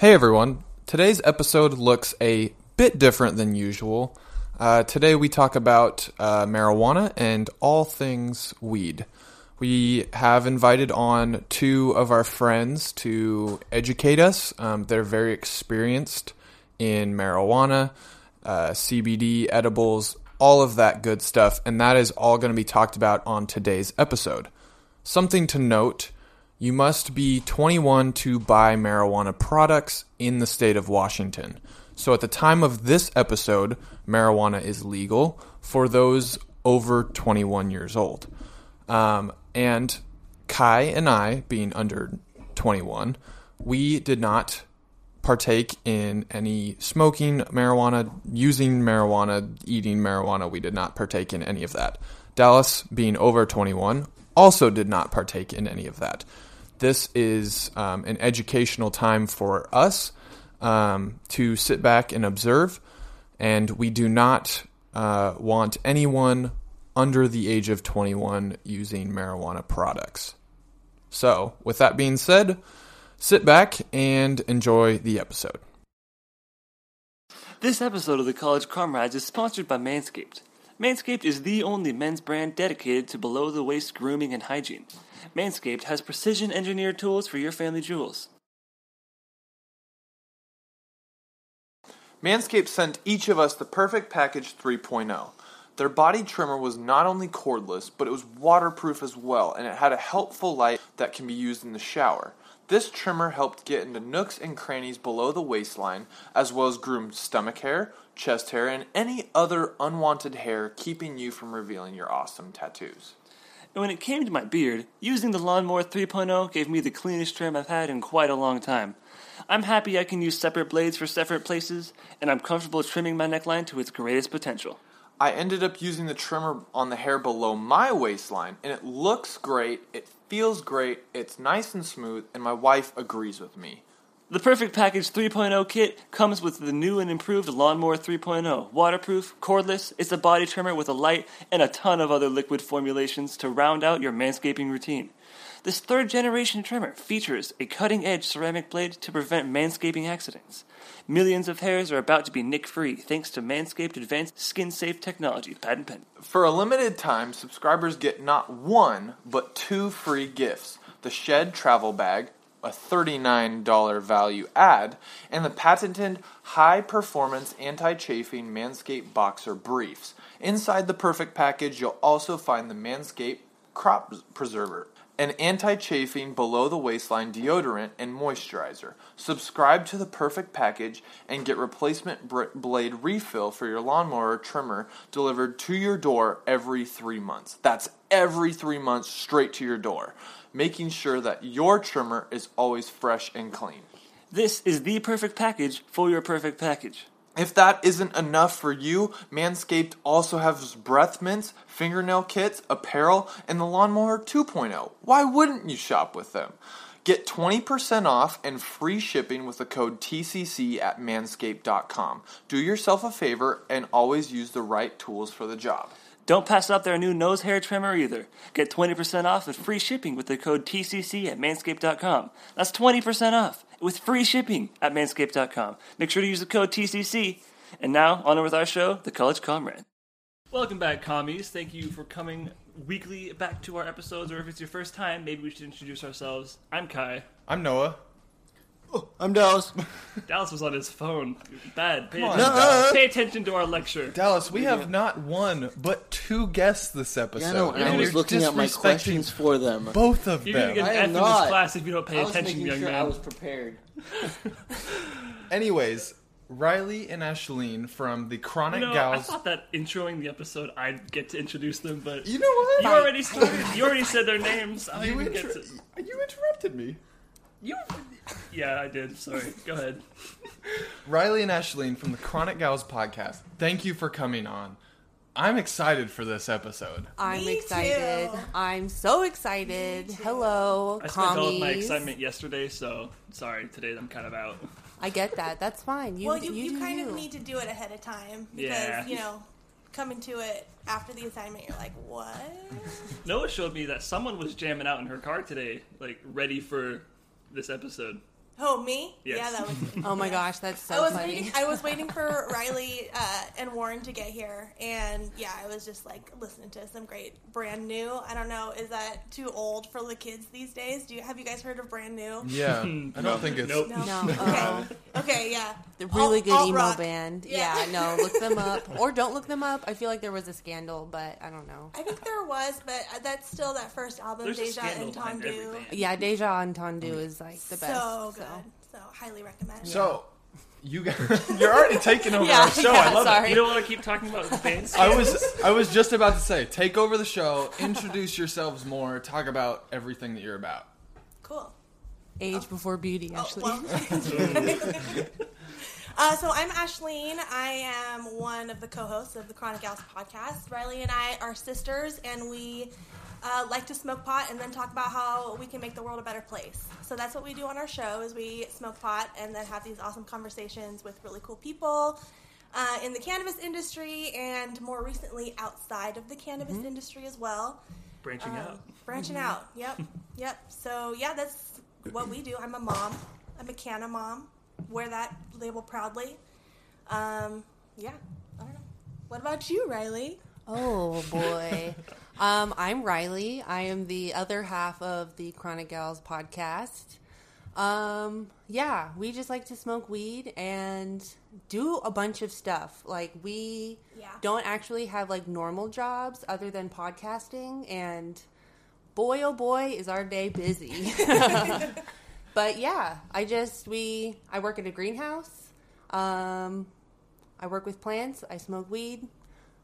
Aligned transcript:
Hey 0.00 0.14
everyone. 0.14 0.64
Today's 0.86 1.20
episode 1.24 1.74
looks 1.74 2.14
a 2.22 2.54
bit 2.78 2.98
different 2.98 3.36
than 3.36 3.54
usual. 3.54 4.18
Uh, 4.58 4.82
today 4.82 5.14
we 5.14 5.28
talk 5.28 5.56
about 5.56 6.08
uh, 6.18 6.46
marijuana 6.46 7.12
and 7.18 7.50
all 7.60 7.84
things 7.84 8.54
weed. 8.62 9.04
We 9.58 10.06
have 10.14 10.46
invited 10.46 10.90
on 10.90 11.44
two 11.50 11.90
of 11.90 12.10
our 12.10 12.24
friends 12.24 12.92
to 12.92 13.60
educate 13.70 14.18
us. 14.18 14.54
Um, 14.58 14.84
they're 14.84 15.02
very 15.02 15.34
experienced 15.34 16.32
in 16.78 17.14
marijuana, 17.14 17.90
uh, 18.42 18.70
CBD, 18.70 19.48
edibles, 19.50 20.16
all 20.38 20.62
of 20.62 20.76
that 20.76 21.02
good 21.02 21.20
stuff, 21.20 21.60
and 21.66 21.78
that 21.78 21.98
is 21.98 22.10
all 22.12 22.38
going 22.38 22.52
to 22.52 22.56
be 22.56 22.64
talked 22.64 22.96
about 22.96 23.22
on 23.26 23.46
today's 23.46 23.92
episode. 23.98 24.48
Something 25.04 25.46
to 25.48 25.58
note 25.58 26.10
you 26.60 26.74
must 26.74 27.14
be 27.14 27.40
21 27.40 28.12
to 28.12 28.38
buy 28.38 28.76
marijuana 28.76 29.36
products 29.36 30.04
in 30.18 30.40
the 30.40 30.46
state 30.46 30.76
of 30.76 30.90
Washington. 30.90 31.58
So 31.96 32.12
at 32.12 32.20
the 32.20 32.28
time 32.28 32.62
of 32.62 32.84
this 32.84 33.10
episode, 33.16 33.78
marijuana 34.06 34.62
is 34.62 34.84
legal 34.84 35.40
for 35.62 35.88
those 35.88 36.38
over 36.62 37.04
21 37.04 37.70
years 37.70 37.96
old. 37.96 38.26
Um, 38.90 39.32
and 39.54 39.98
Kai 40.48 40.82
and 40.82 41.08
I, 41.08 41.44
being 41.48 41.72
under 41.72 42.12
21, 42.56 43.16
we 43.58 43.98
did 43.98 44.20
not 44.20 44.62
partake 45.22 45.76
in 45.86 46.26
any 46.30 46.76
smoking 46.78 47.40
marijuana, 47.40 48.10
using 48.30 48.82
marijuana, 48.82 49.56
eating 49.64 49.98
marijuana. 49.98 50.50
We 50.50 50.60
did 50.60 50.74
not 50.74 50.94
partake 50.94 51.32
in 51.32 51.42
any 51.42 51.62
of 51.62 51.72
that. 51.72 51.96
Dallas, 52.34 52.82
being 52.82 53.16
over 53.16 53.46
21, 53.46 54.06
also 54.36 54.68
did 54.68 54.88
not 54.88 55.10
partake 55.10 55.54
in 55.54 55.66
any 55.66 55.86
of 55.86 55.98
that 56.00 56.24
this 56.80 57.08
is 57.14 57.70
um, 57.76 58.04
an 58.04 58.16
educational 58.20 58.90
time 58.90 59.26
for 59.26 59.68
us 59.72 60.12
um, 60.60 61.20
to 61.28 61.56
sit 61.56 61.80
back 61.80 62.12
and 62.12 62.24
observe, 62.24 62.80
and 63.38 63.70
we 63.70 63.90
do 63.90 64.08
not 64.08 64.64
uh, 64.94 65.34
want 65.38 65.76
anyone 65.84 66.52
under 66.96 67.28
the 67.28 67.48
age 67.48 67.68
of 67.68 67.82
21 67.82 68.56
using 68.64 69.12
marijuana 69.12 69.66
products. 69.66 70.34
So, 71.10 71.54
with 71.64 71.78
that 71.78 71.96
being 71.96 72.16
said, 72.16 72.58
sit 73.16 73.44
back 73.44 73.76
and 73.92 74.40
enjoy 74.40 74.98
the 74.98 75.18
episode. 75.20 75.58
This 77.60 77.82
episode 77.82 78.20
of 78.20 78.26
the 78.26 78.32
College 78.32 78.68
Comrades 78.68 79.14
is 79.14 79.24
sponsored 79.24 79.68
by 79.68 79.76
Manscaped. 79.76 80.40
Manscaped 80.80 81.24
is 81.24 81.42
the 81.42 81.62
only 81.62 81.92
men's 81.92 82.22
brand 82.22 82.56
dedicated 82.56 83.06
to 83.08 83.18
below 83.18 83.50
the 83.50 83.62
waist 83.62 83.94
grooming 83.94 84.32
and 84.32 84.44
hygiene. 84.44 84.86
Manscaped 85.34 85.84
has 85.84 86.00
precision 86.00 86.50
engineered 86.50 86.98
tools 86.98 87.28
for 87.28 87.38
your 87.38 87.52
family 87.52 87.80
jewels. 87.80 88.28
Manscaped 92.22 92.68
sent 92.68 92.98
each 93.04 93.28
of 93.28 93.38
us 93.38 93.54
the 93.54 93.64
perfect 93.64 94.10
package 94.10 94.56
3.0. 94.56 95.30
Their 95.76 95.88
body 95.88 96.22
trimmer 96.22 96.58
was 96.58 96.76
not 96.76 97.06
only 97.06 97.28
cordless, 97.28 97.90
but 97.96 98.06
it 98.06 98.10
was 98.10 98.26
waterproof 98.26 99.02
as 99.02 99.16
well, 99.16 99.54
and 99.54 99.66
it 99.66 99.76
had 99.76 99.92
a 99.92 99.96
helpful 99.96 100.54
light 100.54 100.80
that 100.98 101.14
can 101.14 101.26
be 101.26 101.32
used 101.32 101.64
in 101.64 101.72
the 101.72 101.78
shower. 101.78 102.34
This 102.68 102.90
trimmer 102.90 103.30
helped 103.30 103.64
get 103.64 103.86
into 103.86 104.00
nooks 104.00 104.36
and 104.38 104.56
crannies 104.56 104.98
below 104.98 105.32
the 105.32 105.40
waistline, 105.40 106.06
as 106.34 106.52
well 106.52 106.68
as 106.68 106.76
groom 106.76 107.12
stomach 107.12 107.60
hair, 107.60 107.94
chest 108.14 108.50
hair, 108.50 108.68
and 108.68 108.84
any 108.94 109.30
other 109.34 109.72
unwanted 109.80 110.34
hair 110.34 110.68
keeping 110.68 111.16
you 111.16 111.30
from 111.30 111.54
revealing 111.54 111.94
your 111.94 112.12
awesome 112.12 112.52
tattoos. 112.52 113.14
And 113.74 113.82
when 113.82 113.90
it 113.90 114.00
came 114.00 114.24
to 114.24 114.32
my 114.32 114.44
beard, 114.44 114.86
using 114.98 115.30
the 115.30 115.38
Lawnmower 115.38 115.84
3.0 115.84 116.50
gave 116.50 116.68
me 116.68 116.80
the 116.80 116.90
cleanest 116.90 117.36
trim 117.36 117.54
I've 117.54 117.68
had 117.68 117.88
in 117.88 118.00
quite 118.00 118.28
a 118.28 118.34
long 118.34 118.58
time. 118.58 118.96
I'm 119.48 119.62
happy 119.62 119.96
I 119.96 120.04
can 120.04 120.20
use 120.20 120.36
separate 120.36 120.68
blades 120.68 120.96
for 120.96 121.06
separate 121.06 121.44
places, 121.44 121.92
and 122.20 122.30
I'm 122.30 122.40
comfortable 122.40 122.82
trimming 122.82 123.16
my 123.16 123.28
neckline 123.28 123.66
to 123.66 123.78
its 123.78 123.90
greatest 123.90 124.32
potential. 124.32 124.80
I 125.20 125.30
ended 125.32 125.62
up 125.62 125.80
using 125.80 126.06
the 126.06 126.14
trimmer 126.14 126.64
on 126.74 126.90
the 126.90 126.96
hair 126.96 127.18
below 127.18 127.54
my 127.54 127.92
waistline, 127.92 128.56
and 128.64 128.72
it 128.72 128.84
looks 128.84 129.38
great, 129.38 129.82
it 129.92 130.08
feels 130.28 130.62
great, 130.62 131.00
it's 131.14 131.38
nice 131.38 131.72
and 131.74 131.86
smooth, 131.86 132.24
and 132.34 132.42
my 132.42 132.54
wife 132.54 132.92
agrees 132.96 133.38
with 133.38 133.56
me. 133.56 133.82
The 134.32 134.38
Perfect 134.38 134.76
Package 134.76 135.10
3.0 135.10 135.68
kit 135.68 136.04
comes 136.12 136.40
with 136.40 136.60
the 136.60 136.72
new 136.72 137.00
and 137.00 137.10
improved 137.10 137.48
Lawnmower 137.48 137.96
3.0. 137.96 138.72
Waterproof, 138.72 139.34
cordless, 139.40 139.92
it's 139.98 140.12
a 140.12 140.16
body 140.16 140.46
trimmer 140.46 140.72
with 140.72 140.88
a 140.88 140.92
light 140.92 141.26
and 141.50 141.60
a 141.60 141.66
ton 141.66 142.00
of 142.00 142.12
other 142.12 142.28
liquid 142.28 142.62
formulations 142.62 143.36
to 143.38 143.48
round 143.48 143.82
out 143.82 144.00
your 144.00 144.12
manscaping 144.12 144.70
routine. 144.70 145.10
This 145.64 145.80
third 145.80 146.08
generation 146.08 146.62
trimmer 146.62 146.92
features 146.92 147.52
a 147.58 147.66
cutting 147.66 148.06
edge 148.06 148.24
ceramic 148.24 148.70
blade 148.70 148.92
to 148.92 149.10
prevent 149.10 149.52
manscaping 149.52 150.08
accidents. 150.08 150.64
Millions 151.08 151.48
of 151.48 151.58
hairs 151.58 151.90
are 151.90 151.98
about 151.98 152.24
to 152.26 152.30
be 152.30 152.44
nick 152.44 152.68
free 152.68 152.94
thanks 152.94 153.30
to 153.30 153.42
Manscaped 153.42 153.96
Advanced 153.96 154.38
Skin 154.38 154.70
Safe 154.70 155.00
Technology, 155.00 155.54
patent 155.54 155.88
pending. 155.88 156.06
For 156.20 156.44
a 156.44 156.52
limited 156.52 156.96
time, 156.96 157.32
subscribers 157.32 157.96
get 157.96 158.22
not 158.22 158.48
one, 158.48 159.14
but 159.26 159.56
two 159.56 159.90
free 159.90 160.28
gifts 160.28 160.78
the 161.02 161.10
Shed 161.10 161.52
Travel 161.52 161.92
Bag, 161.92 162.30
a 162.62 162.68
$39 162.68 164.02
value 164.02 164.46
add, 164.54 164.96
and 165.30 165.44
the 165.44 165.50
patented 165.50 166.22
high 166.42 166.80
performance 166.80 167.54
anti 167.58 167.94
chafing 167.94 168.48
Manscaped 168.48 169.14
Boxer 169.14 169.54
Briefs. 169.54 170.14
Inside 170.40 170.86
the 170.86 170.94
perfect 170.94 171.34
package, 171.34 171.80
you'll 171.80 171.98
also 172.02 172.36
find 172.36 172.70
the 172.70 172.74
Manscaped 172.74 173.38
Crop 173.72 174.14
Preserver, 174.34 174.88
an 175.18 175.30
anti 175.32 175.74
chafing 175.76 176.34
below 176.34 176.68
the 176.68 176.76
waistline 176.76 177.32
deodorant 177.32 177.90
and 177.98 178.14
moisturizer. 178.14 178.94
Subscribe 179.16 179.86
to 179.86 179.96
the 179.96 180.06
perfect 180.06 180.52
package 180.52 181.02
and 181.28 181.44
get 181.44 181.56
replacement 181.56 182.28
blade 182.54 182.94
refill 183.02 183.50
for 183.50 183.66
your 183.66 183.80
lawnmower 183.80 184.36
trimmer 184.36 184.88
delivered 185.10 185.58
to 185.60 185.74
your 185.74 185.96
door 185.96 186.40
every 186.46 186.84
three 186.84 187.20
months. 187.20 187.58
That's 187.62 187.90
every 188.10 188.52
three 188.52 188.78
months 188.78 189.08
straight 189.08 189.52
to 189.54 189.64
your 189.64 189.78
door 189.78 190.14
making 190.52 190.90
sure 190.90 191.20
that 191.20 191.44
your 191.44 191.78
trimmer 191.78 192.26
is 192.30 192.48
always 192.56 192.88
fresh 192.88 193.30
and 193.34 193.52
clean. 193.52 193.82
This 194.32 194.62
is 194.64 194.82
the 194.82 195.00
perfect 195.00 195.36
package 195.36 195.82
for 195.86 196.08
your 196.08 196.22
perfect 196.22 196.58
package. 196.58 197.06
If 197.36 197.54
that 197.54 197.84
isn't 197.84 198.16
enough 198.16 198.58
for 198.58 198.72
you, 198.72 199.14
Manscaped 199.30 199.94
also 200.04 200.38
has 200.38 200.74
breath 200.74 201.22
mints, 201.22 201.54
fingernail 201.66 202.24
kits, 202.24 202.60
apparel, 202.68 203.30
and 203.48 203.60
the 203.60 203.64
Lawnmower 203.64 204.18
2.0. 204.18 204.92
Why 205.00 205.24
wouldn't 205.24 205.68
you 205.70 205.76
shop 205.76 206.14
with 206.16 206.32
them? 206.32 206.52
Get 207.04 207.26
20% 207.26 208.04
off 208.04 208.38
and 208.44 208.60
free 208.60 209.00
shipping 209.00 209.46
with 209.46 209.58
the 209.58 209.64
code 209.64 210.00
TCC 210.00 210.80
at 210.80 211.00
manscaped.com. 211.00 212.22
Do 212.46 212.58
yourself 212.58 213.04
a 213.04 213.10
favor 213.10 213.62
and 213.70 213.86
always 213.92 214.32
use 214.32 214.50
the 214.50 214.62
right 214.62 214.98
tools 214.98 215.32
for 215.32 215.46
the 215.46 215.56
job. 215.56 215.88
Don't 216.26 216.46
pass 216.46 216.70
up 216.70 216.84
their 216.84 216.98
new 216.98 217.12
nose 217.12 217.42
hair 217.42 217.60
trimmer 217.60 217.96
either. 217.96 218.26
Get 218.54 218.70
20% 218.70 219.24
off 219.24 219.46
with 219.46 219.56
free 219.56 219.78
shipping 219.78 220.16
with 220.16 220.26
the 220.26 220.36
code 220.36 220.64
TCC 220.64 221.26
at 221.26 221.38
manscaped.com. 221.38 222.30
That's 222.54 222.72
20% 222.72 223.32
off 223.32 223.64
with 223.80 223.98
free 223.98 224.24
shipping 224.24 224.70
at 224.80 224.92
manscaped.com. 224.92 225.76
Make 225.98 226.10
sure 226.10 226.22
to 226.22 226.28
use 226.28 226.40
the 226.40 226.46
code 226.46 226.70
TCC. 226.70 227.40
And 227.80 227.92
now, 227.92 228.22
on 228.24 228.40
with 228.42 228.54
our 228.54 228.66
show, 228.66 228.94
The 228.94 229.10
College 229.10 229.42
Comrade. 229.42 229.84
Welcome 230.50 230.78
back, 230.78 231.02
commies. 231.02 231.48
Thank 231.48 231.72
you 231.72 231.84
for 231.88 232.02
coming 232.02 232.50
weekly 232.86 233.32
back 233.32 233.62
to 233.62 233.76
our 233.76 233.86
episodes, 233.86 234.32
or 234.32 234.38
if 234.38 234.48
it's 234.48 234.60
your 234.60 234.68
first 234.68 234.94
time, 234.94 235.24
maybe 235.24 235.42
we 235.42 235.50
should 235.50 235.62
introduce 235.62 236.02
ourselves. 236.02 236.58
I'm 236.72 236.88
Kai. 236.88 237.22
I'm 237.46 237.62
Noah. 237.62 237.96
Oh, 238.92 239.08
I'm 239.20 239.32
Dallas. 239.32 239.72
Dallas 240.26 240.50
was 240.50 240.62
on 240.62 240.72
his 240.72 240.88
phone. 240.88 241.36
Bad. 241.76 242.10
Pay, 242.10 242.22
on, 242.22 242.38
attention. 242.38 242.54
Dallas. 242.60 242.92
Pay 242.92 243.04
attention 243.04 243.44
to 243.44 243.54
our 243.54 243.64
lecture. 243.66 244.08
Dallas, 244.10 244.50
we 244.50 244.64
have 244.64 244.90
not 244.90 245.18
one 245.18 245.70
but 245.80 246.10
two 246.10 246.48
guests 246.48 246.88
this 246.90 247.16
episode. 247.16 247.44
Yeah, 247.46 247.50
I 247.50 247.52
know, 247.54 247.70
and 247.70 247.84
I 247.84 247.96
was 247.96 248.14
looking 248.14 248.42
at 248.42 248.54
my 248.56 248.66
disrespecting 248.66 248.80
questions 248.80 249.30
for 249.30 249.58
them. 249.58 249.88
Both 249.92 250.26
of 250.26 250.44
You're 250.46 250.54
going 250.60 250.74
to 250.74 250.74
them. 250.74 250.86
get 250.86 250.88
I 250.88 250.92
an 250.92 250.96
F 250.96 251.02
am 251.04 251.08
in 251.10 251.12
this 251.14 251.48
class 251.48 251.76
if 251.76 251.86
you 251.86 251.92
don't 251.92 252.06
pay 252.06 252.18
I 252.18 252.22
was 252.22 252.30
attention, 252.30 252.60
young 252.62 252.78
sure 252.80 252.88
man. 252.90 252.94
I 253.00 253.02
was 253.04 253.18
prepared. 253.18 253.78
Anyways, 255.50 256.14
Riley 256.48 257.08
and 257.10 257.22
Ashleen 257.22 257.88
from 257.88 258.28
the 258.28 258.38
Chronic 258.38 258.80
You 258.80 258.86
know, 258.86 259.10
I 259.12 259.18
thought 259.20 259.44
that 259.44 259.72
introing 259.72 260.18
the 260.20 260.28
episode, 260.28 260.70
I'd 260.76 261.10
get 261.12 261.28
to 261.30 261.38
introduce 261.38 261.78
them, 261.80 262.00
but 262.04 262.26
You 262.26 262.38
know 262.40 262.46
what? 262.48 262.82
you 262.82 262.88
already 262.88 263.22
started. 263.24 263.76
You 263.76 263.84
already 263.84 264.04
said 264.04 264.26
their 264.26 264.38
names. 264.38 264.88
I 264.88 265.04
you, 265.04 265.12
even 265.20 265.32
get 265.32 265.44
inter- 265.44 265.62
to. 265.62 266.02
you 266.04 266.20
interrupted 266.22 266.74
me. 266.74 266.96
You. 267.62 267.76
Yeah, 268.52 268.80
I 268.80 268.88
did. 268.88 269.16
Sorry. 269.18 269.52
Go 269.66 269.74
ahead. 269.74 270.02
Riley 271.06 271.42
and 271.42 271.50
Ashleen 271.50 271.96
from 271.96 272.12
the 272.12 272.18
Chronic 272.18 272.58
Gals 272.58 272.84
podcast. 272.84 273.38
Thank 273.58 273.84
you 273.84 273.94
for 273.94 274.08
coming 274.08 274.46
on. 274.46 274.76
I'm 275.36 275.58
excited 275.58 276.10
for 276.10 276.24
this 276.24 276.48
episode. 276.48 277.06
I'm 277.16 277.44
Me 277.44 277.58
excited. 277.58 278.30
too. 278.32 278.38
I'm 278.54 278.88
so 278.88 279.22
excited. 279.22 280.10
Hello, 280.10 281.00
I 281.02 281.06
spent 281.06 281.38
all 281.38 281.48
of 281.48 281.60
my 281.60 281.70
excitement 281.70 282.18
yesterday, 282.18 282.68
so 282.68 283.10
sorry. 283.30 283.68
Today 283.68 283.94
I'm 283.96 284.08
kind 284.08 284.26
of 284.26 284.34
out. 284.34 284.56
I 285.00 285.08
get 285.08 285.36
that. 285.36 285.60
That's 285.60 285.82
fine. 285.82 286.18
You, 286.18 286.26
well, 286.28 286.36
you, 286.36 286.52
you, 286.52 286.70
do 286.72 286.78
kind 286.80 286.98
you. 286.98 287.08
of 287.08 287.14
need 287.14 287.32
to 287.32 287.38
do 287.38 287.58
it 287.58 287.68
ahead 287.68 287.92
of 287.92 288.00
time 288.00 288.48
because 288.54 288.70
Yeah. 288.70 289.06
you 289.06 289.14
know, 289.16 289.42
coming 289.92 290.20
to 290.20 290.40
it 290.40 290.66
after 290.86 291.12
the 291.12 291.26
assignment, 291.26 291.66
you're 291.68 291.78
like, 291.78 291.92
what? 292.06 292.36
Noah 293.24 293.48
showed 293.48 293.72
me 293.72 293.86
that 293.86 294.02
someone 294.02 294.36
was 294.38 294.54
jamming 294.54 294.86
out 294.86 295.00
in 295.00 295.06
her 295.06 295.18
car 295.18 295.42
today, 295.42 295.80
like 296.00 296.20
ready 296.32 296.60
for 296.60 297.02
this 297.50 297.70
episode. 297.70 298.20
Oh, 298.62 298.82
me? 298.82 299.16
Yes. 299.24 299.38
Yeah, 299.38 299.50
that 299.58 299.68
was 299.68 299.80
me. 299.96 300.02
Oh 300.04 300.14
my 300.14 300.26
Yeah. 300.26 300.32
gosh, 300.32 300.58
that's 300.58 300.82
so 300.82 300.94
I 300.96 301.00
was 301.00 301.12
funny. 301.12 301.32
waiting. 301.34 301.52
I 301.54 301.64
was 301.64 301.82
waiting 301.82 302.08
for 302.08 302.46
Riley 302.52 303.08
uh, 303.14 303.42
and 303.58 303.72
Warren 303.72 304.00
to 304.02 304.12
get 304.12 304.26
here, 304.26 304.72
and 304.80 305.30
yeah, 305.36 305.50
I 305.64 305.66
was 305.72 305.84
just 305.86 306.04
like 306.06 306.30
listening 306.40 306.70
to 306.70 306.86
some 306.88 307.04
great 307.06 307.34
brand 307.52 307.86
new. 307.88 308.18
I 308.28 308.34
don't 308.34 308.48
know, 308.48 308.72
is 308.78 308.88
that 308.90 309.30
too 309.30 309.50
old 309.54 309.86
for 309.90 310.02
the 310.06 310.14
kids 310.14 310.46
these 310.52 310.72
days? 310.74 311.04
Do 311.04 311.14
you 311.14 311.22
have 311.22 311.38
you 311.38 311.44
guys 311.44 311.62
heard 311.62 311.78
of 311.78 311.88
brand 311.88 312.16
new? 312.16 312.42
Yeah, 312.46 312.80
I 313.16 313.20
don't 313.22 313.40
think 313.40 313.58
it's. 313.58 313.68
Nope. 313.68 313.88
No. 313.88 314.04
no, 314.04 314.20
Okay. 314.22 314.36
oh, 314.38 314.86
Okay, 315.16 315.48
yeah. 315.52 315.74
the 315.98 316.06
really 316.08 316.36
Alt- 316.36 316.44
good 316.44 316.52
alt 316.52 316.68
emo 316.68 316.76
rock. 316.78 316.98
band. 316.98 317.44
Yeah. 317.46 317.84
Yeah. 317.86 317.92
no, 317.92 318.22
look 318.22 318.38
them 318.38 318.58
up 318.58 318.82
or 319.00 319.10
don't 319.12 319.34
look 319.34 319.46
them 319.46 319.62
up. 319.62 319.84
I 319.86 319.94
feel 319.94 320.08
like 320.08 320.20
there 320.20 320.32
was 320.32 320.48
a 320.48 320.52
scandal, 320.52 321.08
but 321.10 321.38
I 321.42 321.50
don't 321.50 321.66
know. 321.66 321.90
I 321.94 322.02
think 322.02 322.22
there 322.24 322.44
was, 322.44 322.80
but 322.86 323.04
that's 323.22 323.50
still 323.50 323.74
that 323.74 323.90
first 323.92 324.20
album, 324.20 324.44
There's 324.46 324.58
Deja 324.58 324.80
scandal 324.82 325.04
and 325.06 325.14
behind 325.14 325.42
Tondu. 325.42 325.76
Yeah, 325.92 326.14
Deja 326.16 326.62
Entendu 326.62 327.14
is 327.14 327.40
like 327.40 327.58
the 327.62 327.76
best. 327.76 327.92
So 328.00 328.32
good. 328.36 328.44
So. 328.44 328.49
Highly 329.12 329.42
recommend. 329.42 329.86
So, 329.86 330.24
you 330.82 331.02
guys, 331.04 331.18
you're 331.58 331.72
already 331.72 331.98
taking 331.98 332.34
over 332.34 332.44
Yeah, 332.46 332.60
our 332.62 332.70
show. 332.70 332.92
yeah, 332.92 333.00
I 333.10 333.12
love 333.14 333.24
sorry. 333.24 333.48
You 333.50 333.54
don't 333.54 333.68
want 333.68 333.84
to 333.84 333.88
keep 333.88 334.02
talking 334.02 334.30
about 334.30 334.62
bands? 334.62 334.94
it. 334.94 335.00
I 335.00 335.14
was 335.14 335.60
I 335.62 335.70
was 335.70 335.92
just 335.92 336.12
about 336.12 336.34
to 336.34 336.40
say, 336.40 336.64
take 336.64 336.96
over 336.96 337.18
the 337.18 337.24
show, 337.24 337.70
introduce 337.78 338.38
yourselves 338.38 338.84
more, 338.86 339.18
talk 339.18 339.46
about 339.46 339.84
everything 339.92 340.34
that 340.34 340.42
you're 340.42 340.56
about. 340.56 340.86
Cool. 341.42 341.70
Age 342.40 342.68
before 342.70 342.96
beauty, 342.96 343.30
Oh, 343.36 343.40
actually. 343.40 343.62
well. 343.64 343.84
uh, 346.18 346.36
so 346.36 346.50
I'm 346.52 346.70
Ashleen. 346.70 347.36
I 347.50 347.92
am 348.14 348.22
one 348.38 348.70
of 348.70 348.80
the 348.80 348.88
co-hosts 348.88 349.36
of 349.36 349.46
the 349.48 349.52
Chronic 349.54 349.82
Gals 349.82 350.00
podcast. 350.16 350.70
Riley 350.70 351.02
and 351.02 351.10
I 351.10 351.36
are 351.42 351.54
sisters, 351.54 352.18
and 352.24 352.48
we 352.48 352.90
uh, 353.42 353.66
like 353.70 353.86
to 353.86 353.94
smoke 353.94 354.24
pot 354.24 354.48
and 354.50 354.58
then 354.60 354.70
talk 354.70 354.92
about 354.92 355.10
how 355.10 355.56
we 355.56 355.66
can 355.66 355.80
make 355.80 355.94
the 355.94 356.02
world 356.02 356.18
a 356.18 356.22
better 356.22 356.40
place. 356.42 356.86
So 357.02 357.16
that's 357.16 357.34
what 357.34 357.42
we 357.44 357.54
do 357.54 357.66
on 357.66 357.76
our 357.76 357.88
show: 357.88 358.20
is 358.20 358.34
we 358.34 358.66
smoke 358.70 359.00
pot 359.00 359.30
and 359.38 359.54
then 359.54 359.64
have 359.66 359.82
these 359.84 359.98
awesome 360.00 360.24
conversations 360.24 361.02
with 361.04 361.18
really 361.24 361.40
cool 361.42 361.56
people. 361.56 362.18
Uh, 362.72 362.98
in 363.04 363.12
the 363.12 363.18
cannabis 363.18 363.58
industry, 363.58 364.30
and 364.36 364.80
more 364.80 365.02
recently 365.04 365.54
outside 365.58 366.16
of 366.16 366.28
the 366.28 366.36
cannabis 366.36 366.76
industry 366.84 367.26
as 367.26 367.36
well. 367.36 367.80
Branching 368.22 368.52
Um, 368.52 368.58
out. 368.58 368.80
Branching 369.06 369.36
out. 369.36 369.66
Yep. 369.76 370.00
Yep. 370.36 370.56
So 370.72 371.14
yeah, 371.18 371.34
that's 371.34 371.80
what 372.12 372.28
we 372.28 372.40
do. 372.40 372.54
I'm 372.58 372.74
a 372.74 372.78
mom. 372.78 373.14
I'm 373.58 373.68
a 373.68 373.72
canna 373.74 374.08
mom. 374.08 374.46
Wear 374.88 375.08
that 375.10 375.36
label 375.60 375.82
proudly. 375.82 376.36
Um, 377.10 377.62
yeah. 377.98 378.12
I 378.58 378.62
don't 378.62 378.72
know. 378.72 378.80
What 379.28 379.40
about 379.40 379.68
you, 379.68 379.84
Riley? 379.86 380.38
Oh 380.66 381.22
boy. 381.30 381.94
um, 382.40 382.74
I'm 382.76 383.02
Riley. 383.04 383.62
I 383.66 383.82
am 383.82 384.06
the 384.06 384.34
other 384.34 384.62
half 384.62 385.00
of 385.02 385.36
the 385.36 385.52
Chronic 385.52 385.90
Gals 385.90 386.20
podcast. 386.20 387.16
Um, 387.76 388.48
yeah, 388.66 389.10
we 389.16 389.30
just 389.30 389.48
like 389.48 389.66
to 389.66 389.76
smoke 389.76 390.08
weed 390.08 390.52
and 390.56 391.24
do 391.68 391.96
a 391.98 392.10
bunch 392.10 392.42
of 392.42 392.50
stuff. 392.50 393.02
Like 393.06 393.32
we 393.42 393.98
Yeah. 394.18 394.28
don't 394.40 394.66
actually 394.66 395.06
have 395.06 395.30
like 395.30 395.46
normal 395.46 395.88
jobs 395.88 396.44
other 396.48 396.70
than 396.70 396.88
podcasting 396.88 397.90
and 397.90 398.40
boy 399.14 399.42
oh 399.42 399.52
boy 399.52 399.94
is 399.96 400.08
our 400.08 400.24
day 400.24 400.48
busy. 400.48 401.12
but 402.54 402.78
yeah, 402.78 403.18
I 403.30 403.44
just 403.44 403.86
we 403.86 404.36
I 404.52 404.58
work 404.58 404.78
at 404.78 404.86
a 404.86 404.90
greenhouse. 404.90 405.68
Um, 406.10 406.86
I 407.60 407.66
work 407.68 407.86
with 407.86 408.00
plants. 408.00 408.42
I 408.50 408.56
smoke 408.56 408.90
weed. 408.90 409.28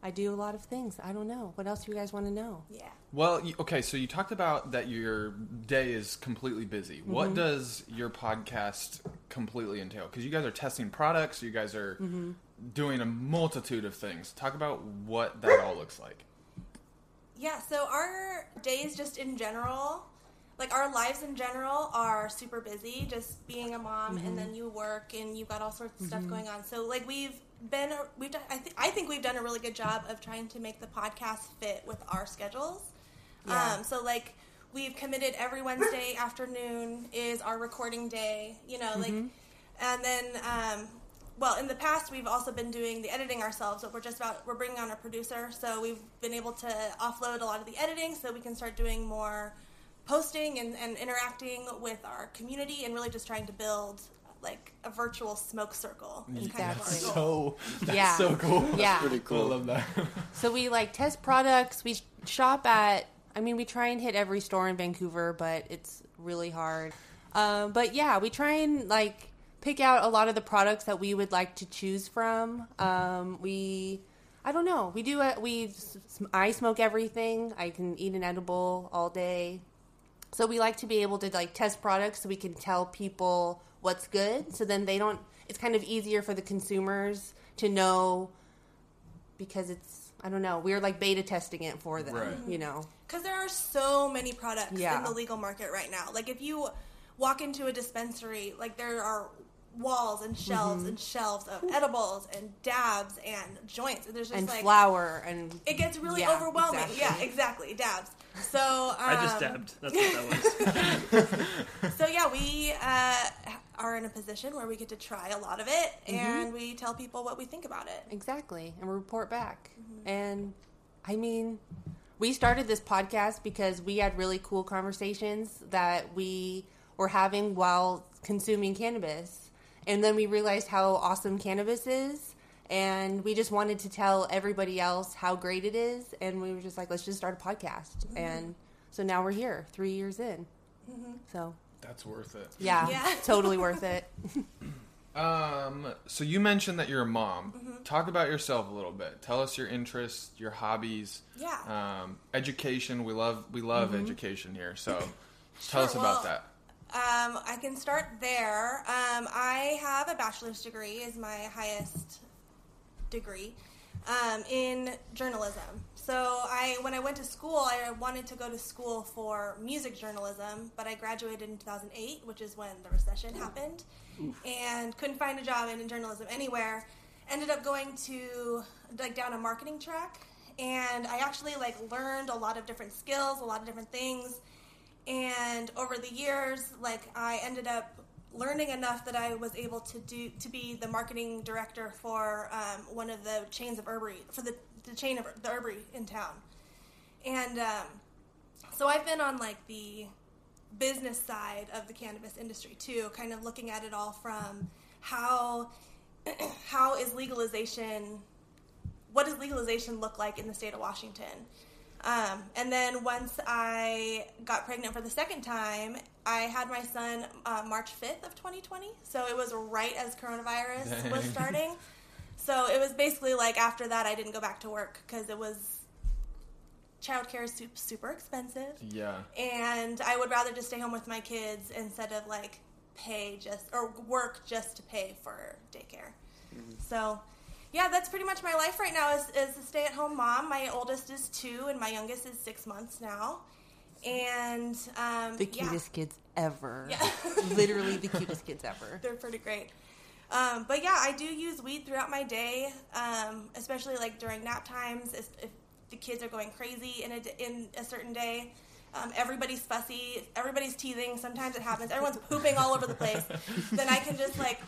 I 0.07 0.11
do 0.11 0.33
a 0.33 0.37
lot 0.37 0.55
of 0.55 0.63
things. 0.63 1.01
I 1.03 1.13
don't 1.13 1.27
know. 1.27 1.51
What 1.57 1.67
else 1.67 1.85
do 1.85 1.91
you 1.91 1.99
guys 1.99 2.13
want 2.13 2.27
to 2.27 2.33
know? 2.33 2.63
Yeah. 2.71 2.87
Well, 3.13 3.45
you, 3.45 3.57
okay, 3.59 3.83
so 3.83 3.97
you 3.97 4.07
talked 4.07 4.31
about 4.31 4.71
that 4.71 4.87
your 4.87 5.31
day 5.67 5.93
is 5.93 6.15
completely 6.15 6.65
busy. 6.65 7.03
What 7.05 7.27
mm-hmm. 7.27 7.35
does 7.35 7.83
your 7.89 8.09
podcast 8.09 9.01
completely 9.31 9.81
entail? 9.81 10.07
Because 10.07 10.25
you 10.25 10.31
guys 10.31 10.45
are 10.45 10.53
testing 10.53 10.91
products, 10.91 11.43
you 11.43 11.51
guys 11.51 11.75
are 11.75 11.95
mm-hmm. 11.95 12.31
doing 12.73 13.01
a 13.01 13.05
multitude 13.05 13.85
of 13.85 13.97
things. 13.97 14.31
Talk 14.35 14.55
about 14.55 14.85
what 14.85 15.43
that 15.43 15.59
all 15.59 15.75
looks 15.75 15.99
like. 15.99 16.25
Yeah, 17.37 17.61
so 17.61 17.89
our 17.91 18.47
days 18.63 18.97
just 18.97 19.19
in 19.19 19.37
general, 19.37 20.05
like 20.57 20.73
our 20.73 20.95
lives 20.95 21.25
in 21.25 21.35
general 21.35 21.91
are 21.93 22.29
super 22.29 22.61
busy 22.61 23.09
just 23.11 23.45
being 23.49 23.75
a 23.75 23.79
mom 23.79 24.19
and 24.19 24.27
mm-hmm. 24.27 24.37
then 24.37 24.55
you 24.55 24.69
work 24.69 25.15
and 25.19 25.37
you've 25.37 25.49
got 25.49 25.63
all 25.63 25.73
sorts 25.73 26.01
of 26.01 26.07
stuff 26.07 26.27
going 26.29 26.47
on. 26.47 26.63
So 26.63 26.87
like 26.87 27.07
we've 27.09 27.35
been 27.71 27.91
we've 28.19 28.31
done 28.31 28.43
I 28.51 28.57
think 28.57 28.75
I 28.79 28.89
think 28.89 29.09
we've 29.09 29.23
done 29.23 29.37
a 29.37 29.43
really 29.43 29.59
good 29.59 29.75
job 29.75 30.05
of 30.09 30.21
trying 30.21 30.49
to 30.49 30.61
make 30.61 30.81
the 30.81 30.87
podcast 30.87 31.47
fit 31.61 31.83
with 31.87 32.03
our 32.09 32.27
schedules. 32.27 32.83
Yeah. 33.47 33.75
Um 33.77 33.85
so 33.85 34.03
like 34.03 34.35
we've 34.73 34.95
committed 34.95 35.35
every 35.39 35.63
Wednesday 35.63 36.15
afternoon 36.19 37.09
is 37.13 37.41
our 37.41 37.59
recording 37.59 38.09
day, 38.09 38.57
you 38.69 38.79
know, 38.79 38.93
like 38.99 39.13
and 39.81 40.05
then 40.05 40.25
um 40.45 40.89
well, 41.39 41.59
in 41.59 41.69
the 41.69 41.75
past, 41.75 42.11
we've 42.11 42.27
also 42.27 42.51
been 42.51 42.71
doing 42.71 43.03
the 43.03 43.11
editing 43.11 43.43
ourselves, 43.43 43.83
but 43.83 43.93
we're 43.93 44.01
just 44.01 44.17
about 44.17 44.47
we're 44.47 44.55
bringing 44.55 44.79
on 44.79 44.91
a 44.91 44.97
producer, 44.97 45.51
so 45.51 45.81
we've 45.81 45.99
been 46.23 46.33
able 46.33 46.53
to 46.53 46.67
offload 47.01 47.43
a 47.43 47.45
lot 47.45 47.61
of 47.61 47.67
the 47.67 47.77
editing, 47.77 48.15
so 48.15 48.33
we 48.33 48.41
can 48.41 48.57
start 48.57 48.77
doing 48.77 49.07
more 49.07 49.55
posting 50.07 50.61
and, 50.61 50.77
and 50.77 50.97
interacting 50.97 51.67
with 51.81 51.99
our 52.05 52.29
community, 52.29 52.85
and 52.85 52.95
really 52.95 53.11
just 53.11 53.27
trying 53.27 53.45
to 53.47 53.53
build 53.53 54.01
like 54.43 54.73
a 54.85 54.91
virtual 54.91 55.37
smoke 55.37 55.75
circle. 55.75 56.25
Is 56.37 56.49
kind 56.49 56.71
of 56.73 56.77
Exactly. 56.79 57.09
our 57.09 57.15
goal. 57.15 57.59
So 57.71 57.87
that's 57.87 57.97
Yeah. 57.97 58.17
so 58.17 58.37
cool. 58.37 58.65
yeah. 58.77 58.99
Pretty 58.99 59.19
cool. 59.21 59.37
I 59.39 59.41
cool. 59.41 59.49
love 59.51 59.67
that. 59.67 59.85
So 60.33 60.53
we 60.53 60.69
like 60.69 60.93
test 60.93 61.23
products. 61.23 61.83
We 61.85 61.97
shop 62.27 62.67
at. 62.67 63.07
I 63.35 63.41
mean, 63.41 63.57
we 63.57 63.65
try 63.65 63.89
and 63.89 64.01
hit 64.01 64.15
every 64.15 64.41
store 64.41 64.69
in 64.69 64.77
Vancouver, 64.77 65.33
but 65.35 65.65
it's 65.71 66.03
really 66.19 66.51
hard. 66.51 66.93
Um, 67.35 67.73
but 67.73 67.95
yeah, 67.95 68.19
we 68.19 68.31
try 68.31 68.53
and 68.53 68.89
like 68.89 69.29
pick 69.61 69.81
out 69.81 70.05
a 70.05 70.09
lot 70.09 70.29
of 70.29 70.35
the 70.35 70.41
products 70.41 70.85
that 70.85 71.01
we 71.01 71.13
would 71.13 71.33
like 71.33 71.57
to 71.57 71.67
choose 71.67 72.09
from. 72.09 72.67
Um, 72.79 73.39
we, 73.43 74.01
I 74.45 74.53
don't 74.53 74.65
know. 74.65 74.91
We 74.95 75.03
do 75.03 75.21
it. 75.23 75.41
We, 75.43 75.73
I 76.33 76.53
smoke 76.53 76.81
everything. 76.81 77.53
I 77.59 77.71
can 77.71 77.99
eat 77.99 78.15
an 78.15 78.23
edible 78.23 78.89
all 78.93 79.11
day. 79.11 79.61
So 80.33 80.47
we 80.47 80.59
like 80.59 80.77
to 80.79 80.87
be 80.87 81.03
able 81.03 81.19
to 81.19 81.31
like 81.31 81.53
test 81.53 81.83
products 81.83 82.23
so 82.23 82.29
we 82.29 82.37
can 82.37 82.55
tell 82.55 82.87
people 82.87 83.63
what's 83.87 84.09
good. 84.09 84.53
So 84.55 84.65
then 84.65 84.85
they 84.85 84.99
don't. 84.99 85.21
It's 85.49 85.59
kind 85.59 85.77
of 85.77 85.83
easier 85.85 86.21
for 86.23 86.35
the 86.35 86.43
consumers 86.43 87.33
to 87.59 87.69
know 87.69 88.31
because 89.39 89.71
it's 89.71 90.11
I 90.23 90.29
don't 90.29 90.43
know. 90.43 90.59
We're 90.59 90.81
like 90.81 90.99
beta 90.99 91.23
testing 91.23 91.63
it 91.63 91.79
for 91.79 92.03
them. 92.03 92.15
Right. 92.17 92.37
You 92.49 92.59
know. 92.59 92.85
Because 93.07 93.23
there 93.23 93.37
are 93.37 93.49
so 93.49 94.11
many 94.11 94.33
products 94.33 94.73
Yeah. 94.81 94.99
in 94.99 95.05
the 95.05 95.13
legal 95.13 95.37
market 95.37 95.69
right 95.73 95.91
now. 95.91 96.07
Like 96.13 96.29
if 96.29 96.43
you 96.43 96.67
walk 97.17 97.41
into 97.41 97.67
a 97.67 97.73
dispensary, 97.73 98.55
like 98.59 98.77
there 98.77 99.01
are 99.01 99.29
walls 99.79 100.23
and 100.25 100.37
shelves 100.37 100.81
Mm-hmm. 100.81 100.89
and 100.89 100.99
shelves 100.99 101.47
of 101.49 101.63
edibles 101.73 102.27
and 102.37 102.51
dabs 102.65 103.15
and 103.25 103.47
joints. 103.69 104.07
And 104.09 104.17
there's 104.17 104.31
just 104.31 104.39
And 104.41 104.49
like 104.49 104.63
flour 104.63 105.23
and 105.25 105.55
it 105.65 105.75
gets 105.75 105.97
really 105.99 106.23
Yeah, 106.23 106.35
overwhelming. 106.35 106.81
exactly. 106.81 106.99
Yeah, 106.99 107.23
exactly. 107.31 107.75
Dabs. 107.75 108.11
So 108.51 108.59
um, 108.59 108.97
I 108.99 109.15
just 109.23 109.39
dabbed. 109.41 109.75
That's 109.81 109.95
what 109.95 110.15
that 111.13 111.13
was. 111.13 111.93
So 111.99 112.07
yeah, 112.07 112.27
we 112.31 112.73
uh, 112.83 113.15
are 113.79 113.97
in 113.97 114.05
a 114.05 114.09
position 114.09 114.55
where 114.55 114.67
we 114.67 114.77
get 114.77 114.89
to 114.91 114.97
try 114.97 115.29
a 115.31 115.39
lot 115.39 115.61
of 115.61 115.67
it, 115.69 115.93
Mm-hmm. 116.07 116.15
and 116.15 116.53
we 116.53 116.75
tell 116.75 116.95
people 116.95 117.25
what 117.25 117.37
we 117.39 117.45
think 117.45 117.65
about 117.65 117.87
it. 117.87 118.05
exactly, 118.11 118.75
and 118.81 118.89
we 118.89 118.95
report 118.95 119.31
back. 119.31 119.71
Mm-hmm. 119.81 120.09
And 120.09 120.53
I 121.07 121.17
mean, 121.17 121.59
we 122.19 122.33
started 122.33 122.67
this 122.67 122.81
podcast 122.81 123.43
because 123.43 123.83
we 123.83 123.99
had 123.99 124.17
really 124.17 124.41
cool 124.43 124.63
conversations 124.65 125.63
that 125.71 126.15
we 126.15 126.65
were 126.97 127.09
having 127.09 127.55
while 127.55 128.05
consuming 128.23 128.75
cannabis, 128.75 129.51
and 129.87 130.03
then 130.03 130.17
we 130.17 130.27
realized 130.27 130.69
how 130.69 130.95
awesome 130.97 131.39
cannabis 131.39 131.87
is. 131.87 132.33
And 132.69 133.23
we 133.23 133.35
just 133.37 133.53
wanted 133.53 133.79
to 133.81 133.89
tell 133.89 134.27
everybody 134.29 134.81
else 134.81 135.15
how 135.15 135.37
great 135.37 135.65
it 135.65 135.77
is, 135.77 136.05
and 136.21 136.43
we 136.43 136.53
were 136.53 136.61
just 136.61 136.77
like, 136.77 136.91
let's 136.91 137.05
just 137.05 137.17
start 137.19 137.39
a 137.41 137.45
podcast. 137.45 138.07
Mm-hmm. 138.09 138.17
And 138.17 138.55
so 138.91 139.05
now 139.05 139.23
we're 139.23 139.31
here, 139.31 139.67
three 139.73 139.93
years 139.93 140.19
in. 140.19 140.47
Mm-hmm. 140.91 141.13
So 141.33 141.55
That's 141.81 142.05
worth 142.05 142.35
it. 142.35 142.49
yeah, 142.59 142.89
Yeah. 142.89 143.15
totally 143.25 143.57
worth 143.57 143.83
it. 143.83 144.05
Um, 145.15 145.87
so 146.07 146.25
you 146.25 146.41
mentioned 146.41 146.79
that 146.79 146.89
you're 146.89 147.03
a 147.03 147.07
mom. 147.07 147.55
Mm-hmm. 147.57 147.83
Talk 147.85 148.09
about 148.09 148.29
yourself 148.29 148.71
a 148.71 148.75
little 148.75 148.93
bit. 148.93 149.23
Tell 149.23 149.41
us 149.41 149.57
your 149.57 149.67
interests, 149.67 150.31
your 150.37 150.51
hobbies. 150.51 151.23
Yeah. 151.39 151.57
Um, 152.03 152.19
education. 152.35 153.05
We 153.05 153.15
love 153.15 153.45
we 153.53 153.63
love 153.63 153.95
education 153.95 154.55
here. 154.55 154.77
So 154.77 154.99
tell 155.69 155.83
us 155.85 155.93
Sure, 155.93 156.01
about 156.03 156.23
well, 156.23 156.23
that. 156.25 156.45
Um, 156.95 157.39
I 157.47 157.57
can 157.61 157.77
start 157.77 158.09
there. 158.21 158.81
Um, 158.81 159.27
I 159.33 159.79
have 159.81 160.09
a 160.11 160.15
bachelor's 160.15 160.63
degree, 160.63 160.99
is 160.99 161.17
my 161.17 161.49
highest 161.53 162.19
degree 163.11 163.55
um, 164.07 164.43
in 164.51 164.91
journalism. 165.15 165.63
So 165.95 166.15
I, 166.15 166.77
when 166.83 166.95
I 166.95 167.01
went 167.01 167.17
to 167.17 167.25
school, 167.25 167.67
I 167.67 167.91
wanted 167.93 168.27
to 168.29 168.37
go 168.37 168.49
to 168.49 168.59
school 168.59 169.03
for 169.03 169.57
music 169.61 169.99
journalism, 169.99 170.71
but 170.77 170.87
I 170.87 170.95
graduated 170.95 171.49
in 171.49 171.59
2008, 171.59 172.21
which 172.25 172.41
is 172.41 172.57
when 172.57 172.71
the 172.85 172.91
recession 172.91 173.35
happened, 173.35 173.83
and 174.47 174.97
couldn't 174.97 175.19
find 175.19 175.39
a 175.39 175.43
job 175.43 175.69
in 175.69 175.87
journalism 175.89 176.27
anywhere. 176.31 176.87
Ended 177.29 177.51
up 177.51 177.65
going 177.65 177.97
to 178.05 178.63
like 179.01 179.17
down 179.17 179.33
a 179.33 179.39
marketing 179.39 179.81
track, 179.81 180.25
and 180.61 181.09
I 181.09 181.19
actually 181.19 181.57
like 181.57 181.77
learned 181.91 182.31
a 182.31 182.37
lot 182.37 182.57
of 182.57 182.67
different 182.67 182.93
skills, 182.93 183.41
a 183.41 183.45
lot 183.45 183.61
of 183.61 183.67
different 183.67 183.91
things 183.91 184.41
and 185.07 185.71
over 185.77 185.97
the 185.97 186.13
years 186.13 186.73
like 186.81 187.03
i 187.15 187.39
ended 187.43 187.67
up 187.67 188.01
learning 188.37 188.71
enough 188.71 189.05
that 189.05 189.17
I 189.17 189.35
was 189.35 189.55
able 189.57 189.81
to 189.81 189.99
do 190.01 190.31
to 190.41 190.49
be 190.49 190.75
the 190.75 190.89
marketing 190.89 191.43
director 191.43 191.93
for 192.01 192.49
um, 192.53 192.83
one 192.95 193.11
of 193.11 193.25
the 193.25 193.43
chains 193.51 193.79
of 193.79 193.87
herbery 193.87 194.23
for 194.31 194.43
the, 194.43 194.55
the 194.85 194.95
chain 194.95 195.19
of 195.19 195.27
the 195.43 195.49
herbery 195.49 195.79
in 195.95 196.05
town, 196.05 196.35
and 197.25 197.59
um, 197.59 197.87
so 198.73 198.89
I've 198.89 199.07
been 199.07 199.21
on 199.21 199.39
like 199.39 199.57
the 199.67 200.07
business 200.79 201.19
side 201.19 201.67
of 201.75 201.87
the 201.89 201.95
cannabis 201.95 202.37
industry 202.37 202.77
too, 202.79 203.11
kind 203.15 203.33
of 203.33 203.45
looking 203.45 203.71
at 203.71 203.85
it 203.85 203.95
all 203.95 204.13
from 204.13 204.69
how 205.01 205.71
how 206.67 206.97
is 206.97 207.15
legalization 207.15 208.21
what 209.17 209.25
does 209.25 209.39
legalization 209.39 209.99
look 209.99 210.19
like 210.19 210.39
in 210.39 210.47
the 210.47 210.53
state 210.53 210.75
of 210.75 210.81
Washington? 210.81 211.25
Um, 212.05 212.43
and 212.55 212.71
then 212.71 213.03
once 213.03 213.41
I 213.47 214.27
got 214.45 214.67
pregnant 214.67 214.93
for 214.93 215.01
the 215.01 215.09
second 215.09 215.41
time, 215.41 215.97
I 216.27 216.41
had 216.43 216.69
my 216.69 216.83
son 216.83 217.25
uh, 217.47 217.63
March 217.67 217.93
5th 218.01 218.27
of 218.27 218.35
2020. 218.35 218.89
So 219.05 219.27
it 219.27 219.37
was 219.37 219.55
right 219.55 219.95
as 219.97 220.17
coronavirus 220.17 221.11
was 221.11 221.25
starting. 221.25 221.77
So 222.37 222.67
it 222.67 222.79
was 222.79 222.93
basically 222.93 223.35
like 223.35 223.57
after 223.57 223.89
that, 223.89 224.07
I 224.07 224.15
didn't 224.15 224.33
go 224.33 224.41
back 224.41 224.61
to 224.61 224.71
work 224.71 224.99
because 225.07 225.31
it 225.31 225.39
was 225.39 225.77
childcare 227.03 227.45
is 227.45 227.63
super 227.75 228.11
expensive. 228.11 228.75
Yeah. 228.91 229.19
And 229.39 230.01
I 230.01 230.17
would 230.17 230.31
rather 230.31 230.53
just 230.53 230.69
stay 230.69 230.81
home 230.81 230.93
with 230.93 231.07
my 231.07 231.21
kids 231.21 231.71
instead 231.71 232.13
of 232.13 232.27
like 232.27 232.59
pay 232.97 233.39
just 233.41 233.67
or 233.73 233.93
work 234.09 234.45
just 234.45 234.77
to 234.77 234.83
pay 234.83 235.17
for 235.23 235.57
daycare. 235.73 236.11
So, 236.79 237.21
yeah, 237.73 237.89
that's 237.89 238.09
pretty 238.09 238.25
much 238.25 238.43
my 238.43 238.55
life 238.55 238.81
right 238.81 238.95
now 238.95 239.15
is, 239.15 239.29
is 239.31 239.57
a 239.59 239.63
stay 239.63 239.85
at 239.85 239.93
home 239.93 240.17
mom. 240.17 240.49
My 240.49 240.71
oldest 240.73 241.11
is 241.11 241.29
two 241.29 241.67
and 241.69 241.79
my 241.79 241.91
youngest 241.91 242.27
is 242.27 242.39
six 242.39 242.67
months 242.67 243.01
now. 243.01 243.41
And 244.05 244.77
um, 244.97 245.37
The 245.37 245.49
yeah, 245.53 245.65
cutest 245.65 245.93
kids 245.93 246.19
ever. 246.37 246.87
Yeah. 246.91 247.11
Literally 247.55 247.97
the 247.97 248.09
cutest 248.09 248.47
kids 248.47 248.65
ever. 248.65 248.99
they're 249.03 249.15
pretty 249.15 249.39
great. 249.39 249.69
Um, 250.31 250.65
but 250.67 250.83
yeah, 250.83 250.97
I 250.99 251.13
do 251.13 251.25
use 251.25 251.63
weed 251.63 251.87
throughout 251.87 252.11
my 252.11 252.25
day, 252.25 252.73
um, 252.95 253.49
especially 253.55 253.95
like 253.97 254.19
during 254.19 254.43
nap 254.43 254.67
times. 254.67 255.15
If, 255.15 255.29
if 255.43 255.51
the 255.91 255.97
kids 255.97 256.23
are 256.23 256.29
going 256.29 256.51
crazy 256.57 257.05
in 257.05 257.13
a, 257.13 257.45
in 257.45 257.69
a 257.79 257.85
certain 257.85 258.13
day, 258.13 258.53
um, 258.95 259.13
everybody's 259.17 259.61
fussy, 259.61 260.25
everybody's 260.35 260.75
teething. 260.75 261.17
Sometimes 261.19 261.57
it 261.57 261.63
happens. 261.63 261.91
Everyone's 261.91 262.19
pooping 262.29 262.57
all 262.57 262.75
over 262.75 262.87
the 262.87 262.95
place. 262.95 263.23
then 263.73 263.89
I 263.89 263.97
can 263.97 264.17
just 264.17 264.39
like 264.39 264.61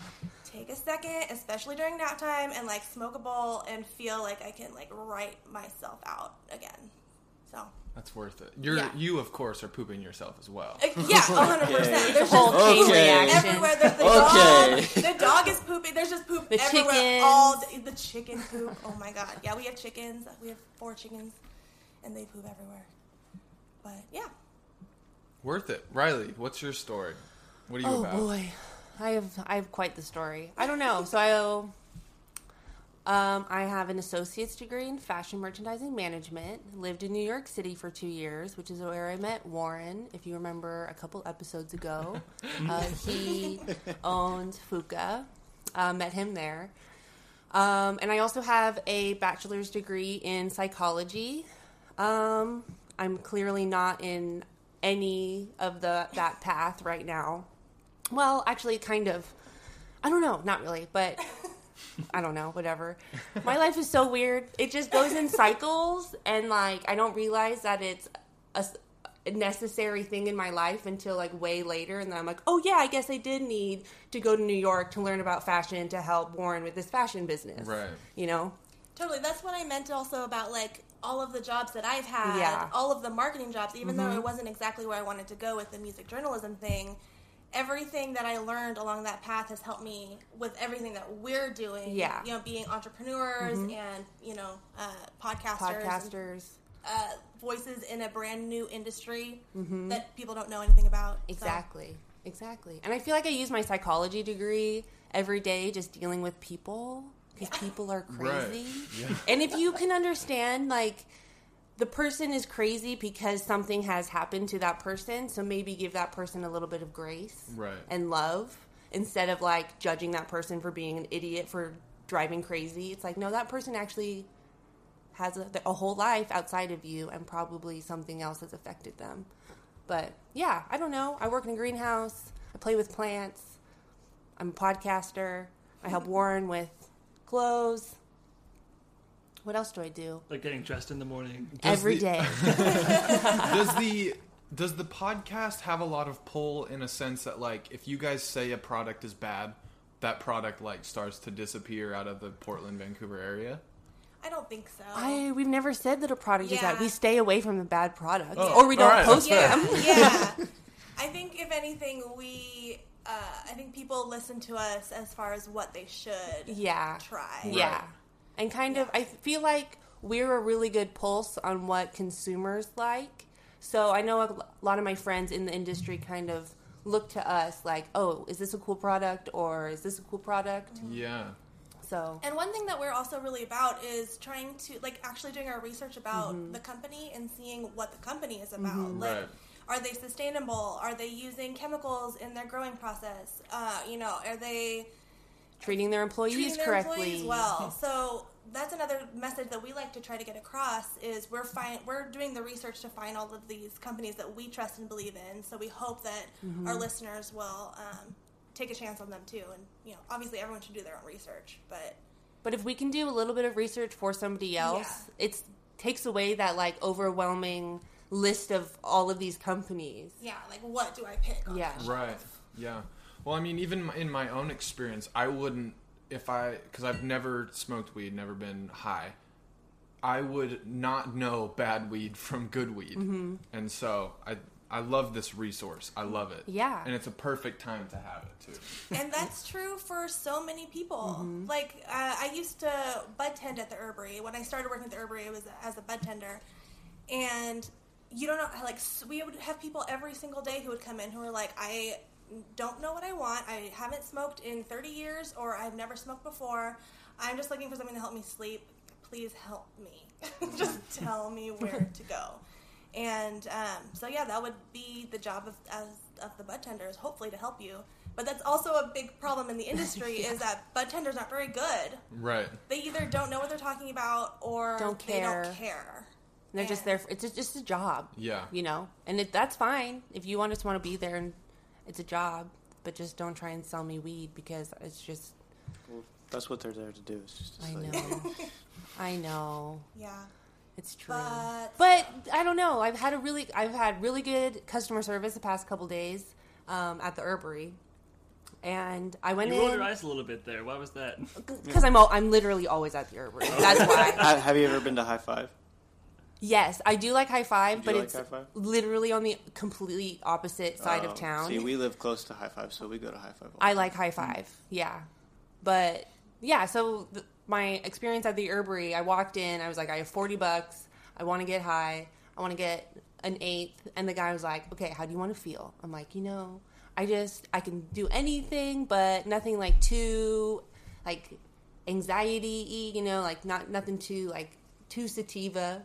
take 0.44 0.70
a 0.70 0.76
second, 0.76 1.25
especially 1.30 1.76
during 1.76 1.97
nap 1.99 2.18
time, 2.18 2.50
and 2.54 2.66
like 2.66 2.82
smoke 2.85 3.14
a 3.14 3.18
bowl 3.18 3.64
and 3.68 3.87
feel 3.87 4.23
like 4.23 4.44
I 4.44 4.50
can 4.50 4.75
like 4.75 4.90
write 4.92 5.37
myself 5.50 5.99
out 6.06 6.35
again. 6.52 6.90
So 7.50 7.62
That's 7.99 8.14
worth 8.14 8.40
it. 8.43 8.52
You're 8.62 8.76
Yeah. 8.76 8.90
you 8.95 9.19
of 9.19 9.33
course 9.33 9.64
are 9.64 9.69
pooping 9.69 10.00
yourself 10.00 10.37
as 10.38 10.49
well. 10.49 10.78
uh, 10.81 10.87
yeah, 11.09 11.19
hundred 11.23 11.67
percent. 11.76 12.14
There's 12.14 12.31
Whole 12.31 12.52
just 12.52 12.64
chain 12.67 12.85
Okay. 12.85 12.93
reaction. 13.09 13.37
everywhere. 13.49 13.75
There's 13.76 13.97
the 13.97 14.05
Okay. 14.05 15.02
dog. 15.02 15.19
The 15.19 15.19
dog 15.19 15.49
is 15.49 15.59
pooping. 15.67 15.95
There's 15.95 16.11
just 16.11 16.28
poop 16.28 16.49
The 16.49 16.61
everywhere. 16.62 16.93
chickens. 16.93 17.23
All 17.25 17.61
day. 17.61 17.78
the 17.78 17.90
chicken 17.97 18.40
poop. 18.52 18.76
Oh 18.85 18.95
my 19.00 19.11
god. 19.11 19.33
Yeah, 19.43 19.57
we 19.57 19.64
have 19.64 19.75
chickens. 19.75 20.28
We 20.40 20.47
have 20.50 20.59
four 20.76 20.95
chickens, 20.95 21.33
and 22.05 22.17
they 22.17 22.25
poop 22.26 22.45
everywhere. 22.49 22.87
But 23.83 24.05
yeah, 24.12 24.28
Worth 25.43 25.69
it. 25.69 25.85
Riley, 25.93 26.35
what's 26.37 26.62
your 26.62 26.73
story? 26.73 27.14
What 27.67 27.78
are 27.78 27.81
you 27.81 27.88
Oh 27.97 28.00
about? 28.05 28.17
boy, 28.17 28.52
I 29.00 29.11
have 29.11 29.25
I 29.45 29.57
have 29.57 29.73
quite 29.73 29.97
the 29.97 30.02
story. 30.02 30.52
I 30.57 30.69
don't 30.69 30.78
know. 30.78 31.02
So 31.02 31.19
I 31.19 31.33
um, 33.08 33.46
I 33.48 33.62
have 33.62 33.88
an 33.88 33.98
associate's 33.98 34.54
degree 34.54 34.86
in 34.86 34.98
fashion 34.98 35.38
merchandising 35.38 35.96
management. 35.96 36.78
Lived 36.78 37.02
in 37.02 37.10
New 37.10 37.24
York 37.24 37.48
City 37.48 37.74
for 37.74 37.90
two 37.90 38.06
years, 38.06 38.58
which 38.58 38.70
is 38.70 38.80
where 38.80 39.08
I 39.08 39.16
met 39.16 39.46
Warren. 39.46 40.08
If 40.12 40.26
you 40.26 40.34
remember 40.34 40.84
a 40.90 40.94
couple 40.94 41.22
episodes 41.24 41.72
ago, 41.72 42.20
uh, 42.68 42.84
he 43.06 43.60
owned 44.04 44.58
Fuka. 44.70 45.24
Uh, 45.74 45.92
met 45.94 46.12
him 46.12 46.34
there. 46.34 46.68
Um, 47.52 47.98
and 48.02 48.12
I 48.12 48.18
also 48.18 48.42
have 48.42 48.78
a 48.86 49.14
bachelor's 49.14 49.70
degree 49.70 50.16
in 50.16 50.50
psychology. 50.50 51.46
Um, 51.96 52.62
I'm 52.98 53.16
clearly 53.16 53.64
not 53.64 54.04
in 54.04 54.44
any 54.82 55.48
of 55.58 55.80
the 55.80 56.08
that 56.12 56.42
path 56.42 56.82
right 56.82 57.06
now. 57.06 57.46
Well, 58.12 58.44
actually, 58.46 58.76
kind 58.76 59.08
of. 59.08 59.26
I 60.04 60.10
don't 60.10 60.20
know, 60.20 60.42
not 60.44 60.62
really, 60.62 60.88
but 60.92 61.18
I 62.12 62.20
don't 62.20 62.35
know, 62.35 62.50
whatever. 62.50 62.97
My 63.44 63.56
life 63.56 63.76
is 63.76 63.88
so 63.88 64.08
weird. 64.08 64.49
It 64.58 64.70
just 64.70 64.90
goes 64.90 65.12
in 65.12 65.28
cycles, 65.28 66.14
and 66.25 66.49
like 66.49 66.82
I 66.88 66.94
don't 66.94 67.14
realize 67.14 67.62
that 67.62 67.82
it's 67.82 68.08
a 68.54 68.64
necessary 69.30 70.02
thing 70.02 70.26
in 70.26 70.37
my 70.37 70.50
life 70.50 70.87
until 70.87 71.16
like 71.16 71.38
way 71.40 71.62
later, 71.62 72.00
and 72.00 72.11
then 72.11 72.18
I'm 72.18 72.26
like, 72.26 72.40
oh 72.47 72.61
yeah, 72.64 72.76
I 72.76 72.87
guess 72.87 73.11
I 73.11 73.16
did 73.16 73.42
need 73.42 73.85
to 74.11 74.20
go 74.20 74.37
to 74.37 74.42
New 74.42 74.56
York 74.56 74.90
to 74.92 75.00
learn 75.00 75.20
about 75.20 75.44
fashion 75.44 75.88
to 75.90 76.00
help 76.00 76.37
Warren 76.37 76.62
with 76.62 76.75
his 76.75 76.87
fashion 76.87 77.26
business. 77.26 77.66
Right. 77.66 77.90
You 78.16 78.26
know. 78.26 78.52
totally. 78.94 79.18
That's 79.20 79.42
what 79.44 79.54
I 79.54 79.64
meant 79.64 79.90
also 79.90 80.25
about 80.25 80.50
like 80.50 80.82
all 81.02 81.23
of 81.23 81.32
the 81.32 81.40
jobs 81.40 81.73
that 81.73 81.85
I've 81.85 82.04
had, 82.04 82.38
Yeah. 82.38 82.68
all 82.73 82.90
of 82.90 83.02
the 83.02 83.11
marketing 83.11 83.52
jobs, 83.52 83.76
even 83.76 83.97
though 83.97 84.04
mm-hmm. 84.04 84.16
it 84.16 84.23
wasn't 84.23 84.49
exactly 84.49 84.87
where 84.87 84.99
I 84.99 85.02
wanted 85.02 85.28
to 85.28 85.35
go 85.37 85.56
with 85.56 85.70
the 85.70 85.78
music 85.78 86.08
journalism 86.08 86.56
thing. 86.56 86.97
Everything 87.55 88.12
that 88.14 88.25
I 88.26 88.38
learned 88.38 88.76
along 88.78 89.05
that 89.05 89.23
path 89.23 89.49
has 89.49 89.61
helped 89.62 89.83
me 89.83 90.19
with 90.38 90.57
everything 90.61 90.93
that 90.95 91.11
we're 91.17 91.50
doing. 91.50 91.95
Yeah. 91.95 92.21
you 92.25 92.33
know, 92.33 92.40
being 92.45 92.67
entrepreneurs 92.67 93.59
and 93.59 94.05
you 94.23 94.35
know, 94.35 94.59
uh, 94.78 94.93
podcasters, 95.23 95.81
and 95.81 95.85
Podcasters. 95.88 96.45
uh, 96.85 97.12
voices 97.40 97.83
in 97.85 98.02
a 98.02 98.09
brand 98.09 98.49
new 98.49 98.69
industry 98.71 99.40
that 99.88 100.14
people 100.17 100.35
don't 100.35 100.50
know 100.50 100.61
anything 100.61 100.87
about. 100.87 101.17
So- 101.17 101.23
Exactly. 101.28 101.97
Exactly. 102.25 102.81
And 102.85 102.93
I 102.93 102.99
feel 102.99 103.14
like 103.14 103.25
I 103.26 103.31
use 103.31 103.50
my 103.50 103.62
psychology 103.62 104.23
degree 104.23 104.85
every 105.14 105.40
day 105.40 105.71
just 105.71 105.93
dealing 105.99 106.21
with 106.21 106.38
people 106.40 107.05
because 107.38 107.57
people 107.59 107.90
are 107.90 108.05
Right. 108.11 108.47
crazy. 108.49 108.67
Yeah. 109.00 109.09
And 109.28 109.40
if 109.40 109.52
you 109.57 109.73
can 109.73 109.90
understand, 109.93 110.69
like, 110.69 111.07
the 111.78 111.87
person 111.87 112.32
is 112.32 112.44
crazy 112.44 112.94
because 112.97 113.42
something 113.42 113.82
has 113.85 114.08
happened 114.08 114.49
to 114.50 114.58
that 114.58 114.80
person, 114.80 115.28
so 115.28 115.42
maybe 115.42 115.75
give 115.76 115.92
that 115.92 116.12
person 116.12 116.44
a 116.44 116.50
little 116.50 116.68
bit 116.68 116.82
of 116.82 116.92
grace 116.92 117.50
Right. 117.56 117.78
and 117.88 118.11
love 118.11 118.56
instead 118.92 119.28
of 119.28 119.40
like 119.40 119.78
judging 119.78 120.11
that 120.12 120.28
person 120.28 120.61
for 120.61 120.70
being 120.70 120.99
an 120.99 121.06
idiot 121.11 121.49
for 121.49 121.75
driving 122.08 122.42
crazy. 122.42 122.90
It's 122.90 123.04
like, 123.04 123.16
no, 123.16 123.30
that 123.30 123.49
person 123.49 123.76
actually 123.76 124.26
has 125.12 125.37
a, 125.37 125.47
a 125.66 125.73
whole 125.73 125.94
life 125.94 126.28
outside 126.30 126.70
of 126.73 126.85
you, 126.85 127.08
and 127.11 127.26
probably 127.26 127.80
something 127.80 128.23
else 128.23 128.40
has 128.40 128.52
affected 128.52 128.97
them. 128.99 129.25
But 129.87 130.12
yeah, 130.35 130.62
I 130.70 130.78
don't 130.78 130.90
know. 130.90 131.16
I 131.20 131.28
work 131.28 131.44
in 131.44 131.50
a 131.52 131.56
greenhouse. 131.56 132.32
I 132.54 132.58
play 132.58 132.76
with 132.76 132.92
plants. 132.92 133.42
I'm 134.38 134.49
a 134.50 134.52
podcaster. 134.52 135.47
I 135.85 135.88
help 135.88 136.06
Warren 136.06 136.49
with 136.49 136.70
clothes. 137.26 137.94
What 139.45 139.57
else 139.57 139.73
do 139.73 139.80
I 139.80 139.88
do? 139.88 140.21
Like 140.28 140.42
getting 140.42 140.62
dressed 140.62 140.90
in 140.90 140.99
the 140.99 141.04
morning. 141.04 141.49
Does 141.62 141.78
Every 141.78 141.95
the- 141.97 142.00
day. 142.00 142.26
does 143.54 143.75
the 143.76 144.14
does 144.54 144.76
the 144.76 144.85
podcast 144.85 145.61
have 145.61 145.80
a 145.80 145.85
lot 145.85 146.09
of 146.09 146.25
pull 146.25 146.64
in 146.66 146.83
a 146.83 146.88
sense 146.88 147.25
that 147.25 147.38
like 147.40 147.66
if 147.71 147.87
you 147.88 147.97
guys 147.99 148.23
say 148.23 148.50
a 148.52 148.59
product 148.59 149.04
is 149.04 149.14
bad, 149.14 149.54
that 150.00 150.21
product 150.21 150.61
like 150.61 150.85
starts 150.85 151.18
to 151.21 151.30
disappear 151.30 151.95
out 151.95 152.07
of 152.07 152.21
the 152.21 152.30
Portland, 152.30 152.78
Vancouver 152.78 153.18
area? 153.21 153.61
I 154.25 154.30
don't 154.30 154.49
think 154.49 154.68
so. 154.76 154.85
I 154.95 155.33
we've 155.33 155.47
never 155.47 155.73
said 155.73 156.00
that 156.00 156.11
a 156.11 156.16
product 156.16 156.50
is 156.52 156.61
bad. 156.61 156.80
We 156.80 156.88
stay 156.88 157.18
away 157.18 157.40
from 157.40 157.59
the 157.59 157.64
bad 157.64 157.95
products, 157.95 158.35
Oh, 158.37 158.61
or 158.62 158.68
we 158.68 158.76
don't 158.76 158.87
all 158.90 158.97
right, 158.97 159.07
post 159.07 159.28
that's 159.28 159.71
them. 159.73 159.85
yeah. 159.85 160.47
I 160.99 161.07
think 161.07 161.40
if 161.40 161.52
anything, 161.52 162.02
we, 162.16 162.80
uh, 163.07 163.11
I 163.49 163.52
think 163.54 163.73
people 163.73 164.09
listen 164.09 164.40
to 164.40 164.57
us 164.57 164.90
as 164.90 165.14
far 165.14 165.33
as 165.33 165.49
what 165.49 165.73
they 165.73 165.87
should 165.88 166.12
Yeah. 166.47 166.99
try. 167.00 167.49
Yeah. 167.49 167.83
And 168.38 168.50
kind 168.50 168.76
of, 168.76 168.88
I 168.95 169.02
feel 169.02 169.42
like 169.42 169.78
we're 170.00 170.33
a 170.33 170.40
really 170.40 170.68
good 170.68 170.95
pulse 170.95 171.38
on 171.38 171.66
what 171.66 171.92
consumers 171.92 172.68
like. 172.76 173.26
So 173.61 173.90
I 173.92 174.00
know 174.02 174.21
a 174.23 174.37
lot 174.62 174.78
of 174.78 174.85
my 174.85 174.95
friends 174.95 175.33
in 175.33 175.45
the 175.45 175.52
industry 175.52 175.99
kind 175.99 176.30
of 176.30 176.54
look 176.85 177.09
to 177.11 177.30
us 177.30 177.64
like, 177.64 177.87
oh, 177.97 178.25
is 178.28 178.38
this 178.38 178.54
a 178.54 178.59
cool 178.59 178.76
product 178.76 179.28
or 179.33 179.68
is 179.68 179.80
this 179.80 179.99
a 179.99 180.02
cool 180.02 180.21
product? 180.21 180.78
Yeah. 180.88 181.25
So, 181.88 182.21
And 182.23 182.37
one 182.37 182.52
thing 182.52 182.66
that 182.66 182.78
we're 182.78 182.92
also 182.92 183.18
really 183.18 183.42
about 183.45 183.83
is 183.83 184.18
trying 184.18 184.54
to, 184.66 184.75
like, 184.83 185.00
actually 185.02 185.33
doing 185.33 185.49
our 185.49 185.59
research 185.61 185.97
about 185.97 186.52
the 186.52 186.59
company 186.59 187.11
and 187.14 187.30
seeing 187.37 187.62
what 187.75 187.92
the 187.92 187.99
company 187.99 188.37
is 188.37 188.52
about. 188.52 188.76
Like, 188.76 189.16
Right. 189.21 189.28
are 189.68 189.80
they 189.80 189.95
sustainable? 189.95 190.78
Are 190.83 190.95
they 190.95 191.07
using 191.07 191.54
chemicals 191.54 192.16
in 192.16 192.35
their 192.35 192.45
growing 192.47 192.76
process? 192.76 193.42
Uh, 193.50 193.80
you 193.88 193.97
know, 193.97 194.18
are 194.26 194.37
they 194.37 194.87
treating 195.60 195.90
their 195.90 196.02
employees 196.02 196.34
treating 196.34 196.56
their 196.56 196.66
correctly. 196.66 196.92
employees 197.14 197.24
well. 197.24 197.70
So 197.80 198.26
that's 198.52 198.72
another 198.72 199.00
message 199.14 199.50
that 199.50 199.62
we 199.62 199.72
like 199.74 199.92
to 199.92 200.00
try 200.00 200.16
to 200.16 200.24
get 200.24 200.36
across 200.36 200.86
is 201.02 201.30
we're 201.30 201.44
find, 201.44 201.78
we're 201.84 202.08
doing 202.10 202.32
the 202.32 202.42
research 202.42 202.80
to 202.80 202.88
find 202.88 203.16
all 203.16 203.32
of 203.34 203.46
these 203.46 203.76
companies 203.78 204.14
that 204.14 204.34
we 204.34 204.48
trust 204.48 204.78
and 204.78 204.88
believe 204.88 205.14
in. 205.32 205.42
So 205.42 205.56
we 205.58 205.68
hope 205.68 206.02
that 206.04 206.26
Mm-hmm. 206.44 206.66
our 206.66 206.74
listeners 206.74 207.32
will 207.34 207.74
um, 207.76 208.14
take 208.54 208.70
a 208.70 208.74
chance 208.74 209.00
on 209.02 209.10
them 209.10 209.20
too. 209.26 209.42
And 209.52 209.62
you 209.84 209.92
know, 209.92 209.98
obviously 210.10 210.38
everyone 210.38 210.62
should 210.62 210.74
do 210.74 210.82
their 210.82 210.96
own 210.96 211.04
research, 211.06 211.58
but 211.68 211.96
But 212.42 212.54
if 212.54 212.64
we 212.64 212.74
can 212.74 212.90
do 212.90 213.08
a 213.08 213.12
little 213.12 213.34
bit 213.34 213.44
of 213.44 213.56
research 213.56 213.92
for 213.94 214.12
somebody 214.14 214.56
else, 214.56 215.02
it 215.18 215.42
takes 215.76 216.06
away 216.06 216.34
that 216.34 216.56
like 216.56 216.82
overwhelming 216.82 217.80
list 218.10 218.50
of 218.50 218.74
all 218.82 219.10
of 219.10 219.18
these 219.18 219.36
companies. 219.36 220.10
yeah, 220.22 220.34
like 220.48 220.60
what 220.60 220.94
do 220.94 221.04
I 221.04 221.16
pick? 221.16 221.42
On 221.46 221.56
Yeah. 221.58 221.72
that? 221.78 221.86
Right. 221.86 222.16
Yeah. 222.56 222.80
Well, 223.28 223.37
I 223.37 223.40
mean, 223.40 223.58
even 223.58 223.90
in 223.94 224.08
my 224.11 224.30
own 224.30 224.50
experience, 224.50 225.11
I 225.14 225.28
wouldn't 225.28 225.75
if 226.08 226.30
I 226.30 226.52
because 226.70 226.82
I've 226.82 227.02
never 227.02 227.50
smoked 227.52 227.94
weed, 227.94 228.14
never 228.14 228.32
been 228.32 228.70
high. 228.73 229.12
I 230.02 230.23
would 230.23 230.66
not 230.66 231.14
know 231.14 231.52
bad 231.54 231.90
weed 231.90 232.16
from 232.16 232.47
good 232.47 232.75
weed, 232.75 232.97
Mm-hmm. 232.97 233.35
and 233.52 233.70
so 233.70 234.12
I 234.26 234.38
I 234.70 234.80
love 234.80 235.12
this 235.12 235.35
resource. 235.35 235.92
I 235.94 236.04
love 236.04 236.32
it. 236.32 236.44
Yeah. 236.47 236.82
and 236.87 236.94
it's 236.94 237.06
a 237.06 237.11
perfect 237.11 237.61
time 237.61 237.87
to 237.90 237.97
have 237.97 238.23
it 238.23 238.47
too. 238.47 238.94
and 238.97 239.12
that's 239.12 239.47
true 239.47 239.76
for 239.76 240.08
so 240.08 240.42
many 240.42 240.64
people. 240.64 241.16
Mm-hmm. 241.20 241.49
Like 241.49 241.85
uh, 241.87 242.16
I 242.18 242.30
used 242.35 242.61
to 242.61 242.73
bud 243.18 243.37
tend 243.37 243.58
at 243.58 243.68
the 243.68 243.76
herbery. 243.76 244.23
When 244.23 244.37
I 244.37 244.40
started 244.42 244.70
working 244.70 244.85
at 244.87 244.90
the 244.90 244.97
herbery, 244.97 245.25
it 245.26 245.32
was 245.32 245.42
as 245.62 245.76
a 245.76 245.82
bud 245.82 246.00
tender, 246.00 246.40
and 247.12 247.68
you 248.11 248.26
don't 248.26 248.38
know 248.38 248.49
like 248.64 248.78
we 249.06 249.23
would 249.23 249.37
have 249.37 249.61
people 249.61 249.85
every 249.87 250.14
single 250.14 250.40
day 250.40 250.62
who 250.64 250.70
would 250.70 250.80
come 250.80 250.99
in 250.99 251.11
who 251.11 251.18
were 251.18 251.30
like, 251.30 251.50
I 251.58 251.99
don't 252.56 252.80
know 252.80 252.92
what 252.92 253.04
I 253.04 253.12
want. 253.12 253.42
I 253.49 253.70
haven't 253.75 254.04
smoked 254.04 254.40
in 254.40 254.64
30 254.64 254.88
years, 254.88 255.35
or 255.37 255.56
I've 255.56 255.75
never 255.75 255.97
smoked 255.97 256.25
before. 256.25 256.78
I'm 257.18 257.37
just 257.37 257.50
looking 257.50 257.70
for 257.70 257.76
something 257.76 257.94
to 257.94 258.00
help 258.00 258.14
me 258.14 258.23
sleep. 258.23 258.62
Please 259.02 259.32
help 259.32 259.66
me. 259.78 260.06
just 260.58 260.78
tell 260.99 261.30
me 261.30 261.49
where 261.50 261.88
to 261.92 262.02
go. 262.04 262.32
And 262.94 263.47
um, 263.49 263.82
so, 263.92 264.08
yeah, 264.08 264.25
that 264.25 264.42
would 264.42 264.54
be 264.73 265.08
the 265.11 265.18
job 265.18 265.47
of, 265.47 265.54
as, 265.70 265.88
of 266.23 266.37
the 266.37 266.44
bud 266.44 266.62
tenders, 266.62 266.97
hopefully 266.97 267.30
to 267.30 267.37
help 267.37 267.61
you. 267.61 267.78
But 268.16 268.26
that's 268.26 268.42
also 268.42 268.70
a 268.70 268.90
big 268.92 269.18
problem 269.20 269.49
in 269.49 269.56
the 269.56 269.64
industry 269.64 270.12
is 270.16 270.40
that 270.40 270.73
bud 270.75 270.88
tenders 270.88 271.16
aren't 271.16 271.30
very 271.30 271.47
good. 271.49 271.99
Right. 272.11 272.49
They 272.68 272.78
either 272.82 273.06
don't 273.06 273.30
know 273.30 273.38
what 273.38 273.49
they're 273.49 273.58
talking 273.58 273.90
about 273.90 274.37
or 274.40 274.76
Don't 274.78 274.99
they 275.06 275.20
don't 275.20 275.44
care. 275.44 275.54
care. 275.54 276.06
They're 276.54 276.66
just 276.66 276.85
there. 276.85 276.99
For, 276.99 277.11
it's 277.11 277.23
just, 277.23 277.37
just 277.37 277.56
a 277.56 277.62
job. 277.62 278.08
Yeah. 278.16 278.47
You 278.50 278.62
know, 278.62 278.88
and 279.06 279.20
it, 279.20 279.32
that's 279.32 279.54
fine 279.54 280.02
if 280.12 280.26
you 280.26 280.38
want 280.38 280.50
just 280.50 280.64
want 280.64 280.82
to 280.82 280.88
be 280.88 280.97
there 280.97 281.16
and 281.16 281.32
it's 281.88 281.99
a 281.99 282.04
job, 282.04 282.47
but 282.85 282.95
just 282.95 283.16
don't 283.16 283.35
try 283.35 283.50
and 283.50 283.64
sell 283.64 283.83
me 283.83 283.99
weed 283.99 284.30
because 284.35 284.73
it's 284.80 285.00
just. 285.00 285.33
Well, 285.88 286.02
that's 286.30 286.49
what 286.50 286.61
they're 286.61 286.73
there 286.73 286.92
to 286.92 287.00
do. 287.00 287.21
Is 287.25 287.33
just 287.33 287.61
to 287.62 287.66
I 287.68 287.75
know. 287.75 288.35
I 289.00 289.16
know. 289.16 289.80
Yeah. 289.99 290.11
It's 290.76 290.95
true. 290.95 291.14
But- 291.16 291.73
But 291.78 292.07
I 292.33 292.45
don't 292.45 292.57
know. 292.57 292.80
I've 292.80 292.99
had 292.99 293.12
a 293.14 293.18
really 293.18 293.49
I've 293.54 293.73
had 293.75 294.00
really 294.02 294.23
good 294.23 294.64
customer 294.66 295.02
service 295.02 295.35
the 295.35 295.40
past 295.40 295.66
couple 295.66 295.87
days 295.88 296.25
um, 296.68 297.00
at 297.02 297.16
the 297.16 297.23
herbery. 297.23 297.73
And 298.62 299.16
I 299.23 299.35
went 299.35 299.50
You 299.50 299.57
rolled 299.59 299.71
in 299.73 299.78
your 299.78 299.85
eyes 299.85 300.02
a 300.02 300.07
little 300.09 300.25
bit 300.25 300.45
there. 300.45 300.64
Why 300.64 300.76
was 300.78 300.90
that? 300.90 301.18
because 301.64 301.85
I'm 301.85 301.95
al- 301.97 302.09
I'm 302.11 302.30
literally 302.30 302.66
always 302.66 302.95
at 302.97 303.09
the 303.11 303.16
herbery. 303.16 303.47
That's 303.59 303.80
why. 303.80 304.11
Have 304.37 304.57
you 304.57 304.66
ever 304.66 304.80
been 304.80 304.97
to 304.97 305.04
High 305.04 305.18
Five? 305.18 305.49
Yes, 306.40 306.80
I 306.87 306.95
do 306.97 307.12
like 307.12 307.28
high 307.28 307.42
five, 307.42 307.80
Do 307.80 307.87
but 307.87 307.95
like 307.97 308.04
it's 308.04 308.14
Five? 308.18 308.47
literally 308.54 309.11
on 309.12 309.23
the 309.25 309.37
completely 309.54 310.21
opposite 310.23 310.78
side 310.78 311.02
Oh, 311.04 311.09
of 311.11 311.14
town. 311.16 311.49
See, 311.49 311.59
we 311.59 311.76
live 311.76 311.99
close 311.99 312.25
to 312.25 312.35
High 312.35 312.49
Five, 312.49 312.73
so 312.73 312.87
we 312.87 312.99
go 312.99 313.11
to 313.11 313.18
High 313.18 313.33
Five. 313.38 313.50
all 313.54 313.59
I 313.61 313.73
the 313.73 313.78
like 313.78 313.95
high 313.95 314.11
five. 314.12 314.49
Yeah. 314.71 315.00
But 315.64 316.07
yeah, 316.40 316.66
so 316.66 317.09
th- 317.12 317.25
my 317.49 317.80
experience 317.85 318.25
at 318.26 318.37
the 318.37 318.47
herbery, 318.47 318.95
I 318.95 319.00
walked 319.00 319.37
in, 319.37 319.61
I 319.61 319.66
was 319.68 319.76
like, 319.76 319.90
I 319.90 319.97
have 319.97 320.09
40 320.09 320.37
bucks. 320.37 320.85
I 321.16 321.25
want 321.25 321.40
to 321.40 321.47
get 321.47 321.62
high. 321.62 322.07
I 322.37 322.40
want 322.40 322.52
to 322.52 322.57
get 322.57 322.97
an 323.25 323.38
eighth. 323.40 323.88
And 323.97 324.09
the 324.09 324.14
guy 324.14 324.33
was 324.33 324.45
like, 324.45 324.71
okay, 324.73 324.90
how 324.97 325.07
do 325.07 325.12
you 325.12 325.18
want 325.18 325.35
to 325.35 325.40
feel? 325.40 325.75
I'm 325.83 325.90
like, 325.90 326.14
you 326.14 326.21
know, 326.21 326.61
I 326.97 327.07
just, 327.07 327.49
I 327.52 327.59
can 327.59 327.80
do 327.92 328.07
anything, 328.12 328.85
but 328.85 329.26
nothing 329.26 329.59
like 329.59 329.80
too, 329.80 330.62
like, 331.04 331.30
anxiety 331.88 332.92
you 332.95 333.02
know, 333.02 333.23
like, 333.23 333.45
not, 333.45 333.71
nothing 333.71 333.99
too, 333.99 334.28
like, 334.28 334.52
too 334.88 335.09
sativa. 335.09 335.85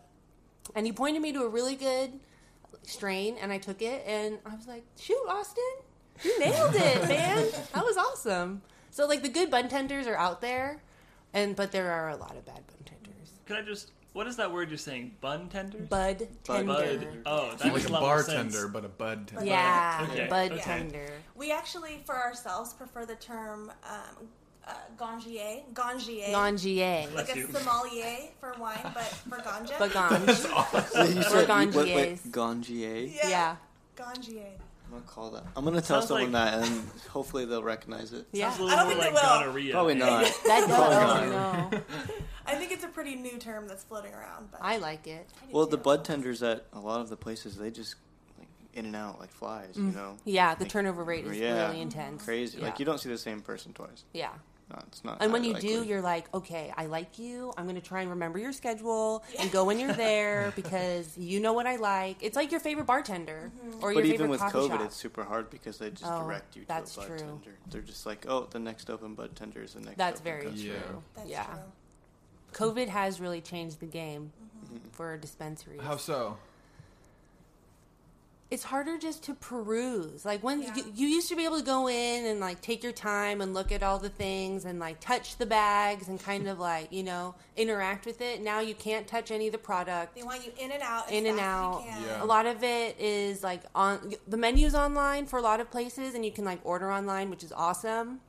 And 0.75 0.86
he 0.86 0.91
pointed 0.91 1.22
me 1.22 1.32
to 1.34 1.43
a 1.43 1.48
really 1.50 1.75
good 1.75 2.20
strain, 2.84 3.38
and 3.41 3.51
I 3.51 3.58
took 3.58 3.82
it, 3.82 4.03
and 4.08 4.39
I 4.46 4.55
was 4.55 4.67
like, 4.67 4.84
shoot, 5.00 5.17
Austin, 5.27 5.63
you 6.24 6.39
nailed 6.39 6.75
it, 6.75 7.01
man. 7.08 7.48
That 7.74 7.84
was 7.86 7.98
awesome. 7.98 8.62
So 8.91 9.08
like 9.08 9.22
the 9.24 9.29
good 9.29 9.50
bud 9.50 9.70
tenders 9.70 10.08
are 10.08 10.15
out 10.15 10.41
there, 10.41 10.82
and 11.34 11.55
but 11.55 11.72
there 11.72 11.91
are 11.91 12.10
a 12.10 12.15
lot 12.15 12.36
of 12.38 12.46
bad 12.46 12.65
bud 12.67 12.86
tenders. 12.86 13.32
Can 13.45 13.56
I 13.58 13.62
just? 13.62 13.91
What 14.13 14.28
is 14.28 14.36
that 14.36 14.52
word 14.52 14.69
you're 14.69 14.78
saying? 14.78 15.15
Bun 15.21 15.49
tenders? 15.49 15.89
Bud 15.89 16.28
Bud 16.45 16.67
tender. 16.67 16.67
Bud. 16.67 17.08
Oh, 17.26 17.56
that 17.58 17.73
like 17.73 17.84
a 17.84 17.88
a 17.88 17.89
lot 17.89 18.02
more 18.04 18.21
sense. 18.21 18.54
bartender, 18.54 18.67
but 18.67 18.86
a 18.86 18.89
bud 18.89 19.28
tender. 19.28 19.45
Yeah, 19.45 20.08
Okay, 20.12 20.28
bud 20.28 20.52
okay. 20.52 20.62
tender. 20.62 21.08
We 21.36 21.52
actually, 21.52 22.04
for 22.06 22.15
ourselves, 22.15 22.73
prefer 22.73 23.08
the 23.08 23.15
term 23.15 23.71
um, 23.89 24.28
uh, 24.67 24.73
ganjier. 24.97 25.63
Ganjier. 25.73 26.30
Ganjier. 26.32 27.04
like 27.15 27.26
Bless 27.26 27.36
a 27.36 27.39
you. 27.39 27.47
sommelier 27.52 28.17
for 28.39 28.54
wine, 28.60 28.80
but 28.93 29.04
for 29.04 29.38
ganja. 29.38 29.78
But 29.80 29.91
ganj. 29.91 30.89
So 30.93 31.04
you 31.04 31.19
Or 31.19 31.23
said- 31.23 31.47
ganjiers. 31.47 31.76
Wait, 31.76 31.95
wait, 31.95 32.32
ganjier? 32.32 33.13
Yeah. 33.28 33.56
Ganjier. 33.95 34.45
I'm 34.86 34.99
gonna 34.99 35.12
call 35.12 35.32
that. 35.32 35.43
I'm 35.56 35.63
gonna 35.65 35.82
tell 35.82 36.02
Sounds 36.02 36.08
someone 36.08 36.32
like- 36.32 36.52
that, 36.52 36.67
and 36.67 36.88
hopefully 37.10 37.45
they'll 37.45 37.63
recognize 37.63 38.13
it. 38.13 38.28
Yeah. 38.32 38.52
Sounds 38.52 38.60
a 38.60 38.63
I 38.63 38.65
little 38.65 38.78
don't 38.78 38.95
more 38.97 39.04
think 39.04 39.13
like 39.15 39.23
they 39.23 39.28
will. 39.30 39.39
gonorrhea. 39.45 39.71
Probably 39.73 39.95
not. 39.95 40.23
That 40.45 40.65
Probably 40.67 41.30
not. 41.32 41.71
no. 41.71 41.80
I 42.45 42.56
think 42.56 42.71
it's 42.73 42.84
a 42.84 42.88
pretty 42.89 43.15
new 43.15 43.38
term 43.38 43.67
that's 43.67 43.84
floating 43.84 44.13
around. 44.13 44.49
But 44.52 44.60
I 44.62 44.78
like 44.78 45.08
it. 45.08 45.28
I 45.41 45.45
do 45.47 45.52
Well, 45.56 45.65
the 45.65 45.78
too. 45.78 45.84
bud 45.84 46.04
tenders 46.06 46.43
at 46.43 46.65
a 46.73 46.80
lot 46.80 46.99
of 47.02 47.10
the 47.10 47.15
places 47.15 47.56
they 47.58 47.71
just 47.71 47.95
like 48.38 48.47
in 48.73 48.86
and 48.86 48.95
out 48.95 49.19
like 49.19 49.32
flies. 49.32 49.73
You 49.78 49.84
know, 49.84 50.17
Yeah, 50.26 50.54
the 50.54 50.65
Like, 50.65 50.71
turnover 50.71 51.04
rate 51.04 51.26
is 51.26 51.38
yeah. 51.39 51.67
really 51.67 51.82
intense. 51.82 52.23
crazy. 52.23 52.58
Yeah. 52.60 52.65
Like 52.65 52.80
you 52.80 52.86
don't 52.86 52.99
see 52.99 53.10
the 53.10 53.17
same 53.17 53.41
person 53.41 53.73
twice. 53.73 54.04
Yeah. 54.13 54.30
No, 54.69 54.80
it's 54.88 55.04
not. 55.04 55.17
And 55.21 55.32
when 55.34 55.43
highly 55.43 55.56
you 55.67 55.82
do, 55.82 55.84
you're 55.84 56.02
like, 56.02 56.34
okay, 56.34 56.73
I 56.76 56.86
like 56.86 57.19
you. 57.19 57.54
I'm 57.58 57.65
going 57.65 57.76
to 57.76 57.82
try 57.82 58.02
and 58.02 58.10
remember 58.10 58.39
your 58.39 58.54
schedule 58.54 59.23
and 59.39 59.52
go 59.52 59.65
when 59.65 59.80
you're 59.80 59.93
there 59.93 60.52
because 60.56 61.17
you 61.17 61.39
know 61.39 61.54
what 61.54 61.67
I 61.67 61.76
like. 61.76 62.17
It's 62.21 62.36
like 62.36 62.52
your 62.52 62.60
favorite 62.60 62.86
bartender 62.86 63.52
mm-hmm. 63.56 63.84
or 63.84 63.91
your 63.91 64.02
favorite 64.02 64.04
But 64.04 64.13
even 64.13 64.30
with 64.30 64.41
COVID, 64.41 64.69
shop. 64.69 64.82
it's 64.82 64.95
super 64.95 65.23
hard 65.23 65.49
because 65.49 65.78
they 65.78 65.89
just 65.89 66.06
Oh, 66.06 66.23
direct 66.23 66.56
you 66.56 66.63
to 66.63 66.67
that's 66.67 66.95
a 66.95 67.02
bud 67.02 67.08
true. 67.08 67.17
tender. 67.17 67.56
They're 67.69 67.82
just 67.82 68.06
like, 68.06 68.26
oh, 68.28 68.47
the 68.49 68.60
next 68.60 68.89
open 68.89 69.13
bud 69.15 69.36
tender 69.36 69.62
is 69.62 69.73
the 69.73 69.82
next. 69.82 69.97
That's 69.97 70.21
open 70.21 70.32
very 70.32 70.45
customer. 70.45 70.73
Yeah. 70.73 70.80
true. 70.82 71.04
That's 71.15 71.30
yeah. 71.30 71.45
true. 71.45 71.60
COVID 72.54 72.88
has 72.88 73.19
really 73.19 73.41
changed 73.41 73.80
the 73.80 73.86
game 73.86 74.32
mm-hmm. 74.65 74.78
for 74.91 75.17
dispensaries. 75.17 75.82
How 75.82 75.97
so? 75.97 76.38
It's 78.53 78.63
harder 78.63 78.99
just 78.99 79.23
to 79.23 79.33
peruse. 79.33 80.23
Like 80.23 80.43
when 80.43 80.61
Yeah. 80.61 80.75
you, 80.75 80.83
you 80.93 81.07
used 81.07 81.27
to 81.29 81.35
be 81.35 81.43
able 81.43 81.57
to 81.57 81.65
go 81.65 81.87
in 81.89 82.25
and 82.25 82.39
like 82.39 82.61
take 82.61 82.83
your 82.83 82.91
time 82.91 83.41
and 83.41 83.51
look 83.55 83.71
at 83.71 83.81
all 83.81 83.97
the 83.97 84.09
things 84.09 84.63
and 84.65 84.77
like 84.79 84.99
touch 84.99 85.37
the 85.37 85.47
bags 85.47 86.07
and 86.07 86.19
kind 86.19 86.47
of 86.47 86.59
like 86.59 86.91
you 86.93 87.01
know 87.01 87.33
interact 87.57 88.05
with 88.05 88.21
it. 88.21 88.43
Now 88.43 88.59
you 88.59 88.75
can't 88.75 89.07
touch 89.07 89.31
any 89.31 89.47
of 89.47 89.53
the 89.53 89.57
product. 89.57 90.15
They 90.15 90.21
want 90.21 90.45
you 90.45 90.51
in 90.63 90.71
and 90.71 90.83
out. 90.83 91.11
In 91.11 91.25
and 91.25 91.39
out. 91.39 91.79
As 91.79 91.85
you 91.85 91.91
can. 91.91 92.01
Yeah. 92.03 92.23
A 92.23 92.25
lot 92.25 92.45
of 92.45 92.63
it 92.63 92.99
is 92.99 93.43
like 93.43 93.61
on 93.73 94.13
the 94.27 94.37
menus 94.37 94.75
online 94.75 95.25
for 95.25 95.39
a 95.39 95.41
lot 95.41 95.59
of 95.59 95.71
places, 95.71 96.13
and 96.13 96.23
you 96.23 96.31
can 96.31 96.45
like 96.45 96.59
order 96.63 96.91
online, 96.91 97.31
which 97.31 97.43
is 97.43 97.51
awesome. 97.51 98.19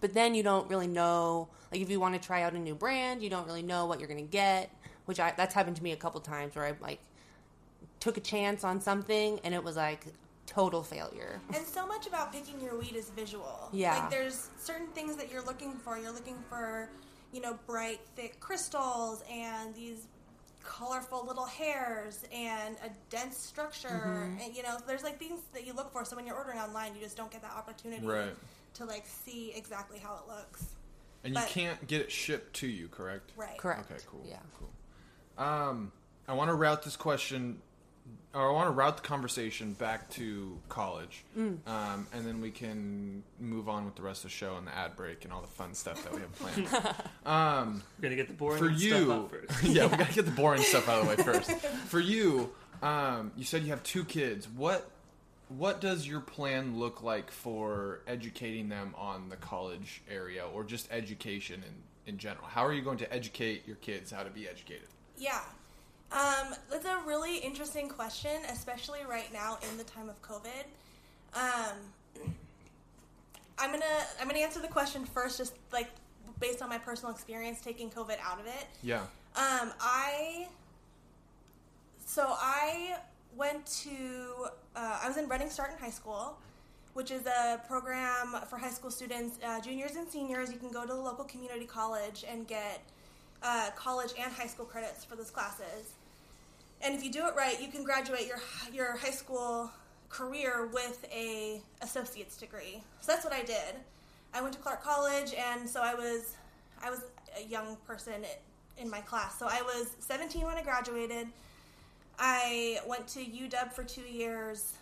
But 0.00 0.14
then 0.14 0.34
you 0.36 0.44
don't 0.44 0.70
really 0.70 0.86
know, 0.86 1.48
like 1.72 1.80
if 1.80 1.90
you 1.90 1.98
want 1.98 2.14
to 2.14 2.24
try 2.24 2.42
out 2.42 2.52
a 2.52 2.58
new 2.58 2.74
brand, 2.76 3.20
you 3.22 3.30
don't 3.30 3.46
really 3.46 3.62
know 3.62 3.86
what 3.86 3.98
you're 3.98 4.08
going 4.08 4.24
to 4.24 4.30
get. 4.30 4.70
Which 5.06 5.18
I 5.18 5.32
that's 5.36 5.54
happened 5.54 5.76
to 5.76 5.82
me 5.82 5.90
a 5.92 5.96
couple 5.96 6.20
times 6.20 6.54
where 6.54 6.66
I 6.66 6.74
like 6.80 7.00
took 8.00 8.16
a 8.16 8.20
chance 8.20 8.64
on 8.64 8.80
something 8.80 9.40
and 9.44 9.54
it 9.54 9.62
was 9.62 9.76
like 9.76 10.06
total 10.46 10.82
failure. 10.82 11.40
And 11.54 11.66
so 11.66 11.86
much 11.86 12.06
about 12.06 12.32
picking 12.32 12.60
your 12.60 12.78
weed 12.78 12.94
is 12.94 13.10
visual. 13.10 13.68
Yeah. 13.72 13.98
Like 13.98 14.10
there's 14.10 14.48
certain 14.58 14.86
things 14.88 15.16
that 15.16 15.30
you're 15.30 15.44
looking 15.44 15.74
for. 15.74 15.98
You're 15.98 16.12
looking 16.12 16.38
for, 16.48 16.88
you 17.32 17.40
know, 17.40 17.58
bright, 17.66 18.00
thick 18.14 18.40
crystals 18.40 19.22
and 19.30 19.74
these 19.74 20.06
colorful 20.62 21.24
little 21.26 21.46
hairs 21.46 22.24
and 22.32 22.76
a 22.84 22.90
dense 23.10 23.36
structure. 23.38 23.88
Mm-hmm. 23.88 24.40
And 24.42 24.56
you 24.56 24.62
know, 24.62 24.78
there's 24.86 25.02
like 25.02 25.18
things 25.18 25.40
that 25.52 25.66
you 25.66 25.74
look 25.74 25.92
for. 25.92 26.04
So 26.04 26.16
when 26.16 26.26
you're 26.26 26.36
ordering 26.36 26.58
online, 26.58 26.94
you 26.94 27.00
just 27.00 27.16
don't 27.16 27.30
get 27.30 27.42
that 27.42 27.52
opportunity 27.56 28.06
Right. 28.06 28.34
to 28.74 28.84
like 28.84 29.04
see 29.06 29.52
exactly 29.54 29.98
how 29.98 30.14
it 30.16 30.28
looks. 30.28 30.64
And 31.24 31.34
you 31.34 31.42
can't 31.48 31.86
get 31.88 32.02
it 32.02 32.12
shipped 32.12 32.54
to 32.56 32.68
you, 32.68 32.88
correct? 32.88 33.32
Right. 33.36 33.58
Correct. 33.58 33.90
Okay, 33.90 34.00
cool. 34.06 34.24
Yeah. 34.28 34.36
Cool. 34.58 35.44
Um, 35.44 35.92
I 36.28 36.34
want 36.34 36.50
to 36.50 36.54
route 36.54 36.82
this 36.84 36.96
question, 36.96 37.60
or 38.34 38.50
I 38.50 38.52
want 38.52 38.66
to 38.68 38.72
route 38.72 38.96
the 38.98 39.02
conversation 39.02 39.72
back 39.72 40.10
to 40.10 40.58
college, 40.68 41.24
Mm. 41.38 41.66
um, 41.66 42.06
and 42.12 42.26
then 42.26 42.40
we 42.42 42.50
can 42.50 43.22
move 43.40 43.68
on 43.68 43.84
with 43.86 43.94
the 43.96 44.02
rest 44.02 44.24
of 44.24 44.30
the 44.30 44.36
show 44.36 44.56
and 44.56 44.66
the 44.66 44.76
ad 44.76 44.94
break 44.96 45.24
and 45.24 45.32
all 45.32 45.40
the 45.40 45.46
fun 45.46 45.72
stuff 45.74 46.02
that 46.04 46.14
we 46.14 46.20
have 46.20 46.32
planned. 46.34 46.68
um, 47.26 47.82
We're 47.98 48.02
gonna 48.02 48.16
get 48.16 48.28
the 48.28 48.34
boring 48.34 48.58
for 48.58 48.68
stuff 48.70 48.80
you, 48.82 49.12
up 49.12 49.30
first. 49.30 49.62
yeah, 49.64 49.86
we 49.86 49.96
gotta 49.96 50.12
get 50.12 50.24
the 50.26 50.30
boring 50.42 50.62
stuff 50.62 50.88
out 50.88 51.00
of 51.00 51.08
the 51.08 51.16
way 51.16 51.22
first. 51.22 51.50
For 51.88 51.98
you, 52.00 52.50
um, 52.82 53.32
you 53.36 53.44
said 53.44 53.62
you 53.62 53.70
have 53.70 53.82
two 53.82 54.04
kids. 54.04 54.46
What 54.48 54.90
what 55.48 55.80
does 55.80 56.06
your 56.08 56.20
plan 56.20 56.76
look 56.78 57.02
like 57.04 57.30
for 57.30 58.00
educating 58.08 58.68
them 58.68 58.94
on 58.98 59.28
the 59.28 59.36
college 59.36 60.02
area 60.10 60.44
or 60.44 60.64
just 60.64 60.88
education 60.90 61.62
in, 62.06 62.12
in 62.14 62.18
general? 62.18 62.44
How 62.48 62.66
are 62.66 62.72
you 62.72 62.82
going 62.82 62.98
to 62.98 63.14
educate 63.14 63.64
your 63.66 63.76
kids 63.76 64.10
how 64.10 64.24
to 64.24 64.30
be 64.30 64.48
educated? 64.48 64.88
Yeah. 65.16 65.40
Um, 66.12 66.54
that's 66.70 66.84
a 66.84 67.00
really 67.06 67.38
interesting 67.38 67.88
question, 67.88 68.42
especially 68.50 69.00
right 69.08 69.32
now 69.32 69.58
in 69.70 69.76
the 69.76 69.84
time 69.84 70.08
of 70.08 70.20
COVID. 70.22 70.64
Um, 71.34 71.76
I'm 73.58 73.70
gonna 73.70 73.84
I'm 74.20 74.28
gonna 74.28 74.40
answer 74.40 74.60
the 74.60 74.68
question 74.68 75.04
first, 75.04 75.38
just 75.38 75.54
like 75.72 75.88
based 76.40 76.62
on 76.62 76.68
my 76.68 76.78
personal 76.78 77.12
experience 77.12 77.60
taking 77.60 77.90
COVID 77.90 78.16
out 78.22 78.38
of 78.38 78.46
it. 78.46 78.66
Yeah. 78.82 79.00
Um, 79.34 79.72
I 79.80 80.48
so 82.04 82.26
I 82.28 82.98
went 83.36 83.66
to 83.66 84.46
uh, 84.74 85.00
I 85.02 85.08
was 85.08 85.16
in 85.16 85.28
Running 85.28 85.50
Start 85.50 85.72
in 85.72 85.78
high 85.78 85.90
school, 85.90 86.38
which 86.94 87.10
is 87.10 87.26
a 87.26 87.60
program 87.66 88.36
for 88.48 88.56
high 88.58 88.70
school 88.70 88.90
students, 88.90 89.38
uh, 89.44 89.60
juniors 89.60 89.96
and 89.96 90.08
seniors. 90.08 90.52
You 90.52 90.58
can 90.58 90.70
go 90.70 90.82
to 90.82 90.88
the 90.88 90.94
local 90.94 91.24
community 91.24 91.66
college 91.66 92.24
and 92.30 92.46
get 92.46 92.82
uh, 93.42 93.70
college 93.76 94.12
and 94.18 94.32
high 94.32 94.46
school 94.46 94.66
credits 94.66 95.04
for 95.04 95.16
those 95.16 95.30
classes. 95.30 95.95
And 96.82 96.94
if 96.94 97.02
you 97.02 97.10
do 97.10 97.26
it 97.26 97.34
right, 97.36 97.60
you 97.60 97.68
can 97.68 97.84
graduate 97.84 98.26
your 98.26 98.38
your 98.72 98.96
high 98.96 99.10
school 99.10 99.70
career 100.08 100.68
with 100.72 101.04
a 101.12 101.60
associate's 101.82 102.36
degree. 102.36 102.82
So 103.00 103.12
that's 103.12 103.24
what 103.24 103.32
I 103.32 103.42
did. 103.42 103.74
I 104.34 104.40
went 104.40 104.54
to 104.54 104.60
Clark 104.60 104.82
College, 104.82 105.34
and 105.34 105.68
so 105.68 105.80
I 105.82 105.94
was 105.94 106.34
I 106.82 106.90
was 106.90 107.02
a 107.38 107.44
young 107.44 107.76
person 107.86 108.24
in 108.78 108.90
my 108.90 109.00
class. 109.00 109.38
So 109.38 109.46
I 109.48 109.62
was 109.62 109.90
17 110.00 110.42
when 110.42 110.56
I 110.56 110.62
graduated. 110.62 111.28
I 112.18 112.80
went 112.86 113.06
to 113.08 113.20
UW 113.20 113.72
for 113.72 113.84
two 113.84 114.02
years 114.02 114.74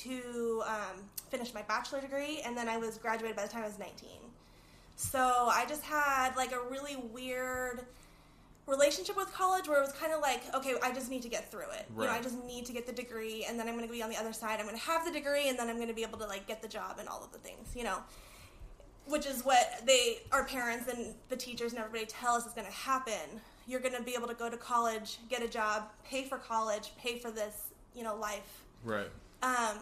to 0.00 0.62
um, 0.66 1.02
finish 1.30 1.54
my 1.54 1.62
bachelor 1.62 2.00
degree, 2.00 2.40
and 2.44 2.56
then 2.56 2.68
I 2.68 2.76
was 2.76 2.98
graduated 2.98 3.36
by 3.36 3.42
the 3.44 3.48
time 3.48 3.62
I 3.64 3.66
was 3.66 3.78
19. 3.78 4.08
So 4.96 5.18
I 5.18 5.64
just 5.68 5.82
had 5.84 6.34
like 6.36 6.52
a 6.52 6.60
really 6.70 6.96
weird 6.96 7.84
relationship 8.68 9.16
with 9.16 9.32
college 9.32 9.66
where 9.66 9.78
it 9.78 9.82
was 9.82 9.92
kind 9.92 10.12
of 10.12 10.20
like, 10.20 10.42
okay, 10.54 10.74
I 10.82 10.92
just 10.92 11.10
need 11.10 11.22
to 11.22 11.28
get 11.28 11.50
through 11.50 11.70
it. 11.72 11.86
You 11.96 12.04
know, 12.04 12.10
I 12.10 12.20
just 12.20 12.44
need 12.44 12.66
to 12.66 12.72
get 12.72 12.86
the 12.86 12.92
degree, 12.92 13.44
and 13.48 13.58
then 13.58 13.66
I'm 13.66 13.74
going 13.74 13.86
to 13.86 13.92
be 13.92 14.02
on 14.02 14.10
the 14.10 14.16
other 14.16 14.32
side. 14.32 14.60
I'm 14.60 14.66
going 14.66 14.78
to 14.78 14.82
have 14.84 15.04
the 15.04 15.10
degree, 15.10 15.48
and 15.48 15.58
then 15.58 15.68
I'm 15.68 15.76
going 15.76 15.88
to 15.88 15.94
be 15.94 16.02
able 16.02 16.18
to 16.18 16.26
like 16.26 16.46
get 16.46 16.62
the 16.62 16.68
job 16.68 16.96
and 17.00 17.08
all 17.08 17.24
of 17.24 17.32
the 17.32 17.38
things. 17.38 17.74
You 17.74 17.84
know, 17.84 17.98
which 19.08 19.26
is 19.26 19.42
what 19.42 19.80
they, 19.86 20.18
our 20.32 20.44
parents 20.44 20.88
and 20.88 21.14
the 21.28 21.36
teachers 21.36 21.72
and 21.72 21.80
everybody 21.80 22.06
tell 22.06 22.34
us 22.34 22.46
is 22.46 22.52
going 22.52 22.66
to 22.66 22.72
happen. 22.72 23.40
You're 23.66 23.80
going 23.80 23.94
to 23.94 24.02
be 24.02 24.14
able 24.14 24.28
to 24.28 24.34
go 24.34 24.48
to 24.50 24.56
college, 24.56 25.18
get 25.28 25.42
a 25.42 25.48
job, 25.48 25.84
pay 26.04 26.24
for 26.24 26.38
college, 26.38 26.92
pay 26.98 27.18
for 27.18 27.30
this, 27.30 27.70
you 27.94 28.04
know, 28.04 28.14
life. 28.16 28.62
Right. 28.84 29.08
Um, 29.42 29.78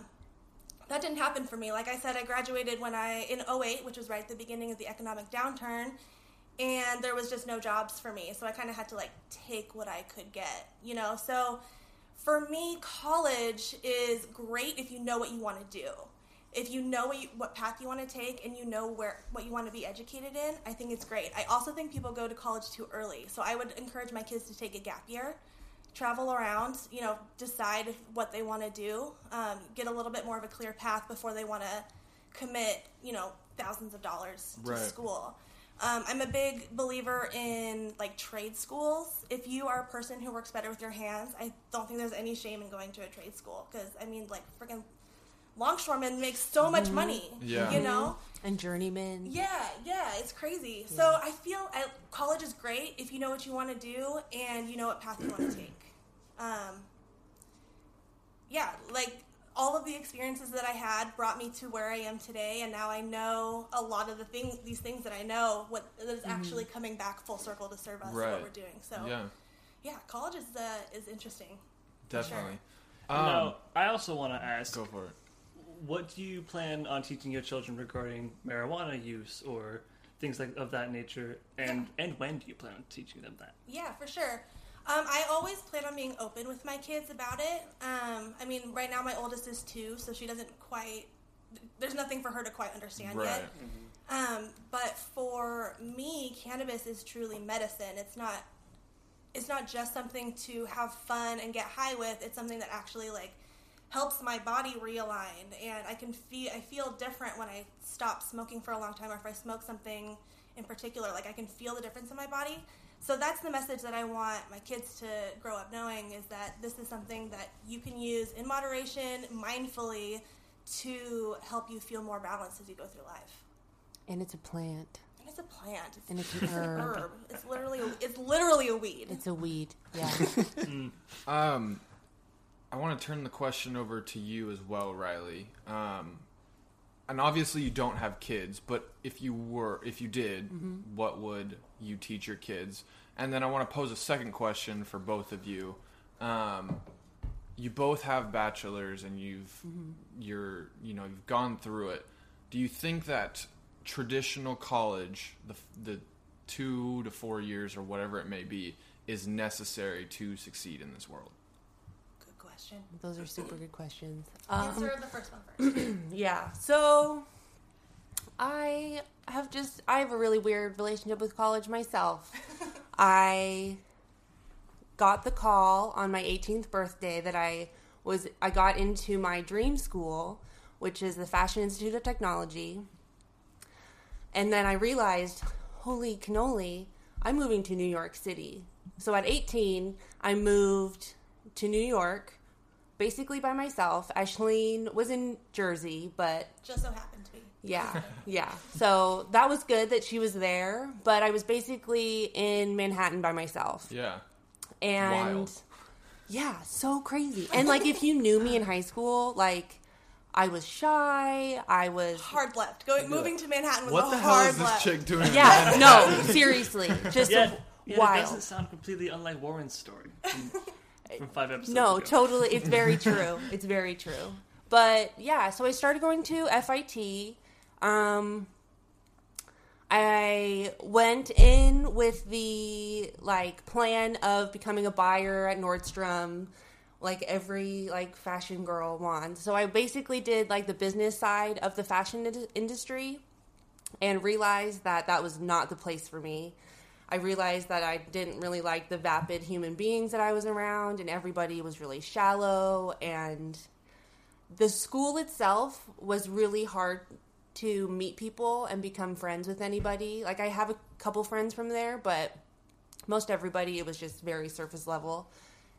that 0.88 1.00
didn't 1.00 1.18
happen 1.18 1.44
for 1.44 1.56
me. 1.56 1.72
Like 1.72 1.88
I 1.88 1.96
said, 1.96 2.16
I 2.16 2.22
graduated 2.22 2.80
when 2.80 2.94
I 2.94 3.26
in 3.28 3.40
08, 3.40 3.84
which 3.84 3.96
was 3.96 4.08
right 4.08 4.22
at 4.22 4.28
the 4.28 4.36
beginning 4.36 4.70
of 4.70 4.78
the 4.78 4.86
economic 4.86 5.30
downturn, 5.30 5.92
and 6.58 7.02
there 7.02 7.14
was 7.14 7.30
just 7.30 7.46
no 7.46 7.60
jobs 7.60 8.00
for 8.00 8.12
me. 8.12 8.32
So 8.38 8.46
I 8.46 8.52
kind 8.52 8.70
of 8.70 8.76
had 8.76 8.88
to 8.90 8.94
like 8.96 9.10
take 9.30 9.74
what 9.74 9.88
I 9.88 10.02
could 10.02 10.32
get, 10.32 10.72
you 10.82 10.94
know. 10.94 11.16
So 11.16 11.60
for 12.16 12.48
me, 12.48 12.78
college 12.80 13.76
is 13.82 14.26
great 14.26 14.78
if 14.78 14.90
you 14.90 15.00
know 15.00 15.18
what 15.18 15.30
you 15.30 15.38
want 15.38 15.70
to 15.70 15.78
do. 15.78 15.90
If 16.52 16.70
you 16.70 16.80
know 16.80 17.08
what, 17.08 17.20
you, 17.20 17.28
what 17.36 17.54
path 17.54 17.82
you 17.82 17.86
want 17.86 18.06
to 18.08 18.12
take 18.12 18.46
and 18.46 18.56
you 18.56 18.64
know 18.64 18.90
where 18.90 19.22
what 19.32 19.44
you 19.44 19.50
want 19.50 19.66
to 19.66 19.72
be 19.72 19.84
educated 19.84 20.34
in, 20.34 20.54
I 20.64 20.72
think 20.72 20.90
it's 20.90 21.04
great. 21.04 21.30
I 21.36 21.44
also 21.50 21.72
think 21.72 21.92
people 21.92 22.12
go 22.12 22.26
to 22.26 22.34
college 22.34 22.70
too 22.70 22.88
early. 22.92 23.26
So 23.28 23.42
I 23.44 23.56
would 23.56 23.72
encourage 23.76 24.10
my 24.12 24.22
kids 24.22 24.44
to 24.44 24.58
take 24.58 24.74
a 24.74 24.78
gap 24.78 25.02
year 25.06 25.36
travel 25.96 26.30
around, 26.32 26.76
you 26.92 27.00
know, 27.00 27.18
decide 27.38 27.94
what 28.12 28.30
they 28.30 28.42
want 28.42 28.62
to 28.62 28.70
do, 28.70 29.12
um, 29.32 29.58
get 29.74 29.86
a 29.86 29.90
little 29.90 30.12
bit 30.12 30.26
more 30.26 30.36
of 30.36 30.44
a 30.44 30.48
clear 30.48 30.74
path 30.74 31.08
before 31.08 31.32
they 31.32 31.44
want 31.44 31.62
to 31.62 31.84
commit, 32.34 32.84
you 33.02 33.12
know, 33.12 33.32
thousands 33.56 33.94
of 33.94 34.02
dollars 34.02 34.58
to 34.62 34.70
Right. 34.70 34.78
school. 34.78 35.34
Um, 35.82 36.04
I'm 36.08 36.22
a 36.22 36.26
big 36.26 36.74
believer 36.74 37.28
in 37.34 37.92
like 37.98 38.16
trade 38.16 38.56
schools. 38.56 39.24
If 39.28 39.46
you 39.46 39.66
are 39.66 39.80
a 39.80 39.84
person 39.84 40.20
who 40.20 40.32
works 40.32 40.50
better 40.50 40.70
with 40.70 40.80
your 40.80 40.90
hands, 40.90 41.34
I 41.38 41.52
don't 41.72 41.86
think 41.86 41.98
there's 41.98 42.14
any 42.14 42.34
shame 42.34 42.62
in 42.62 42.70
going 42.70 42.92
to 42.92 43.02
a 43.02 43.06
trade 43.06 43.36
school 43.36 43.66
because 43.70 43.90
I 44.00 44.06
mean, 44.06 44.26
like 44.30 44.42
freaking 44.58 44.82
longshoremen 45.58 46.20
make 46.20 46.36
so 46.36 46.70
much 46.70 46.90
money. 46.90 47.30
Yeah. 47.42 47.70
you 47.70 47.80
know. 47.80 48.16
And 48.44 48.58
journeyman. 48.58 49.26
Yeah, 49.30 49.66
yeah, 49.84 50.10
it's 50.18 50.32
crazy. 50.32 50.86
So 50.88 51.18
I 51.22 51.30
feel 51.30 51.68
I, 51.74 51.86
college 52.10 52.42
is 52.42 52.52
great 52.52 52.94
if 52.96 53.12
you 53.12 53.18
know 53.18 53.30
what 53.30 53.44
you 53.44 53.52
want 53.52 53.68
to 53.68 53.86
do 53.86 54.20
and 54.32 54.70
you 54.70 54.76
know 54.76 54.86
what 54.86 55.00
path 55.00 55.18
you 55.20 55.28
want 55.28 55.50
to 55.50 55.56
take. 55.56 55.80
Um, 56.38 56.84
yeah, 58.50 58.70
like 58.92 59.24
all 59.56 59.76
of 59.76 59.84
the 59.86 59.94
experiences 59.96 60.50
that 60.50 60.64
I 60.64 60.72
had 60.72 61.16
brought 61.16 61.38
me 61.38 61.48
to 61.60 61.68
where 61.70 61.90
I 61.90 61.96
am 61.96 62.18
today, 62.18 62.60
and 62.62 62.70
now 62.70 62.90
I 62.90 63.00
know 63.00 63.68
a 63.72 63.80
lot 63.82 64.10
of 64.10 64.18
the 64.18 64.24
things, 64.24 64.58
these 64.64 64.80
things 64.80 65.02
that 65.04 65.12
I 65.12 65.22
know, 65.22 65.66
what 65.70 65.86
that 65.98 66.08
is 66.08 66.24
actually 66.26 66.64
coming 66.64 66.96
back 66.96 67.20
full 67.22 67.38
circle 67.38 67.68
to 67.68 67.78
serve 67.78 68.02
us 68.02 68.12
Right. 68.12 68.32
what 68.32 68.42
we're 68.42 68.48
doing. 68.50 68.78
So 68.82 69.06
Yeah. 69.06 69.24
yeah, 69.82 69.96
college 70.08 70.34
is 70.34 70.44
uh, 70.56 70.78
is 70.94 71.08
interesting. 71.08 71.58
Definitely. 72.08 72.58
now, 73.08 73.46
Um, 73.48 73.54
I 73.74 73.86
also 73.86 74.14
want 74.14 74.32
to 74.32 74.42
ask, 74.44 74.74
go 74.74 74.84
for 74.84 75.06
it. 75.06 75.12
what 75.86 76.14
do 76.14 76.22
you 76.22 76.40
plan 76.42 76.86
on 76.86 77.02
teaching 77.02 77.30
your 77.32 77.42
children 77.42 77.76
regarding 77.76 78.32
marijuana 78.46 79.02
use 79.02 79.42
or 79.42 79.82
things 80.20 80.38
like 80.40 80.54
of 80.56 80.70
that 80.70 80.92
nature, 80.92 81.38
and 81.58 81.86
and 81.98 82.18
when 82.18 82.38
do 82.38 82.46
you 82.46 82.54
plan 82.54 82.74
on 82.74 82.84
teaching 82.90 83.22
them 83.22 83.36
that? 83.38 83.54
Yeah, 83.66 83.94
for 83.94 84.06
sure. 84.06 84.42
Um, 84.88 85.04
I 85.08 85.24
always 85.28 85.56
plan 85.62 85.84
on 85.84 85.96
being 85.96 86.14
open 86.20 86.46
with 86.46 86.64
my 86.64 86.76
kids 86.76 87.10
about 87.10 87.40
it. 87.40 87.62
Um, 87.82 88.34
I 88.40 88.44
mean, 88.46 88.62
right 88.72 88.88
now 88.88 89.02
my 89.02 89.16
oldest 89.16 89.48
is 89.48 89.62
two, 89.62 89.98
so 89.98 90.12
she 90.12 90.26
doesn't 90.26 90.48
quite. 90.60 91.06
There's 91.80 91.94
nothing 91.94 92.22
for 92.22 92.30
her 92.30 92.44
to 92.44 92.50
quite 92.50 92.72
understand 92.72 93.18
Right. 93.18 93.26
yet. 93.26 93.50
Um, 94.08 94.50
but 94.70 94.96
for 94.96 95.74
me, 95.80 96.36
cannabis 96.40 96.86
is 96.86 97.02
truly 97.02 97.40
medicine. 97.40 97.96
It's 97.96 98.16
not. 98.16 98.44
It's 99.34 99.48
not 99.48 99.66
just 99.66 99.92
something 99.92 100.32
to 100.44 100.64
have 100.66 100.94
fun 100.94 101.40
and 101.40 101.52
get 101.52 101.64
high 101.64 101.94
with. 101.96 102.22
It's 102.22 102.36
something 102.36 102.58
that 102.60 102.68
actually 102.72 103.10
like 103.10 103.32
helps 103.88 104.22
my 104.22 104.38
body 104.38 104.74
realign, 104.80 105.46
and 105.62 105.84
I 105.88 105.94
can 105.94 106.12
feel. 106.12 106.50
I 106.54 106.60
feel 106.60 106.92
different 106.96 107.36
when 107.38 107.48
I 107.48 107.64
stop 107.84 108.22
smoking 108.22 108.60
for 108.60 108.70
a 108.70 108.78
long 108.78 108.94
time, 108.94 109.10
or 109.10 109.16
if 109.16 109.26
I 109.26 109.32
smoke 109.32 109.62
something 109.62 110.16
in 110.56 110.62
particular. 110.62 111.10
Like 111.10 111.26
I 111.26 111.32
can 111.32 111.46
feel 111.48 111.74
the 111.74 111.82
difference 111.82 112.10
in 112.12 112.16
my 112.16 112.28
body. 112.28 112.58
So 113.00 113.16
that's 113.16 113.40
the 113.40 113.50
message 113.50 113.82
that 113.82 113.94
I 113.94 114.02
want 114.04 114.40
my 114.50 114.58
kids 114.60 114.98
to 115.00 115.06
grow 115.40 115.56
up 115.56 115.72
knowing 115.72 116.10
is 116.12 116.24
that 116.26 116.56
this 116.60 116.78
is 116.78 116.88
something 116.88 117.28
that 117.30 117.50
you 117.68 117.78
can 117.78 117.98
use 118.00 118.32
in 118.32 118.46
moderation, 118.48 119.24
mindfully, 119.32 120.20
to 120.80 121.36
help 121.48 121.70
you 121.70 121.78
feel 121.78 122.02
more 122.02 122.18
balanced 122.18 122.60
as 122.60 122.68
you 122.68 122.74
go 122.74 122.84
through 122.86 123.04
life. 123.04 123.42
And 124.08 124.20
it's 124.20 124.34
a 124.34 124.38
plant. 124.38 124.98
And 125.20 125.28
it's 125.28 125.38
a 125.38 125.44
plant. 125.44 125.96
It's, 125.96 126.10
And 126.10 126.18
it's 126.18 126.34
an 126.34 126.44
it's 126.44 126.52
an 126.52 126.58
herb. 126.58 126.96
herb. 126.96 127.10
It's 127.30 127.44
literally 127.44 127.78
a, 127.80 127.86
it's 128.00 128.18
literally 128.18 128.68
a 128.68 128.76
weed. 128.76 129.06
It's 129.10 129.26
a 129.28 129.34
weed. 129.34 129.68
Yeah. 129.94 130.10
Um, 131.28 131.80
I 132.72 132.76
want 132.76 133.00
to 133.00 133.06
turn 133.06 133.22
the 133.24 133.30
question 133.30 133.76
over 133.76 134.00
to 134.00 134.18
you 134.18 134.50
as 134.50 134.60
well, 134.60 134.92
Riley. 134.92 135.48
Um, 135.66 136.18
and 137.08 137.20
obviously 137.20 137.62
you 137.62 137.70
don't 137.70 137.96
have 137.96 138.18
kids, 138.20 138.60
but 138.60 138.92
if 139.04 139.22
you 139.22 139.32
were, 139.32 139.80
if 139.84 140.00
you 140.00 140.08
did, 140.08 140.50
what 140.96 141.20
would 141.20 141.56
you 141.80 141.96
teach 141.96 142.26
your 142.26 142.36
kids? 142.36 142.84
And 143.18 143.32
then 143.32 143.42
I 143.42 143.46
want 143.46 143.68
to 143.68 143.74
pose 143.74 143.90
a 143.90 143.96
second 143.96 144.32
question 144.32 144.84
for 144.84 144.98
both 144.98 145.32
of 145.32 145.46
you. 145.46 145.74
Um, 146.20 146.80
you 147.56 147.70
both 147.70 148.02
have 148.02 148.30
bachelors, 148.32 149.02
and 149.02 149.18
you've 149.18 149.62
you're 150.18 150.68
you 150.82 150.94
know 150.94 151.04
you've 151.04 151.26
gone 151.26 151.56
through 151.56 151.90
it. 151.90 152.06
Do 152.50 152.58
you 152.58 152.68
think 152.68 153.06
that 153.06 153.46
traditional 153.84 154.54
college, 154.54 155.34
the 155.46 155.54
the 155.82 156.00
two 156.46 157.02
to 157.04 157.10
four 157.10 157.40
years 157.40 157.76
or 157.76 157.82
whatever 157.82 158.20
it 158.20 158.28
may 158.28 158.44
be, 158.44 158.76
is 159.06 159.26
necessary 159.26 160.04
to 160.04 160.36
succeed 160.36 160.80
in 160.82 160.92
this 160.94 161.08
world? 161.08 161.30
Good 162.24 162.38
question. 162.38 162.78
Those 163.02 163.18
are 163.18 163.26
super 163.26 163.54
good 163.54 163.72
questions. 163.72 164.26
Answer 164.50 164.92
the 165.00 165.06
first 165.06 165.32
one 165.32 165.72
first. 165.72 165.96
Yeah. 166.12 166.52
So 166.52 167.24
I 168.38 169.00
have 169.32 169.50
just 169.50 169.82
I 169.88 169.98
have 169.98 170.12
a 170.12 170.16
really 170.16 170.38
weird 170.38 170.78
relationship 170.78 171.20
with 171.20 171.36
college 171.36 171.68
myself. 171.68 172.32
I 172.98 173.78
got 174.96 175.24
the 175.24 175.30
call 175.30 175.92
on 175.96 176.10
my 176.10 176.22
18th 176.22 176.70
birthday 176.70 177.20
that 177.20 177.34
I 177.34 177.68
was 178.04 178.28
I 178.40 178.50
got 178.50 178.78
into 178.78 179.18
my 179.18 179.40
dream 179.40 179.76
school, 179.76 180.40
which 180.78 181.02
is 181.02 181.16
the 181.16 181.26
Fashion 181.26 181.62
Institute 181.62 181.94
of 181.94 182.02
Technology. 182.02 182.80
And 184.34 184.52
then 184.52 184.66
I 184.66 184.74
realized, 184.74 185.42
holy 185.78 186.16
cannoli, 186.16 186.86
I'm 187.22 187.36
moving 187.36 187.62
to 187.64 187.74
New 187.74 187.86
York 187.86 188.14
City. 188.14 188.64
So 188.98 189.14
at 189.14 189.26
18, 189.26 189.96
I 190.20 190.34
moved 190.34 191.14
to 191.56 191.68
New 191.68 191.80
York 191.80 192.38
basically 192.98 193.40
by 193.40 193.52
myself. 193.52 194.10
Ashleen 194.16 194.92
was 194.94 195.10
in 195.10 195.36
Jersey, 195.52 196.12
but 196.16 196.48
Just 196.62 196.82
so 196.82 196.90
happened 196.90 197.24
to 197.24 197.32
be. 197.32 197.45
Yeah, 197.62 198.02
yeah. 198.26 198.50
So 198.76 199.26
that 199.32 199.48
was 199.48 199.64
good 199.64 199.90
that 199.90 200.04
she 200.04 200.18
was 200.18 200.32
there, 200.34 200.90
but 201.04 201.22
I 201.22 201.30
was 201.30 201.42
basically 201.42 202.30
in 202.34 202.76
Manhattan 202.76 203.20
by 203.20 203.32
myself. 203.32 203.86
Yeah. 203.90 204.18
And 204.82 205.36
Wild. 205.36 205.50
yeah, 206.28 206.60
so 206.62 207.00
crazy. 207.00 207.48
And 207.52 207.66
like 207.68 207.86
if 207.86 208.02
you 208.02 208.14
knew 208.14 208.38
me 208.40 208.56
in 208.56 208.62
high 208.62 208.80
school, 208.82 209.32
like 209.34 209.76
I 210.34 210.48
was 210.48 210.66
shy, 210.66 211.60
I 211.66 211.88
was 211.88 212.20
Hard 212.20 212.56
left. 212.56 212.84
Going 212.86 213.08
moving 213.08 213.36
to 213.38 213.48
Manhattan 213.48 213.86
was 213.86 213.92
What 213.94 214.06
a 214.08 214.10
the 214.10 214.18
hell 214.18 214.34
hard 214.34 214.48
is 214.50 214.58
this 214.58 214.64
left. 214.66 214.84
chick 214.84 215.04
doing? 215.06 215.32
Yeah, 215.32 215.76
no, 215.78 216.22
seriously. 216.24 216.90
Just 217.10 217.30
Yeah, 217.30 217.52
yeah, 217.86 217.98
wild. 217.98 218.18
it 218.18 218.22
doesn't 218.22 218.40
sound 218.42 218.68
completely 218.68 219.08
unlike 219.08 219.40
Warren's 219.40 219.72
story 219.72 220.10
from, 220.22 220.50
from 221.18 221.28
five 221.32 221.50
episodes 221.50 221.74
No, 221.74 221.96
ago. 221.96 222.04
totally. 222.04 222.48
It's 222.48 222.68
very 222.68 222.96
true. 222.98 223.38
It's 223.50 223.64
very 223.64 223.94
true. 223.94 224.34
But 224.68 225.12
yeah, 225.16 225.48
so 225.50 225.64
I 225.64 225.70
started 225.70 226.02
going 226.02 226.22
to 226.24 226.46
FIT. 226.48 227.36
Um, 227.86 228.48
I 229.88 230.72
went 230.82 231.30
in 231.30 231.94
with 231.94 232.28
the 232.28 233.12
like 233.20 233.64
plan 233.64 234.16
of 234.16 234.50
becoming 234.52 234.86
a 234.86 234.90
buyer 234.90 235.46
at 235.46 235.60
Nordstrom, 235.60 236.48
like 237.00 237.22
every 237.22 237.88
like 237.88 238.16
fashion 238.16 238.64
girl 238.64 238.98
wants. 238.98 239.40
So 239.40 239.54
I 239.54 239.66
basically 239.66 240.20
did 240.20 240.50
like 240.50 240.66
the 240.66 240.74
business 240.74 241.16
side 241.16 241.58
of 241.58 241.76
the 241.76 241.84
fashion 241.84 242.26
ind- 242.26 242.48
industry 242.56 243.20
and 244.02 244.20
realized 244.20 244.82
that 244.82 245.06
that 245.06 245.22
was 245.22 245.38
not 245.38 245.68
the 245.68 245.76
place 245.76 246.08
for 246.08 246.20
me. 246.20 246.54
I 247.08 247.16
realized 247.16 247.68
that 247.68 247.84
I 247.84 247.98
didn't 247.98 248.40
really 248.40 248.62
like 248.62 248.88
the 248.88 248.98
vapid 248.98 249.42
human 249.42 249.74
beings 249.74 250.10
that 250.10 250.20
I 250.20 250.32
was 250.32 250.44
around 250.44 250.98
and 250.98 251.08
everybody 251.08 251.62
was 251.62 251.80
really 251.80 252.00
shallow 252.00 252.94
and 253.00 253.56
the 254.56 254.68
school 254.68 255.18
itself 255.18 255.88
was 256.00 256.28
really 256.28 256.64
hard 256.64 257.02
to 257.56 257.88
meet 257.88 258.16
people 258.16 258.66
and 258.66 258.80
become 258.80 259.16
friends 259.16 259.48
with 259.48 259.60
anybody. 259.60 260.22
Like 260.24 260.40
I 260.40 260.48
have 260.48 260.70
a 260.70 260.76
couple 260.98 261.24
friends 261.24 261.54
from 261.54 261.68
there, 261.68 261.98
but 261.98 262.36
most 263.06 263.30
everybody 263.30 263.78
it 263.78 263.86
was 263.86 263.96
just 263.96 264.20
very 264.22 264.48
surface 264.48 264.86
level, 264.86 265.28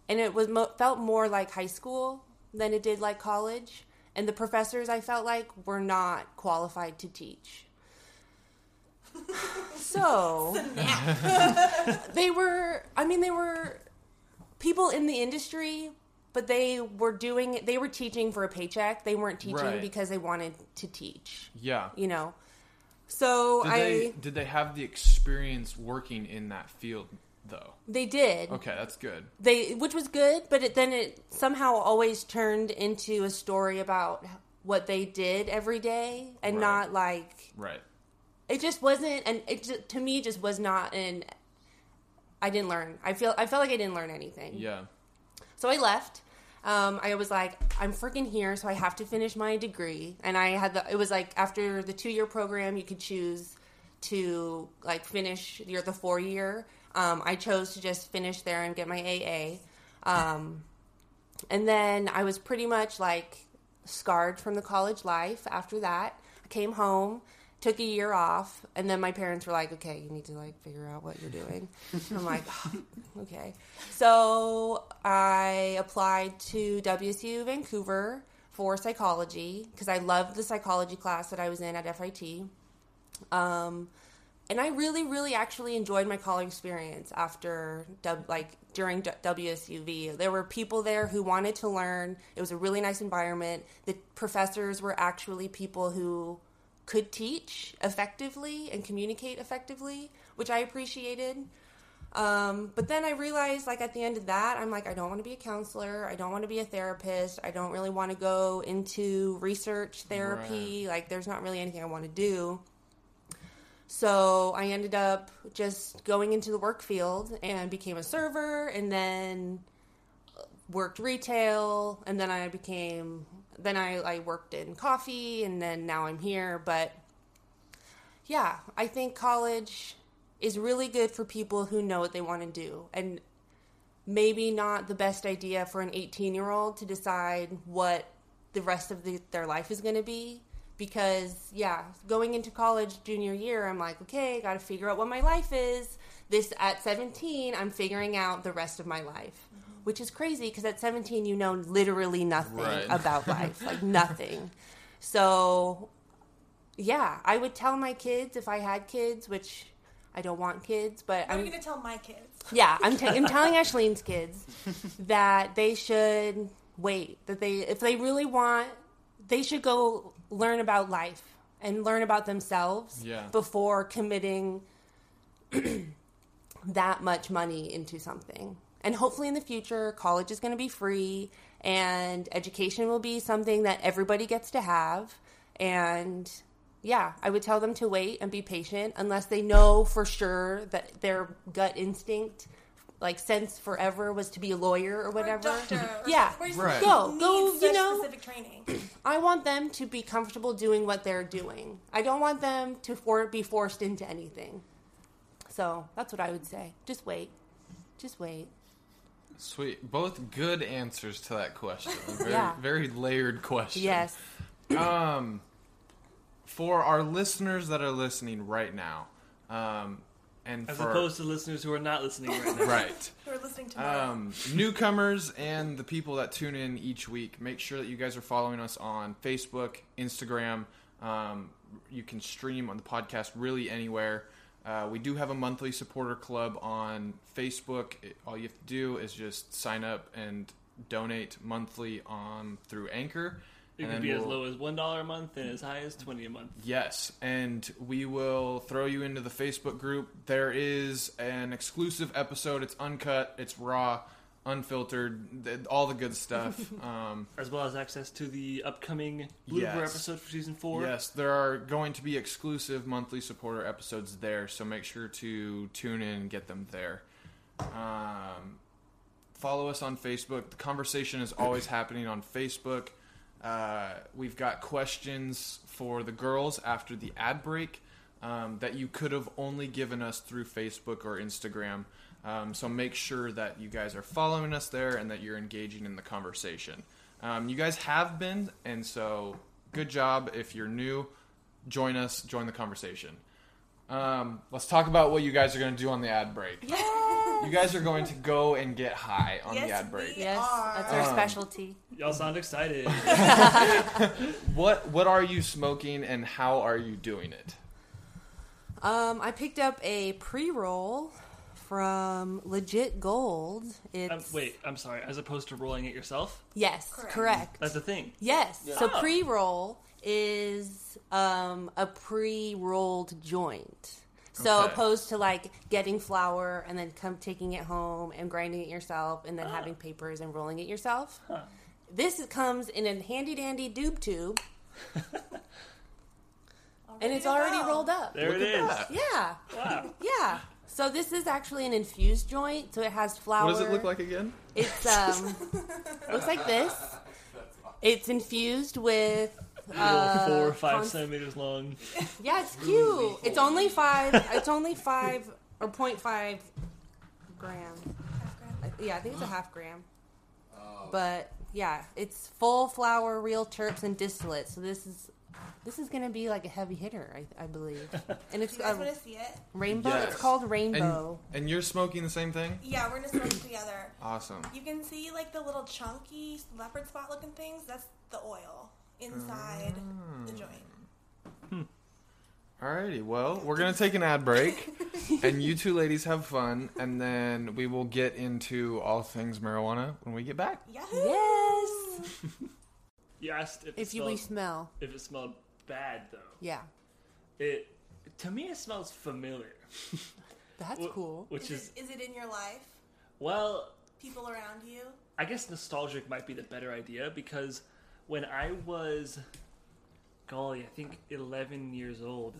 and 0.09 0.19
it 0.19 0.33
was 0.33 0.47
mo- 0.47 0.71
felt 0.77 0.99
more 0.99 1.27
like 1.27 1.51
high 1.51 1.67
school 1.67 2.23
than 2.53 2.73
it 2.73 2.83
did 2.83 2.99
like 2.99 3.19
college. 3.19 3.83
And 4.15 4.27
the 4.27 4.33
professors 4.33 4.89
I 4.89 4.99
felt 4.99 5.25
like 5.25 5.49
were 5.67 5.79
not 5.79 6.35
qualified 6.37 6.97
to 6.99 7.07
teach. 7.07 7.65
so 9.75 10.55
they 12.13 12.31
were. 12.31 12.83
I 12.95 13.05
mean, 13.05 13.21
they 13.21 13.31
were 13.31 13.79
people 14.59 14.89
in 14.89 15.05
the 15.05 15.21
industry, 15.21 15.91
but 16.37 16.45
they 16.45 16.79
were 16.79 17.13
doing. 17.13 17.61
They 17.65 17.79
were 17.79 17.87
teaching 17.87 18.31
for 18.31 18.43
a 18.43 18.47
paycheck. 18.47 19.03
They 19.03 19.15
weren't 19.15 19.39
teaching 19.39 19.55
Right. 19.65 19.81
because 19.81 20.07
they 20.07 20.19
wanted 20.19 20.53
to 20.75 20.85
teach. 20.87 21.49
Yeah. 21.59 21.89
You 21.95 22.07
know. 22.07 22.35
So 23.07 23.63
Did 23.63 23.71
I 23.71 23.79
they 23.79 24.13
did 24.21 24.35
they 24.35 24.45
have 24.45 24.75
the 24.75 24.83
experience 24.83 25.75
working 25.75 26.27
in 26.27 26.49
that 26.49 26.69
field 26.69 27.07
though? 27.49 27.73
they 27.87 28.05
did. 28.05 28.51
Okay, 28.51 28.75
that's 28.77 28.97
good. 28.97 29.25
they 29.39 29.73
which 29.73 29.95
was 29.95 30.07
good 30.09 30.43
but 30.51 30.61
it, 30.61 30.75
then 30.75 30.93
it 30.93 31.19
somehow 31.31 31.73
always 31.73 32.23
turned 32.23 32.69
into 32.69 33.23
a 33.23 33.29
story 33.31 33.79
about 33.79 34.23
what 34.61 34.85
they 34.85 35.05
did 35.05 35.49
every 35.49 35.79
day 35.79 36.27
and 36.43 36.57
Right. 36.57 36.61
not 36.61 36.93
like 36.93 37.51
Right. 37.55 37.81
it 38.49 38.59
just 38.61 38.81
wasn't 38.83 39.23
and 39.25 39.41
it 39.47 39.63
just, 39.63 39.89
to 39.89 39.99
me 39.99 40.21
just 40.21 40.39
was 40.41 40.59
not 40.59 40.93
an 40.93 41.23
i 42.41 42.49
didn't 42.49 42.67
learn 42.67 42.99
i 43.05 43.13
feel 43.13 43.33
i 43.37 43.45
felt 43.47 43.61
like 43.61 43.71
i 43.71 43.77
didn't 43.77 43.95
learn 43.95 44.09
anything 44.11 44.55
Yeah. 44.57 44.81
so 45.55 45.69
I 45.69 45.77
left. 45.77 46.21
Um, 46.67 46.99
I 47.01 47.15
was 47.15 47.31
like, 47.31 47.57
I'm 47.79 47.93
freaking 47.93 48.29
here, 48.29 48.57
so 48.57 48.67
I 48.67 48.73
have 48.73 48.97
to 48.97 49.05
finish 49.05 49.37
my 49.37 49.55
degree. 49.55 50.17
And 50.21 50.37
I 50.37 50.49
had 50.49 50.73
the. 50.73 50.83
It 50.91 50.97
was 50.97 51.09
like 51.09 51.29
after 51.37 51.81
the 51.81 51.93
two 51.93 52.09
year 52.09 52.25
program, 52.25 52.75
you 52.75 52.83
could 52.83 52.99
choose 52.99 53.55
to 54.01 54.67
like 54.83 55.05
finish 55.05 55.61
your 55.65 55.81
the 55.81 55.93
four 55.93 56.19
year. 56.19 56.67
Um, 56.93 57.21
I 57.25 57.35
chose 57.35 57.73
to 57.75 57.81
just 57.81 58.11
finish 58.11 58.41
there 58.41 58.63
and 58.63 58.75
get 58.75 58.89
my 58.89 58.99
AA. 59.01 60.09
Um, 60.09 60.63
and 61.49 61.65
then 61.65 62.09
I 62.13 62.25
was 62.25 62.37
pretty 62.37 62.65
much 62.65 62.99
like 62.99 63.37
scarred 63.85 64.37
from 64.37 64.55
the 64.55 64.61
college 64.61 65.05
life 65.05 65.47
after 65.49 65.79
that. 65.79 66.19
I 66.43 66.47
came 66.49 66.73
home, 66.73 67.21
took 67.67 67.79
a 67.81 67.83
year 67.83 68.13
off, 68.13 68.65
and 68.75 68.89
then 68.89 69.01
my 69.01 69.11
parents 69.11 69.45
were 69.45 69.51
like, 69.51 69.73
okay, 69.73 69.99
you 69.99 70.09
need 70.09 70.23
to 70.25 70.31
like 70.31 70.57
figure 70.63 70.87
out 70.87 71.03
what 71.03 71.21
you're 71.21 71.29
doing. 71.29 71.67
I'm 72.11 72.23
like, 72.23 72.43
okay. 73.23 73.53
So 73.91 74.85
I 75.03 75.75
applied 75.77 76.39
to 76.51 76.81
WSU 76.81 77.43
Vancouver 77.43 78.23
for 78.51 78.77
psychology 78.77 79.67
because 79.71 79.89
I 79.89 79.97
loved 79.97 80.37
the 80.37 80.43
psychology 80.43 80.95
class 80.95 81.29
that 81.31 81.41
I 81.41 81.49
was 81.49 81.59
in 81.59 81.75
at 81.75 81.97
FIT. 81.97 82.43
Um, 83.33 83.89
and 84.49 84.61
I 84.61 84.69
really, 84.69 85.03
really 85.03 85.33
actually 85.33 85.75
enjoyed 85.75 86.07
my 86.07 86.15
college 86.15 86.47
experience 86.47 87.11
after, 87.13 87.85
like, 88.29 88.51
during 88.73 89.01
WSUV. 89.01 90.15
There 90.15 90.31
were 90.31 90.45
people 90.45 90.83
there 90.83 91.05
who 91.05 91.21
wanted 91.21 91.55
to 91.55 91.67
learn. 91.67 92.15
It 92.37 92.39
was 92.39 92.51
a 92.51 92.55
really 92.55 92.79
nice 92.79 93.01
environment. 93.01 93.65
The 93.85 93.97
professors 94.15 94.81
were 94.81 94.97
actually 94.97 95.49
people 95.49 95.91
who 95.91 96.39
could 96.87 97.11
teach 97.11 97.75
effectively 97.83 98.71
and 98.71 98.83
communicate 98.83 99.37
effectively, 99.37 100.09
which 100.37 100.49
I 100.49 100.59
appreciated. 100.59 101.37
Um, 102.13 102.71
but 102.73 102.87
then 102.87 103.03
I 103.03 103.11
realized, 103.11 103.67
like, 103.67 103.81
at 103.81 103.93
the 103.93 104.03
end 104.03 104.17
of 104.17 104.25
that, 104.25 104.57
I'm 104.57 104.71
like, 104.71 104.87
I 104.87 104.95
don't 104.95 105.09
want 105.09 105.19
to 105.19 105.23
be 105.23 105.33
a 105.33 105.37
counselor. 105.37 106.07
I 106.07 106.15
don't 106.15 106.31
want 106.31 106.43
to 106.43 106.47
be 106.47 106.59
a 106.59 106.65
therapist. 106.65 107.39
I 107.43 107.51
don't 107.51 107.71
really 107.71 107.89
want 107.91 108.11
to 108.11 108.17
go 108.17 108.63
into 108.65 109.37
research 109.41 110.03
therapy. 110.03 110.87
Like, 110.87 111.09
there's 111.09 111.27
not 111.27 111.43
really 111.43 111.59
anything 111.59 111.83
I 111.83 111.85
want 111.85 112.05
to 112.05 112.09
do. 112.09 112.59
So 113.87 114.53
I 114.55 114.67
ended 114.67 114.95
up 114.95 115.29
just 115.53 116.03
going 116.05 116.33
into 116.33 116.51
the 116.51 116.57
work 116.57 116.81
field 116.81 117.37
and 117.43 117.69
became 117.69 117.97
a 117.97 118.03
server 118.03 118.67
and 118.67 118.91
then 118.91 119.59
worked 120.69 120.99
retail 120.99 122.03
and 122.05 122.19
then 122.19 122.29
I 122.29 122.47
became 122.49 123.25
then 123.57 123.77
I, 123.77 123.97
I 123.97 124.19
worked 124.19 124.53
in 124.53 124.75
coffee 124.75 125.43
and 125.43 125.61
then 125.61 125.85
now 125.85 126.05
I'm 126.05 126.19
here. 126.19 126.61
But 126.63 126.93
yeah, 128.25 128.57
I 128.77 128.87
think 128.87 129.15
college 129.15 129.95
is 130.39 130.59
really 130.59 130.87
good 130.87 131.11
for 131.11 131.25
people 131.25 131.65
who 131.65 131.81
know 131.81 131.99
what 131.99 132.13
they 132.13 132.21
want 132.21 132.41
to 132.41 132.61
do. 132.61 132.85
And 132.93 133.19
maybe 134.05 134.51
not 134.51 134.87
the 134.87 134.95
best 134.95 135.25
idea 135.25 135.65
for 135.65 135.81
an 135.81 135.89
18 135.93 136.35
year 136.35 136.49
old 136.49 136.77
to 136.77 136.85
decide 136.85 137.57
what 137.65 138.07
the 138.53 138.61
rest 138.61 138.91
of 138.91 139.03
the, 139.03 139.19
their 139.31 139.45
life 139.45 139.71
is 139.71 139.81
going 139.81 139.95
to 139.95 140.03
be. 140.03 140.41
Because 140.77 141.49
yeah 141.51 141.81
going 142.07 142.35
into 142.35 142.51
college 142.51 143.03
junior 143.03 143.33
year 143.33 143.67
i'm 143.67 143.79
like 143.79 143.99
okay 144.03 144.39
got 144.41 144.53
to 144.53 144.59
figure 144.59 144.87
out 144.87 144.95
what 144.95 145.07
my 145.07 145.21
life 145.21 145.51
is. 145.51 145.97
This 146.29 146.53
at 146.59 146.83
17 146.83 147.55
i'm 147.55 147.71
figuring 147.71 148.15
out 148.15 148.43
the 148.43 148.51
rest 148.51 148.79
of 148.79 148.85
my 148.85 149.01
life 149.01 149.49
which 149.87 150.01
is 150.01 150.09
crazy 150.11 150.49
because 150.49 150.65
at 150.65 150.79
17 150.79 151.25
you 151.25 151.35
know 151.35 151.53
literally 151.53 152.23
nothing 152.25 152.57
Right. 152.57 152.85
about 152.99 153.25
life 153.27 153.61
like 153.65 153.81
nothing 153.81 154.51
so 154.99 155.87
yeah 156.75 157.19
i 157.23 157.37
would 157.37 157.55
tell 157.55 157.75
my 157.77 157.93
kids 157.93 158.35
if 158.35 158.47
i 158.49 158.57
had 158.59 158.87
kids 158.87 159.29
which 159.29 159.65
i 160.13 160.21
don't 160.21 160.39
want 160.39 160.63
kids 160.63 161.03
but 161.03 161.27
What 161.27 161.37
i'm 161.37 161.45
gonna 161.45 161.61
tell 161.61 161.77
my 161.91 161.97
kids? 161.97 162.19
yeah, 162.51 162.77
I'm, 162.83 162.95
ta- 162.97 163.07
I'm 163.17 163.25
telling 163.25 163.53
Ashleen's 163.55 164.01
kids 164.01 164.45
that 165.07 165.55
they 165.55 165.75
should 165.75 166.49
wait. 166.77 167.17
That 167.25 167.39
they, 167.41 167.55
if 167.73 167.79
they 167.81 167.95
really 167.97 168.23
want, 168.25 168.69
they 169.27 169.43
should 169.43 169.61
go 169.61 170.13
learn 170.29 170.59
about 170.61 170.89
life 170.89 171.21
and 171.61 171.83
learn 171.83 172.03
about 172.03 172.25
themselves 172.25 173.03
Yeah. 173.03 173.23
before 173.33 173.83
committing 173.83 174.61
that 176.67 177.03
much 177.03 177.29
money 177.29 177.73
into 177.73 177.99
something. 177.99 178.55
And 178.87 178.95
hopefully 178.95 179.27
in 179.27 179.33
the 179.33 179.41
future, 179.41 179.91
college 179.91 180.31
is 180.31 180.39
going 180.39 180.53
to 180.53 180.57
be 180.57 180.69
free 180.69 181.29
and 181.59 182.29
education 182.31 182.87
will 182.87 182.99
be 182.99 183.19
something 183.19 183.63
that 183.63 183.81
everybody 183.83 184.25
gets 184.25 184.49
to 184.51 184.61
have. 184.61 185.13
And 185.57 186.31
yeah, 186.83 187.11
I 187.21 187.29
would 187.29 187.41
tell 187.41 187.59
them 187.59 187.73
to 187.73 187.89
wait 187.89 188.19
and 188.21 188.31
be 188.31 188.41
patient 188.41 188.93
unless 188.95 189.25
they 189.25 189.41
know 189.41 189.83
for 189.83 190.05
sure 190.05 190.63
that 190.67 191.01
their 191.01 191.35
gut 191.51 191.73
instinct, 191.75 192.47
like 193.01 193.19
sense 193.19 193.59
forever, 193.59 194.13
was 194.13 194.29
to 194.29 194.39
be 194.39 194.51
a 194.51 194.55
lawyer 194.55 194.99
or 194.99 195.03
Or 195.03 195.09
a 195.09 195.11
whatever. 195.11 195.43
doctor. 195.43 195.75
Or 195.75 196.09
Yeah. 196.09 196.29
something, 196.29 196.55
where 196.55 196.67
you 196.69 196.73
Right. 196.75 196.81
Go, 196.81 197.17
go, 197.19 197.53
you 197.59 197.73
know. 197.73 197.97
specific 197.97 198.21
training. 198.21 198.63
I 199.03 199.17
want 199.17 199.43
them 199.43 199.69
to 199.71 199.85
be 199.85 200.01
comfortable 200.01 200.53
doing 200.53 200.85
what 200.85 201.03
they're 201.03 201.25
doing. 201.25 201.81
I 201.91 202.03
don't 202.03 202.21
want 202.21 202.39
them 202.39 202.77
to 202.83 202.95
for- 202.95 203.27
be 203.27 203.43
forced 203.43 203.81
into 203.81 204.07
anything. 204.07 204.61
So 205.49 205.89
that's 205.97 206.13
what 206.13 206.21
I 206.21 206.31
would 206.31 206.45
say. 206.47 206.73
Just 206.85 207.05
wait. 207.05 207.29
Just 207.97 208.17
wait. 208.17 208.47
Sweet. 209.37 209.89
Both 209.91 210.31
good 210.31 210.61
answers 210.63 211.21
to 211.21 211.35
that 211.35 211.55
question. 211.55 211.93
Very, 212.07 212.31
Yeah. 212.31 212.53
very 212.59 212.87
layered 212.89 213.41
question. 213.41 213.83
Yes. 213.83 214.17
Um, 214.75 215.41
for 216.45 216.83
our 216.83 217.03
listeners 217.03 217.67
that 217.69 217.81
are 217.81 217.91
listening 217.91 218.47
right 218.47 218.73
now, 218.73 219.07
um, 219.49 219.99
and 220.45 220.69
As 220.69 220.77
for 220.77 220.89
opposed 220.89 221.17
to 221.17 221.23
listeners 221.23 221.61
who 221.61 221.73
are 221.73 221.79
not 221.79 222.03
listening 222.03 222.31
right 222.31 222.57
now. 222.57 222.63
right, 222.65 223.11
Who 223.25 223.31
are 223.31 223.37
listening 223.37 223.69
tomorrow. 223.69 224.11
um, 224.11 224.33
newcomers 224.53 225.31
and 225.37 225.77
the 225.77 225.83
people 225.83 226.15
that 226.15 226.31
tune 226.31 226.55
in 226.55 226.77
each 226.77 227.07
week, 227.09 227.41
make 227.41 227.59
sure 227.59 227.77
that 227.79 227.87
you 227.87 227.97
guys 227.97 228.15
are 228.17 228.21
following 228.21 228.59
us 228.61 228.77
on 228.77 229.15
Facebook, 229.23 229.75
Instagram. 229.97 230.65
Um, 231.01 231.49
you 231.91 232.01
can 232.01 232.21
stream 232.21 232.69
on 232.69 232.77
the 232.77 232.83
podcast 232.83 233.31
really 233.35 233.69
anywhere. 233.69 234.23
Uh, 234.67 234.87
we 234.91 234.99
do 234.99 235.15
have 235.15 235.29
a 235.29 235.33
monthly 235.33 235.71
supporter 235.71 236.15
club 236.15 236.57
on 236.61 237.13
Facebook. 237.35 237.93
It- 238.01 238.17
all 238.27 238.35
you 238.35 238.43
have 238.43 238.51
to 238.59 238.65
do 238.65 238.97
is 238.97 239.13
just 239.13 239.53
sign 239.53 239.83
up 239.85 240.07
and 240.13 240.51
donate 240.89 241.37
monthly 241.41 242.01
on 242.05 242.57
through 242.67 242.89
Anchor. 242.89 243.39
It 243.77 243.83
and 243.83 243.93
could 243.93 244.01
be 244.01 244.11
as 244.11 244.19
we'll- 244.21 244.29
low 244.29 244.43
as 244.43 244.55
one 244.55 244.75
dollar 244.75 245.01
a 245.01 245.03
month 245.03 245.37
and 245.37 245.49
as 245.51 245.61
high 245.61 245.79
as 245.79 245.95
twenty 245.95 246.25
a 246.25 246.29
month. 246.29 246.51
Yes, 246.63 247.11
and 247.21 247.71
we 247.79 248.05
will 248.05 248.59
throw 248.59 248.87
you 248.87 249.03
into 249.03 249.21
the 249.21 249.29
Facebook 249.29 249.77
group. 249.79 250.09
There 250.25 250.51
is 250.51 251.11
an 251.19 251.53
exclusive 251.53 252.11
episode. 252.15 252.61
It's 252.63 252.75
uncut, 252.79 253.35
it's 253.37 253.57
raw, 253.59 254.01
unfiltered, 254.47 255.43
th- 255.43 255.65
all 255.69 255.87
the 255.87 255.93
good 255.93 256.15
stuff. 256.15 256.59
um, 256.83 257.27
As 257.37 257.51
well 257.51 257.65
as 257.65 257.75
access 257.75 258.09
to 258.11 258.25
the 258.27 258.63
upcoming 258.63 259.27
blooper 259.49 259.61
Yes. 259.61 259.89
episode 259.91 260.19
for 260.19 260.29
season 260.31 260.55
four. 260.55 260.81
yes, 260.81 261.09
there 261.09 261.31
are 261.31 261.57
going 261.57 261.93
to 261.93 262.03
be 262.03 262.17
exclusive 262.17 262.87
monthly 262.87 263.21
supporter 263.21 263.65
episodes 263.65 264.17
there, 264.17 264.47
so 264.47 264.65
make 264.65 264.83
sure 264.83 265.07
to 265.07 265.67
tune 265.67 266.01
in 266.01 266.21
and 266.21 266.29
get 266.29 266.47
them 266.47 266.67
there. 266.71 267.03
Um, 267.59 268.59
follow 269.33 269.67
us 269.69 269.81
on 269.81 269.97
Facebook. 269.97 270.49
The 270.49 270.55
conversation 270.57 271.21
is 271.21 271.33
always 271.33 271.65
happening 271.77 272.07
on 272.07 272.21
Facebook. 272.21 272.89
Uh, 273.43 273.93
we've 274.15 274.35
got 274.35 274.61
questions 274.61 275.59
for 275.67 276.03
the 276.03 276.11
girls 276.11 276.59
after 276.65 276.95
the 276.95 277.13
ad 277.15 277.43
break 277.43 277.81
um, 278.23 278.57
that 278.61 278.73
you 278.73 278.87
could 278.87 279.11
have 279.11 279.29
only 279.37 279.67
given 279.67 280.01
us 280.01 280.19
through 280.19 280.43
Facebook 280.45 281.05
or 281.05 281.19
Instagram. 281.19 281.85
Um, 282.25 282.53
so 282.53 282.67
make 282.67 282.93
sure 282.93 283.31
that 283.31 283.59
you 283.61 283.69
guys 283.69 283.95
are 283.95 284.01
following 284.01 284.53
us 284.53 284.67
there 284.69 284.95
and 284.95 285.09
that 285.11 285.21
you're 285.21 285.37
engaging 285.37 285.85
in 285.85 285.95
the 285.95 286.01
conversation. 286.01 286.83
Um, 287.21 287.47
you 287.49 287.55
guys 287.55 287.77
have 287.77 288.19
been, 288.19 288.51
and 288.65 288.85
so 288.85 289.37
good 289.71 289.89
job. 289.89 290.31
If 290.33 290.53
you're 290.55 290.67
new, 290.67 291.07
join 291.67 291.95
us, 291.95 292.21
join 292.23 292.45
the 292.45 292.51
conversation. 292.51 293.15
Um, 293.89 294.41
let's 294.51 294.67
talk 294.67 294.87
about 294.87 295.11
what 295.11 295.23
you 295.23 295.31
guys 295.31 295.55
are 295.55 295.59
going 295.59 295.75
to 295.75 295.81
do 295.81 295.89
on 295.89 296.01
the 296.01 296.09
ad 296.09 296.35
break. 296.35 296.69
You 296.69 297.49
guys 297.51 297.73
are 297.75 297.79
going 297.81 298.03
to 298.05 298.13
go 298.15 298.55
and 298.55 298.75
get 298.75 298.93
high 298.93 299.39
on 299.45 299.55
the 299.55 299.69
ad 299.69 299.89
break. 299.91 300.17
we 300.17 300.23
Yes, 300.23 300.39
are. 300.51 300.73
that's 300.75 300.91
our 300.91 301.01
Um, 301.01 301.13
specialty. 301.13 301.75
Y'all 301.95 302.11
sound 302.11 302.35
excited. 302.35 302.85
What 304.55 304.87
what 304.89 305.07
are 305.07 305.23
you 305.23 305.41
smoking 305.41 306.03
and 306.03 306.25
how 306.25 306.61
are 306.61 306.77
you 306.77 306.95
doing 306.95 307.31
it? 307.31 307.55
Um, 308.81 309.21
I 309.21 309.31
picked 309.31 309.59
up 309.59 309.79
a 309.83 310.13
pre 310.13 310.49
roll 310.51 311.11
from 311.67 312.41
Legit 312.45 312.99
Gold. 312.99 313.63
It's 313.93 314.11
um, 314.13 314.23
wait, 314.33 314.57
I'm 314.63 314.77
sorry. 314.77 315.01
As 315.05 315.17
opposed 315.17 315.49
to 315.49 315.55
rolling 315.55 315.85
it 315.85 315.93
yourself, 315.93 316.43
Yes, 316.55 316.89
Correct. 316.93 317.13
correct. 317.13 317.59
that's 317.59 317.73
the 317.73 317.81
thing. 317.81 318.13
Yes. 318.19 318.61
So 318.77 318.89
Oh. 318.93 318.99
pre 318.99 319.21
roll 319.23 319.79
is 320.03 320.97
um, 321.11 321.69
a 321.75 321.85
pre 321.85 322.55
rolled 322.57 323.21
joint. 323.21 323.95
So 324.33 324.59
Okay. 324.63 324.71
opposed 324.73 325.09
to 325.09 325.17
like 325.17 325.51
getting 325.69 325.99
flour 325.99 326.63
and 326.69 326.77
then 326.77 326.91
come 326.91 327.17
taking 327.17 327.53
it 327.53 327.63
home 327.63 328.13
and 328.15 328.29
grinding 328.29 328.61
it 328.61 328.67
yourself 328.69 329.25
and 329.25 329.37
then 329.37 329.47
Ah. 329.47 329.55
having 329.55 329.75
papers 329.75 330.21
and 330.21 330.33
rolling 330.33 330.59
it 330.59 330.67
yourself. 330.67 331.19
Huh. 331.27 331.41
This 331.93 332.23
comes 332.27 332.69
in 332.69 332.85
a 332.85 333.01
handy 333.01 333.33
dandy 333.35 333.69
doob 333.69 333.99
tube 333.99 334.39
and 337.01 337.11
it's 337.13 337.25
already 337.25 337.57
rolled 337.67 337.89
up. 337.89 338.13
There 338.13 338.29
Look 338.29 338.39
it 338.41 338.55
at 338.55 338.59
is. 338.61 338.67
that. 338.67 338.91
Yeah. 338.91 339.35
Wow. 339.55 339.93
Yeah. 340.01 340.39
So 340.77 340.89
this 340.89 341.11
is 341.11 341.25
actually 341.25 341.65
an 341.65 341.73
infused 341.73 342.29
joint, 342.29 342.71
so 342.75 342.83
it 342.83 342.91
has 342.91 343.17
flour. 343.17 343.45
What 343.47 343.53
does 343.53 343.61
it 343.61 343.71
look 343.71 343.83
like 343.83 343.97
again? 343.97 344.31
It's 344.53 344.85
um 344.85 345.35
looks 346.11 346.27
like 346.27 346.45
this. 346.45 346.71
It's 347.81 348.09
infused 348.09 348.77
with 348.77 349.35
uh, 349.75 350.27
Four 350.27 350.47
or 350.49 350.53
five 350.53 350.75
cons- 350.75 350.91
centimeters 350.91 351.35
long. 351.35 351.75
Yeah, 352.23 352.41
it's 352.41 352.55
cute. 352.57 353.17
It's 353.23 353.39
only 353.39 353.69
five. 353.69 354.13
It's 354.33 354.47
only 354.47 354.75
five 354.75 355.27
or 355.59 355.67
0.5 355.67 356.37
gram. 357.39 357.73
I- 358.63 358.71
Yeah, 358.79 358.97
I 358.97 358.99
think 358.99 359.15
it's 359.15 359.23
a 359.23 359.25
half 359.25 359.51
gram. 359.51 359.83
But 360.91 361.31
yeah, 361.53 361.85
it's 361.95 362.27
full 362.39 362.67
flour, 362.67 363.19
real 363.19 363.47
terps, 363.47 363.81
and 363.81 363.97
distillate. 363.97 364.47
So 364.47 364.61
this 364.61 364.85
is 364.85 365.09
this 365.67 365.79
is 365.79 365.89
gonna 365.89 366.09
be 366.09 366.29
like 366.29 366.45
a 366.45 366.47
heavy 366.47 366.75
hitter, 366.75 367.13
I, 367.13 367.43
I 367.43 367.45
believe. 367.47 367.89
And 368.33 368.41
it's 368.41 368.53
You 368.57 368.59
guys 368.63 368.75
a 368.75 368.79
want 368.79 368.89
to 368.93 368.99
see 369.01 369.11
it? 369.17 369.27
rainbow. 369.53 369.89
Yes. 369.89 370.13
It's 370.13 370.21
called 370.21 370.49
rainbow. 370.49 371.19
and 371.33 371.49
you're 371.49 371.61
smoking 371.61 372.03
the 372.03 372.09
same 372.09 372.31
thing? 372.31 372.57
Yeah, 372.63 372.87
we're 372.89 372.95
gonna 373.01 373.09
smoke 373.09 373.29
together. 373.43 373.87
Awesome. 374.01 374.41
You 374.53 374.61
can 374.61 374.81
see 374.83 375.11
like 375.11 375.33
the 375.33 375.41
little 375.41 375.63
chunky 375.65 376.39
leopard 376.57 376.87
spot 376.87 377.09
looking 377.09 377.31
things. 377.31 377.63
That's 377.67 377.85
the 378.11 378.19
oil 378.19 378.69
inside 379.01 379.73
the 380.25 380.31
Mm. 380.31 380.37
joint. 380.39 381.67
Alrighty, 382.63 383.03
well, 383.03 383.39
we're 383.43 383.57
gonna 383.57 383.73
take 383.73 383.93
an 383.93 384.01
ad 384.01 384.25
break, 384.25 384.67
and 385.23 385.43
you 385.43 385.53
two 385.53 385.75
ladies 385.75 386.05
have 386.05 386.25
fun, 386.25 386.71
and 386.79 386.99
then 386.99 387.53
we 387.55 387.67
will 387.67 387.83
get 387.83 388.15
into 388.15 388.81
all 388.81 389.03
things 389.03 389.37
marijuana 389.39 389.93
when 390.03 390.15
we 390.15 390.23
get 390.23 390.37
back. 390.37 390.63
Yahoo! 390.73 390.97
yes. 390.97 392.09
You 393.19 393.31
asked 393.31 393.63
if, 393.63 393.73
If 393.79 393.87
it 393.89 393.93
you 393.95 394.05
we 394.05 394.15
smelled, 394.15 394.67
smell, 394.69 394.71
if 394.79 394.93
it 394.93 395.01
smelled 395.01 395.33
bad 395.67 396.01
though. 396.11 396.17
yeah, 396.39 396.61
It 397.39 397.67
to 398.19 398.31
me 398.31 398.43
it 398.43 398.57
smells 398.57 398.91
familiar, 398.91 399.55
that's 400.57 400.79
Wh- 400.79 400.89
cool. 400.91 401.25
which 401.29 401.51
Is 401.51 401.51
is 401.51 401.71
it, 401.75 401.81
is 401.83 401.89
it 401.91 402.01
in 402.01 402.13
your 402.15 402.27
life? 402.27 402.65
well, 403.19 403.69
People 404.01 404.29
around 404.29 404.61
you? 404.65 404.81
I 405.17 405.25
guess 405.25 405.49
nostalgic 405.49 406.07
might 406.07 406.27
be 406.27 406.33
the 406.33 406.43
better 406.43 406.71
idea 406.71 407.11
because 407.13 407.61
when 408.05 408.23
I 408.25 408.51
was, 408.65 409.17
golly, 410.27 410.61
I 410.61 410.67
think 410.75 410.99
11 411.09 411.73
years 411.73 412.03
old, 412.03 412.35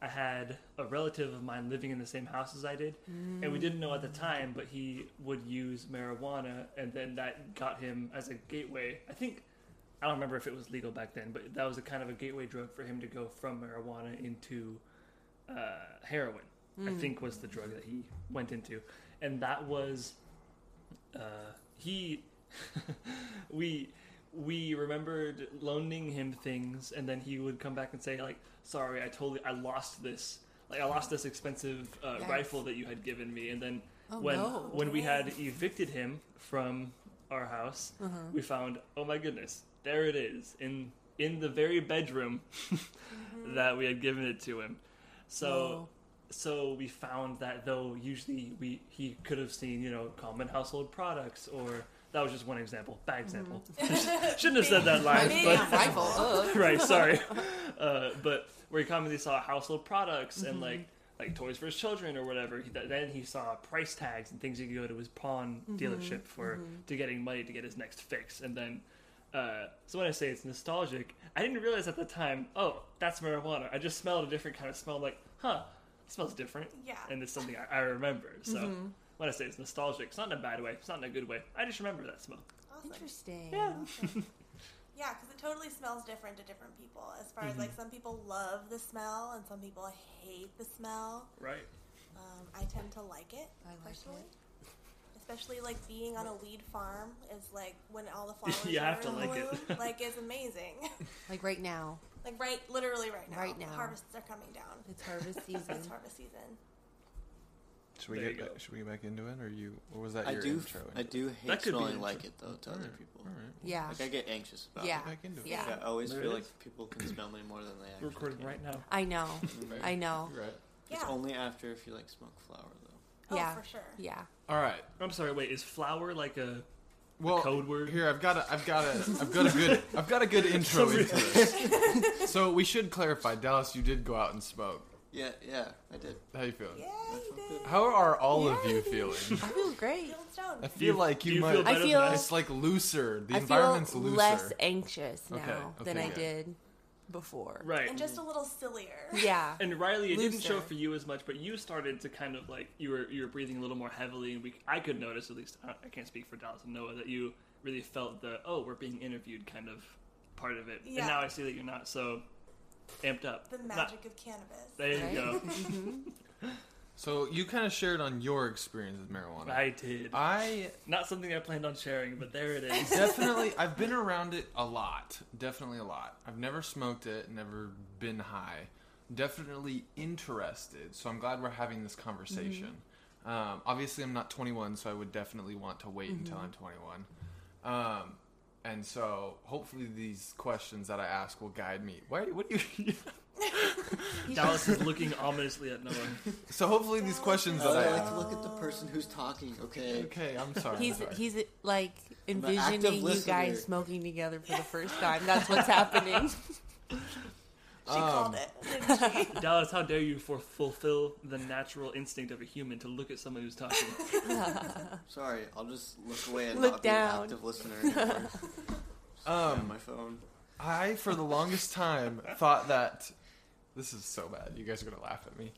I 0.00 0.06
had 0.06 0.58
a 0.78 0.84
relative 0.84 1.34
of 1.34 1.42
mine 1.42 1.68
living 1.68 1.90
in 1.90 1.98
the 1.98 2.06
same 2.06 2.26
house 2.26 2.54
as 2.54 2.64
I 2.64 2.76
did, 2.76 2.94
and 3.08 3.50
we 3.50 3.58
didn't 3.58 3.80
know 3.80 3.94
at 3.94 4.02
the 4.02 4.08
mm. 4.08 4.12
time, 4.14 4.52
but 4.54 4.66
he 4.70 5.06
would 5.24 5.44
use 5.44 5.86
marijuana, 5.90 6.66
and 6.78 6.92
then 6.92 7.16
that 7.16 7.54
got 7.56 7.80
him 7.80 8.10
as 8.14 8.28
a 8.28 8.34
gateway. 8.48 9.00
I 9.08 9.12
think. 9.12 9.42
I 10.02 10.06
don't 10.06 10.14
remember 10.16 10.36
if 10.36 10.46
it 10.46 10.54
was 10.54 10.70
legal 10.70 10.90
back 10.90 11.14
then, 11.14 11.30
but 11.32 11.54
that 11.54 11.64
was 11.64 11.78
a 11.78 11.82
kind 11.82 12.02
of 12.02 12.08
a 12.08 12.12
gateway 12.12 12.46
drug 12.46 12.70
for 12.72 12.82
him 12.82 13.00
to 13.00 13.06
go 13.06 13.26
from 13.28 13.60
marijuana 13.62 14.18
into 14.22 14.76
uh, 15.48 15.54
heroin. 16.04 16.42
I 16.86 16.92
think 16.92 17.22
was 17.22 17.38
the 17.38 17.46
drug 17.46 17.72
that 17.72 17.84
he 17.84 18.04
went 18.30 18.52
into, 18.52 18.82
and 19.22 19.40
that 19.40 19.64
was 19.64 20.12
uh, 21.14 21.20
he 21.78 22.22
we 23.50 23.88
we 24.34 24.74
remembered 24.74 25.48
loaning 25.62 26.10
him 26.12 26.32
things 26.32 26.92
and 26.92 27.08
then 27.08 27.20
he 27.20 27.38
would 27.38 27.58
come 27.58 27.74
back 27.74 27.94
and 27.94 28.02
say 28.02 28.20
like 28.20 28.36
sorry 28.64 29.02
i 29.02 29.08
totally 29.08 29.40
i 29.46 29.50
lost 29.52 30.02
this 30.02 30.40
like 30.68 30.80
i 30.80 30.84
lost 30.84 31.08
this 31.08 31.24
expensive 31.24 31.88
uh, 32.04 32.16
Yikes. 32.18 32.28
rifle 32.28 32.62
that 32.62 32.76
you 32.76 32.84
had 32.84 33.02
given 33.02 33.32
me 33.32 33.48
and 33.50 33.62
then 33.62 33.80
Oh, 34.12 34.20
when 34.20 34.36
no. 34.36 34.68
when 34.72 34.92
we 34.92 35.00
had 35.02 35.32
evicted 35.38 35.88
him 35.88 36.20
from 36.36 36.92
our 37.30 37.46
house 37.46 37.92
Uh-huh. 38.02 38.16
we 38.34 38.42
found 38.42 38.78
oh 38.96 39.04
my 39.04 39.16
goodness 39.18 39.62
there 39.86 40.04
it 40.04 40.16
is 40.16 40.54
in 40.60 40.92
in 41.18 41.40
the 41.40 41.48
very 41.48 41.80
bedroom 41.80 42.40
that 43.54 43.78
we 43.78 43.84
had 43.86 44.00
given 44.02 44.24
it 44.26 44.40
to 44.40 44.60
him. 44.60 44.76
So 45.28 45.48
Whoa. 45.48 45.88
so 46.30 46.72
we 46.74 46.88
found 46.88 47.38
that 47.40 47.64
though 47.64 47.96
usually 48.00 48.52
we 48.60 48.80
he 48.90 49.16
could 49.24 49.38
have 49.38 49.52
seen 49.52 49.82
you 49.82 49.90
know 49.90 50.10
common 50.16 50.48
household 50.48 50.90
products 50.92 51.48
or 51.48 51.84
that 52.12 52.22
was 52.22 52.32
just 52.32 52.46
one 52.46 52.58
example 52.58 52.98
bad 53.06 53.20
example. 53.20 53.62
Shouldn't 54.38 54.56
have 54.56 54.66
said 54.66 54.84
that 54.84 55.02
live 55.04 55.28
Big 55.28 55.44
but 55.44 56.54
right 56.56 56.80
sorry. 56.80 57.20
Uh, 57.78 58.10
but 58.22 58.48
where 58.70 58.80
he 58.82 58.86
commonly 58.86 59.18
saw 59.18 59.40
household 59.40 59.84
products 59.84 60.38
Mm-hmm. 60.38 60.46
and 60.50 60.60
like 60.60 60.88
like 61.18 61.34
toys 61.34 61.56
for 61.56 61.64
his 61.66 61.76
children 61.76 62.14
or 62.16 62.26
whatever. 62.26 62.58
He, 62.60 62.68
then 62.70 63.08
he 63.08 63.22
saw 63.22 63.54
price 63.54 63.94
tags 63.94 64.32
and 64.32 64.38
things 64.40 64.58
he 64.58 64.66
could 64.66 64.74
go 64.76 64.86
to 64.86 64.96
his 64.98 65.08
pawn 65.08 65.62
Mm-hmm. 65.70 65.76
dealership 65.82 66.26
for 66.26 66.58
to 66.88 66.96
getting 66.96 67.22
money 67.24 67.42
to 67.44 67.52
get 67.52 67.64
his 67.64 67.76
next 67.78 68.02
fix. 68.02 68.40
And 68.42 68.54
then 68.56 68.80
uh, 69.36 69.66
so 69.86 69.98
when 69.98 70.06
I 70.08 70.10
say 70.12 70.28
it's 70.28 70.44
nostalgic, 70.44 71.14
I 71.36 71.42
didn't 71.42 71.62
realize 71.62 71.86
at 71.88 71.96
the 71.96 72.04
time. 72.04 72.46
Oh, 72.56 72.82
that's 72.98 73.20
marijuana. 73.20 73.68
I 73.72 73.78
just 73.78 73.98
smelled 73.98 74.26
a 74.26 74.30
different 74.30 74.56
kind 74.56 74.70
of 74.70 74.76
smell. 74.76 74.96
I'm 74.96 75.02
like, 75.02 75.18
huh, 75.38 75.62
it 76.06 76.12
smells 76.12 76.32
different. 76.34 76.70
Yeah. 76.86 76.96
and 77.10 77.22
it's 77.22 77.32
something 77.32 77.56
I, 77.56 77.76
I 77.76 77.78
remember. 77.80 78.28
So 78.42 78.58
Mm-hmm. 78.58 78.86
when 79.18 79.28
I 79.28 79.32
say 79.32 79.44
it's 79.44 79.58
nostalgic, 79.58 80.06
it's 80.08 80.16
not 80.18 80.32
in 80.32 80.38
a 80.38 80.42
bad 80.42 80.62
way. 80.62 80.72
It's 80.72 80.88
not 80.88 80.98
in 80.98 81.04
a 81.04 81.08
good 81.08 81.28
way. 81.28 81.42
I 81.56 81.64
just 81.66 81.78
remember 81.80 82.02
that 82.04 82.22
smell. 82.22 82.38
Awesome. 82.76 82.92
Interesting. 82.92 83.50
Yeah. 83.52 83.72
Yeah, 84.98 85.12
because 85.12 85.28
it 85.28 85.38
totally 85.38 85.68
smells 85.68 86.04
different 86.04 86.38
to 86.38 86.42
different 86.44 86.72
people. 86.78 87.02
As 87.20 87.30
far 87.30 87.44
as 87.44 87.58
like 87.58 87.74
some 87.76 87.90
people 87.90 88.18
love 88.26 88.70
the 88.70 88.78
smell 88.78 89.32
and 89.36 89.44
some 89.46 89.58
people 89.60 89.92
hate 90.22 90.56
the 90.56 90.64
smell. 90.64 91.26
Right. 91.38 91.66
Um, 92.16 92.46
I 92.58 92.64
tend 92.64 92.92
to 92.92 93.02
like 93.02 93.34
it 93.34 93.50
I 93.66 93.72
like 93.72 93.84
personally. 93.84 94.22
it. 94.22 94.36
Especially 95.28 95.60
like 95.60 95.76
being 95.88 96.16
on 96.16 96.26
a 96.26 96.34
weed 96.34 96.62
farm 96.72 97.10
is 97.36 97.44
like 97.52 97.74
when 97.90 98.04
all 98.14 98.26
the 98.28 98.34
flowers 98.40 98.64
You 98.66 98.78
are 98.78 98.84
have 98.84 99.00
to 99.02 99.08
in 99.08 99.16
like 99.16 99.36
it. 99.36 99.66
bloom, 99.68 99.78
like 99.78 100.00
it's 100.00 100.18
amazing. 100.18 100.74
Like 101.28 101.42
right 101.42 101.60
now, 101.60 101.98
like 102.24 102.38
right, 102.40 102.60
literally 102.70 103.10
right 103.10 103.28
now. 103.30 103.38
Right 103.38 103.58
now. 103.58 103.66
harvests 103.66 104.14
are 104.14 104.20
coming 104.20 104.46
down. 104.54 104.64
it's 104.88 105.02
harvest 105.02 105.44
season. 105.44 105.64
It's 105.76 105.88
harvest 105.88 106.16
season. 106.16 106.38
Should 107.98 108.10
we 108.10 108.20
There 108.20 108.32
get 108.34 108.40
back, 108.52 108.60
should 108.60 108.72
we 108.72 108.78
get 108.78 108.88
back 108.88 109.04
into 109.04 109.26
it, 109.26 109.40
or 109.40 109.48
you? 109.48 109.72
Or 109.94 110.02
was 110.02 110.12
that 110.14 110.28
I 110.28 110.32
your 110.32 110.42
do. 110.42 110.48
intro? 110.52 110.82
I 110.94 111.02
do 111.02 111.28
hate 111.28 111.48
could 111.62 111.62
be 111.62 111.68
smelling 111.70 111.94
an 111.94 112.00
like 112.00 112.24
it 112.24 112.32
though 112.38 112.52
to 112.60 112.70
other 112.70 112.90
people. 112.98 113.22
All 113.24 113.32
right. 113.32 113.52
yeah. 113.64 113.88
Like 113.88 114.02
I 114.02 114.08
get 114.08 114.28
anxious 114.28 114.68
about 114.72 114.86
Yeah. 114.86 115.00
it. 115.00 115.06
Back 115.06 115.18
into 115.24 115.40
it. 115.40 115.46
Yeah. 115.48 115.64
Like, 115.66 115.82
I 115.82 115.86
always 115.86 116.10
There 116.12 116.22
feel 116.22 116.32
like 116.32 116.44
people 116.60 116.86
can 116.86 117.08
smell 117.08 117.30
me 117.30 117.40
more 117.48 117.60
than 117.62 117.72
they 117.80 117.88
actually 117.92 118.08
recording 118.10 118.38
can. 118.38 118.46
right 118.46 118.62
now. 118.62 118.80
I 118.92 119.04
know. 119.04 119.26
I 119.82 119.94
know. 119.96 120.28
You're 120.32 120.42
right. 120.42 120.52
Yeah. 120.90 120.96
It's 120.96 121.04
only 121.08 121.32
after 121.32 121.72
if 121.72 121.86
you 121.86 121.94
like 121.94 122.08
smoke 122.08 122.38
flower 122.46 122.60
though. 122.84 123.34
Oh, 123.34 123.36
yeah. 123.36 123.54
for 123.54 123.64
sure. 123.66 123.80
Yeah. 123.98 124.20
All 124.48 124.60
right. 124.60 124.80
I'm 125.00 125.10
sorry. 125.10 125.32
Wait, 125.32 125.50
is 125.50 125.62
flower 125.62 126.14
like 126.14 126.36
a 126.36 126.62
Well, 127.20 127.40
code 127.40 127.66
word? 127.66 127.90
Here, 127.90 128.08
I've 128.08 128.20
got 128.20 128.36
a, 128.36 128.46
I've 128.52 128.64
got 128.64 128.84
a, 128.84 128.90
I've 129.20 129.32
got 129.32 129.46
a 129.46 129.50
good, 129.50 129.82
I've 129.96 130.08
got 130.08 130.22
a 130.22 130.26
good 130.26 130.46
intro 130.54 130.88
into 130.88 131.14
this. 131.16 132.30
So 132.30 132.52
we 132.52 132.64
should 132.64 132.90
clarify, 132.90 133.34
Dallas. 133.34 133.74
You 133.74 133.82
did 133.82 134.04
go 134.04 134.14
out 134.14 134.32
and 134.32 134.42
smoke. 134.42 134.82
Yeah, 135.12 135.30
yeah, 135.48 135.68
I 135.92 135.96
did. 135.96 136.16
How 136.34 136.42
you 136.42 136.52
feeling? 136.52 136.74
Yeah, 136.78 136.86
you 137.14 137.34
did. 137.48 137.66
How 137.66 137.84
are 137.84 138.18
all 138.18 138.48
of 138.48 138.58
you 138.66 138.82
feeling? 138.82 139.14
I 139.30 139.36
feel 139.48 139.72
great. 139.72 140.14
I 140.62 140.68
feel 140.68 140.86
you- 140.94 140.98
like 140.98 141.24
you, 141.24 141.34
you 141.34 141.40
might. 141.40 141.52
feel 141.54 141.62
better 141.62 141.78
I 141.78 141.82
feel- 141.82 142.02
it's 142.12 142.30
like 142.32 142.50
looser. 142.50 143.22
The 143.26 143.36
I 143.36 143.38
environment's 143.38 143.92
feel 143.92 144.02
looser. 144.02 144.16
less 144.16 144.52
anxious 144.60 145.22
now 145.30 145.72
Okay, 145.80 145.84
than 145.84 145.96
I 145.98 146.08
good. 146.08 146.14
did. 146.14 146.54
Before. 147.12 147.60
Right. 147.64 147.88
and 147.88 147.96
just 147.96 148.18
a 148.18 148.22
little 148.22 148.44
sillier. 148.44 148.88
Yeah. 149.14 149.54
And 149.60 149.72
Rileigh, 149.74 150.10
it 150.10 150.16
didn't 150.16 150.40
show 150.40 150.54
Looser. 150.54 150.66
for 150.66 150.74
you 150.74 150.92
as 150.94 151.06
much, 151.06 151.20
but 151.24 151.36
you 151.36 151.56
started 151.56 152.00
to 152.00 152.08
kind 152.08 152.34
of 152.36 152.48
like 152.48 152.68
you 152.78 152.90
were 152.90 153.08
you 153.10 153.22
were 153.22 153.28
breathing 153.28 153.58
a 153.58 153.60
little 153.60 153.76
more 153.76 153.88
heavily, 153.90 154.32
and 154.34 154.42
we 154.42 154.54
I 154.66 154.80
could 154.80 154.98
notice 155.00 155.30
at 155.30 155.36
least 155.36 155.58
I 155.64 155.70
I 155.84 155.88
can't 155.90 156.06
speak 156.06 156.26
for 156.28 156.36
Dallas 156.36 156.62
and 156.64 156.74
Noah 156.74 156.94
that 156.94 157.06
you 157.06 157.32
really 157.62 157.80
felt 157.80 158.20
the 158.20 158.40
oh 158.44 158.62
we're 158.62 158.74
being 158.74 159.00
interviewed 159.00 159.46
kind 159.46 159.68
of 159.68 159.84
part 160.36 160.56
of 160.56 160.68
it, 160.68 160.82
Yeah. 160.84 161.00
and 161.00 161.08
now 161.08 161.20
I 161.20 161.28
see 161.28 161.42
that 161.44 161.52
you're 161.54 161.64
not 161.64 161.86
so 161.88 162.22
amped 163.02 163.24
up. 163.24 163.48
The 163.50 163.58
Not- 163.58 163.76
magic 163.76 164.04
of 164.04 164.16
cannabis. 164.16 164.66
there 164.76 164.88
you 164.88 164.96
Right? 165.04 165.14
go. 165.14 165.40
Mm-hmm. 166.42 166.48
So 166.98 167.28
you 167.30 167.44
kind 167.44 167.66
of 167.66 167.72
shared 167.74 168.00
on 168.00 168.22
your 168.22 168.46
experience 168.46 168.98
with 168.98 169.12
marijuana. 169.12 169.50
I 169.50 169.70
did. 169.70 170.10
I 170.14 170.70
Not 170.86 171.06
something 171.06 171.32
I 171.32 171.38
planned 171.40 171.66
on 171.66 171.74
sharing, 171.76 172.16
but 172.16 172.32
there 172.32 172.52
it 172.52 172.64
is. 172.64 172.88
definitely 172.90 173.52
I've 173.58 173.76
been 173.76 173.92
around 173.92 174.32
it 174.32 174.46
a 174.56 174.64
lot. 174.64 175.18
Definitely 175.38 175.78
a 175.78 175.84
lot. 175.84 176.16
I've 176.26 176.38
never 176.38 176.62
smoked 176.62 177.06
it, 177.06 177.30
never 177.30 177.70
been 178.00 178.18
high. 178.18 178.68
Definitely 179.14 179.84
interested. 179.94 180.94
So 180.94 181.10
I'm 181.10 181.18
glad 181.18 181.42
we're 181.42 181.50
having 181.50 181.82
this 181.82 181.94
conversation. 181.94 182.78
Um, 183.26 183.60
obviously, 183.66 184.02
I'm 184.02 184.12
not 184.12 184.30
21, 184.30 184.76
so 184.76 184.88
I 184.88 184.92
would 184.94 185.12
definitely 185.12 185.54
want 185.54 185.80
to 185.80 185.90
wait 185.90 186.10
until 186.10 186.38
I'm 186.38 186.52
21. 186.52 187.04
Um, 187.64 188.12
and 188.64 188.84
so 188.84 189.34
hopefully 189.44 189.86
these 189.94 190.32
questions 190.38 190.88
that 190.88 190.98
I 190.98 191.06
ask 191.06 191.40
will 191.40 191.50
guide 191.50 191.84
me. 191.84 192.00
Why? 192.08 192.22
What 192.22 192.48
do 192.48 192.58
you? 192.78 192.94
Dallas 194.34 194.68
is 194.68 194.82
looking 194.84 195.12
ominously 195.14 195.70
at 195.70 195.84
Noah. 195.84 195.92
so 196.50 196.66
hopefully 196.66 197.00
these 197.00 197.18
questions 197.18 197.62
that 197.62 197.76
I 197.76 197.84
I 197.84 197.92
like 197.92 198.08
to 198.08 198.16
look 198.16 198.32
at 198.32 198.42
the 198.42 198.48
person 198.50 198.88
who's 198.88 199.06
talking. 199.06 199.56
Okay. 199.64 200.02
Okay, 200.04 200.36
I'm 200.36 200.54
sorry. 200.60 200.76
I'm 200.76 200.82
He's 200.82 200.96
sorry. 200.98 201.14
he's 201.14 201.36
like 201.62 201.94
envisioning 202.28 202.82
you 202.82 203.02
listener. 203.02 203.32
guys 203.32 203.62
smoking 203.62 204.02
together 204.02 204.40
for 204.40 204.52
the 204.56 204.62
first 204.64 204.94
time. 204.98 205.22
That's 205.26 205.48
what's 205.48 205.66
happening. 205.68 206.30
She 207.88 207.92
called 208.00 208.34
it, 208.34 208.50
didn't 208.88 209.12
she? 209.34 209.40
Dallas, 209.40 209.70
how 209.70 209.82
dare 209.82 210.00
you 210.00 210.18
for 210.18 210.40
fulfill 210.40 211.14
the 211.22 211.38
natural 211.38 211.92
instinct 211.94 212.32
of 212.32 212.40
a 212.42 212.44
human 212.44 212.80
to 212.80 212.88
look 212.88 213.12
at 213.12 213.20
someone 213.20 213.44
who's 213.44 213.54
talking? 213.54 213.86
Sorry, 215.06 215.42
I'll 215.56 215.66
just 215.66 215.96
look 216.04 216.18
away 216.28 216.48
and 216.50 216.60
Look 216.60 216.72
not 216.72 216.82
be 216.82 216.88
down. 216.88 217.14
an 217.18 217.22
active 217.22 217.44
listener 217.44 217.74
anymore. 217.84 218.28
on 219.24 219.58
Um, 219.60 219.68
my 219.68 219.78
phone. 219.78 220.18
I, 220.58 220.96
for 220.96 221.14
the 221.14 221.22
longest 221.22 221.74
time, 221.74 222.22
thought 222.38 222.66
that 222.66 223.08
this 223.76 223.92
is 223.92 224.04
so 224.04 224.28
bad. 224.28 224.52
You 224.56 224.64
guys 224.64 224.82
are 224.82 224.90
gonna 224.90 225.02
laugh 225.02 225.24
at 225.26 225.38
me. 225.38 225.52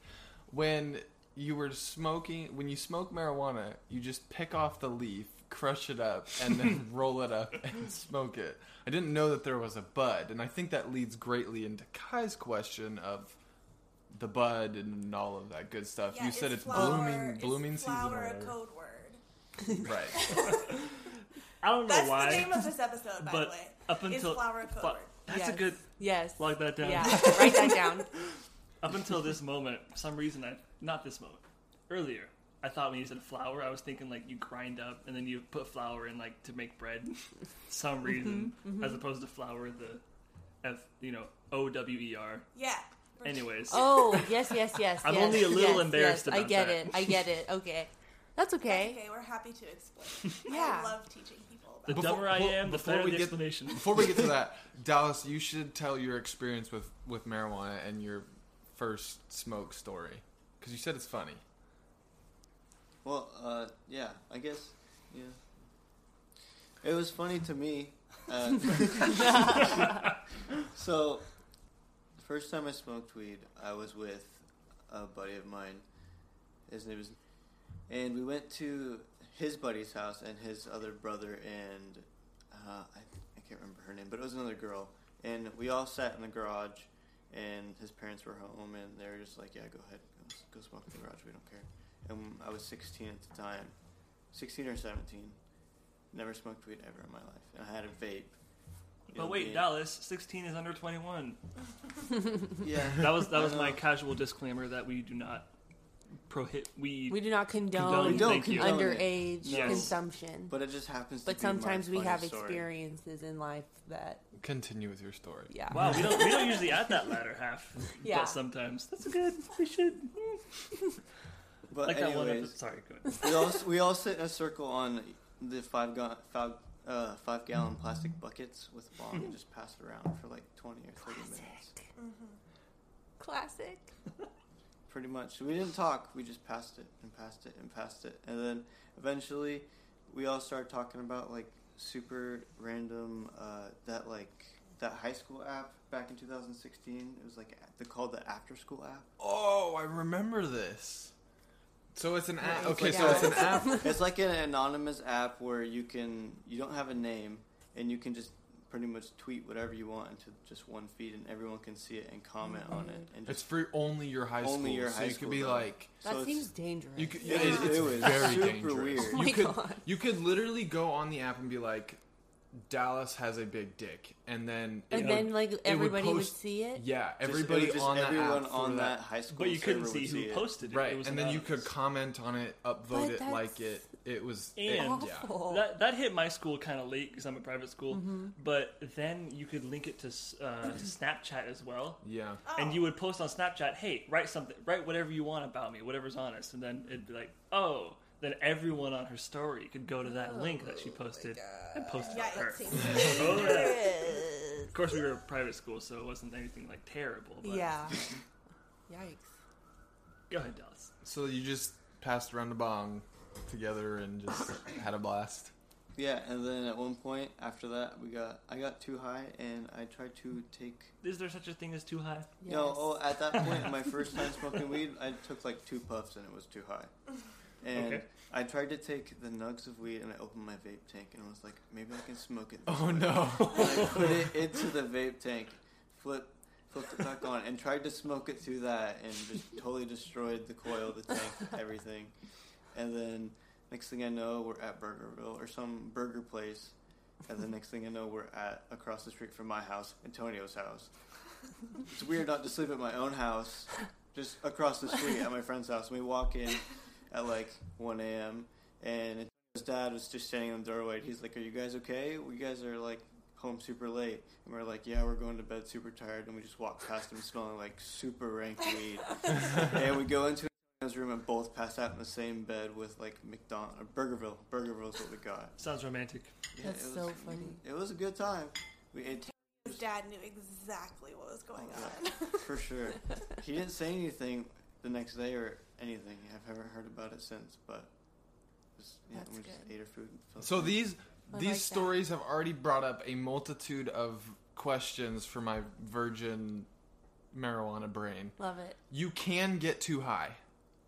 When 0.50 0.98
you 1.36 1.54
were 1.54 1.70
smoking, 1.70 2.48
when 2.56 2.68
you 2.68 2.76
smoke 2.76 3.14
marijuana, 3.14 3.74
you 3.88 4.00
just 4.00 4.28
pick 4.28 4.54
off 4.54 4.80
the 4.80 4.88
leaf, 4.88 5.26
crush 5.50 5.88
it 5.88 6.00
up, 6.00 6.26
and 6.42 6.56
then 6.56 6.86
roll 6.92 7.22
it 7.22 7.32
up 7.32 7.54
and 7.62 7.90
smoke 7.90 8.36
it. 8.36 8.58
I 8.86 8.90
didn't 8.90 9.12
know 9.12 9.30
that 9.30 9.44
there 9.44 9.58
was 9.58 9.76
a 9.76 9.82
bud, 9.82 10.30
and 10.30 10.42
I 10.42 10.46
think 10.46 10.70
that 10.70 10.92
leads 10.92 11.14
greatly 11.14 11.64
into 11.64 11.84
Kai's 11.92 12.34
question 12.34 12.98
of 12.98 13.34
the 14.18 14.26
bud 14.26 14.74
and 14.74 15.14
all 15.14 15.36
of 15.36 15.50
that 15.50 15.70
good 15.70 15.86
stuff. 15.86 16.14
Yeah, 16.16 16.26
you 16.26 16.32
said 16.32 16.52
it's, 16.52 16.64
flower, 16.64 16.96
blooming, 16.96 17.20
is 17.20 17.38
blooming 17.38 17.76
season, 17.76 17.94
or 17.94 17.98
flower 17.98 18.36
a 18.40 18.44
code 18.44 18.68
word? 18.76 19.88
right? 19.88 20.68
I 21.62 21.68
don't 21.70 21.88
know 21.88 21.94
That's 21.94 22.08
why, 22.08 22.24
That's 22.24 22.34
the 22.34 22.40
name 22.40 22.52
of 22.52 22.64
this 22.64 22.78
episode, 22.78 23.24
by 23.24 23.32
but 23.32 23.44
the 23.44 23.50
way. 23.50 23.68
up 23.88 24.04
is 24.04 24.14
until 24.14 24.34
flower 24.34 24.60
a 24.60 24.66
code 24.66 24.82
but 24.82 24.94
word. 24.94 25.02
that's 25.26 25.38
yes. 25.40 25.48
a 25.48 25.52
good. 25.52 25.74
Yes. 25.98 26.34
Log 26.38 26.58
that 26.58 26.76
down. 26.76 26.90
Yeah. 26.90 27.04
Write 27.38 27.54
that 27.54 27.70
down. 27.70 28.04
Up 28.82 28.94
until 28.94 29.22
this 29.22 29.42
moment, 29.42 29.80
for 29.90 29.98
some 29.98 30.16
reason, 30.16 30.44
I 30.44 30.54
not 30.80 31.02
this 31.04 31.20
moment, 31.20 31.40
earlier, 31.90 32.28
I 32.62 32.68
thought 32.68 32.90
when 32.90 33.00
you 33.00 33.06
said 33.06 33.20
flour, 33.20 33.62
I 33.62 33.70
was 33.70 33.80
thinking 33.80 34.08
like 34.08 34.22
you 34.28 34.36
grind 34.36 34.78
up 34.78 35.02
and 35.08 35.16
then 35.16 35.26
you 35.26 35.40
put 35.50 35.66
flour 35.66 36.06
in 36.06 36.16
like 36.16 36.40
to 36.44 36.52
make 36.52 36.78
bread. 36.78 37.02
some 37.68 37.98
mm-hmm, 37.98 38.04
reason, 38.06 38.52
mm-hmm. 38.66 38.84
as 38.84 38.94
opposed 38.94 39.20
to 39.20 39.26
flour, 39.26 39.70
the 39.70 40.68
F, 40.68 40.80
you 41.00 41.10
know, 41.10 41.24
O 41.50 41.68
W 41.68 41.98
E 41.98 42.14
R. 42.14 42.40
Yeah. 42.56 42.74
Anyways, 43.26 43.70
Oh 43.72 44.12
yes, 44.30 44.52
yes, 44.54 44.74
yes. 44.78 45.02
I'm 45.04 45.14
yes, 45.14 45.24
only 45.24 45.42
a 45.42 45.48
little 45.48 45.76
yes, 45.76 45.84
embarrassed 45.84 46.26
yes. 46.26 46.34
I 46.36 46.42
get 46.44 46.66
that. 46.68 46.76
it. 46.76 46.90
I 46.94 47.02
get 47.04 47.26
it. 47.26 47.46
Okay, 47.50 47.88
that's 48.36 48.52
That's 48.52 48.64
okay. 48.64 48.96
okay, 48.96 49.08
we're 49.10 49.20
happy 49.20 49.50
to 49.52 49.64
explain. 49.66 50.54
Yeah. 50.54 50.80
I 50.80 50.92
love 50.92 51.08
teaching 51.08 51.38
people 51.38 51.47
the 51.88 51.94
Before- 51.94 52.10
dumber 52.10 52.28
I 52.28 52.38
am, 52.38 52.70
the 52.70 52.78
before 52.78 52.94
better 52.94 53.04
we 53.04 53.10
the 53.12 53.16
get- 53.16 53.22
explanation. 53.24 53.66
Before 53.66 53.94
we 53.94 54.06
get 54.06 54.16
to 54.16 54.22
that, 54.28 54.56
Dallas, 54.84 55.24
you 55.26 55.38
should 55.38 55.74
tell 55.74 55.98
your 55.98 56.16
experience 56.18 56.70
with, 56.70 56.88
with 57.06 57.26
marijuana 57.26 57.78
and 57.88 58.02
your 58.02 58.22
first 58.76 59.18
smoke 59.32 59.72
story 59.74 60.14
because 60.60 60.72
you 60.72 60.78
said 60.78 60.94
it's 60.94 61.06
funny. 61.06 61.32
Well, 63.04 63.28
uh, 63.42 63.66
yeah, 63.88 64.08
I 64.30 64.38
guess, 64.38 64.68
yeah. 65.14 65.22
It 66.84 66.94
was 66.94 67.10
funny 67.10 67.38
to 67.40 67.54
me. 67.54 67.88
Uh, 68.30 68.58
so, 70.74 71.20
the 72.16 72.22
first 72.26 72.50
time 72.50 72.66
I 72.66 72.72
smoked 72.72 73.16
weed, 73.16 73.38
I 73.62 73.72
was 73.72 73.96
with 73.96 74.26
a 74.92 75.06
buddy 75.06 75.36
of 75.36 75.46
mine. 75.46 75.74
His 76.70 76.86
name 76.86 77.00
is, 77.00 77.10
and 77.90 78.14
we 78.14 78.22
went 78.24 78.50
to 78.56 79.00
his 79.38 79.56
buddy's 79.56 79.92
house 79.92 80.22
and 80.26 80.36
his 80.44 80.68
other 80.72 80.90
brother 80.92 81.38
and 81.46 81.98
uh, 82.52 82.82
I, 82.94 82.98
I 82.98 83.40
can't 83.48 83.60
remember 83.60 83.80
her 83.86 83.94
name, 83.94 84.06
but 84.10 84.18
it 84.18 84.22
was 84.22 84.34
another 84.34 84.54
girl. 84.54 84.88
And 85.24 85.48
we 85.56 85.68
all 85.68 85.86
sat 85.86 86.14
in 86.16 86.22
the 86.22 86.28
garage, 86.28 86.80
and 87.34 87.74
his 87.80 87.90
parents 87.90 88.24
were 88.26 88.36
home, 88.40 88.74
and 88.74 88.84
they 89.00 89.06
were 89.10 89.18
just 89.18 89.36
like, 89.38 89.54
"Yeah, 89.54 89.62
go 89.72 89.80
ahead, 89.88 89.98
go, 90.28 90.34
go 90.54 90.60
smoke 90.68 90.82
in 90.86 90.92
the 91.00 91.06
garage. 91.06 91.20
We 91.26 91.32
don't 91.32 91.50
care." 91.50 91.60
And 92.10 92.36
I 92.46 92.50
was 92.50 92.62
16 92.62 93.08
at 93.08 93.20
the 93.36 93.42
time, 93.42 93.64
16 94.32 94.66
or 94.68 94.76
17. 94.76 95.20
Never 96.14 96.32
smoked 96.34 96.66
weed 96.68 96.78
ever 96.86 97.04
in 97.04 97.10
my 97.12 97.18
life, 97.18 97.46
and 97.58 97.66
I 97.68 97.74
had 97.74 97.84
a 97.84 98.04
vape. 98.04 98.22
You 99.08 99.14
know, 99.16 99.22
But 99.22 99.30
wait, 99.30 99.42
being- 99.44 99.54
Dallas, 99.54 99.90
16 100.02 100.44
is 100.44 100.54
under 100.56 100.72
21. 100.72 101.34
Yeah, 102.64 102.80
That 102.98 103.12
was 103.12 103.28
that 103.28 103.42
was 103.42 103.54
my 103.56 103.72
casual 103.72 104.14
disclaimer 104.14 104.68
that 104.68 104.86
we 104.86 105.02
do 105.02 105.14
not 105.14 105.46
prohibit 106.28 106.68
weed. 106.78 107.10
We 107.12 107.20
do 107.20 107.30
not 107.30 107.48
condone, 107.48 107.92
Condone, 107.92 108.12
We 108.12 108.18
don't 108.18 108.42
condone 108.42 108.78
underage 108.80 109.40
Yes. 109.44 109.68
consumption, 109.68 110.46
but, 110.50 110.60
But 110.60 110.68
it 110.68 110.70
just 110.72 110.86
happens. 110.88 111.22
to 111.24 111.26
be 111.28 111.32
my 111.34 111.38
sometimes 111.38 111.88
we 111.90 111.96
funny 111.98 112.08
have 112.08 112.24
story. 112.24 112.42
experiences 112.42 113.22
in 113.22 113.38
life 113.38 113.64
that 113.88 114.20
Continue 114.42 114.88
with 114.90 115.00
your 115.02 115.12
story. 115.12 115.46
yeah. 115.50 115.72
Wow, 115.72 115.92
we 115.94 116.02
don't 116.02 116.18
we 116.18 116.30
don't 116.30 116.46
usually 116.46 116.70
add 116.70 116.88
that 116.90 117.08
latter 117.08 117.34
half. 117.40 117.72
Yeah. 118.04 118.18
But 118.18 118.28
sometimes 118.28 118.86
that's 118.86 119.06
good. 119.08 119.34
We 119.58 119.66
should 119.66 119.94
But 121.74 121.88
like 121.88 121.98
anyways, 122.00 122.54
Sorry, 122.54 122.78
go 122.88 122.96
ahead. 123.08 123.18
we 123.24 123.34
all 123.34 123.52
we 123.66 123.78
all 123.80 123.94
sit 123.94 124.18
in 124.18 124.24
a 124.24 124.28
circle 124.28 124.66
on 124.66 125.00
the 125.42 125.62
five 125.62 125.94
ga- 125.94 126.16
five 126.32 126.52
uh, 126.86 127.14
five 127.26 127.44
gallon 127.44 127.74
plastic 127.76 128.18
buckets 128.20 128.68
with 128.74 128.88
a 128.94 129.02
bong 129.02 129.16
and 129.24 129.32
just 129.32 129.50
pass 129.54 129.76
it 129.78 129.86
around 129.86 130.18
for 130.20 130.28
like 130.28 130.42
twenty 130.56 130.80
or 130.88 130.92
thirty 131.04 131.20
minutes. 131.20 131.72
Classic. 133.18 133.78
Pretty 134.90 135.08
much. 135.08 135.40
We 135.40 135.54
didn't 135.54 135.74
talk. 135.74 136.10
We 136.14 136.22
just 136.22 136.46
passed 136.46 136.78
it 136.78 136.86
and 137.02 137.16
passed 137.16 137.46
it 137.46 137.54
and 137.60 137.74
passed 137.74 138.04
it, 138.04 138.18
and 138.26 138.38
then 138.44 138.64
eventually 138.96 139.62
we 140.14 140.26
all 140.26 140.40
started 140.40 140.68
talking 140.68 141.00
about 141.00 141.30
like 141.30 141.50
super 141.76 142.44
random 142.58 143.30
uh, 143.38 143.68
that 143.86 144.08
like 144.08 144.44
that 144.80 144.92
high 144.92 145.12
school 145.12 145.42
app 145.48 145.72
back 145.90 146.10
in 146.10 146.16
2016. 146.16 146.96
It 146.96 147.24
was 147.24 147.36
like 147.36 147.56
they 147.78 147.84
called 147.84 148.12
the 148.12 148.28
after 148.28 148.56
school 148.56 148.84
app. 148.84 149.02
Oh, 149.20 149.74
I 149.76 149.82
remember 149.82 150.46
this. 150.46 151.12
So 151.94 152.14
it's 152.14 152.28
an 152.28 152.38
app. 152.38 152.66
Okay, 152.66 152.92
so 152.92 153.10
it's 153.10 153.24
an 153.24 153.32
app. 153.34 153.66
it's 153.84 154.00
like 154.00 154.18
an 154.18 154.30
anonymous 154.30 155.02
app 155.04 155.40
where 155.40 155.62
you 155.62 155.82
can 155.82 156.32
you 156.48 156.58
don't 156.58 156.74
have 156.74 156.90
a 156.90 156.94
name 156.94 157.38
and 157.76 157.90
you 157.90 157.98
can 157.98 158.14
just 158.14 158.30
pretty 158.70 158.86
much 158.86 159.16
tweet 159.16 159.46
whatever 159.48 159.72
you 159.72 159.86
want 159.88 160.10
into 160.10 160.26
just 160.48 160.68
one 160.68 160.86
feed 160.96 161.14
and 161.14 161.26
everyone 161.28 161.58
can 161.58 161.74
see 161.74 161.96
it 161.96 162.08
and 162.12 162.22
comment 162.22 162.64
on 162.70 162.88
it 162.90 163.08
and 163.16 163.28
It's 163.28 163.42
for 163.42 163.68
only 163.72 164.06
your 164.06 164.26
high 164.26 164.42
school. 164.42 164.54
Only 164.54 164.72
your 164.74 164.90
so 164.90 164.98
high 164.98 165.04
you 165.06 165.14
could 165.14 165.30
be 165.30 165.44
like, 165.44 165.88
That 166.04 166.12
So 166.14 166.24
seems 166.24 166.48
dangerous. 166.48 166.92
you 166.96 167.06
could. 167.06 167.22
It 167.22 167.30
it's, 167.42 167.58
was- 167.60 167.68
it's 167.68 167.78
it 167.78 167.82
was 167.82 168.00
very 168.00 168.34
super 168.34 168.46
dangerous. 168.46 168.74
weird. 168.74 169.00
Oh 169.14 169.16
my 169.16 169.24
you 169.24 169.32
could 169.32 169.46
God. 169.54 169.74
you 169.86 169.96
could 169.96 170.20
literally 170.20 170.64
go 170.64 170.90
on 170.90 171.08
the 171.10 171.20
app 171.20 171.38
and 171.38 171.48
be 171.48 171.58
like, 171.58 171.96
Dallas 172.70 173.16
has 173.16 173.38
a 173.38 173.44
big 173.44 173.76
dick, 173.76 174.14
and 174.26 174.48
then 174.48 174.82
it 174.90 174.96
and 175.00 175.08
would- 175.08 175.16
then 175.16 175.32
like 175.32 175.52
everybody 175.64 176.06
would, 176.08 176.16
post- 176.16 176.38
see 176.38 176.62
it. 176.64 176.80
Yeah, 176.84 177.10
just- 177.20 177.30
everybody 177.30 177.64
it 177.64 177.72
just 177.74 177.84
on 177.84 177.96
that 177.96 178.06
everyone 178.06 178.44
app 178.46 178.54
on 178.54 178.70
for 178.70 178.76
that 178.76 179.00
high 179.00 179.20
school 179.20 179.38
But 179.38 179.50
you 179.50 179.58
couldn't 179.58 179.86
see 179.86 180.06
who 180.06 180.18
it. 180.18 180.34
posted 180.34 180.72
it. 180.72 180.76
right, 180.76 180.92
It 180.92 180.98
was 180.98 181.08
and 181.08 181.18
then 181.18 181.28
you 181.32 181.40
could 181.40 181.64
comment 181.64 182.20
on 182.20 182.36
it, 182.36 182.56
upvote 182.64 183.10
it, 183.10 183.22
like 183.30 183.60
it. 183.60 183.84
It 184.04 184.24
was 184.24 184.52
And- 184.56 185.02
yeah. 185.02 185.14
Awful. 185.24 185.52
That, 185.54 185.78
that 185.80 185.94
hit 185.94 186.14
my 186.14 186.28
school 186.28 186.56
kind 186.56 186.80
of 186.80 186.88
late 186.88 187.10
because 187.10 187.26
I'm 187.26 187.36
a 187.36 187.40
private 187.40 187.68
school. 187.68 187.96
Mm-hmm. 187.96 188.26
But 188.42 188.78
then 188.96 189.28
you 189.32 189.44
could 189.44 189.64
link 189.64 189.86
it 189.86 189.98
to 190.00 190.06
uh, 190.08 190.70
Snapchat 190.78 191.46
as 191.48 191.62
well. 191.64 191.98
Yeah. 192.06 192.36
Oh. 192.48 192.54
And 192.58 192.72
you 192.72 192.80
would 192.82 192.96
post 192.96 193.20
on 193.20 193.28
Snapchat, 193.28 193.74
"Hey, 193.74 194.06
write 194.08 194.30
something, 194.30 194.56
write 194.64 194.86
whatever 194.86 195.10
you 195.10 195.24
want 195.24 195.44
about 195.44 195.72
me, 195.72 195.82
whatever's 195.82 196.16
honest." 196.16 196.54
And 196.54 196.62
then 196.62 196.84
it'd 196.86 197.06
be 197.06 197.12
like, 197.12 197.30
"Oh." 197.52 197.94
Then 198.20 198.34
everyone 198.40 198.92
on 198.92 199.06
her 199.06 199.16
story 199.16 199.68
could 199.72 199.86
go 199.86 200.02
to 200.02 200.10
that 200.10 200.40
link 200.40 200.64
that 200.66 200.78
she 200.78 200.90
oh 200.90 201.04
posted 201.04 201.38
and 201.74 201.86
post 201.86 202.12
it 202.12 202.18
Yeah, 202.18 202.30
to 202.30 202.38
her. 202.40 202.54
Oh, 203.20 203.46
yeah. 203.48 204.64
Of 204.64 204.74
course, 204.74 204.92
we 204.92 205.00
were 205.00 205.12
a 205.12 205.16
private 205.16 205.54
school, 205.54 205.80
so 205.80 205.98
it 205.98 206.04
wasn't 206.04 206.34
anything 206.34 206.66
like 206.68 206.80
terrible. 206.84 207.36
But 207.44 207.54
Yeah. 207.54 207.86
Yikes. 208.92 209.16
Go 210.30 210.38
ahead, 210.38 210.56
Dallas. 210.56 210.90
So 211.04 211.26
you 211.26 211.42
just 211.42 211.72
passed 212.00 212.34
around 212.34 212.48
the 212.48 212.54
bong 212.54 213.02
together 213.50 213.98
and 213.98 214.20
just 214.20 214.50
had 214.82 214.94
a 214.94 214.98
blast. 214.98 215.52
Yeah, 215.96 216.20
and 216.28 216.46
then 216.46 216.64
at 216.64 216.76
one 216.76 216.94
point 216.94 217.30
after 217.40 217.66
that, 217.68 218.00
we 218.00 218.08
got 218.08 218.38
I 218.48 218.58
got 218.58 218.80
too 218.80 218.98
high, 218.98 219.24
and 219.40 219.68
I 219.76 219.84
tried 219.84 220.14
to 220.22 220.42
take. 220.56 220.80
Is 221.02 221.18
there 221.18 221.28
such 221.28 221.48
a 221.48 221.54
thing 221.54 221.74
as 221.74 221.82
too 221.82 221.98
high? 221.98 222.24
You 222.44 222.52
know, 222.52 222.72
oh, 222.76 222.98
at 223.02 223.18
that 223.18 223.32
point, 223.44 223.68
my 223.72 223.82
first 223.82 224.14
time 224.14 224.30
smoking 224.40 224.68
weed, 224.68 224.92
I 225.00 225.12
took 225.26 225.44
like 225.44 225.64
two 225.64 225.80
puffs, 225.80 226.14
and 226.14 226.24
it 226.24 226.32
was 226.32 226.44
too 226.44 226.62
high. 226.68 226.84
And 227.64 227.86
Okay. 227.86 228.02
I 228.32 228.42
tried 228.42 228.68
to 228.70 228.76
take 228.76 229.20
the 229.20 229.28
nugs 229.28 229.66
of 229.66 229.78
weed, 229.78 230.02
and 230.02 230.12
I 230.12 230.16
opened 230.22 230.44
my 230.44 230.54
vape 230.54 230.84
tank, 230.92 231.08
and 231.14 231.22
I 231.24 231.28
was 231.28 231.42
like, 231.42 231.54
maybe 231.72 231.88
I 231.94 232.00
can 232.06 232.16
smoke 232.16 232.52
it. 232.52 232.60
Oh 232.68 232.86
way. 232.86 232.92
no. 232.92 233.28
And 233.40 233.80
I 233.80 233.84
put 233.86 234.10
it 234.10 234.34
into 234.36 234.66
the 234.66 234.82
vape 234.82 235.18
tank, 235.18 235.48
flip, 236.02 236.28
flipped 236.70 236.92
it 236.92 236.98
back 236.98 237.24
on, 237.24 237.42
and 237.46 237.58
tried 237.58 237.84
to 237.84 237.90
smoke 237.90 238.28
it 238.28 238.38
through 238.40 238.60
that, 238.60 238.98
and 239.02 239.12
just 239.32 239.44
totally 239.56 239.86
destroyed 239.86 240.46
the 240.46 240.54
coil, 240.54 240.92
the 240.94 241.02
tank, 241.02 241.32
everything. 241.58 242.06
And 242.76 242.94
then 242.94 243.30
next 243.72 243.88
thing 243.88 244.04
I 244.04 244.10
know, 244.10 244.42
we're 244.42 244.60
at 244.62 244.80
Burgerville 244.80 245.40
or 245.40 245.46
some 245.46 245.90
burger 245.94 246.20
place, 246.20 246.70
and 247.30 247.38
the 247.40 247.48
next 247.48 247.68
thing 247.70 247.86
I 247.86 247.88
know, 247.88 248.06
we're 248.06 248.26
at 248.36 248.62
across 248.70 249.04
the 249.04 249.10
street 249.10 249.32
from 249.32 249.46
my 249.46 249.60
house, 249.60 249.94
Antonio's 250.04 250.54
house. 250.54 250.90
It's 251.92 252.02
weird 252.02 252.26
not 252.26 252.42
to 252.42 252.48
sleep 252.48 252.70
at 252.70 252.78
my 252.78 252.92
own 252.94 253.12
house, 253.14 253.66
just 254.14 254.36
across 254.44 254.80
the 254.80 254.88
street 254.88 255.18
at 255.20 255.30
my 255.30 255.40
friend's 255.40 255.68
house. 255.68 255.88
And 255.88 255.98
we 255.98 256.04
walk 256.04 256.36
in 256.36 256.50
at 257.12 257.26
like 257.26 257.50
1 257.78 258.00
a.m. 258.00 258.44
and 258.82 259.26
his 259.54 259.62
dad 259.62 259.92
was 259.92 260.08
just 260.08 260.26
standing 260.28 260.50
in 260.52 260.62
the 260.62 260.70
doorway. 260.70 261.00
He's 261.00 261.22
like, 261.22 261.36
"Are 261.36 261.40
you 261.40 261.50
guys 261.50 261.74
okay? 261.76 262.18
We 262.18 262.36
guys 262.36 262.62
are 262.64 262.78
like 262.78 263.00
home 263.36 263.60
super 263.60 263.88
late." 263.88 264.22
And 264.44 264.54
we're 264.54 264.62
like, 264.62 264.86
"Yeah, 264.86 265.02
we're 265.04 265.14
going 265.14 265.36
to 265.38 265.42
bed 265.42 265.66
super 265.66 265.90
tired." 265.90 266.26
And 266.26 266.36
we 266.36 266.42
just 266.42 266.60
walk 266.60 266.86
past 266.86 267.10
him 267.12 267.18
smelling 267.20 267.56
like 267.56 267.74
super 267.78 268.28
rank 268.30 268.58
weed. 268.64 269.00
and 269.74 269.96
we 269.96 270.04
go 270.04 270.26
into 270.26 270.46
his 270.80 270.96
room 270.96 271.10
and 271.10 271.26
both 271.26 271.54
pass 271.56 271.78
out 271.78 271.92
in 271.92 271.98
the 271.98 272.04
same 272.04 272.42
bed 272.44 272.76
with 272.76 272.98
like 273.00 273.16
McDonald 273.28 273.72
or 273.80 273.86
Burgerville. 273.86 274.36
Burgerville 274.52 274.94
is 274.94 275.00
what 275.00 275.10
we 275.10 275.16
got. 275.16 275.50
Sounds 275.56 275.82
romantic. 275.84 276.22
Yeah, 276.56 276.66
That's 276.66 276.84
it 276.84 276.86
was, 276.86 276.94
so 277.08 277.12
funny. 277.26 277.38
It 277.66 277.72
was 277.72 277.90
a 277.90 277.94
good 277.94 278.14
time. 278.14 278.44
We 278.94 279.04
ate 279.04 279.26
His 279.64 279.76
dad 279.76 280.04
knew 280.08 280.18
exactly 280.24 281.12
what 281.16 281.32
was 281.32 281.42
going 281.42 281.64
Oh, 281.76 282.06
on. 282.24 282.38
for 282.40 282.56
sure. 282.56 282.92
He 283.44 283.52
didn't 283.54 283.70
say 283.70 283.92
anything 283.92 284.44
the 284.92 284.98
next 284.98 285.14
day 285.14 285.34
or 285.34 285.58
anything. 285.80 286.16
I've 286.34 286.46
never 286.56 286.68
heard 286.74 286.86
about 286.86 287.12
it 287.12 287.20
since, 287.22 287.56
but 287.66 287.84
just, 288.76 288.92
yeah, 289.10 289.18
That's 289.18 289.30
we 289.36 289.42
just 289.42 289.58
ate 289.70 289.80
our 289.80 289.86
food. 289.86 290.08
and 290.34 290.44
So 290.44 290.60
these 290.60 290.94
I 291.34 291.38
these 291.38 291.46
like 291.48 291.54
that. 291.56 291.60
stories 291.60 292.08
have 292.08 292.20
already 292.22 292.52
brought 292.52 292.84
up 292.84 293.02
a 293.06 293.14
multitude 293.14 293.88
of 293.88 294.22
questions 294.54 295.24
for 295.26 295.40
my 295.40 295.60
virgin 295.84 296.64
marijuana 297.38 297.92
brain. 297.92 298.30
Love 298.38 298.58
it. 298.58 298.76
You 298.90 299.10
can 299.10 299.58
get 299.58 299.80
too 299.80 300.00
high. 300.00 300.30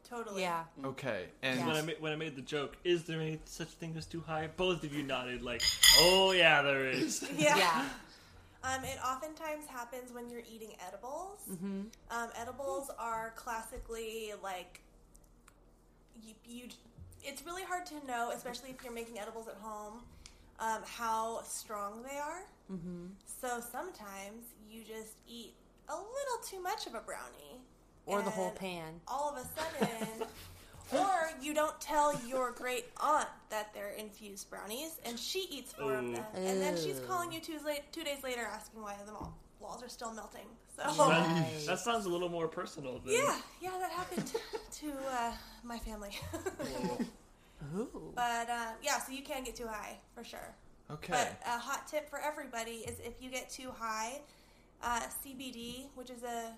totally. 0.08 0.42
Yeah. 0.42 0.64
Mm-hmm. 0.78 0.88
Okay. 0.88 1.26
And 1.42 1.66
When 1.66 1.76
I 1.76 1.82
ma- 1.82 1.92
when 2.00 2.12
I 2.12 2.16
made 2.16 2.34
the 2.36 2.42
joke, 2.42 2.76
is 2.84 3.04
there 3.04 3.20
any 3.20 3.38
such 3.44 3.68
thing 3.68 3.94
as 3.96 4.06
too 4.06 4.22
high? 4.26 4.48
Both 4.56 4.82
of 4.82 4.94
you 4.94 5.02
nodded 5.02 5.42
like, 5.42 5.62
oh 5.98 6.32
yeah, 6.32 6.62
there 6.62 6.88
is. 6.88 7.22
Yeah. 7.36 7.56
Yeah. 7.58 7.88
Um, 8.62 8.84
it 8.84 8.98
oftentimes 9.04 9.66
happens 9.66 10.12
when 10.12 10.28
you're 10.28 10.42
eating 10.52 10.72
edibles. 10.86 11.40
Mm-hmm. 11.50 11.80
Um, 12.10 12.28
edibles 12.38 12.90
are 12.98 13.32
classically 13.36 14.32
like 14.42 14.80
you, 16.22 16.34
you. 16.46 16.64
It's 17.22 17.44
really 17.44 17.64
hard 17.64 17.86
to 17.86 17.94
know, 18.06 18.32
especially 18.34 18.70
if 18.70 18.82
you're 18.84 18.92
making 18.92 19.18
edibles 19.18 19.48
at 19.48 19.56
home, 19.56 20.02
um, 20.58 20.80
how 20.84 21.42
strong 21.42 22.02
they 22.02 22.18
are. 22.18 22.42
Mm-hmm. 22.72 23.06
So 23.40 23.60
sometimes 23.60 24.44
you 24.70 24.82
just 24.82 25.14
eat 25.26 25.54
a 25.88 25.94
little 25.94 26.38
too 26.46 26.62
much 26.62 26.86
of 26.86 26.94
a 26.94 27.00
brownie, 27.00 27.62
Or 28.06 28.22
the 28.22 28.30
whole 28.30 28.50
pan. 28.50 29.00
All 29.08 29.34
of 29.34 29.36
a 29.36 29.88
sudden. 29.88 30.26
Or 30.92 31.30
you 31.40 31.54
don't 31.54 31.80
tell 31.80 32.18
your 32.26 32.50
great 32.52 32.86
aunt 33.00 33.28
that 33.50 33.72
they're 33.74 33.90
infused 33.90 34.50
brownies, 34.50 34.98
and 35.04 35.18
she 35.18 35.46
eats 35.50 35.72
four 35.72 35.94
of 35.94 36.12
them, 36.12 36.24
and 36.34 36.60
then 36.60 36.76
she's 36.76 37.00
calling 37.06 37.30
you 37.32 37.40
two, 37.40 37.58
late, 37.64 37.82
two 37.92 38.02
days 38.02 38.22
later 38.24 38.42
asking 38.42 38.82
why 38.82 38.96
the 39.06 39.12
mall- 39.12 39.36
walls 39.60 39.82
are 39.82 39.88
still 39.88 40.12
melting. 40.12 40.46
So 40.76 40.82
That, 41.08 41.66
that 41.66 41.78
sounds 41.78 42.06
a 42.06 42.08
little 42.08 42.28
more 42.28 42.48
personal. 42.48 42.98
Than, 43.04 43.12
yeah, 43.12 43.36
yeah, 43.60 43.70
that 43.80 43.90
happened 43.90 44.32
to 44.72 44.92
uh, 45.12 45.32
my 45.62 45.78
family. 45.78 46.10
Ooh. 47.76 48.12
but 48.14 48.48
uh, 48.48 48.70
yeah, 48.82 48.98
so 48.98 49.12
you 49.12 49.22
can 49.22 49.44
get 49.44 49.54
too 49.54 49.66
high 49.66 49.98
for 50.14 50.24
sure. 50.24 50.54
okay. 50.90 51.12
But 51.12 51.40
a 51.46 51.58
hot 51.58 51.86
tip 51.86 52.08
for 52.08 52.18
everybody 52.18 52.84
is 52.88 52.98
if 53.00 53.14
you 53.20 53.30
get 53.30 53.50
too 53.50 53.70
high, 53.76 54.20
uh, 54.82 55.00
CBD, 55.24 55.84
which 55.94 56.08
is 56.10 56.22
a 56.22 56.52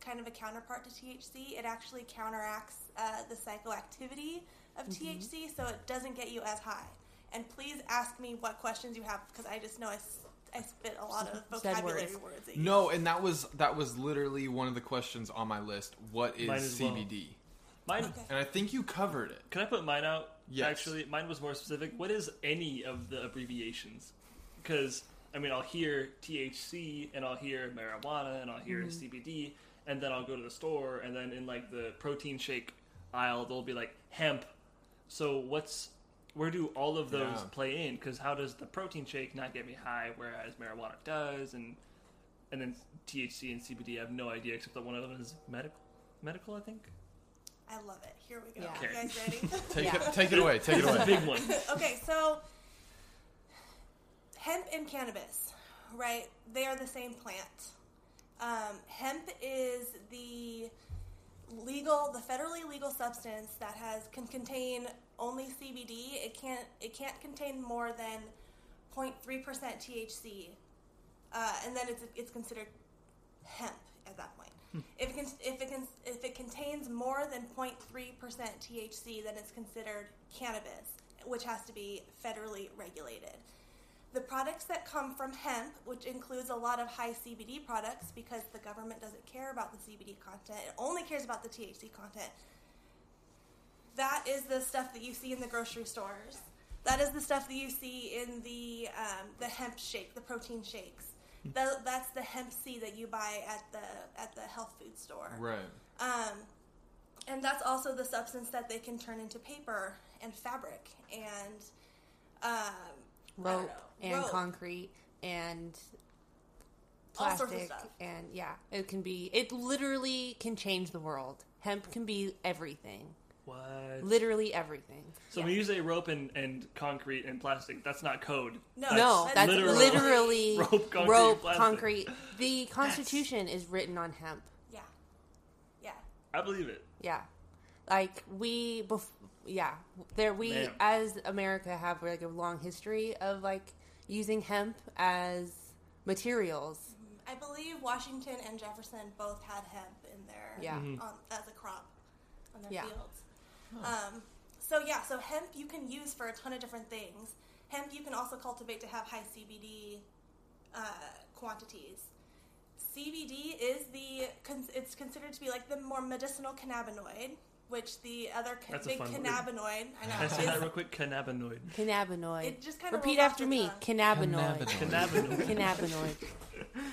kind 0.00 0.20
of 0.20 0.26
a 0.26 0.30
counterpart 0.30 0.84
to 0.84 0.90
THC, 0.90 1.58
it 1.58 1.64
actually 1.64 2.04
counteracts 2.08 2.76
uh, 2.96 3.22
the 3.28 3.34
psychoactivity 3.34 4.40
of 4.78 4.86
THC, 4.86 5.54
so 5.54 5.66
it 5.66 5.78
doesn't 5.86 6.16
get 6.16 6.30
you 6.30 6.42
as 6.42 6.58
high. 6.58 6.86
And 7.32 7.48
please 7.48 7.76
ask 7.88 8.18
me 8.20 8.36
what 8.40 8.58
questions 8.60 8.96
you 8.96 9.02
have 9.02 9.20
because 9.28 9.46
I 9.46 9.58
just 9.58 9.80
know 9.80 9.88
I, 9.88 9.98
I 10.54 10.62
spit 10.62 10.96
a 11.00 11.04
lot 11.04 11.28
of 11.28 11.42
vocabulary 11.50 12.02
words. 12.02 12.18
words. 12.22 12.48
at 12.48 12.56
you. 12.56 12.62
no, 12.62 12.90
and 12.90 13.06
that 13.06 13.22
was 13.22 13.44
that 13.56 13.76
was 13.76 13.96
literally 13.98 14.48
one 14.48 14.68
of 14.68 14.74
the 14.74 14.80
questions 14.80 15.30
on 15.30 15.48
my 15.48 15.60
list. 15.60 15.96
What 16.12 16.38
Mine 16.40 16.58
is 16.58 16.74
as 16.74 16.80
well. 16.80 16.92
CBD? 16.92 17.26
Mine. 17.86 18.04
Okay. 18.04 18.22
And 18.30 18.38
I 18.38 18.44
think 18.44 18.72
you 18.72 18.82
covered 18.82 19.30
it. 19.30 19.42
Can 19.50 19.60
I 19.60 19.64
put 19.64 19.84
mine 19.84 20.04
out? 20.04 20.30
Yes. 20.48 20.68
Actually, 20.68 21.04
mine 21.06 21.28
was 21.28 21.40
more 21.40 21.54
specific. 21.54 21.92
What 21.96 22.10
is 22.10 22.30
any 22.42 22.84
of 22.84 23.10
the 23.10 23.22
abbreviations? 23.22 24.12
Because 24.62 25.02
I 25.34 25.38
mean, 25.38 25.52
I'll 25.52 25.62
hear 25.62 26.10
THC 26.22 27.08
and 27.12 27.24
I'll 27.24 27.36
hear 27.36 27.70
marijuana 27.76 28.40
and 28.40 28.50
I'll 28.50 28.60
hear 28.60 28.82
CBD, 28.84 29.52
and 29.86 30.00
then 30.00 30.12
I'll 30.12 30.24
go 30.24 30.36
to 30.36 30.42
the 30.42 30.50
store 30.50 30.98
and 30.98 31.14
then 31.14 31.32
in 31.32 31.46
like 31.46 31.70
the 31.70 31.92
protein 31.98 32.38
shake 32.38 32.74
aisle, 33.14 33.44
there'll 33.46 33.62
be 33.62 33.72
like 33.72 33.94
hemp. 34.10 34.44
So 35.08 35.38
what's 35.38 35.90
where 36.34 36.50
do 36.50 36.66
all 36.74 36.98
of 36.98 37.10
those 37.10 37.38
Yeah. 37.38 37.44
play 37.52 37.86
in? 37.86 37.96
Because 37.96 38.18
how 38.18 38.34
does 38.34 38.54
the 38.54 38.66
protein 38.66 39.06
shake 39.06 39.34
not 39.34 39.54
get 39.54 39.66
me 39.66 39.74
high, 39.82 40.10
whereas 40.16 40.54
marijuana 40.60 40.94
does, 41.04 41.54
and 41.54 41.76
and 42.52 42.60
then 42.60 42.74
THC 43.06 43.52
and 43.52 43.60
CBD, 43.60 43.96
I 43.98 44.00
have 44.00 44.10
no 44.12 44.28
idea 44.28 44.54
except 44.54 44.74
that 44.74 44.84
one 44.84 44.94
of 44.94 45.02
them 45.02 45.18
is 45.20 45.34
medical. 45.48 45.78
Medical, 46.22 46.54
I 46.54 46.60
think. 46.60 46.82
I 47.68 47.80
love 47.82 47.98
it. 48.04 48.14
Here 48.28 48.40
we 48.44 48.60
go. 48.60 48.68
Yeah. 48.80 48.88
You 48.88 48.94
guys 48.94 49.18
ready? 49.26 49.40
Take 49.70 49.84
Yeah. 49.86 50.08
it 50.08 50.12
take 50.14 50.32
it 50.32 50.38
away. 50.38 50.58
Take 50.60 50.78
it 50.78 50.84
away. 50.84 51.02
big 51.06 51.24
one. 51.26 51.40
okay, 51.72 51.98
so 52.04 52.38
hemp 54.36 54.66
and 54.72 54.86
cannabis, 54.86 55.52
right? 55.96 56.26
They 56.52 56.66
are 56.66 56.76
the 56.76 56.86
same 56.86 57.12
plant. 57.14 57.40
Um, 58.40 58.76
hemp 58.86 59.30
is 59.40 59.94
the 60.10 60.68
legal, 61.64 62.10
the 62.12 62.20
federally 62.20 62.68
legal 62.68 62.90
substance 62.90 63.54
that 63.60 63.74
has 63.74 64.08
can 64.12 64.26
contain 64.26 64.86
only 65.18 65.44
CBD. 65.44 66.24
It 66.24 66.34
can't 66.34 66.66
it 66.80 66.94
can't 66.94 67.18
contain 67.20 67.62
more 67.62 67.92
than 67.96 68.20
0.3 68.94 69.44
percent 69.44 69.78
THC, 69.78 70.48
uh, 71.32 71.52
and 71.66 71.74
then 71.74 71.86
it's 71.88 72.02
it's 72.14 72.30
considered 72.30 72.66
hemp 73.44 73.72
at 74.06 74.16
that 74.16 74.36
point. 74.36 74.50
If 74.98 75.10
it 75.10 75.16
can, 75.16 75.26
if 75.40 75.62
it 75.62 75.70
can, 75.70 75.82
if 76.04 76.22
it 76.22 76.34
contains 76.34 76.90
more 76.90 77.26
than 77.30 77.46
0.3 77.56 78.18
percent 78.18 78.50
THC, 78.60 79.24
then 79.24 79.34
it's 79.36 79.50
considered 79.52 80.08
cannabis, 80.34 80.92
which 81.24 81.44
has 81.44 81.64
to 81.64 81.72
be 81.72 82.02
federally 82.22 82.68
regulated. 82.76 83.36
The 84.16 84.22
products 84.22 84.64
that 84.64 84.86
come 84.86 85.14
from 85.14 85.34
hemp, 85.34 85.74
which 85.84 86.06
includes 86.06 86.48
a 86.48 86.54
lot 86.54 86.80
of 86.80 86.88
high 86.88 87.10
CBD 87.10 87.66
products, 87.66 88.12
because 88.14 88.40
the 88.50 88.58
government 88.58 88.98
doesn't 88.98 89.26
care 89.26 89.50
about 89.50 89.72
the 89.72 89.76
CBD 89.76 90.18
content, 90.18 90.58
it 90.66 90.72
only 90.78 91.02
cares 91.02 91.22
about 91.22 91.42
the 91.42 91.50
THC 91.50 91.92
content. 91.92 92.30
That 93.94 94.24
is 94.26 94.44
the 94.44 94.62
stuff 94.62 94.94
that 94.94 95.02
you 95.02 95.12
see 95.12 95.34
in 95.34 95.40
the 95.42 95.46
grocery 95.46 95.84
stores. 95.84 96.38
That 96.84 96.98
is 96.98 97.10
the 97.10 97.20
stuff 97.20 97.46
that 97.46 97.56
you 97.56 97.68
see 97.68 98.18
in 98.22 98.40
the 98.42 98.88
um, 98.98 99.26
the 99.38 99.44
hemp 99.44 99.78
shake, 99.78 100.14
the 100.14 100.22
protein 100.22 100.62
shakes. 100.62 101.08
Tha- 101.52 101.82
that's 101.84 102.08
the 102.12 102.22
hemp 102.22 102.50
seed 102.50 102.80
that 102.80 102.96
you 102.96 103.08
buy 103.08 103.42
at 103.46 103.64
the 103.70 104.22
at 104.22 104.34
the 104.34 104.40
health 104.40 104.74
food 104.80 104.98
store. 104.98 105.36
Right. 105.38 105.58
Um, 106.00 106.38
and 107.28 107.44
that's 107.44 107.62
also 107.62 107.94
the 107.94 108.04
substance 108.06 108.48
that 108.48 108.66
they 108.66 108.78
can 108.78 108.98
turn 108.98 109.20
into 109.20 109.38
paper 109.38 109.98
and 110.22 110.32
fabric 110.32 110.88
and 111.12 111.62
um, 112.42 112.95
Rope 113.36 113.70
and 114.02 114.14
rope. 114.14 114.30
concrete 114.30 114.90
and 115.22 115.78
All 117.18 117.26
sorts 117.36 117.42
of 117.42 117.48
plastic 117.48 117.66
stuff. 117.66 117.88
and 118.00 118.26
yeah, 118.32 118.52
it 118.70 118.88
can 118.88 119.02
be. 119.02 119.30
It 119.32 119.52
literally 119.52 120.36
can 120.40 120.56
change 120.56 120.90
the 120.90 121.00
world. 121.00 121.44
Hemp 121.60 121.90
can 121.90 122.04
be 122.04 122.34
everything. 122.44 123.14
What? 123.44 124.02
Literally 124.02 124.52
everything. 124.52 125.04
So 125.30 125.40
when 125.42 125.52
you 125.52 125.62
say 125.62 125.80
rope 125.80 126.08
and, 126.08 126.30
and 126.34 126.66
concrete 126.74 127.26
and 127.26 127.40
plastic, 127.40 127.84
that's 127.84 128.02
not 128.02 128.20
code. 128.20 128.54
No, 128.76 128.90
no, 128.90 129.30
that's 129.34 129.48
literal- 129.50 129.74
literally 129.76 130.58
Rope, 130.72 130.90
concrete, 130.90 131.08
rope, 131.12 131.40
plastic. 131.42 131.62
concrete. 131.62 132.08
The 132.38 132.66
Constitution 132.66 133.46
is 133.48 133.66
written 133.66 133.98
on 133.98 134.12
hemp. 134.12 134.42
Yeah, 134.72 134.80
yeah. 135.82 135.90
I 136.34 136.40
believe 136.42 136.68
it. 136.68 136.82
Yeah, 137.00 137.20
like 137.88 138.24
we, 138.36 138.82
bef- 138.82 139.04
yeah, 139.46 139.72
there 140.16 140.34
we 140.34 140.50
Man. 140.50 140.70
as 140.80 141.18
America 141.24 141.76
have 141.76 142.02
like 142.02 142.22
a 142.22 142.28
long 142.28 142.58
history 142.60 143.16
of 143.18 143.42
like 143.42 143.72
using 144.08 144.40
hemp 144.42 144.76
as 144.96 145.52
materials. 146.04 146.78
I 147.28 147.34
believe 147.34 147.82
Washington 147.82 148.36
and 148.48 148.58
Jefferson 148.58 149.00
both 149.18 149.42
had 149.42 149.64
hemp 149.72 149.96
in 150.14 150.26
their 150.26 150.56
Yeah. 150.62 150.76
Mm-hmm. 150.78 151.00
on, 151.02 151.14
as 151.30 151.46
a 151.48 151.50
crop 151.50 151.86
on 152.54 152.62
their 152.62 152.72
Yeah. 152.72 152.82
fields. 152.82 153.22
Um, 153.84 154.22
so 154.60 154.80
yeah, 154.86 155.02
so 155.02 155.18
hemp 155.18 155.46
you 155.54 155.66
can 155.66 155.90
use 155.90 156.14
for 156.14 156.26
a 156.28 156.32
ton 156.32 156.52
of 156.52 156.60
different 156.60 156.88
things. 156.88 157.34
hemp 157.68 157.88
you 157.92 158.02
can 158.04 158.14
also 158.14 158.36
cultivate 158.36 158.80
to 158.80 158.86
have 158.86 159.04
high 159.06 159.24
CBD 159.34 159.98
uh, 160.74 160.80
quantities. 161.34 161.98
CBD 162.96 163.56
is 163.60 163.86
the 163.92 164.28
it's 164.74 164.94
considered 164.94 165.32
to 165.32 165.40
be 165.40 165.50
like 165.50 165.68
the 165.68 165.80
more 165.80 166.00
medicinal 166.00 166.52
cannabinoid, 166.52 167.32
which 167.68 168.00
the 168.02 168.28
other 168.36 168.56
ca- 168.56 168.72
That's 168.72 168.86
a 168.86 168.90
big 168.90 168.98
fun 168.98 169.12
word. 169.12 169.22
cannabinoid. 169.22 169.86
I 170.00 170.06
Can 170.06 170.10
I 170.12 170.26
say 170.28 170.38
know. 170.42 170.46
that 170.46 170.54
is- 170.56 170.60
real 170.62 170.70
quick? 170.70 170.90
Cannabinoid. 170.92 171.58
Cannabinoid. 171.76 172.44
It 172.44 172.62
just 172.62 172.78
kinda 172.80 172.96
Repeat 172.96 173.18
rolls 173.18 173.26
off 173.26 173.30
after 173.32 173.44
the 173.44 173.50
me. 173.50 173.66
tongue. 173.66 173.70
Cannabinoid. 173.80 174.58
Cannabinoid. 174.68 175.46
Cannabinoid. 175.46 176.16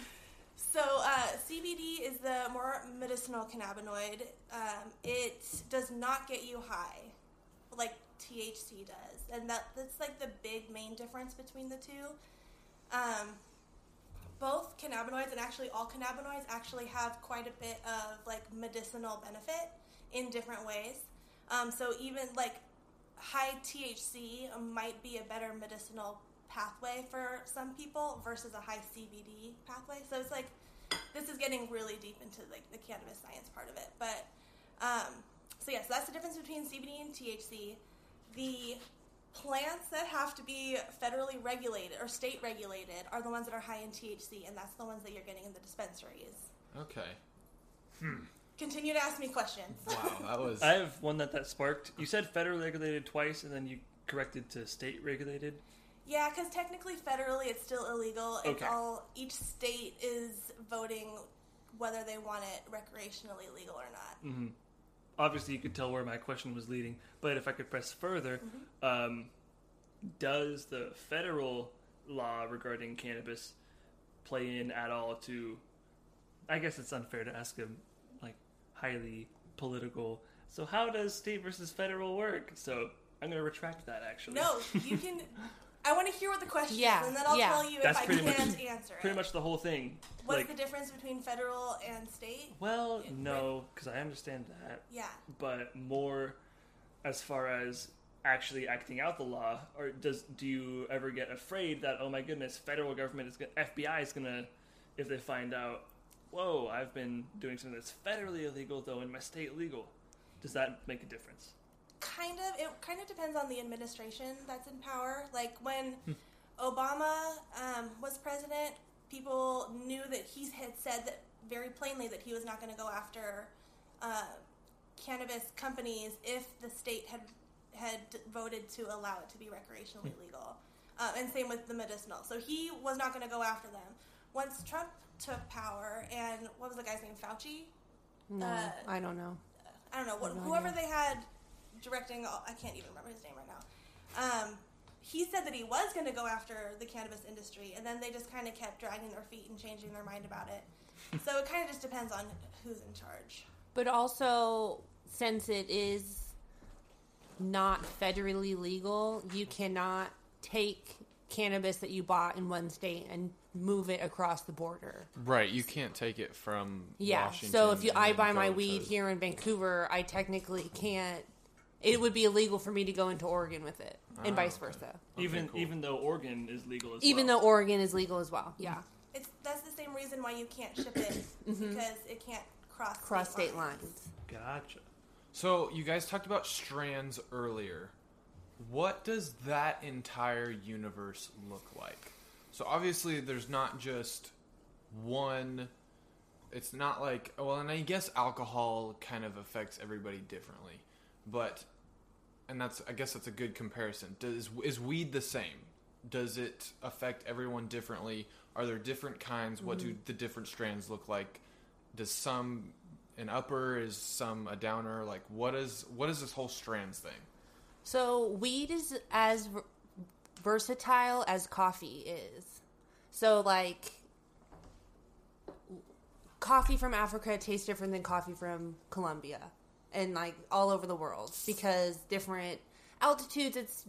So 0.56 0.80
uh, 0.82 1.28
CBD 1.48 2.02
is 2.02 2.18
the 2.18 2.50
more 2.52 2.82
medicinal 3.00 3.46
cannabinoid. 3.46 4.24
Um, 4.52 4.90
it 5.04 5.40
does 5.70 5.92
not 5.92 6.28
get 6.28 6.46
you 6.46 6.64
high, 6.68 6.98
like 7.78 7.94
THC 8.20 8.88
does, 8.88 9.20
and 9.32 9.48
that 9.52 9.68
that's 9.76 10.00
like 10.00 10.20
the 10.20 10.30
big 10.42 10.72
main 10.72 10.96
difference 10.96 11.36
between 11.36 11.70
the 11.70 11.76
two. 11.76 12.08
Um, 12.92 13.30
both 14.40 14.76
cannabinoids 14.80 15.30
and 15.30 15.40
actually 15.40 15.70
all 15.70 15.86
cannabinoids 15.86 16.46
actually 16.50 16.88
have 16.88 17.22
quite 17.22 17.46
a 17.48 17.52
bit 17.62 17.80
of 17.86 18.18
like 18.26 18.42
medicinal 18.52 19.22
benefit 19.24 19.70
in 20.14 20.30
different 20.30 20.66
ways. 20.66 20.96
Um, 21.50 21.72
so 21.72 21.94
even 22.00 22.24
like 22.36 22.56
high 23.18 23.54
THC 23.64 24.50
might 24.74 25.02
be 25.04 25.18
a 25.18 25.24
better 25.24 25.52
medicinal 25.60 26.20
pathway 26.50 27.06
for 27.10 27.42
some 27.46 27.74
people 27.74 28.22
versus 28.24 28.54
a 28.54 28.62
high 28.62 28.80
CBD 28.96 29.52
pathway. 29.68 29.98
So 30.10 30.20
it's 30.20 30.32
like 30.32 30.48
this 31.14 31.30
is 31.30 31.38
getting 31.38 31.70
really 31.70 31.96
deep 32.02 32.18
into 32.22 32.42
like 32.52 32.64
the 32.72 32.78
cannabis 32.78 33.18
science 33.24 33.50
part 33.56 33.70
of 33.70 33.78
it. 33.78 33.90
But 34.00 34.26
um, 34.82 35.14
so 35.60 35.72
yes, 35.72 35.88
that's 35.88 36.06
the 36.06 36.12
difference 36.12 36.38
between 36.38 36.66
CBD 36.66 37.02
and 37.02 37.14
THC. 37.14 37.76
The 38.36 38.78
plants 39.34 39.88
that 39.92 40.08
have 40.08 40.36
to 40.36 40.44
be 40.44 40.78
federally 41.02 41.44
regulated 41.44 41.98
or 42.02 42.08
state 42.08 42.40
regulated 42.44 43.04
are 43.12 43.22
the 43.22 43.30
ones 43.30 43.48
that 43.48 43.56
are 43.56 43.62
high 43.62 43.82
in 43.82 43.90
THC, 43.90 44.48
and 44.48 44.56
that's 44.56 44.74
the 44.74 44.86
ones 44.86 45.04
that 45.04 45.14
you're 45.14 45.24
getting 45.24 45.44
in 45.46 45.54
the 45.54 45.60
dispensaries. 45.60 46.52
Okay. 46.80 47.10
Continue 48.58 48.94
to 48.94 49.04
ask 49.04 49.20
me 49.20 49.28
questions. 49.28 49.76
Wow, 49.88 50.18
that 50.28 50.40
was. 50.40 50.62
I 50.62 50.74
have 50.74 51.02
one 51.02 51.18
that 51.18 51.32
that 51.32 51.48
sparked. 51.48 51.92
You 51.98 52.06
said 52.06 52.32
federally 52.34 52.64
regulated 52.64 53.06
twice, 53.06 53.44
and 53.44 53.52
then 53.52 53.68
you 53.68 53.80
corrected 54.08 54.50
to 54.52 54.68
state 54.68 55.04
regulated. 55.04 55.56
Yeah, 56.08 56.30
because 56.30 56.50
technically, 56.54 56.96
federally, 56.96 57.48
it's 57.48 57.64
still 57.64 57.90
illegal. 57.90 58.40
It's 58.46 58.62
Okay. 58.62 58.66
all 58.66 59.08
each 59.16 59.32
state 59.32 59.96
is 60.02 60.52
voting 60.70 61.08
whether 61.78 62.04
they 62.04 62.18
want 62.18 62.44
it 62.44 62.62
recreationally 62.72 63.54
legal 63.56 63.76
or 63.76 63.88
not. 63.92 64.52
Obviously, 65.18 65.54
you 65.54 65.60
could 65.60 65.74
tell 65.74 65.92
where 65.92 66.04
my 66.04 66.18
question 66.18 66.54
was 66.54 66.68
leading, 66.70 66.96
but 67.22 67.38
if 67.38 67.48
I 67.48 67.52
could 67.54 67.70
press 67.70 67.92
further, 67.92 68.40
um, 68.82 69.26
does 70.20 70.66
the 70.66 70.92
federal 71.10 71.72
law 72.08 72.44
regarding 72.44 72.96
cannabis 72.96 73.54
play 74.26 74.60
in 74.60 74.72
at 74.72 74.92
all 74.92 75.16
to? 75.16 75.58
I 76.50 76.60
guess 76.60 76.78
it's 76.78 76.92
unfair 76.92 77.24
to 77.24 77.36
ask 77.36 77.58
a 77.58 77.62
like 77.62 77.70
highly 78.88 79.28
political. 79.58 80.22
So 80.50 80.66
how 80.66 80.90
does 80.90 81.14
state 81.16 81.42
versus 81.42 81.72
federal 81.72 82.18
work? 82.18 82.52
So 82.54 82.90
I'm 83.22 83.30
going 83.30 83.40
to 83.40 83.44
retract 83.44 83.86
that. 83.86 84.04
Actually, 84.08 84.36
No, 84.36 84.58
you 84.86 84.98
can. 84.98 85.22
I 85.86 85.92
want 85.94 86.08
to 86.12 86.18
hear 86.18 86.30
what 86.30 86.40
the 86.40 86.46
question 86.46 86.78
Yeah, 86.78 87.02
is, 87.02 87.08
and 87.08 87.16
then 87.16 87.24
I'll 87.28 87.38
yeah. 87.38 87.50
tell 87.52 87.70
you 87.70 87.80
That's 87.82 88.02
if 88.04 88.10
I 88.10 88.16
can't 88.16 88.62
answer 88.62 88.94
pretty 89.02 89.14
it. 89.14 89.16
much 89.18 89.32
the 89.34 89.42
whole 89.42 89.58
thing. 89.58 89.98
What's 90.26 90.40
like, 90.40 90.48
the 90.48 90.54
difference 90.54 90.92
between 90.92 91.20
federal 91.20 91.76
and 91.86 92.10
state? 92.10 92.54
well, 92.62 93.02
Yeah, 93.04 93.12
no, 93.20 93.66
because 93.74 93.90
I 93.90 94.00
understand 94.00 94.46
that. 94.62 94.84
Yeah. 94.94 95.08
but 95.40 95.76
more 95.76 96.36
as 97.04 97.22
far 97.22 97.48
as 97.48 97.90
actually 98.24 98.66
acting 98.70 99.02
out 99.02 99.18
the 99.18 99.24
law 99.24 99.60
or 99.78 99.90
does 99.90 100.22
do 100.38 100.48
you 100.48 100.88
ever 100.90 101.12
get 101.12 101.30
afraid 101.30 101.82
that 101.82 101.98
oh 102.00 102.08
my 102.10 102.22
goodness 102.22 102.58
federal 102.58 102.96
government 102.96 103.28
is 103.28 103.36
gonna, 103.36 103.52
FBI 103.58 104.02
is 104.02 104.14
going 104.14 104.24
to 104.24 104.46
if 104.96 105.10
they 105.10 105.18
find 105.18 105.54
out 105.54 105.84
whoa 106.34 106.70
I've 106.74 106.94
been 106.94 107.26
doing 107.40 107.58
something 107.58 107.80
that's 107.80 107.94
federally 108.06 108.46
illegal 108.46 108.82
though 108.82 109.02
in 109.02 109.12
my 109.12 109.20
state 109.20 109.58
legal 109.58 109.88
does 110.42 110.54
that 110.54 110.80
make 110.88 111.02
a 111.04 111.06
difference 111.06 111.54
Kind 112.04 112.38
of. 112.40 112.60
It 112.60 112.68
kind 112.82 113.00
of 113.00 113.08
depends 113.08 113.38
on 113.38 113.48
the 113.48 113.60
administration 113.60 114.36
that's 114.46 114.68
in 114.68 114.78
power. 114.80 115.24
Like 115.34 115.56
when 115.64 115.94
Obama 116.60 117.38
um, 117.56 117.90
was 118.02 118.18
president, 118.18 118.76
people 119.10 119.72
knew 119.86 120.02
that 120.10 120.26
he 120.26 120.50
had 120.52 120.78
said 120.78 121.06
that 121.06 121.20
very 121.50 121.70
plainly 121.70 122.08
that 122.10 122.22
he 122.22 122.34
was 122.34 122.44
not 122.46 122.60
going 122.60 122.72
to 122.72 122.78
go 122.78 122.90
after 122.90 123.48
uh, 124.02 124.24
cannabis 125.04 125.44
companies 125.56 126.12
if 126.24 126.46
the 126.62 126.70
state 126.70 127.06
had 127.08 127.22
had 127.74 128.02
voted 128.34 128.70
to 128.70 128.84
allow 128.94 129.18
it 129.20 129.30
to 129.30 129.38
be 129.38 129.46
recreationally 129.46 130.12
legal. 130.24 130.56
Um, 131.00 131.10
and 131.18 131.32
same 131.32 131.48
with 131.48 131.68
the 131.68 131.74
medicinal. 131.74 132.20
So 132.28 132.38
he 132.38 132.70
was 132.84 132.98
not 132.98 133.14
going 133.14 133.24
to 133.24 133.32
go 133.32 133.42
after 133.42 133.68
them. 133.70 133.82
Once 134.34 134.62
Trump 134.64 134.90
took 135.24 135.48
power, 135.50 136.06
and 136.12 136.48
what 136.60 136.70
was 136.70 136.78
the 136.78 136.84
guy's 136.84 137.02
name? 137.02 137.14
Fauci. 137.22 137.64
No, 138.30 138.46
Uh, 138.46 138.72
I 138.88 139.00
don't 139.00 139.18
know. 139.18 139.38
I 139.92 139.98
don't 139.98 140.08
know 140.08 140.18
what, 140.18 140.36
no 140.36 140.42
whoever 140.42 140.68
idea. 140.70 140.82
they 140.82 140.88
had 140.88 141.26
directing. 141.82 142.26
all- 142.26 142.44
I 142.48 142.54
can't 142.54 142.76
even 142.76 142.90
remember 142.90 143.10
his 143.12 143.24
name 143.24 143.34
right 143.38 143.48
now. 143.48 144.44
Um, 144.48 144.58
he 145.02 145.26
said 145.26 145.46
that 145.46 145.54
he 145.54 145.64
was 145.64 145.94
going 145.94 146.06
to 146.06 146.12
go 146.12 146.26
after 146.26 146.72
the 146.80 146.86
cannabis 146.86 147.26
industry, 147.28 147.74
and 147.76 147.86
then 147.86 148.00
they 148.00 148.10
just 148.12 148.32
kind 148.32 148.48
of 148.48 148.56
kept 148.56 148.80
dragging 148.80 149.10
their 149.12 149.22
feet 149.24 149.48
and 149.50 149.60
changing 149.60 149.92
their 149.94 150.04
mind 150.04 150.26
about 150.26 150.48
it. 150.50 150.64
so 151.26 151.38
it 151.40 151.46
kind 151.46 151.64
of 151.64 151.70
just 151.70 151.82
depends 151.82 152.12
on 152.12 152.26
who's 152.64 152.78
in 152.82 152.94
charge. 152.94 153.46
But 153.74 153.88
also, 153.88 154.82
since 155.12 155.50
it 155.50 155.70
is 155.70 156.20
not 157.40 157.84
federally 158.00 158.58
legal, 158.58 159.24
you 159.34 159.46
cannot 159.46 160.08
take 160.42 160.96
cannabis 161.30 161.78
that 161.78 161.90
you 161.90 162.04
bought 162.04 162.38
in 162.38 162.48
one 162.48 162.70
state 162.70 163.08
and 163.12 163.32
move 163.56 163.90
it 163.90 164.02
across 164.04 164.42
the 164.42 164.52
border. 164.52 165.08
right, 165.26 165.50
you 165.50 165.64
can't 165.64 165.94
take 165.94 166.18
it 166.20 166.36
from 166.36 166.86
Yeah. 166.98 167.26
Washington. 167.26 167.52
So 167.52 167.72
if 167.72 167.84
you 167.84 167.92
I 167.96 168.14
buy 168.14 168.32
my 168.32 168.50
weed 168.50 168.80
to- 168.80 168.86
here 168.86 169.10
in 169.10 169.20
Vancouver, 169.20 169.88
I 169.92 170.02
technically 170.02 170.70
can't. 170.74 171.24
It 171.82 172.00
would 172.00 172.14
be 172.14 172.24
illegal 172.24 172.60
for 172.60 172.72
me 172.72 172.86
to 172.86 172.94
go 172.94 173.10
into 173.10 173.26
Oregon 173.26 173.64
with 173.64 173.80
it, 173.82 174.00
and 174.24 174.34
Ah, 174.34 174.42
vice 174.44 174.56
okay. 174.58 174.68
versa. 174.68 175.00
even 175.18 175.50
cool. 175.50 175.60
even 175.60 175.82
though 175.82 175.98
Oregon 175.98 176.48
is 176.50 176.66
legal 176.66 176.96
as 176.96 177.04
Even 177.04 177.28
well. 177.28 177.42
though 177.42 177.46
Oregon 177.46 177.80
is 177.82 177.94
legal 177.94 178.20
as 178.20 178.32
well. 178.32 178.56
Yeah. 178.58 178.82
It's 179.14 179.30
that's 179.44 179.62
the 179.62 179.72
same 179.72 179.94
reason 179.94 180.24
why 180.24 180.32
you 180.32 180.46
can't 180.46 180.76
ship 180.76 180.96
it 180.96 181.24
because 181.46 181.98
it 182.10 182.26
can't 182.26 182.44
cross 182.72 182.96
Mm-hmm. 182.98 183.06
Cross 183.06 183.32
state 183.34 183.56
lines. 183.56 184.10
gotcha 184.28 184.80
So 185.34 185.70
you 185.72 185.84
guys 185.84 186.08
talked 186.08 186.26
about 186.26 186.48
strands 186.48 187.20
earlier. 187.32 187.90
What 188.72 189.04
does 189.04 189.34
that 189.46 189.84
entire 189.84 190.50
universe 190.52 191.30
look 191.50 191.66
like? 191.76 192.14
So 192.54 192.66
obviously 192.68 193.20
there's 193.20 193.50
not 193.50 193.80
just 193.80 194.30
one 195.04 195.68
it's 196.52 196.72
not 196.72 197.02
like 197.02 197.34
well 197.38 197.56
and 197.56 197.70
I 197.70 197.82
guess 197.82 198.12
alcohol 198.16 198.96
kind 199.02 199.26
of 199.26 199.38
affects 199.38 199.80
everybody 199.82 200.20
differently. 200.20 200.80
But 201.26 201.64
and 202.48 202.62
that's 202.62 202.82
I 202.88 202.94
guess 202.94 203.14
that's 203.14 203.28
a 203.28 203.32
good 203.32 203.56
comparison. 203.56 204.16
Does 204.20 204.50
is 204.64 204.80
weed 204.80 205.12
the 205.12 205.22
same? 205.22 205.66
Does 206.10 206.38
it 206.38 206.72
affect 206.84 207.28
everyone 207.28 207.68
differently? 207.68 208.28
Are 208.56 208.68
there 208.68 208.78
different 208.78 209.20
kinds? 209.20 209.62
What 209.64 209.80
do 209.80 209.88
mm-hmm. 209.88 209.98
the 210.06 210.14
different 210.14 210.48
strands 210.48 210.92
look 210.92 211.08
like? 211.10 211.40
Does 211.96 212.12
some 212.12 212.66
an 213.18 213.30
upper 213.30 213.80
is 213.80 213.98
some 213.98 214.48
a 214.48 214.56
downer? 214.56 215.04
Like 215.04 215.24
what 215.30 215.56
is 215.56 215.86
what 215.96 216.08
is 216.10 216.22
this 216.22 216.32
whole 216.32 216.50
strands 216.50 217.00
thing? 217.00 217.12
So 217.84 218.28
weed 218.28 218.70
is 218.70 218.98
as 219.12 219.50
versatile 220.44 221.24
as 221.28 221.48
coffee 221.48 222.04
is. 222.06 222.46
So 223.12 223.42
like 223.42 223.92
coffee 226.40 226.78
from 226.78 226.94
Africa 226.94 227.38
tastes 227.38 227.66
different 227.66 227.94
than 227.94 228.04
coffee 228.04 228.34
from 228.34 228.76
Colombia 228.90 229.40
and 229.94 230.14
like 230.14 230.36
all 230.52 230.70
over 230.70 230.86
the 230.86 230.96
world 230.96 231.34
because 231.46 231.98
different 232.10 232.60
altitudes 233.02 233.56
it's 233.56 233.86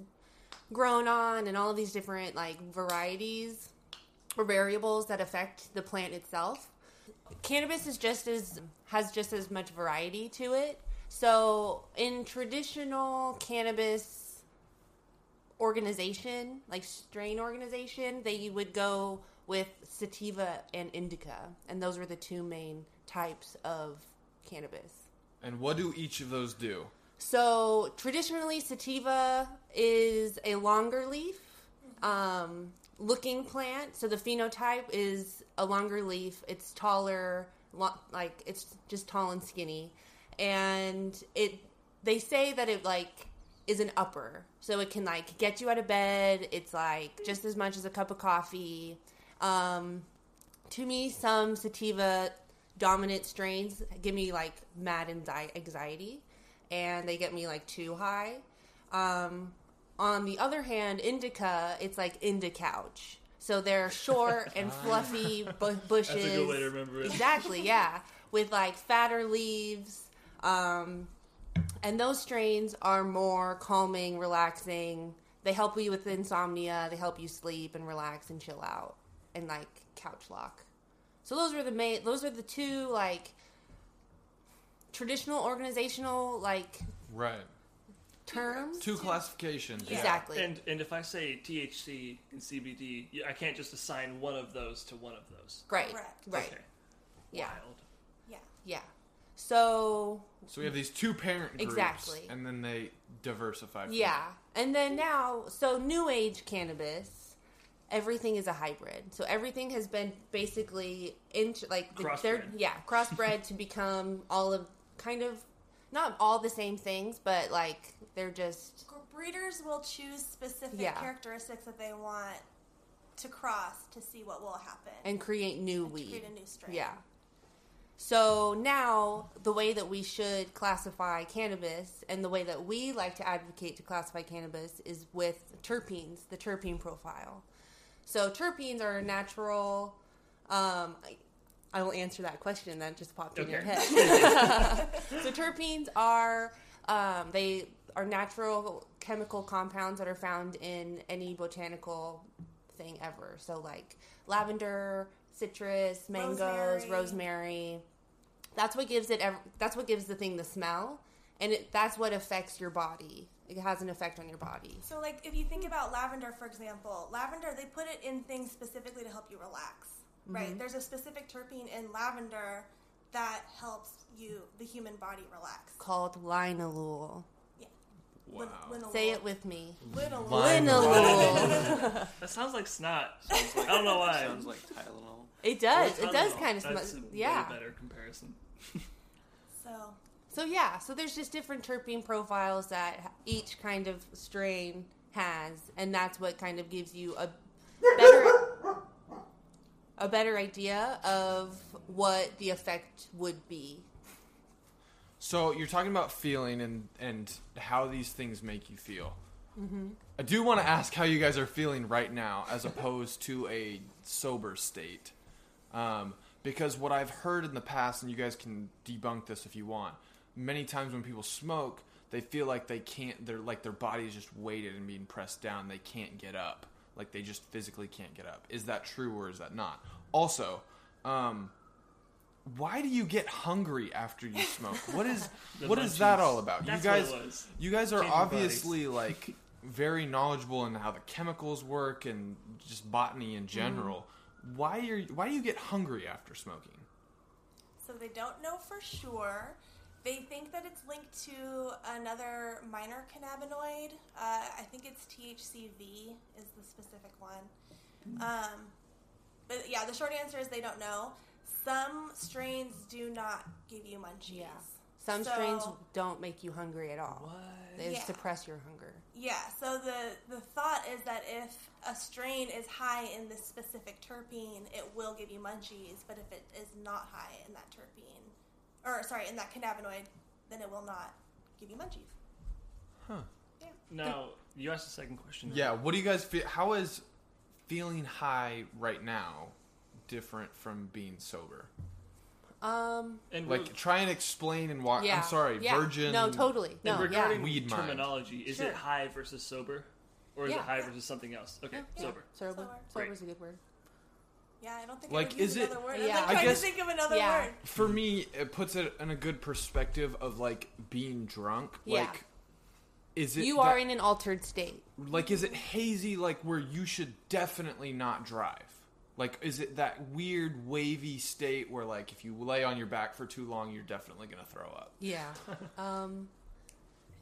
grown 0.72 1.08
on 1.08 1.46
and 1.46 1.56
all 1.56 1.70
of 1.70 1.76
these 1.76 1.92
different 1.92 2.34
like 2.34 2.60
varieties 2.72 3.70
or 4.36 4.44
variables 4.44 5.06
that 5.06 5.20
affect 5.20 5.74
the 5.74 5.82
plant 5.82 6.12
itself. 6.12 6.70
Cannabis 7.42 7.86
is 7.86 7.98
just 7.98 8.28
as 8.28 8.60
has 8.86 9.10
just 9.10 9.32
as 9.32 9.50
much 9.50 9.70
variety 9.70 10.28
to 10.28 10.54
it. 10.54 10.80
So 11.08 11.84
in 11.96 12.24
traditional 12.24 13.34
cannabis 13.34 14.23
organization, 15.60 16.60
like 16.68 16.84
strain 16.84 17.38
organization, 17.40 18.22
they 18.22 18.50
would 18.50 18.72
go 18.72 19.20
with 19.46 19.68
sativa 19.82 20.60
and 20.72 20.90
indica, 20.92 21.36
and 21.68 21.82
those 21.82 21.98
were 21.98 22.06
the 22.06 22.16
two 22.16 22.42
main 22.42 22.84
types 23.06 23.56
of 23.64 23.98
cannabis. 24.48 24.90
And 25.42 25.60
what 25.60 25.76
do 25.76 25.92
each 25.96 26.20
of 26.20 26.30
those 26.30 26.54
do? 26.54 26.86
So 27.18 27.92
traditionally, 27.96 28.60
sativa 28.60 29.48
is 29.74 30.38
a 30.44 30.56
longer 30.56 31.06
leaf 31.06 31.36
um, 32.04 32.72
looking 32.98 33.44
plant. 33.44 33.96
So 33.96 34.06
the 34.06 34.16
phenotype 34.16 34.84
is 34.92 35.42
a 35.58 35.64
longer 35.64 36.02
leaf. 36.02 36.44
It's 36.46 36.72
taller, 36.72 37.46
lo- 37.72 37.98
like 38.12 38.42
it's 38.46 38.76
just 38.88 39.08
tall 39.08 39.32
and 39.32 39.42
skinny, 39.42 39.90
and 40.38 41.20
it. 41.34 41.58
They 42.04 42.18
say 42.18 42.52
that 42.52 42.68
it 42.68 42.84
like 42.84 43.26
is 43.66 43.80
an 43.80 43.90
upper. 43.96 44.44
So 44.60 44.80
it 44.80 44.90
can 44.90 45.04
like 45.04 45.36
get 45.38 45.60
you 45.60 45.70
out 45.70 45.78
of 45.78 45.86
bed. 45.86 46.48
It's 46.52 46.74
like 46.74 47.24
just 47.24 47.44
as 47.44 47.56
much 47.56 47.76
as 47.76 47.84
a 47.84 47.90
cup 47.90 48.10
of 48.10 48.18
coffee. 48.18 48.98
Um, 49.40 50.02
to 50.70 50.86
me, 50.86 51.10
some 51.10 51.56
sativa 51.56 52.30
dominant 52.78 53.24
strains 53.24 53.82
give 54.02 54.14
me 54.14 54.32
like 54.32 54.54
mad 54.76 55.08
anxiety 55.08 56.20
and 56.70 57.08
they 57.08 57.16
get 57.16 57.32
me 57.32 57.46
like 57.46 57.66
too 57.66 57.94
high. 57.94 58.34
Um, 58.92 59.52
on 59.98 60.24
the 60.24 60.38
other 60.38 60.62
hand, 60.62 61.00
indica, 61.00 61.76
it's 61.80 61.96
like 61.96 62.22
indica 62.22 62.58
couch. 62.58 63.18
So 63.38 63.60
they're 63.60 63.90
short 63.90 64.52
and 64.56 64.72
fluffy 64.72 65.46
bu- 65.58 65.74
bushes. 65.74 66.14
That's 66.14 66.26
a 66.26 66.36
good 66.36 66.48
way 66.48 66.58
to 66.60 66.64
remember 66.70 67.02
it. 67.02 67.06
Exactly, 67.06 67.60
yeah. 67.60 68.00
With 68.32 68.50
like 68.50 68.74
fatter 68.76 69.24
leaves. 69.24 70.02
Um, 70.42 71.08
and 71.84 72.00
those 72.00 72.20
strains 72.20 72.74
are 72.82 73.04
more 73.04 73.56
calming, 73.56 74.18
relaxing. 74.18 75.14
They 75.44 75.52
help 75.52 75.78
you 75.78 75.90
with 75.90 76.06
insomnia. 76.06 76.88
They 76.90 76.96
help 76.96 77.20
you 77.20 77.28
sleep 77.28 77.74
and 77.74 77.86
relax 77.86 78.30
and 78.30 78.40
chill 78.40 78.62
out 78.62 78.96
and 79.34 79.46
like 79.46 79.68
couch 79.94 80.24
lock. 80.30 80.64
So 81.22 81.36
those 81.36 81.54
are 81.54 81.62
the 81.62 81.70
main. 81.70 82.02
Those 82.02 82.24
are 82.24 82.30
the 82.30 82.42
two 82.42 82.88
like 82.90 83.30
traditional 84.92 85.44
organizational 85.44 86.40
like 86.40 86.78
Right. 87.12 87.44
terms. 88.26 88.78
Two 88.78 88.96
classifications. 88.96 89.84
Yeah. 89.88 89.98
Exactly. 89.98 90.42
And 90.42 90.60
and 90.66 90.80
if 90.80 90.92
I 90.92 91.02
say 91.02 91.40
THC 91.44 92.16
and 92.32 92.40
CBD, 92.40 93.08
I 93.28 93.32
can't 93.32 93.56
just 93.56 93.74
assign 93.74 94.20
one 94.20 94.34
of 94.34 94.52
those 94.54 94.84
to 94.84 94.96
one 94.96 95.12
of 95.14 95.28
those. 95.30 95.64
Right. 95.70 95.90
Correct. 95.92 96.24
Right. 96.26 96.46
Okay. 96.46 96.62
Yeah. 97.32 97.48
Wild. 97.48 97.76
Yeah. 98.28 98.36
Yeah. 98.64 98.80
So 99.36 100.22
So 100.46 100.60
we 100.60 100.64
have 100.66 100.74
these 100.74 100.90
two 100.90 101.14
parent 101.14 101.52
groups, 101.56 101.62
Exactly. 101.64 102.26
and 102.28 102.44
then 102.46 102.62
they 102.62 102.90
diversify. 103.22 103.84
From 103.86 103.92
Yeah. 103.94 104.22
And 104.54 104.74
then 104.74 104.94
now, 104.96 105.44
so 105.48 105.78
new 105.78 106.08
age 106.08 106.44
cannabis, 106.44 107.34
everything 107.90 108.36
is 108.36 108.46
a 108.46 108.52
hybrid. 108.52 109.12
So 109.14 109.24
everything 109.24 109.70
has 109.70 109.86
been 109.86 110.12
basically 110.32 111.14
into 111.32 111.66
like 111.68 111.94
the, 111.96 112.02
they're 112.22 112.38
Crossbred. 112.38 112.44
yeah 112.58 112.72
crossbred 112.86 113.42
to 113.48 113.54
become 113.54 114.22
all 114.30 114.52
of 114.52 114.66
kind 114.98 115.22
of 115.22 115.42
not 115.92 116.16
all 116.20 116.38
the 116.38 116.50
same 116.50 116.76
things, 116.76 117.18
but 117.22 117.50
like 117.50 117.94
they're 118.14 118.30
just 118.30 118.84
Breeders 119.14 119.62
will 119.64 119.78
choose 119.80 120.20
specific 120.26 120.80
Yeah. 120.80 120.92
characteristics 121.00 121.64
that 121.66 121.78
they 121.78 121.92
want 121.92 122.34
to 123.16 123.28
cross 123.28 123.76
to 123.92 124.00
see 124.02 124.24
what 124.24 124.42
will 124.42 124.58
happen. 124.58 124.92
and 125.04 125.20
create 125.20 125.60
new 125.60 125.84
to 125.86 125.88
weed. 125.94 126.08
create 126.08 126.24
a 126.28 126.32
new 126.32 126.44
strain. 126.46 126.74
Yeah. 126.74 126.90
So 127.96 128.54
now 128.58 129.30
the 129.42 129.52
way 129.52 129.72
that 129.72 129.88
we 129.88 130.02
should 130.02 130.52
classify 130.54 131.24
cannabis 131.24 132.04
and 132.08 132.24
the 132.24 132.28
way 132.28 132.42
that 132.42 132.64
we 132.64 132.92
like 132.92 133.14
to 133.16 133.28
advocate 133.28 133.76
to 133.76 133.82
classify 133.82 134.22
cannabis 134.22 134.80
is 134.84 135.06
with 135.12 135.62
terpenes, 135.62 136.18
the 136.28 136.36
terpene 136.36 136.78
profile. 136.78 137.42
So 138.04 138.30
terpenes 138.30 138.82
are 138.82 139.00
natural. 139.00 139.94
Um, 140.50 140.96
I, 141.04 141.16
I 141.72 141.82
will 141.82 141.92
answer 141.92 142.22
that 142.22 142.40
question 142.40 142.78
that 142.80 142.96
just 142.96 143.16
popped 143.16 143.38
in 143.38 143.48
your 143.48 143.62
head. 143.62 143.78
so 145.22 145.30
terpenes 145.30 145.88
are 145.96 146.52
um, 146.88 147.28
they 147.32 147.66
are 147.96 148.04
natural 148.04 148.86
chemical 149.00 149.42
compounds 149.42 149.98
that 149.98 150.08
are 150.08 150.14
found 150.14 150.56
in 150.56 151.00
any 151.08 151.34
botanical 151.34 152.24
thing 152.76 152.98
ever. 153.00 153.36
So 153.38 153.60
like 153.60 153.96
lavender, 154.26 155.08
citrus, 155.36 156.08
mangoes, 156.08 156.40
rosemary. 156.40 156.90
Rosemary. 156.90 157.78
That's 158.56 158.76
what 158.76 158.88
gives 158.88 159.10
it. 159.10 159.20
Ev- 159.20 159.36
that's 159.58 159.76
what 159.76 159.86
gives 159.86 160.04
the 160.04 160.14
thing 160.14 160.36
the 160.36 160.44
smell, 160.44 161.00
and 161.40 161.52
it, 161.52 161.72
that's 161.72 161.98
what 161.98 162.12
affects 162.12 162.60
your 162.60 162.70
body. 162.70 163.28
It 163.48 163.58
has 163.58 163.82
an 163.82 163.90
effect 163.90 164.18
on 164.20 164.28
your 164.28 164.38
body. 164.38 164.78
So, 164.82 165.00
like, 165.00 165.18
if 165.24 165.34
you 165.36 165.44
think 165.44 165.66
about 165.66 165.92
lavender, 165.92 166.32
for 166.38 166.46
example, 166.46 167.08
lavender, 167.12 167.48
they 167.56 167.64
put 167.66 167.84
it 167.88 168.00
in 168.02 168.20
things 168.22 168.50
specifically 168.50 169.02
to 169.02 169.10
help 169.10 169.26
you 169.30 169.38
relax, 169.38 169.88
Mm-hmm. 170.26 170.34
right? 170.36 170.58
There's 170.58 170.74
a 170.74 170.80
specific 170.80 171.28
terpene 171.28 171.66
in 171.76 171.92
lavender 171.92 172.64
that 173.12 173.40
helps 173.60 173.90
you, 174.16 174.40
the 174.58 174.64
human 174.64 174.96
body, 174.96 175.22
relax. 175.36 175.74
Called 175.78 176.16
linalool. 176.24 177.24
Yeah. 177.60 177.66
Wow. 178.28 178.48
Lin- 178.70 178.90
Say 178.92 179.10
it 179.10 179.22
with 179.22 179.44
me. 179.44 179.76
Linalool. 179.92 180.28
Linalool. 180.30 182.08
That 182.20 182.30
sounds 182.30 182.54
like 182.54 182.66
snot. 182.66 183.10
Sounds 183.28 183.54
like, 183.56 183.68
I 183.68 183.72
don't 183.74 183.84
know 183.84 183.98
why. 183.98 184.20
Sounds 184.20 184.46
like 184.46 184.56
Tylenol. 184.68 185.23
It 185.44 185.60
does. 185.60 185.98
It 185.98 186.10
does 186.10 186.32
kind 186.34 186.56
of 186.56 186.62
That's 186.64 186.90
smell. 186.90 187.02
a 187.04 187.06
way 187.06 187.18
Yeah. 187.18 187.48
better 187.48 187.70
comparison. 187.78 188.34
So, 189.62 189.94
So 190.30 190.44
yeah, 190.44 190.78
so 190.78 190.94
there's 190.94 191.14
just 191.14 191.32
different 191.32 191.66
terpene 191.66 192.04
profiles 192.04 192.66
that 192.66 193.12
each 193.24 193.60
kind 193.62 193.86
of 193.86 194.04
strain 194.12 194.84
has, 195.12 195.52
and 195.78 195.94
that's 195.94 196.20
what 196.20 196.36
kind 196.36 196.58
of 196.60 196.68
gives 196.68 196.94
you 196.94 197.14
a 197.16 197.28
better 197.96 198.24
a 199.96 200.08
better 200.08 200.36
idea 200.36 200.98
of 201.04 201.56
what 201.86 202.36
the 202.38 202.50
effect 202.50 203.06
would 203.14 203.48
be. 203.48 203.78
So 205.18 205.52
you're 205.52 205.66
talking 205.66 205.90
about 205.90 206.12
feeling 206.12 206.60
and 206.60 206.88
and 207.00 207.32
how 207.56 207.86
these 207.86 208.10
things 208.10 208.42
make 208.42 208.68
you 208.68 208.76
feel. 208.76 209.14
Mm-hmm. 209.58 209.88
I 210.18 210.22
do 210.24 210.42
want 210.42 210.60
to 210.60 210.66
ask 210.68 210.92
how 210.92 211.04
you 211.04 211.18
guys 211.18 211.38
are 211.38 211.46
feeling 211.46 211.88
right 211.88 212.12
now, 212.12 212.44
as 212.50 212.64
opposed 212.66 213.22
to 213.22 213.48
a 213.48 213.80
sober 214.02 214.56
state, 214.56 215.12
um, 215.74 216.14
because 216.42 216.78
what 216.78 216.92
I've 216.92 217.10
heard 217.10 217.44
in 217.44 217.52
the 217.52 217.60
past, 217.60 218.02
and 218.02 218.10
you 218.10 218.16
guys 218.16 218.36
can 218.36 218.70
debunk 218.86 219.26
this 219.26 219.44
if 219.44 219.56
you 219.56 219.66
want. 219.66 219.94
Many 220.36 220.64
times 220.64 220.92
when 220.92 221.02
people 221.02 221.22
smoke, 221.22 221.82
they 222.10 222.20
feel 222.20 222.46
like 222.46 222.66
they 222.66 222.78
can't. 222.78 223.26
They're 223.26 223.38
like 223.38 223.62
their 223.62 223.72
body 223.72 224.06
is 224.06 224.14
just 224.14 224.34
weighted 224.36 224.74
and 224.76 224.86
being 224.86 225.04
pressed 225.06 225.42
down. 225.42 225.68
They 225.68 225.78
can't 225.78 226.16
get 226.18 226.34
up. 226.34 226.66
Like 226.96 227.12
they 227.12 227.22
just 227.22 227.42
physically 227.50 227.88
can't 227.88 228.14
get 228.14 228.26
up. 228.26 228.44
Is 228.48 228.64
that 228.64 228.84
true 228.84 229.12
or 229.18 229.28
is 229.28 229.38
that 229.38 229.54
not? 229.54 229.84
Also, 230.12 230.60
um, 231.04 231.50
why 232.56 232.82
do 232.82 232.88
you 232.88 233.04
get 233.04 233.26
hungry 233.26 233.92
after 233.94 234.26
you 234.26 234.42
smoke? 234.42 234.76
What 234.94 235.06
is 235.06 235.28
The 235.60 235.68
what 235.68 235.78
is 235.78 235.98
that 235.98 236.20
all 236.20 236.38
about? 236.38 236.66
That's 236.66 236.84
you 236.84 236.90
guys, 236.90 237.10
what 237.10 237.20
it 237.20 237.26
was. 237.26 237.46
you 237.58 237.70
guys 237.70 237.92
are 237.92 238.00
Changing 238.00 238.10
bodies. 238.18 238.32
obviously 238.34 238.86
like 238.88 239.34
very 239.64 240.04
knowledgeable 240.06 240.66
in 240.66 240.74
how 240.74 240.90
the 240.90 241.00
chemicals 241.06 241.64
work 241.64 242.04
and 242.06 242.36
just 242.68 242.90
botany 242.90 243.34
in 243.34 243.46
general. 243.46 244.06
Why 244.56 244.78
are 244.88 245.00
why 245.14 245.28
do 245.28 245.34
you 245.34 245.42
get 245.42 245.56
hungry 245.56 246.06
after 246.06 246.34
smoking? 246.34 246.72
so 247.86 247.92
they 247.92 248.08
don't 248.08 248.42
know 248.42 248.56
for 248.56 248.80
sure. 248.80 249.52
They 250.04 250.16
think 250.16 250.52
that 250.52 250.64
it's 250.66 250.80
linked 250.88 251.22
to 251.24 251.72
another 251.98 252.58
minor 252.72 253.04
cannabinoid. 253.12 253.90
Uh, 254.18 254.40
I 254.58 254.62
think 254.70 254.84
it's 254.86 255.04
THCV 255.06 256.12
is 256.38 256.46
the 256.56 256.62
specific 256.62 257.10
one. 257.18 257.44
Um, 258.22 258.60
but 259.48 259.64
yeah, 259.68 259.84
the 259.84 259.92
short 259.92 260.12
answer 260.18 260.38
is 260.38 260.48
they 260.48 260.62
don't 260.62 260.80
know. 260.80 261.12
Some 261.64 262.10
strains 262.14 262.72
do 262.90 263.10
not 263.10 263.44
give 263.68 263.84
you 263.86 263.98
munchies. 263.98 264.38
Yeah. 264.40 264.46
Some 265.04 265.22
So- 265.24 265.32
strains 265.32 265.64
don't 265.92 266.20
make 266.22 266.42
you 266.42 266.52
hungry 266.52 266.90
at 266.92 266.98
all. 266.98 267.20
What? 267.24 267.76
They 267.78 267.92
Yeah. 267.92 268.04
suppress 268.04 268.46
your 268.46 268.58
hunger. 268.66 268.94
Yeah, 269.14 269.40
so 269.60 269.76
the 269.78 270.16
the 270.28 270.40
thought 270.40 270.86
is 270.88 271.02
that 271.04 271.22
if 271.26 271.70
a 271.86 271.94
strain 271.94 272.48
is 272.48 272.66
high 272.66 273.04
in 273.16 273.28
this 273.28 273.44
specific 273.44 273.96
terpene, 274.00 274.62
it 274.72 274.84
will 274.94 275.14
give 275.14 275.30
you 275.30 275.38
munchies, 275.38 276.02
but 276.08 276.16
if 276.18 276.30
it 276.32 276.42
is 276.60 276.68
not 276.82 277.08
high 277.12 277.36
in 277.46 277.52
that 277.54 277.66
terpene, 277.70 278.22
or 278.84 279.02
sorry, 279.02 279.28
in 279.28 279.36
that 279.36 279.52
cannabinoid, 279.52 280.04
then 280.50 280.60
it 280.60 280.70
will 280.70 280.84
not 280.84 281.12
give 281.60 281.70
you 281.70 281.76
munchies. 281.76 281.98
Huh? 283.08 283.20
Yeah. 283.60 283.68
Now, 283.90 284.24
you 284.56 284.70
asked 284.70 284.86
the 284.86 284.92
second 284.92 285.16
question. 285.18 285.50
Yeah, 285.54 285.72
what 285.72 285.92
do 285.92 285.98
you 285.98 286.04
guys 286.04 286.24
feel? 286.24 286.46
How 286.46 286.72
is 286.74 287.00
feeling 287.66 288.04
high 288.04 288.64
right 288.78 289.02
now 289.02 289.48
different 290.08 290.54
from 290.56 290.88
being 290.92 291.14
sober? 291.18 291.66
Um. 292.62 293.20
And 293.30 293.46
Like, 293.48 293.60
we're- 293.62 293.72
try 293.74 293.98
and 293.98 294.10
explain 294.10 294.70
and 294.70 294.82
walk. 294.82 295.04
Yeah. 295.04 295.18
I'm 295.18 295.22
sorry, 295.24 295.58
Yeah. 295.60 295.78
virgin. 295.78 296.12
No, 296.12 296.30
totally. 296.30 296.70
No, 296.70 296.74
and 296.74 296.84
No. 296.84 296.94
Yeah. 296.94 297.02
regarding 297.02 297.42
Weed 297.42 297.68
mind. 297.68 297.82
terminology, 297.82 298.38
is 298.40 298.56
Sure. 298.56 298.68
it 298.68 298.74
high 298.74 299.08
versus 299.08 299.42
sober? 299.42 299.84
Or 300.36 300.46
is 300.46 300.52
Yeah. 300.52 300.58
it 300.58 300.62
high 300.64 300.80
versus 300.82 301.04
something 301.04 301.34
else? 301.34 301.60
Okay, 301.64 301.78
Yeah. 301.96 302.02
sober. 302.02 302.24
Sober. 302.34 302.52
Sober. 302.52 302.68
Sober 302.92 303.12
is 303.12 303.22
a 303.22 303.24
good 303.26 303.40
word. 303.40 303.56
Yeah, 304.62 304.76
I 304.82 304.86
don't 304.86 304.98
think 305.00 305.12
Like, 305.12 305.26
I 305.26 305.30
would 305.30 305.40
use 305.40 305.50
is 305.50 305.56
it- 305.58 305.70
another 305.70 305.84
word. 305.84 306.00
Yeah. 306.00 306.20
I'm 306.22 306.28
like 306.28 306.36
I 306.38 306.44
guess- 306.44 306.60
to 306.60 306.66
think 306.66 306.78
of 306.80 306.88
another 306.88 307.16
Yeah. 307.16 307.44
word. 307.46 307.54
For 307.64 307.86
me, 307.88 308.20
it 308.32 308.50
puts 308.50 308.74
it 308.76 308.94
in 308.98 309.10
a 309.10 309.16
good 309.16 309.40
perspective 309.42 310.16
of 310.20 310.38
like 310.40 310.68
being 310.90 311.26
drunk. 311.26 311.78
Yeah. 311.84 312.00
Like, 312.06 312.24
is 313.14 313.36
it 313.36 313.44
You 313.44 313.56
that- 313.56 313.62
are 313.62 313.78
in 313.78 313.90
an 313.90 314.00
altered 314.00 314.44
state. 314.44 314.82
like 314.96 315.30
is 315.30 315.42
it 315.44 315.54
hazy 315.54 316.16
like 316.16 316.40
where 316.40 316.58
you 316.58 316.84
should 316.86 317.12
definitely 317.28 317.92
not 317.92 318.24
drive 318.24 318.62
like 319.16 319.36
is 319.40 319.58
it 319.60 319.74
that 319.76 320.00
weird 320.10 320.66
wavy 320.68 321.18
state 321.18 321.68
where 321.70 321.84
like 321.84 322.10
if 322.12 322.24
you 322.24 322.32
lay 322.34 322.62
on 322.64 322.76
your 322.76 322.86
back 322.86 323.14
for 323.14 323.26
too 323.26 323.44
long 323.44 323.72
you're 323.72 323.82
definitely 323.84 324.26
gonna 324.28 324.44
throw 324.44 324.66
up 324.66 324.92
Yeah. 325.00 325.32
um. 325.78 326.28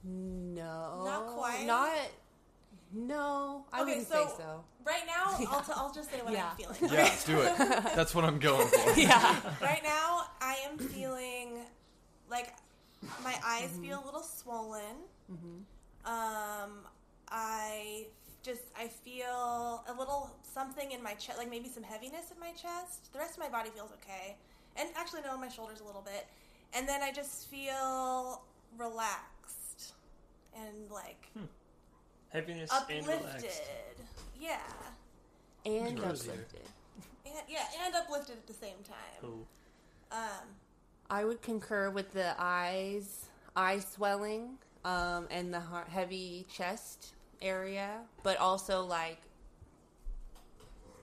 No. 0.05 1.03
Not 1.05 1.27
quite. 1.29 1.65
Not. 1.67 1.97
No, 2.95 3.64
I 3.72 3.82
Okay, 3.82 3.90
wouldn't 3.90 4.09
so- 4.09 4.26
say 4.28 4.32
so. 4.38 4.64
Right 4.84 5.03
now, 5.07 5.47
I'll, 5.51 5.62
t- 5.62 5.72
I'll 5.76 5.93
just 5.93 6.11
say 6.11 6.18
what 6.22 6.32
Yeah. 6.32 6.51
I'm 6.51 6.57
feeling. 6.57 6.76
yeah 6.93 7.03
let's 7.05 7.24
do 7.24 7.40
it 7.40 7.57
that's 7.97 8.14
what 8.16 8.24
i'm 8.24 8.38
going 8.40 8.66
for 8.66 8.93
Yeah. 9.01 9.36
right 9.61 9.80
now, 9.84 10.24
I 10.40 10.57
am 10.68 10.76
feeling 10.76 11.59
like 12.28 12.53
my 13.24 13.34
eyes 13.45 13.70
Mm-hmm. 13.70 13.82
feel 13.84 14.03
a 14.03 14.05
little 14.05 14.22
swollen. 14.22 14.97
Um, 16.05 16.84
I 17.28 18.07
just 18.43 18.62
I 18.76 18.88
feel 18.88 19.84
a 19.88 19.95
little 19.97 20.30
something 20.43 20.90
in 20.90 21.03
my 21.03 21.14
chest, 21.14 21.38
like 21.38 21.49
maybe 21.49 21.68
some 21.68 21.82
heaviness 21.84 22.30
in 22.34 22.40
my 22.40 22.51
chest. 22.51 23.12
The 23.12 23.18
rest 23.20 23.32
of 23.34 23.38
my 23.38 23.49
body 23.49 23.70
feels 23.70 23.90
okay, 24.03 24.36
and 24.76 24.88
actually 24.97 25.22
no, 25.22 25.36
my 25.38 25.49
shoulders 25.49 25.80
a 25.80 25.84
little 25.84 26.03
bit. 26.03 26.26
And 26.74 26.88
then 26.88 27.03
I 27.03 27.12
just 27.12 27.49
feel 27.49 28.43
relaxed 28.76 29.93
and 30.57 30.90
like 30.90 31.28
Heaviness 32.33 32.70
and 32.91 33.07
uplifted. 33.07 33.24
relaxed. 33.24 33.62
Yeah, 34.41 34.59
And 35.66 35.97
Gross. 35.99 36.22
uplifted. 36.28 36.61
and, 37.26 37.35
yeah, 37.49 37.64
and 37.85 37.95
uplifted 37.95 38.37
at 38.37 38.47
the 38.47 38.53
same 38.55 38.76
time. 38.89 39.33
Um, 40.11 40.47
I 41.11 41.24
would 41.24 41.43
concur 41.43 41.91
with 41.91 42.12
the 42.12 42.35
eyes, 42.39 43.26
eye 43.55 43.78
swelling, 43.80 44.59
um, 44.85 45.26
and 45.30 45.53
the 45.53 45.61
heart, 45.61 45.89
heavy 45.89 46.47
chest 46.53 47.14
area, 47.41 47.99
but 48.22 48.39
also 48.39 48.85
like 48.85 49.20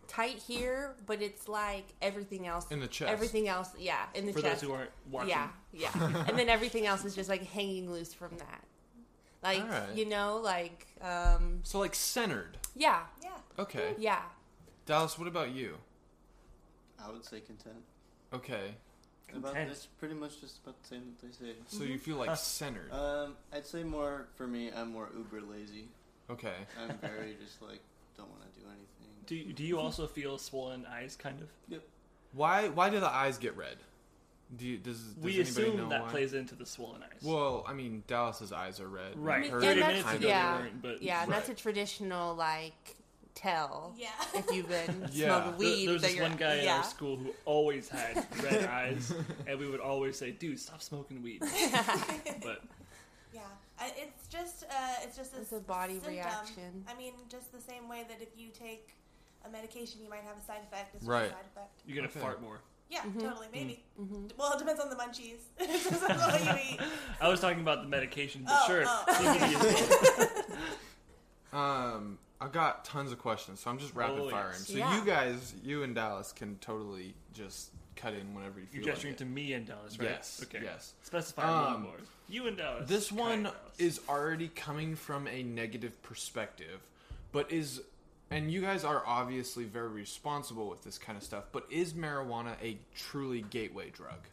tight 0.08 0.38
here, 0.38 0.96
but 1.06 1.22
it's 1.22 1.48
like 1.48 1.86
everything 2.02 2.48
else 2.48 2.66
In 2.72 2.80
the 2.80 2.88
chest. 2.88 3.12
Everything 3.12 3.48
else, 3.48 3.70
yeah, 3.78 4.06
in 4.16 4.26
the 4.26 4.34
For 4.34 4.42
chest. 4.42 4.62
For 4.62 4.66
those 4.66 4.70
who 4.70 4.76
aren't 4.78 4.92
watching, 5.12 5.30
Yeah, 5.30 5.48
yeah, 5.72 6.24
and 6.28 6.38
then 6.38 6.50
everything 6.50 6.86
else 6.88 7.06
is 7.06 7.16
just 7.16 7.30
like 7.30 7.44
hanging 7.52 7.92
loose 7.92 8.14
from 8.14 8.32
that. 8.40 8.64
Like 9.42 9.62
Alright. 9.62 9.96
you 9.96 10.06
know, 10.06 10.38
like 10.44 10.88
um, 11.02 11.60
So 11.64 11.80
like 11.80 11.96
centered. 11.96 12.58
yeah, 12.76 13.02
yeah. 13.24 13.30
Okay. 13.58 13.96
yeah. 13.98 14.22
Dallas, 14.86 15.18
what 15.18 15.28
about 15.28 15.52
you? 15.52 15.78
I 17.04 17.10
would 17.12 17.24
say 17.24 17.40
content. 17.40 17.78
Okay. 18.34 18.76
About 19.32 19.54
Content. 19.54 19.70
this, 19.70 19.88
pretty 20.00 20.16
much 20.16 20.42
just 20.42 20.58
about 20.64 20.82
the 20.82 20.88
same 20.88 21.02
that 21.22 21.28
they 21.28 21.46
say. 21.48 21.54
So 21.68 21.84
you 21.84 22.00
feel 22.00 22.18
like 22.18 22.36
centered. 22.36 22.92
Um, 22.92 23.36
I'd 23.54 23.66
say 23.68 23.84
more 23.84 24.28
for 24.36 24.48
me. 24.48 24.72
I'm 24.76 24.92
more 24.92 25.10
uber 25.16 25.42
lazy. 25.42 25.88
Okay. 26.32 26.56
I'm 26.82 26.98
very 26.98 27.36
just 27.44 27.62
like 27.62 27.80
don't 28.18 28.30
want 28.30 28.42
to 28.54 28.60
do 28.60 28.66
anything. 28.66 29.14
Do 29.28 29.36
you, 29.36 29.54
do 29.54 29.64
you 29.64 29.80
also 29.80 30.08
feel 30.08 30.38
swollen 30.40 30.86
eyes, 30.88 31.16
kind 31.16 31.40
of? 31.42 31.48
Yep. 31.68 31.84
Why 32.34 32.70
why 32.70 32.90
do 32.90 33.00
the 33.00 33.10
eyes 33.10 33.38
get 33.38 33.56
red? 33.56 33.78
Do 34.58 34.66
you, 34.68 34.78
does, 34.78 34.98
does 35.00 35.16
we 35.24 35.36
anybody 35.36 35.50
assume 35.50 35.78
know 35.78 35.90
that 35.90 36.04
why? 36.06 36.10
plays 36.10 36.34
into 36.34 36.56
the 36.56 36.66
swollen 36.66 37.04
eyes. 37.04 37.22
Well, 37.24 37.64
I 37.68 37.74
mean, 37.74 38.04
Dallas's 38.08 38.52
eyes 38.52 38.80
are 38.80 38.88
red. 38.88 39.14
Right. 39.16 39.38
I 39.38 39.42
mean, 39.42 39.52
Hers 39.52 39.64
and 39.64 39.70
Thirty 39.70 39.80
that's- 39.82 39.88
minutes 40.04 40.10
kind 40.10 40.18
ago 40.18 40.28
of- 40.28 40.32
yeah. 40.32 40.62
they 40.82 40.90
but 40.90 41.02
Yeah, 41.04 41.24
and 41.24 41.32
that's 41.32 41.50
a 41.50 41.54
traditional 41.54 42.36
like 42.36 42.96
tell. 43.36 43.94
Yeah. 43.98 44.08
If 44.34 44.52
you've 44.52 44.68
been 44.68 45.08
Yeah. 45.14 45.42
smoking 45.44 45.58
weed, 45.60 45.86
there 45.86 45.94
was 45.94 46.02
this 46.02 46.20
one 46.20 46.36
guy 46.36 46.56
in 46.56 46.68
our 46.68 46.84
school 46.84 47.16
who 47.18 47.32
always 47.46 47.88
had 47.90 48.26
red 48.44 48.66
eyes, 48.66 49.14
and 49.48 49.60
we 49.60 49.70
would 49.70 49.80
always 49.82 50.18
say, 50.18 50.32
"Dude, 50.32 50.60
stop 50.60 50.82
smoking 50.82 51.22
weed." 51.22 51.42
but 51.42 52.64
Yeah, 53.34 53.42
I, 53.80 53.92
it's 53.98 54.28
just 54.30 54.64
uh, 54.64 54.76
it's 55.04 55.16
just 55.16 55.36
It's 55.38 55.52
a, 55.52 55.58
a 55.58 55.60
body 55.60 55.94
symptom. 55.94 56.14
reaction. 56.14 56.86
I 56.90 56.98
mean, 56.98 57.14
just 57.30 57.52
the 57.52 57.62
same 57.62 57.88
way 57.88 58.04
that 58.10 58.20
if 58.22 58.30
you 58.36 58.50
take 58.50 58.90
a 59.46 59.50
medication, 59.50 60.02
you 60.04 60.10
might 60.10 60.24
have 60.24 60.38
a 60.38 60.46
side 60.46 60.62
effect. 60.72 60.96
It's 60.96 61.06
Right. 61.06 61.26
a 61.28 61.30
side 61.30 61.46
effect. 61.56 61.82
you're 61.86 61.96
gonna 61.96 62.08
Okay. 62.10 62.20
fart 62.20 62.42
more. 62.42 62.60
Yeah, 62.90 63.02
Mm-hmm. 63.02 63.20
totally, 63.20 63.48
maybe. 63.54 63.84
Well, 64.38 64.54
it 64.54 64.60
depends 64.60 64.82
on 64.82 64.90
the 64.90 64.96
munchies. 64.96 65.38
it 65.60 65.84
depends 65.84 66.04
on 66.04 66.18
what 66.18 66.44
you 66.44 66.74
eat. 66.74 66.80
I 67.22 67.28
was 67.28 67.40
talking 67.40 67.62
about 67.62 67.84
the 67.84 67.88
medication, 67.88 68.44
but 68.46 68.54
Oh, 68.64 68.68
sure. 68.68 68.84
oh. 68.86 69.04
CBD. 69.08 70.56
Um, 71.52 72.20
I've 72.40 72.52
got 72.52 72.86
tons 72.86 73.12
of 73.12 73.18
questions, 73.20 73.60
so 73.60 73.72
I'm 73.72 73.80
just 73.80 73.96
rapid 73.96 74.20
Oh, 74.20 74.30
firing. 74.30 74.54
yes. 74.54 74.68
So 74.68 74.74
Yeah. 74.78 75.00
you 75.00 75.04
guys, 75.06 75.54
you 75.64 75.82
and 75.84 75.96
Dallas, 75.96 76.32
can 76.32 76.58
totally 76.60 77.16
just 77.34 77.72
cut 77.96 78.14
in 78.14 78.34
whenever 78.36 78.60
you 78.60 78.68
feel 78.68 78.76
You're 78.82 78.86
like 78.86 78.94
gesturing 78.96 79.14
it. 79.16 79.18
to 79.18 79.26
me 79.26 79.54
and 79.54 79.66
Dallas, 79.66 79.98
right? 80.00 80.10
Yes, 80.10 80.42
Okay. 80.44 80.62
yes. 80.64 80.94
Specify 81.02 81.42
a 81.48 81.52
little 81.62 81.76
Um, 81.78 81.82
more. 81.84 81.98
You 82.28 82.46
and 82.48 82.56
Dallas. 82.56 82.88
This 82.88 83.12
one 83.12 83.44
Dallas. 83.44 83.58
is 83.80 84.00
already 84.08 84.48
coming 84.50 84.96
from 84.96 85.28
a 85.28 85.42
negative 85.42 86.00
perspective, 86.04 86.82
but 87.32 87.52
is 87.52 87.82
and 88.32 88.52
you 88.52 88.62
guys 88.62 88.84
are 88.84 89.04
obviously 89.06 89.64
very 89.64 89.90
responsible 89.90 90.70
with 90.70 90.84
this 90.84 90.98
kind 90.98 91.18
of 91.18 91.24
stuff, 91.24 91.46
but 91.52 91.66
is 91.70 91.94
marijuana 91.94 92.54
a 92.62 92.78
truly 92.96 93.42
gateway 93.42 93.90
drug? 93.90 94.28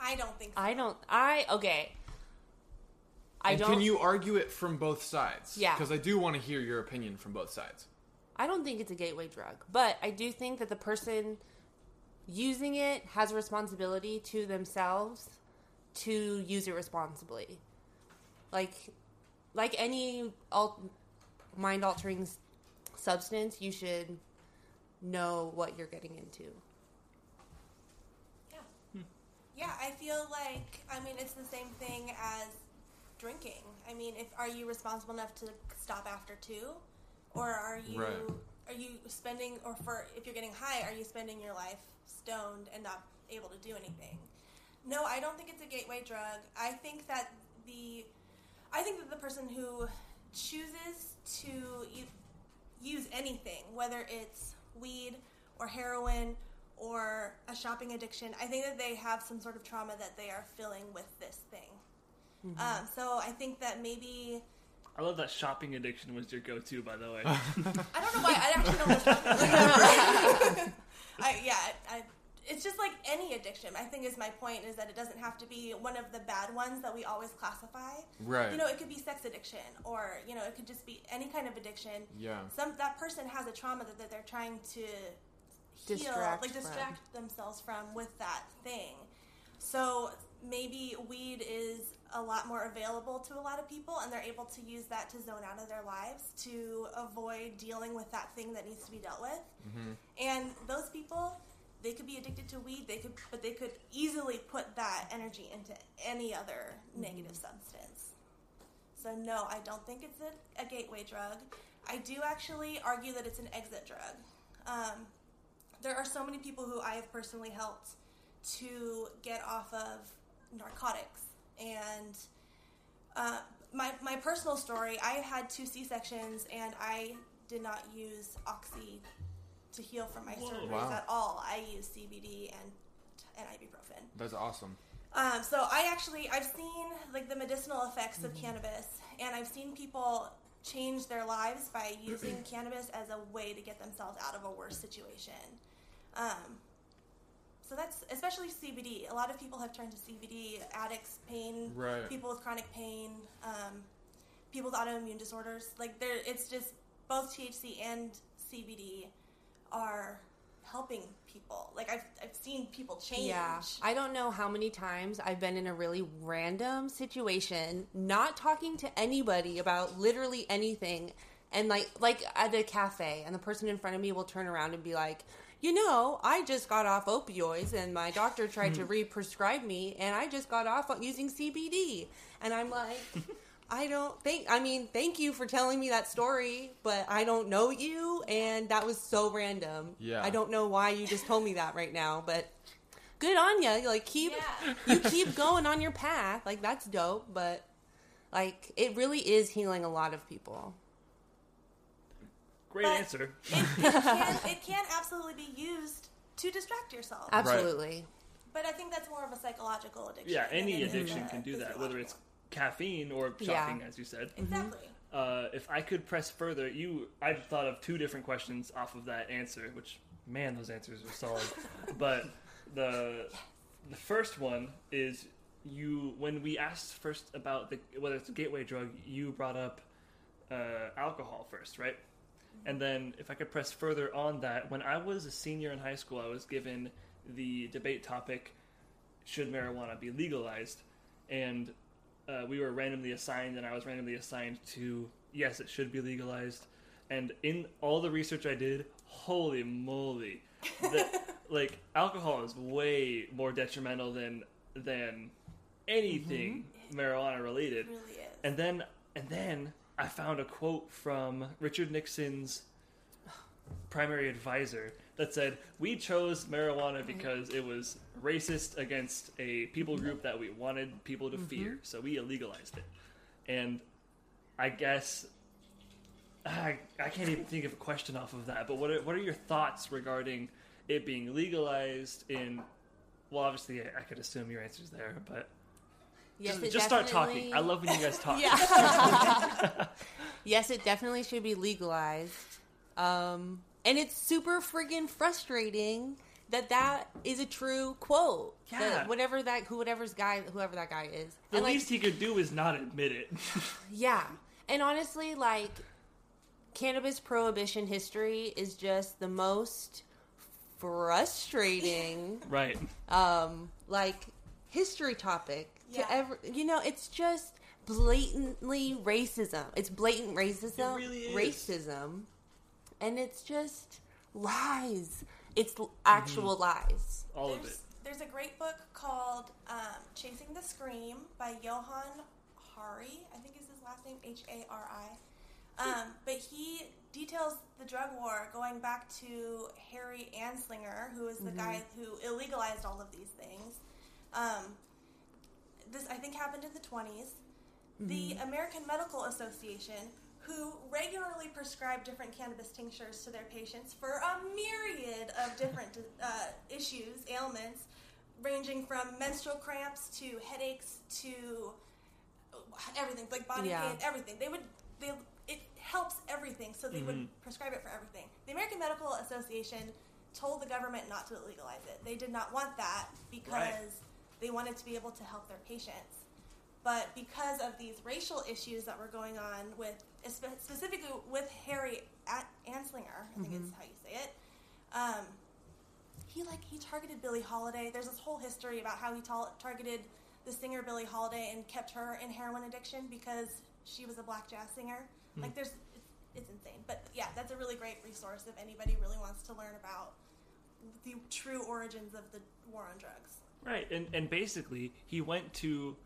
I 0.00 0.14
don't 0.16 0.38
think 0.38 0.52
so. 0.54 0.62
I 0.62 0.74
don't. 0.74 0.96
I 1.08 1.46
okay. 1.50 1.92
I 3.40 3.52
and 3.52 3.60
don't. 3.60 3.70
can 3.70 3.80
you 3.80 3.98
argue 3.98 4.36
it 4.36 4.50
from 4.50 4.76
both 4.76 5.02
sides? 5.02 5.56
Yeah. 5.56 5.74
Because 5.74 5.92
I 5.92 5.96
do 5.96 6.18
want 6.18 6.36
to 6.36 6.40
hear 6.40 6.60
your 6.60 6.80
opinion 6.80 7.16
from 7.16 7.32
both 7.32 7.50
sides. 7.50 7.86
I 8.36 8.46
don't 8.46 8.64
think 8.64 8.80
it's 8.80 8.90
a 8.90 8.94
gateway 8.94 9.28
drug, 9.28 9.64
but 9.72 9.98
I 10.02 10.10
do 10.10 10.30
think 10.30 10.60
that 10.60 10.68
the 10.68 10.76
person 10.76 11.38
using 12.28 12.76
it 12.76 13.04
has 13.14 13.32
a 13.32 13.34
responsibility 13.34 14.20
to 14.20 14.46
themselves 14.46 15.30
to 15.94 16.44
use 16.46 16.68
it 16.68 16.74
responsibly. 16.74 17.58
Like, 18.52 18.74
like 19.58 19.74
any 19.76 20.30
alt- 20.52 20.80
mind 21.56 21.84
altering 21.84 22.26
substance, 22.96 23.60
you 23.60 23.72
should 23.72 24.16
know 25.02 25.50
what 25.54 25.76
you're 25.76 25.88
getting 25.88 26.16
into. 26.16 26.44
Yeah. 28.52 28.58
Hmm. 28.92 29.00
Yeah, 29.56 29.72
I 29.82 29.90
feel 29.90 30.26
like 30.30 30.80
I 30.90 31.00
mean 31.00 31.16
it's 31.18 31.32
the 31.32 31.44
same 31.44 31.66
thing 31.80 32.14
as 32.22 32.46
drinking. 33.18 33.64
I 33.90 33.94
mean, 33.94 34.14
if 34.16 34.28
are 34.38 34.48
you 34.48 34.66
responsible 34.66 35.14
enough 35.14 35.34
to 35.36 35.46
stop 35.76 36.06
after 36.10 36.36
two, 36.40 36.70
or 37.34 37.50
are 37.50 37.80
you 37.80 38.00
Right. 38.00 38.30
are 38.68 38.74
you 38.74 38.90
spending 39.08 39.58
or 39.64 39.74
for 39.84 40.06
if 40.16 40.24
you're 40.24 40.34
getting 40.34 40.54
high, 40.54 40.82
are 40.88 40.94
you 40.96 41.04
spending 41.04 41.42
your 41.42 41.54
life 41.54 41.80
stoned 42.06 42.70
and 42.72 42.84
not 42.84 43.02
able 43.28 43.48
to 43.48 43.58
do 43.58 43.74
anything? 43.74 44.16
No, 44.86 45.04
I 45.04 45.18
don't 45.18 45.36
think 45.36 45.48
it's 45.50 45.62
a 45.62 45.66
gateway 45.66 46.02
drug. 46.06 46.38
I 46.56 46.70
think 46.84 47.08
that 47.08 47.32
the 47.66 48.06
I 48.72 48.82
think 48.82 48.98
that 48.98 49.10
the 49.10 49.16
person 49.16 49.48
who 49.54 49.86
chooses 50.34 51.14
to 51.42 51.86
use 52.82 53.06
anything, 53.12 53.62
whether 53.74 54.06
it's 54.08 54.54
weed 54.80 55.14
or 55.58 55.66
heroin 55.66 56.36
or 56.76 57.34
a 57.48 57.56
shopping 57.56 57.92
addiction, 57.94 58.32
I 58.40 58.46
think 58.46 58.64
that 58.64 58.78
they 58.78 58.94
have 58.94 59.22
some 59.22 59.40
sort 59.40 59.56
of 59.56 59.64
trauma 59.64 59.94
that 59.98 60.16
they 60.16 60.30
are 60.30 60.44
filling 60.56 60.84
with 60.94 61.06
this 61.18 61.40
thing. 61.50 61.70
Um, 62.56 62.86
so 62.94 63.18
I 63.20 63.30
think 63.32 63.58
that 63.60 63.82
maybe 63.82 64.40
I 64.98 65.02
love 65.02 65.16
that 65.18 65.30
shopping 65.30 65.76
addiction 65.76 66.12
was 66.14 66.30
your 66.32 66.40
go-to, 66.40 66.82
by 66.82 66.96
the 66.96 67.12
way. 67.12 67.22
I 67.24 67.32
don't 67.34 67.56
know 67.64 68.22
why 68.22 68.34
I 68.34 68.52
actually 68.54 68.78
don't 68.78 68.88
know 68.88 68.98
shopping. 68.98 70.72
I, 71.20 71.40
yeah, 71.44 71.56
I, 71.88 72.02
it's 72.48 72.64
just 72.64 72.78
like 72.78 72.92
any 73.08 73.34
addiction. 73.34 73.70
I 73.76 73.84
think 73.84 74.04
is 74.06 74.16
my 74.16 74.28
point 74.28 74.60
is 74.68 74.76
that 74.76 74.88
it 74.88 74.96
doesn't 74.96 75.18
have 75.18 75.36
to 75.38 75.46
be 75.46 75.72
one 75.72 75.96
of 75.96 76.10
the 76.12 76.20
bad 76.20 76.54
ones 76.54 76.82
that 76.82 76.94
we 76.94 77.04
always 77.04 77.30
classify. 77.30 77.92
Right. 78.24 78.50
You 78.50 78.58
know, 78.58 78.66
it 78.66 78.78
could 78.78 78.88
be 78.88 78.96
sex 78.96 79.24
addiction, 79.24 79.68
or 79.84 80.20
you 80.26 80.34
know, 80.34 80.44
it 80.44 80.56
could 80.56 80.66
just 80.66 80.86
be 80.86 81.02
any 81.10 81.26
kind 81.26 81.46
of 81.46 81.56
addiction. 81.56 82.02
Yeah. 82.18 82.38
Some 82.56 82.72
that 82.78 82.98
person 82.98 83.28
has 83.28 83.46
a 83.46 83.52
trauma 83.52 83.84
that, 83.84 83.98
that 83.98 84.10
they're 84.10 84.24
trying 84.26 84.60
to 84.72 84.80
heal, 84.80 85.96
Distract 85.96 86.42
like 86.42 86.52
from. 86.52 86.62
distract 86.62 87.12
themselves 87.12 87.60
from 87.60 87.94
with 87.94 88.16
that 88.18 88.44
thing. 88.64 88.94
So 89.58 90.10
maybe 90.48 90.94
weed 91.08 91.44
is 91.48 91.80
a 92.14 92.22
lot 92.22 92.48
more 92.48 92.70
available 92.74 93.18
to 93.18 93.34
a 93.34 93.42
lot 93.42 93.58
of 93.58 93.68
people, 93.68 93.98
and 94.02 94.12
they're 94.12 94.22
able 94.22 94.46
to 94.46 94.62
use 94.62 94.84
that 94.86 95.10
to 95.10 95.20
zone 95.20 95.42
out 95.44 95.60
of 95.60 95.68
their 95.68 95.82
lives 95.84 96.30
to 96.44 96.86
avoid 96.96 97.56
dealing 97.58 97.94
with 97.94 98.10
that 98.12 98.34
thing 98.34 98.52
that 98.54 98.66
needs 98.66 98.84
to 98.84 98.90
be 98.90 98.98
dealt 98.98 99.20
with. 99.20 99.40
Mm-hmm. 99.68 99.92
And 100.26 100.50
those 100.66 100.88
people, 100.90 101.38
they 101.82 101.92
could 101.92 102.06
be 102.06 102.16
addicted 102.16 102.48
to 102.48 102.60
weed. 102.60 102.84
They 102.88 102.96
could, 102.96 103.12
but 103.30 103.42
they 103.42 103.52
could 103.52 103.70
easily 103.92 104.38
put 104.50 104.74
that 104.76 105.08
energy 105.12 105.50
into 105.52 105.72
any 106.04 106.34
other 106.34 106.74
negative 106.96 107.36
substance. 107.36 108.14
So 109.00 109.14
no, 109.14 109.46
I 109.48 109.58
don't 109.64 109.84
think 109.86 110.02
it's 110.02 110.20
a, 110.20 110.62
a 110.62 110.66
gateway 110.66 111.04
drug. 111.08 111.38
I 111.88 111.98
do 111.98 112.16
actually 112.24 112.80
argue 112.84 113.12
that 113.14 113.26
it's 113.26 113.38
an 113.38 113.48
exit 113.52 113.86
drug. 113.86 114.16
Um, 114.66 115.06
there 115.82 115.96
are 115.96 116.04
so 116.04 116.24
many 116.24 116.38
people 116.38 116.64
who 116.64 116.80
I 116.80 116.94
have 116.94 117.10
personally 117.12 117.50
helped 117.50 117.90
to 118.56 119.08
get 119.22 119.42
off 119.46 119.72
of 119.72 120.10
narcotics 120.58 121.22
and 121.60 122.16
uh, 123.16 123.38
my 123.72 123.92
my 124.02 124.16
personal 124.16 124.56
story. 124.56 124.98
I 125.02 125.14
had 125.14 125.50
two 125.50 125.66
C 125.66 125.84
sections 125.84 126.46
and 126.52 126.74
I 126.80 127.14
did 127.48 127.62
not 127.62 127.82
use 127.94 128.36
oxy 128.46 129.00
to 129.78 129.82
heal 129.82 130.06
from 130.06 130.26
my 130.26 130.32
Whoa. 130.32 130.50
surgeries 130.50 130.70
Wow. 130.70 130.92
at 130.92 131.04
all. 131.08 131.42
I 131.46 131.64
use 131.74 131.88
CBD 131.88 132.50
and 132.60 132.72
and 133.38 133.46
ibuprofen. 133.54 134.02
That's 134.16 134.34
awesome. 134.34 134.76
Um, 135.14 135.42
so 135.42 135.56
I 135.70 135.88
actually 135.92 136.28
I've 136.28 136.44
seen 136.44 136.86
like 137.14 137.28
the 137.28 137.36
medicinal 137.36 137.82
effects 137.84 138.24
of 138.24 138.34
cannabis, 138.34 138.86
and 139.20 139.34
I've 139.34 139.46
seen 139.46 139.74
people 139.74 140.28
change 140.64 141.06
their 141.06 141.24
lives 141.24 141.68
by 141.68 141.96
using 142.04 142.42
cannabis 142.42 142.90
as 142.92 143.08
a 143.10 143.18
way 143.32 143.52
to 143.54 143.60
get 143.60 143.78
themselves 143.80 144.18
out 144.26 144.34
of 144.34 144.44
a 144.44 144.50
worse 144.50 144.76
situation. 144.76 145.34
Um, 146.16 146.58
so 147.68 147.76
that's 147.76 148.04
especially 148.10 148.48
CBD. 148.48 149.10
A 149.10 149.14
lot 149.14 149.30
of 149.30 149.38
people 149.38 149.58
have 149.58 149.72
turned 149.72 149.92
to 149.92 149.96
CBD. 149.98 150.60
Addicts, 150.72 151.18
pain, 151.28 151.70
Right. 151.76 152.08
people 152.08 152.30
with 152.30 152.40
chronic 152.40 152.70
pain, 152.72 153.10
um, 153.44 153.84
people 154.52 154.70
with 154.70 154.78
autoimmune 154.80 155.18
disorders. 155.18 155.68
Like 155.78 156.00
there, 156.00 156.16
it's 156.26 156.48
just 156.48 156.72
both 157.08 157.36
THC 157.36 157.80
and 157.82 158.10
CBD 158.52 159.06
are 159.72 160.20
helping 160.70 161.02
people. 161.30 161.72
Like 161.76 161.90
I've 161.90 162.04
I've 162.22 162.34
seen 162.34 162.66
people 162.66 162.96
change. 162.96 163.28
Yeah. 163.28 163.60
I 163.82 163.94
don't 163.94 164.12
know 164.12 164.30
how 164.30 164.48
many 164.48 164.70
times 164.70 165.20
I've 165.20 165.40
been 165.40 165.56
in 165.56 165.66
a 165.66 165.74
really 165.74 166.06
random 166.22 166.88
situation, 166.88 167.86
not 167.94 168.36
talking 168.36 168.76
to 168.78 168.98
anybody 168.98 169.58
about 169.58 169.98
literally 169.98 170.46
anything, 170.48 171.12
and 171.52 171.68
like 171.68 171.90
like 172.00 172.22
at 172.34 172.54
a 172.54 172.62
cafe, 172.62 173.22
and 173.24 173.34
the 173.34 173.38
person 173.38 173.68
in 173.68 173.78
front 173.78 173.96
of 173.96 174.02
me 174.02 174.12
will 174.12 174.24
turn 174.24 174.46
around 174.46 174.74
and 174.74 174.82
be 174.82 174.94
like, 174.94 175.24
"You 175.60 175.72
know, 175.72 176.20
I 176.22 176.44
just 176.44 176.68
got 176.68 176.86
off 176.86 177.06
opioids, 177.06 177.72
and 177.72 177.94
my 177.94 178.10
doctor 178.10 178.46
tried 178.46 178.74
to 178.74 178.82
hmm. 178.82 178.88
re-prescribe 178.90 179.64
me, 179.64 179.96
and 179.98 180.14
I 180.14 180.28
just 180.28 180.48
got 180.48 180.66
off 180.66 180.90
using 181.00 181.28
CBD," 181.28 182.08
and 182.40 182.52
I'm 182.52 182.70
like. 182.70 183.00
I 183.70 183.86
don't 183.86 184.18
think. 184.22 184.46
I 184.48 184.60
mean, 184.60 184.88
thank 184.92 185.18
you 185.18 185.32
for 185.32 185.44
telling 185.44 185.78
me 185.78 185.90
that 185.90 186.08
story, 186.08 186.72
but 186.82 187.04
I 187.08 187.24
don't 187.24 187.48
know 187.48 187.68
you, 187.70 188.22
and 188.26 188.68
that 188.70 188.86
was 188.86 188.98
so 188.98 189.30
random. 189.30 189.90
Yeah. 189.98 190.22
I 190.24 190.30
don't 190.30 190.50
know 190.50 190.66
why 190.68 190.90
you 190.90 191.06
just 191.06 191.26
told 191.26 191.44
me 191.44 191.54
that 191.54 191.74
right 191.74 191.92
now, 191.92 192.22
but 192.24 192.50
good 193.18 193.36
on 193.36 193.62
you. 193.62 193.86
Like 193.86 194.06
keep 194.06 194.32
Yeah. 194.32 194.74
you 194.86 195.00
keep 195.00 195.34
going 195.34 195.66
on 195.66 195.80
your 195.82 195.90
path. 195.90 196.46
Like 196.46 196.62
that's 196.62 196.86
dope, 196.86 197.26
but 197.32 197.62
like 198.32 198.72
it 198.76 198.96
really 198.96 199.18
is 199.20 199.50
healing 199.50 199.84
a 199.84 199.90
lot 199.90 200.14
of 200.14 200.26
people. 200.28 200.74
Great 202.70 202.84
But- 202.84 202.96
answer. 203.00 203.34
it 203.44 203.64
can 203.76 204.36
it 204.50 204.62
can 204.64 204.84
absolutely 204.96 205.34
be 205.34 205.52
used 205.60 206.08
to 206.36 206.50
distract 206.50 206.92
yourself. 206.92 207.28
Absolutely. 207.32 208.04
But 208.54 208.64
I 208.66 208.72
think 208.72 208.90
that's 208.92 209.08
more 209.10 209.24
of 209.24 209.32
a 209.32 209.36
psychological 209.36 210.08
addiction. 210.08 210.32
Yeah, 210.32 210.46
any 210.50 210.82
addiction 210.82 211.26
can 211.28 211.42
do 211.42 211.56
that, 211.58 211.78
whether 211.78 211.98
it's 211.98 212.14
physiological. 212.14 212.27
Caffeine 212.50 213.12
or 213.12 213.34
Yeah. 213.40 213.46
shopping, 213.66 213.82
as 213.82 213.98
you 213.98 214.04
said. 214.04 214.30
exactly. 214.36 214.88
Uh, 215.12 215.48
if 215.54 215.70
I 215.70 215.80
could 215.80 216.06
press 216.06 216.30
further, 216.30 216.68
you, 216.68 217.08
I 217.22 217.32
thought 217.34 217.66
of 217.66 217.80
two 217.80 217.96
different 217.96 218.26
questions 218.26 218.70
off 218.76 218.94
of 218.94 219.06
that 219.06 219.30
answer. 219.30 219.70
Which, 219.72 219.98
man, 220.26 220.54
those 220.56 220.68
answers 220.70 221.02
are 221.04 221.12
solid. 221.12 221.42
but 221.98 222.26
the 222.74 223.30
the 223.90 223.96
first 223.96 224.38
one 224.38 224.68
is 224.92 225.24
you. 225.64 226.14
When 226.18 226.42
we 226.42 226.58
asked 226.58 226.92
first 226.94 227.24
about 227.34 227.70
the 227.70 227.78
whether 227.98 228.16
it's 228.16 228.28
a 228.28 228.32
gateway 228.32 228.64
drug, 228.64 228.90
you 229.06 229.30
brought 229.32 229.56
up 229.56 229.80
uh, 230.50 230.90
alcohol 230.98 231.46
first, 231.50 231.78
right? 231.78 231.96
And 232.66 232.78
then, 232.78 233.14
if 233.18 233.30
I 233.30 233.34
could 233.34 233.50
press 233.50 233.70
further 233.72 234.14
on 234.14 234.40
that, 234.40 234.70
when 234.70 234.82
I 234.82 234.98
was 234.98 235.24
a 235.24 235.30
senior 235.30 235.70
in 235.72 235.78
high 235.78 235.94
school, 235.94 236.20
I 236.20 236.26
was 236.26 236.44
given 236.44 236.90
the 237.34 237.68
debate 237.68 238.02
topic: 238.02 238.52
Should 239.24 239.50
marijuana 239.50 239.98
be 239.98 240.10
legalized? 240.10 240.82
And 241.30 241.72
uh, 242.28 242.44
we 242.48 242.60
were 242.60 242.72
randomly 242.72 243.12
assigned, 243.12 243.56
and 243.56 243.66
I 243.66 243.74
was 243.74 243.86
randomly 243.86 244.14
assigned 244.14 244.58
to 244.74 245.08
yes, 245.32 245.60
it 245.60 245.68
should 245.68 245.90
be 245.90 246.00
legalized. 246.00 246.66
And 247.10 247.32
in 247.42 247.66
all 247.80 248.00
the 248.00 248.10
research 248.10 248.44
I 248.44 248.54
did, 248.54 248.84
holy 249.06 249.62
moly, 249.62 250.42
the, 250.80 251.20
like 251.48 251.78
alcohol 251.94 252.44
is 252.44 252.54
way 252.56 253.26
more 253.34 253.52
detrimental 253.52 254.12
than 254.12 254.42
than 254.74 255.30
anything 255.86 256.64
marijuana 256.92 257.42
related. 257.42 257.86
Really 257.86 258.20
is. 258.20 258.28
And 258.44 258.56
then 258.56 258.84
and 259.16 259.28
then 259.28 259.72
I 259.98 260.06
found 260.06 260.38
a 260.38 260.44
quote 260.44 260.92
from 260.92 261.46
Richard 261.60 261.90
Nixon's 261.90 262.62
primary 263.90 264.28
advisor 264.28 264.92
that 265.18 265.34
said, 265.34 265.58
"We 265.78 265.96
chose 265.96 266.46
marijuana 266.46 267.06
because 267.06 267.50
it 267.50 267.64
was 267.64 267.98
racist 268.22 268.78
against 268.78 269.30
a 269.38 269.66
people 269.66 269.98
group 269.98 270.22
that 270.22 270.38
we 270.38 270.50
wanted 270.50 271.04
people 271.04 271.30
to 271.30 271.38
fear, 271.38 271.78
so 271.82 272.00
we 272.00 272.16
illegalized 272.16 272.78
it." 272.78 272.84
And 273.46 273.80
I 274.58 274.70
guess 274.70 275.26
I, 276.46 276.78
I 276.98 277.10
can't 277.10 277.28
even 277.28 277.44
think 277.44 277.64
of 277.66 277.74
a 277.74 277.76
question 277.76 278.16
off 278.16 278.32
of 278.32 278.46
that. 278.46 278.66
But 278.66 278.78
what 278.78 278.90
are, 278.90 279.02
what 279.02 279.14
are 279.14 279.22
your 279.22 279.34
thoughts 279.34 279.92
regarding 279.92 280.48
it 280.88 281.04
being 281.04 281.34
legalized 281.34 282.24
in? 282.30 282.62
Well, 283.30 283.44
obviously, 283.44 283.82
I, 283.82 283.84
I 283.98 284.02
could 284.02 284.18
assume 284.18 284.50
your 284.50 284.62
answer's 284.62 284.88
there, 284.88 285.14
but 285.28 285.50
Yes, 286.40 286.58
just, 286.58 286.72
just 286.72 286.86
start 286.86 287.08
talking. 287.08 287.52
I 287.52 287.58
love 287.58 287.84
when 287.84 287.92
you 287.98 288.04
guys 288.04 288.18
talk. 288.18 288.40
Yes, 290.44 290.70
it 290.70 290.82
definitely 290.82 291.24
should 291.24 291.42
be 291.42 291.54
legalized. 291.54 292.32
Um, 292.96 293.60
and 293.88 293.96
it's 293.98 294.16
super 294.16 294.60
friggin' 294.60 295.08
frustrating 295.08 296.16
that 296.50 296.68
that 296.68 297.04
is 297.24 297.40
a 297.40 297.46
true 297.46 297.96
quote. 298.00 298.54
Yeah. 298.70 298.80
That 298.80 299.08
whatever 299.08 299.42
that 299.42 299.64
who 299.64 299.78
whatever's 299.78 300.12
guy 300.14 300.42
whoever 300.52 300.74
that 300.76 300.90
guy 300.90 301.08
is. 301.12 301.34
The 301.50 301.56
And, 301.58 301.64
like, 301.64 301.74
least 301.74 301.88
he 301.88 301.98
could 301.98 302.18
do 302.18 302.38
is 302.38 302.52
not 302.52 302.74
admit 302.74 303.12
it. 303.12 303.30
Yeah. 303.92 304.24
And 304.68 304.82
honestly, 304.82 305.34
like, 305.34 305.70
cannabis 306.74 307.18
prohibition 307.18 307.86
history 307.86 308.52
is 308.56 308.74
just 308.74 309.18
the 309.20 309.28
most 309.28 310.02
frustrating, 310.78 312.42
right. 312.50 312.78
um, 313.08 313.70
like, 313.88 314.26
history 314.68 315.14
topic 315.14 315.70
Yeah. 315.90 316.02
to 316.02 316.12
ever, 316.12 316.38
you 316.52 316.64
know, 316.66 316.80
it's 316.84 317.08
just 317.08 317.54
blatantly 317.86 318.96
racism. 319.02 319.64
It's 319.74 319.88
blatant 319.88 320.36
racism. 320.36 320.96
It 320.96 320.96
really 320.98 321.18
is. 321.18 321.34
Racism. 321.34 322.22
And 323.00 323.18
it's 323.18 323.42
just 323.42 324.00
lies. 324.34 325.24
It's 325.56 325.74
actual 326.06 326.52
Mm-hmm. 326.56 326.62
lies. 326.62 327.24
All 327.34 327.52
of 327.52 327.58
it. 327.60 327.62
There's, 327.64 327.80
there's 328.04 328.20
a 328.20 328.32
great 328.32 328.58
book 328.58 328.76
called 328.94 329.46
um, 329.68 329.76
Chasing 330.14 330.48
the 330.54 330.62
Scream 330.62 331.16
by 331.38 331.54
Johan 331.62 332.22
Hari. 332.56 333.20
I 333.34 333.38
think 333.38 333.54
is 333.60 333.66
his 333.68 333.82
last 333.84 334.04
name, 334.06 334.16
H 334.24 334.42
A 334.48 334.66
R 334.72 334.88
I. 334.90 335.16
Um, 335.80 336.08
but 336.24 336.34
he 336.34 336.86
details 337.12 337.54
the 337.78 337.84
drug 337.84 338.08
war 338.20 338.48
going 338.52 338.80
back 338.80 339.08
to 339.20 339.68
Harry 339.92 340.28
Anslinger, 340.36 341.14
who 341.16 341.28
is 341.28 341.38
the 341.38 341.52
guy 341.52 341.82
who 341.96 342.16
illegalized 342.28 342.84
all 342.84 343.00
of 343.00 343.12
these 343.12 343.28
things. 343.28 343.74
Um, 344.34 344.74
this, 345.92 346.04
I 346.10 346.14
think, 346.14 346.34
happened 346.34 346.64
in 346.64 346.70
the 346.74 346.80
20s. 346.80 347.30
The 348.00 348.36
American 348.42 348.80
Medical 348.88 349.24
Association, 349.24 349.94
who 350.48 350.72
regularly 350.90 351.48
prescribe 351.54 352.04
different 352.04 352.36
cannabis 352.36 352.70
tinctures 352.70 353.22
to 353.24 353.30
their 353.30 353.44
patients 353.52 353.94
for 353.94 354.08
a 354.12 354.38
myriad 354.56 355.30
of 355.44 355.54
different 355.58 355.90
uh, 356.22 356.26
issues, 356.70 357.20
ailments, 357.30 357.82
ranging 358.42 358.84
from 358.84 359.06
menstrual 359.18 359.56
cramps 359.56 360.08
to 360.18 360.26
headaches 360.50 360.98
to 361.22 361.72
everything, 362.98 363.26
like 363.30 363.46
body 363.46 363.68
Yeah. 363.68 363.82
pain, 363.82 363.98
everything. 364.02 364.36
They 364.40 364.48
would, 364.48 364.62
they, 365.00 365.12
it 365.48 365.60
helps 365.76 366.16
everything, 366.28 366.72
so 366.72 366.88
they 366.88 367.02
would 367.02 367.28
prescribe 367.42 367.72
it 367.72 367.82
for 367.82 367.90
everything. 367.90 368.24
The 368.46 368.52
American 368.52 368.78
Medical 368.78 369.12
Association 369.14 369.92
told 370.34 370.62
the 370.62 370.66
government 370.66 371.08
not 371.08 371.26
to 371.28 371.34
legalize 371.46 371.84
it. 371.86 372.00
They 372.04 372.14
did 372.14 372.30
not 372.32 372.52
want 372.52 372.76
that 372.76 373.08
because 373.30 373.50
Right. 373.52 373.74
they 374.40 374.50
wanted 374.50 374.76
to 374.76 374.84
be 374.84 374.94
able 374.94 375.10
to 375.10 375.24
help 375.24 375.48
their 375.48 375.58
patients. 375.66 376.24
But 376.84 377.08
because 377.14 377.60
of 377.60 377.76
these 377.78 378.00
racial 378.04 378.42
issues 378.50 378.84
that 378.84 378.98
were 378.98 379.08
going 379.08 379.38
on 379.38 379.66
with, 379.76 380.04
specifically 380.24 381.10
with 381.30 381.50
Harry 381.66 382.00
A- 382.28 382.70
Anslinger, 382.70 383.26
I 383.36 383.40
think 383.40 383.54
is 383.54 383.72
how 383.76 383.84
you 383.84 383.96
say 384.04 384.14
it, 384.14 384.30
um, 384.94 385.24
he 386.26 386.42
like 386.44 386.62
he 386.62 386.78
targeted 386.78 387.20
Billie 387.20 387.40
Holiday. 387.42 387.90
There's 387.92 388.08
this 388.08 388.18
whole 388.18 388.38
history 388.38 388.80
about 388.80 388.98
how 388.98 389.14
he 389.14 389.20
ta- 389.20 389.50
targeted 389.60 390.00
the 390.44 390.52
singer 390.52 390.82
Billie 390.82 391.04
Holiday 391.04 391.50
and 391.52 391.66
kept 391.68 391.90
her 391.90 392.18
in 392.22 392.30
heroin 392.30 392.64
addiction 392.64 393.06
because 393.10 393.48
she 393.84 394.06
was 394.06 394.18
a 394.18 394.22
black 394.22 394.48
jazz 394.48 394.68
singer. 394.74 394.98
Like 395.36 395.54
there's 395.54 395.72
it's, 395.94 396.08
it's 396.34 396.50
insane. 396.50 396.80
But 396.86 397.04
yeah, 397.14 397.26
that's 397.36 397.52
a 397.52 397.56
really 397.56 397.74
great 397.76 397.98
resource 398.04 398.44
if 398.48 398.54
anybody 398.60 398.96
really 399.00 399.18
wants 399.18 399.42
to 399.44 399.52
learn 399.52 399.74
about 399.80 400.12
the 401.04 401.14
true 401.30 401.62
origins 401.62 402.14
of 402.14 402.22
the 402.32 402.40
war 402.72 402.82
on 402.92 402.98
drugs. 402.98 403.38
Right, 403.64 403.90
and 403.90 404.06
and 404.12 404.28
basically 404.30 404.92
he 405.06 405.20
went 405.20 405.52
to, 405.54 405.96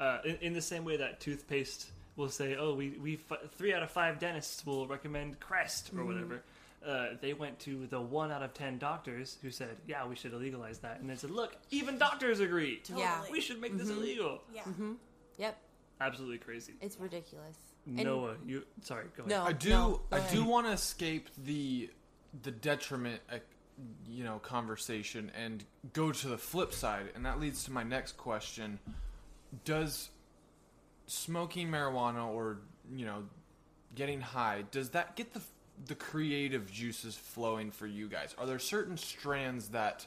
uh, 0.00 0.18
in, 0.24 0.36
in 0.36 0.52
the 0.52 0.60
same 0.62 0.84
way 0.84 0.96
that 0.98 1.20
toothpaste 1.20 1.90
will 2.16 2.28
say, 2.28 2.56
oh, 2.56 2.74
we 2.74 2.90
we 3.02 3.18
f- 3.30 3.38
three 3.56 3.72
out 3.72 3.82
of 3.82 3.90
five 3.90 4.18
dentists 4.18 4.64
will 4.66 4.86
recommend 4.86 5.38
Crest 5.40 5.90
or 5.96 6.04
whatever. 6.04 6.42
Uh, 6.86 7.08
they 7.20 7.32
went 7.34 7.58
to 7.58 7.86
the 7.88 8.00
one 8.00 8.30
out 8.30 8.42
of 8.42 8.54
ten 8.54 8.78
doctors 8.78 9.36
who 9.42 9.50
said, 9.50 9.76
yeah, 9.86 10.06
we 10.06 10.14
should 10.14 10.32
legalize 10.32 10.78
that, 10.78 11.00
and 11.00 11.10
they 11.10 11.16
said, 11.16 11.30
look, 11.30 11.56
even 11.70 11.98
doctors 11.98 12.38
agree. 12.40 12.80
Yeah. 12.94 13.20
We 13.30 13.40
should 13.40 13.60
make 13.60 13.76
this 13.76 13.90
illegal. 13.90 14.42
Yeah. 14.54 14.62
Yep. 15.38 15.58
Absolutely 16.00 16.38
crazy. 16.38 16.74
It's 16.80 16.98
ridiculous. 16.98 17.56
And- 17.86 18.04
Noah, 18.04 18.34
you 18.46 18.64
sorry, 18.82 19.06
go 19.16 19.24
ahead. 19.24 19.30
No. 19.30 19.42
I 19.44 19.52
do. 19.52 19.70
no, 19.70 20.00
I 20.12 20.18
ahead. 20.18 20.32
do 20.32 20.44
want 20.44 20.66
to 20.66 20.72
escape 20.72 21.28
the 21.44 21.90
the 22.42 22.50
detriment, 22.52 23.20
uh, 23.32 23.38
you 24.08 24.22
know, 24.24 24.38
conversation 24.38 25.32
and 25.36 25.64
go 25.92 26.12
to 26.12 26.28
the 26.28 26.38
flip 26.38 26.72
side, 26.72 27.06
and 27.14 27.24
that 27.26 27.40
leads 27.40 27.64
to 27.64 27.72
my 27.72 27.82
next 27.82 28.16
question: 28.16 28.78
Does 29.64 30.10
smoking 31.06 31.68
marijuana 31.68 32.26
or 32.28 32.58
you 32.94 33.06
know 33.06 33.22
getting 33.94 34.20
high 34.20 34.62
does 34.70 34.90
that 34.90 35.16
get 35.16 35.32
the 35.32 35.40
the 35.86 35.94
creative 35.94 36.70
juices 36.70 37.16
flowing 37.16 37.70
for 37.70 37.86
you 37.86 38.08
guys? 38.08 38.34
Are 38.38 38.46
there 38.46 38.58
certain 38.58 38.96
strands 38.96 39.68
that 39.68 40.06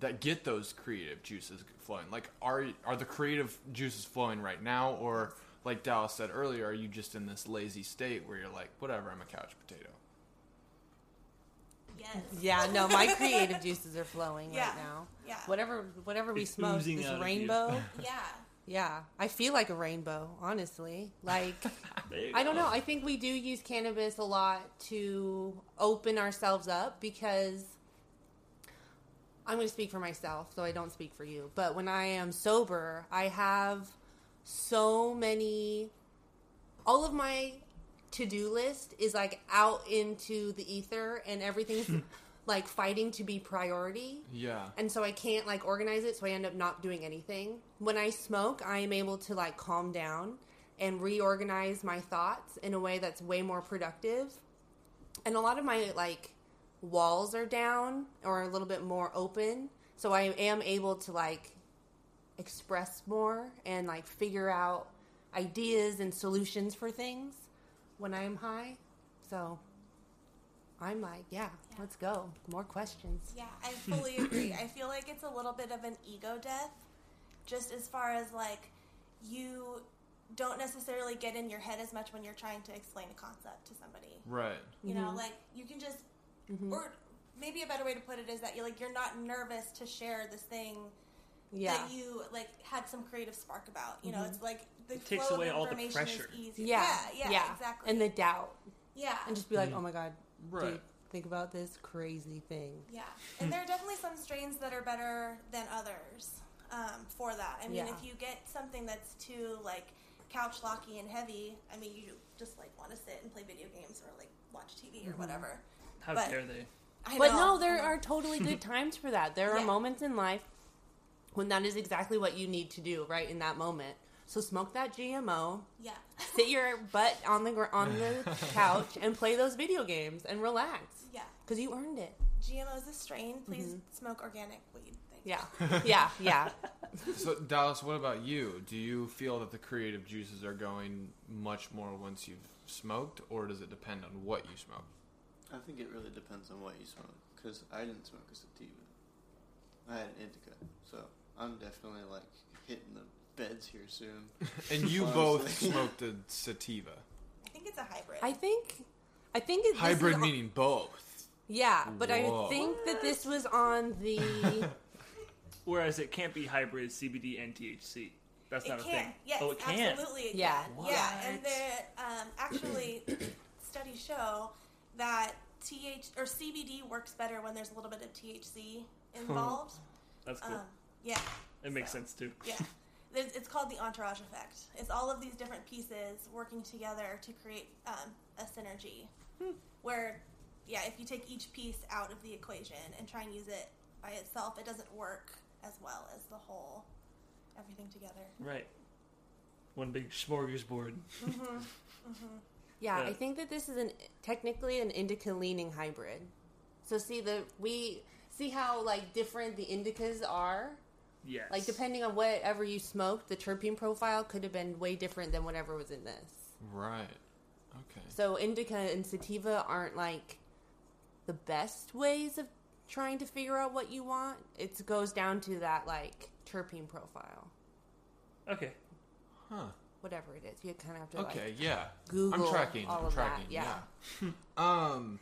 that 0.00 0.20
get 0.20 0.44
those 0.44 0.72
creative 0.72 1.22
juices 1.22 1.62
flowing? 1.78 2.06
Like, 2.10 2.30
are 2.42 2.66
are 2.86 2.96
the 2.96 3.04
creative 3.04 3.56
juices 3.72 4.04
flowing 4.04 4.40
right 4.40 4.62
now, 4.62 4.92
or 4.94 5.34
like 5.64 5.82
Dallas 5.82 6.12
said 6.12 6.30
earlier, 6.32 6.66
are 6.66 6.72
you 6.74 6.88
just 6.88 7.14
in 7.14 7.26
this 7.26 7.46
lazy 7.46 7.82
state 7.82 8.26
where 8.26 8.36
you're 8.38 8.48
like, 8.52 8.68
whatever, 8.80 9.10
I'm 9.10 9.20
a 9.20 9.24
couch 9.24 9.52
potato? 9.66 9.88
Yes. 11.98 12.16
Yeah, 12.40 12.66
no, 12.72 12.88
my 12.88 13.06
creative 13.16 13.62
juices 13.62 13.96
are 13.96 14.04
flowing 14.04 14.52
Yeah. 14.52 14.68
right 14.68 14.76
now. 14.76 15.06
Yeah. 15.26 15.36
Whatever, 15.46 15.84
whatever 16.04 16.34
we 16.34 16.42
It's 16.42 16.50
smoke, 16.52 16.76
oozing 16.78 16.96
this 16.96 17.06
out 17.06 17.12
of 17.14 17.18
you. 17.20 17.24
rainbow. 17.24 17.80
Yeah. 18.02 18.10
Yeah, 18.66 19.00
I 19.18 19.28
feel 19.28 19.52
like 19.52 19.70
a 19.70 19.74
rainbow. 19.74 20.30
Honestly, 20.40 21.10
like 21.22 21.54
I 22.34 22.42
don't 22.42 22.56
know. 22.56 22.66
I 22.66 22.80
think 22.80 23.04
we 23.04 23.16
do 23.16 23.26
use 23.26 23.60
cannabis 23.60 24.18
a 24.18 24.24
lot 24.24 24.62
to 24.86 25.60
open 25.78 26.18
ourselves 26.18 26.68
up 26.68 27.00
because 27.00 27.64
I'm 29.46 29.56
going 29.56 29.66
to 29.66 29.72
speak 29.72 29.90
for 29.90 30.00
myself, 30.00 30.52
so 30.54 30.64
I 30.64 30.72
don't 30.72 30.90
speak 30.90 31.12
for 31.14 31.24
you. 31.24 31.50
But 31.54 31.74
when 31.74 31.88
I 31.88 32.06
am 32.06 32.32
sober, 32.32 33.06
I 33.10 33.24
have 33.24 33.88
so 34.44 35.14
many. 35.14 35.90
All 36.86 37.04
of 37.04 37.12
my 37.12 37.52
to 38.12 38.26
do 38.26 38.48
list 38.50 38.94
is 38.98 39.12
like 39.12 39.40
out 39.52 39.82
into 39.90 40.52
the 40.52 40.74
ether, 40.74 41.22
and 41.26 41.42
everything's 41.42 41.90
like 42.46 42.68
fighting 42.68 43.10
to 43.12 43.24
be 43.24 43.38
priority 43.38 44.22
Yeah. 44.32 44.66
and 44.76 44.90
so 44.92 45.02
I 45.02 45.12
can't 45.12 45.46
like 45.46 45.64
organize 45.66 46.04
it, 46.04 46.16
so 46.16 46.26
I 46.26 46.30
end 46.30 46.44
up 46.46 46.54
not 46.54 46.82
doing 46.82 47.04
anything. 47.04 47.58
When 47.78 47.96
I 47.96 48.10
smoke, 48.10 48.62
I 48.64 48.78
am 48.78 48.92
able 48.92 49.16
to 49.18 49.34
like 49.34 49.56
calm 49.56 49.92
down 49.92 50.34
and 50.78 51.00
reorganize 51.00 51.82
my 51.84 52.00
thoughts 52.00 52.56
in 52.58 52.74
a 52.74 52.78
way 52.80 52.98
that's 52.98 53.22
way 53.22 53.40
more 53.42 53.62
productive. 53.62 54.32
And 55.24 55.36
a 55.36 55.40
lot 55.40 55.58
of 55.58 55.64
my 55.64 55.92
like 55.96 56.32
walls 56.82 57.34
are 57.34 57.46
down 57.46 58.06
or 58.24 58.42
a 58.42 58.48
little 58.48 58.68
bit 58.68 58.82
more 58.82 59.10
open, 59.14 59.70
so 59.96 60.12
I 60.12 60.22
am 60.36 60.60
able 60.62 60.96
to 60.96 61.12
like 61.12 61.52
express 62.38 63.02
more 63.06 63.46
and 63.64 63.86
like 63.86 64.06
figure 64.06 64.50
out 64.50 64.88
ideas 65.36 66.00
and 66.00 66.12
solutions 66.12 66.74
for 66.74 66.90
things 66.90 67.34
when 67.98 68.12
I 68.12 68.24
am 68.24 68.36
high. 68.36 68.76
So 69.30 69.58
I'm 70.84 71.00
like, 71.00 71.24
yeah, 71.30 71.48
let's 71.78 71.96
go. 71.96 72.28
More 72.50 72.62
questions. 72.64 73.32
Yeah, 73.36 73.44
I 73.64 73.70
fully 73.70 74.16
agree. 74.18 74.52
I 74.52 74.66
feel 74.66 74.88
like 74.88 75.08
it's 75.08 75.24
a 75.24 75.30
little 75.30 75.52
bit 75.52 75.72
of 75.72 75.82
an 75.82 75.96
ego 76.06 76.38
death, 76.40 76.70
just 77.46 77.72
as 77.72 77.88
far 77.88 78.10
as 78.10 78.32
like 78.32 78.68
you 79.26 79.80
don't 80.36 80.58
necessarily 80.58 81.14
get 81.14 81.36
in 81.36 81.48
your 81.48 81.60
head 81.60 81.78
as 81.80 81.92
much 81.92 82.12
when 82.12 82.22
you're 82.22 82.34
trying 82.34 82.60
to 82.62 82.74
explain 82.74 83.06
a 83.10 83.20
concept 83.20 83.66
to 83.66 83.74
somebody. 83.74 84.20
Right. 84.26 84.58
You 84.82 84.94
know, 84.94 85.08
mm-hmm. 85.08 85.16
like 85.16 85.32
you 85.56 85.64
can 85.64 85.80
just, 85.80 85.98
mm-hmm. 86.52 86.72
or 86.72 86.92
maybe 87.40 87.62
a 87.62 87.66
better 87.66 87.84
way 87.84 87.94
to 87.94 88.00
put 88.00 88.18
it 88.18 88.28
is 88.28 88.40
that 88.40 88.54
you're 88.54 88.64
like 88.64 88.78
you're 88.78 88.92
not 88.92 89.18
nervous 89.18 89.70
to 89.78 89.86
share 89.86 90.28
this 90.30 90.42
thing 90.42 90.76
Yeah. 91.52 91.76
that 91.76 91.90
you 91.90 92.22
like 92.32 92.48
had 92.62 92.88
some 92.88 93.04
creative 93.04 93.34
spark 93.34 93.68
about. 93.68 93.98
You 94.02 94.12
know, 94.12 94.18
mm-hmm. 94.18 94.34
it's 94.34 94.42
like 94.42 94.60
the 94.88 94.94
It 94.94 95.06
takes 95.06 95.30
away 95.30 95.48
of 95.48 95.56
all 95.56 95.64
the 95.64 95.70
information 95.70 95.94
pressure. 95.94 96.28
is 96.34 96.38
easy. 96.38 96.64
Yeah, 96.64 96.96
yeah, 97.16 97.30
yeah, 97.30 97.52
exactly. 97.54 97.90
And 97.90 98.00
the 98.00 98.10
doubt, 98.10 98.54
yeah, 98.94 99.16
and 99.26 99.34
just 99.34 99.48
be 99.48 99.56
like, 99.56 99.70
mm. 99.70 99.76
"Oh 99.76 99.80
my 99.80 99.90
god, 99.90 100.12
Right. 100.50 100.72
dude, 100.72 100.80
think 101.10 101.26
about 101.26 101.52
this 101.52 101.78
crazy 101.82 102.42
thing." 102.48 102.82
Yeah, 102.92 103.02
and 103.38 103.46
hmm. 103.46 103.50
there 103.50 103.62
are 103.62 103.66
definitely 103.66 103.96
some 103.96 104.16
strains 104.16 104.56
that 104.58 104.72
are 104.72 104.82
better 104.82 105.36
than 105.52 105.66
others 105.72 106.40
um, 106.70 107.06
for 107.08 107.34
that. 107.34 107.60
I 107.62 107.68
mean, 107.68 107.86
Yeah. 107.86 107.94
if 107.94 108.04
you 108.04 108.14
get 108.14 108.48
something 108.48 108.86
that's 108.86 109.14
too 109.14 109.58
like 109.64 109.88
couch 110.30 110.62
locky 110.62 110.98
and 110.98 111.08
heavy, 111.08 111.56
I 111.72 111.76
mean, 111.76 111.94
you 111.94 112.14
just 112.38 112.58
like 112.58 112.76
want 112.78 112.90
to 112.90 112.96
sit 112.96 113.20
and 113.22 113.32
play 113.32 113.42
video 113.46 113.66
games 113.68 114.02
or 114.04 114.10
like 114.18 114.30
watch 114.52 114.74
TV 114.76 115.06
or 115.06 115.10
mm-hmm. 115.10 115.20
whatever. 115.20 115.60
How 116.00 116.14
But- 116.14 116.30
dare 116.30 116.44
they? 116.44 116.66
I 117.06 117.18
But 117.18 117.32
know, 117.32 117.54
no, 117.54 117.58
there 117.58 117.76
mm-hmm. 117.76 117.86
are 117.86 117.98
totally 117.98 118.38
good 118.38 118.60
times 118.72 118.96
for 118.96 119.10
that. 119.10 119.34
There 119.34 119.52
are 119.52 119.58
Yeah. 119.58 119.66
moments 119.66 120.00
in 120.00 120.16
life 120.16 120.40
when 121.34 121.48
that 121.48 121.64
is 121.64 121.76
exactly 121.76 122.16
what 122.16 122.36
you 122.36 122.48
need 122.48 122.70
to 122.70 122.80
do 122.80 123.04
right 123.08 123.28
in 123.28 123.38
that 123.40 123.58
moment. 123.58 123.96
So 124.26 124.40
smoke 124.40 124.72
that 124.72 124.96
GMO, 124.96 125.60
yeah, 125.78 125.92
sit 126.36 126.48
your 126.48 126.78
butt 126.92 127.16
on 127.26 127.44
the 127.44 127.52
gr- 127.52 127.72
on 127.72 127.94
the 127.98 128.30
couch, 128.52 128.96
and 129.00 129.16
play 129.16 129.36
those 129.36 129.54
video 129.54 129.84
games 129.84 130.24
and 130.24 130.42
relax 130.42 131.04
yeah. 131.12 131.22
because 131.44 131.58
you 131.58 131.74
earned 131.74 131.98
it. 131.98 132.14
GMO's 132.42 132.86
a 132.88 132.92
strain. 132.92 133.36
Please 133.46 133.66
mm-hmm. 133.66 133.78
smoke 133.92 134.22
organic 134.22 134.60
weed. 134.74 134.96
Thank 135.10 135.24
you. 135.24 135.80
Yeah, 135.84 136.10
yeah, 136.20 136.48
yeah. 137.00 137.14
So 137.16 137.34
Dallas, 137.36 137.82
what 137.82 137.96
about 137.96 138.22
you? 138.22 138.62
Do 138.66 138.76
you 138.76 139.08
feel 139.08 139.38
that 139.40 139.50
the 139.50 139.58
creative 139.58 140.04
juices 140.06 140.44
are 140.44 140.52
going 140.52 141.08
much 141.28 141.72
more 141.72 141.94
once 141.94 142.28
you've 142.28 142.46
smoked, 142.66 143.20
or 143.30 143.46
does 143.46 143.60
it 143.60 143.70
depend 143.70 144.04
on 144.04 144.24
what 144.24 144.44
you 144.44 144.56
smoke? 144.56 144.84
I 145.52 145.58
think 145.66 145.80
it 145.80 145.88
really 145.94 146.10
depends 146.14 146.50
on 146.50 146.60
what 146.60 146.74
you 146.80 146.86
smoke. 146.86 147.14
Because 147.36 147.64
I 147.72 147.80
didn't 147.80 148.06
smoke 148.06 148.26
a 148.32 148.34
sativa. 148.34 148.70
I 149.90 149.98
had 149.98 150.06
an 150.06 150.26
indica. 150.26 150.56
So 150.90 150.98
I'm 151.38 151.56
definitely 151.58 152.02
like 152.10 152.22
hitting 152.66 152.94
the 152.94 153.04
beds 153.36 153.66
here 153.68 153.82
soon. 153.88 154.24
And 154.70 154.88
you 154.90 155.04
both 155.06 155.48
smoked 155.50 156.02
a 156.02 156.14
sativa. 156.26 156.90
I 157.46 157.50
think 157.50 157.66
it's 157.66 157.78
a 157.78 157.82
hybrid. 157.84 158.18
I 158.22 158.32
think, 158.32 158.84
I 159.34 159.40
think 159.40 159.66
it, 159.66 159.76
Hybrid 159.76 160.10
is 160.12 160.14
on- 160.16 160.20
meaning 160.22 160.50
both. 160.54 161.26
Yeah, 161.48 161.84
but 161.98 162.08
Whoa. 162.08 162.46
I 162.46 162.48
think 162.48 162.76
that 162.86 163.02
this 163.02 163.24
was 163.26 163.44
on 163.46 163.94
the. 164.02 164.18
Whereas 165.66 165.98
it 165.98 166.10
can't 166.10 166.32
be 166.34 166.46
hybrid 166.46 166.90
CBD 166.90 167.42
and 167.42 167.54
THC. 167.54 168.10
That's 168.50 168.64
it 168.66 168.68
not 168.70 168.80
a 168.80 168.82
can. 168.82 168.92
thing. 168.92 169.12
Yes, 169.26 169.38
oh, 169.42 169.50
it 169.52 169.58
can. 169.58 169.80
absolutely. 169.92 170.22
It 170.22 170.34
Yeah. 170.36 170.62
can. 170.76 170.84
Yeah, 170.86 171.20
and 171.26 171.40
the 171.42 172.02
um, 172.02 172.26
actually 172.38 173.02
studies 173.62 174.02
show 174.02 174.50
that 174.96 175.32
TH 175.64 176.08
or 176.16 176.24
CBD 176.24 176.86
works 176.88 177.12
better 177.12 177.40
when 177.42 177.54
there's 177.54 177.72
a 177.72 177.74
little 177.74 177.90
bit 177.90 178.02
of 178.02 178.12
THC 178.12 178.82
involved. 179.14 179.74
That's 180.24 180.40
cool. 180.40 180.56
um, 180.56 180.60
yeah, 181.04 181.18
it 181.62 181.72
makes 181.72 181.92
so. 181.92 181.98
sense 181.98 182.12
too. 182.14 182.30
yeah. 182.46 182.54
There's, 183.14 183.34
it's 183.34 183.48
called 183.48 183.70
the 183.70 183.78
entourage 183.78 184.20
effect. 184.20 184.58
It's 184.76 184.90
all 184.90 185.10
of 185.10 185.20
these 185.20 185.34
different 185.34 185.64
pieces 185.66 186.28
working 186.32 186.62
together 186.62 187.18
to 187.22 187.32
create 187.42 187.68
um, 187.86 188.10
a 188.38 188.42
synergy. 188.42 189.06
Hmm. 189.42 189.52
Where, 189.82 190.20
yeah, 190.66 190.80
if 190.86 190.94
you 190.98 191.06
take 191.06 191.30
each 191.30 191.52
piece 191.52 191.78
out 191.90 192.10
of 192.10 192.22
the 192.22 192.32
equation 192.32 192.76
and 192.98 193.08
try 193.08 193.22
and 193.22 193.32
use 193.32 193.48
it 193.48 193.68
by 194.02 194.10
itself, 194.10 194.58
it 194.58 194.66
doesn't 194.66 194.92
work 194.94 195.32
as 195.64 195.72
well 195.82 196.08
as 196.14 196.22
the 196.24 196.36
whole, 196.36 196.84
everything 197.58 197.88
together. 197.92 198.26
Right. 198.38 198.66
One 199.74 199.90
big 199.90 200.10
smorgasbord. 200.10 200.94
Yeah, 201.22 201.28
mm-hmm. 201.28 201.56
mm-hmm. 202.10 202.36
Yeah. 202.80 202.98
I 202.98 203.12
think 203.12 203.36
that 203.38 203.48
this 203.48 203.68
is 203.68 203.76
an 203.76 203.90
technically 204.22 204.80
an 204.80 204.90
indica 204.90 205.32
leaning 205.32 205.72
hybrid. 205.72 206.20
So 206.84 206.98
see 206.98 207.20
the 207.20 207.42
we 207.58 208.02
see 208.30 208.50
how 208.50 208.82
like 208.82 209.12
different 209.14 209.56
the 209.56 209.64
indicas 209.64 210.22
are. 210.28 210.70
Yes. 211.26 211.50
Like 211.50 211.64
depending 211.66 212.02
on 212.04 212.14
whatever 212.14 212.64
you 212.64 212.78
smoked, 212.78 213.28
the 213.28 213.36
terpene 213.36 213.76
profile 213.76 214.24
could 214.24 214.42
have 214.42 214.52
been 214.52 214.78
way 214.78 214.94
different 214.96 215.32
than 215.32 215.44
whatever 215.44 215.74
was 215.76 215.90
in 215.90 216.04
this. 216.04 216.30
Right. 216.72 217.08
Okay. 217.74 218.00
So 218.08 218.36
indica 218.36 218.76
and 218.76 219.04
sativa 219.04 219.64
aren't 219.66 219.96
like 219.96 220.36
the 221.26 221.32
best 221.32 221.94
ways 221.94 222.36
of 222.38 222.46
trying 222.88 223.18
to 223.18 223.24
figure 223.24 223.56
out 223.56 223.72
what 223.72 223.90
you 223.90 224.04
want. 224.04 224.36
It 224.58 224.84
goes 224.86 225.12
down 225.12 225.40
to 225.42 225.58
that 225.60 225.86
like 225.86 226.28
terpene 226.50 226.86
profile, 226.86 227.48
Okay. 228.48 228.72
Huh. 229.50 229.66
whatever 230.02 230.34
it 230.36 230.44
is. 230.44 230.62
You 230.62 230.74
kind 230.74 230.94
of 230.94 231.00
have 231.00 231.10
to 231.10 231.18
Okay. 231.20 231.46
like 231.52 231.60
yeah. 231.62 231.84
Google 232.08 232.44
I'm 232.46 232.50
tracking. 232.52 232.86
all 232.86 232.98
I'm 232.98 233.04
of 233.06 233.14
that, 233.14 233.28
tracking. 233.28 233.46
yeah. 233.50 233.74
yeah. 234.22 234.28
um. 234.96 235.18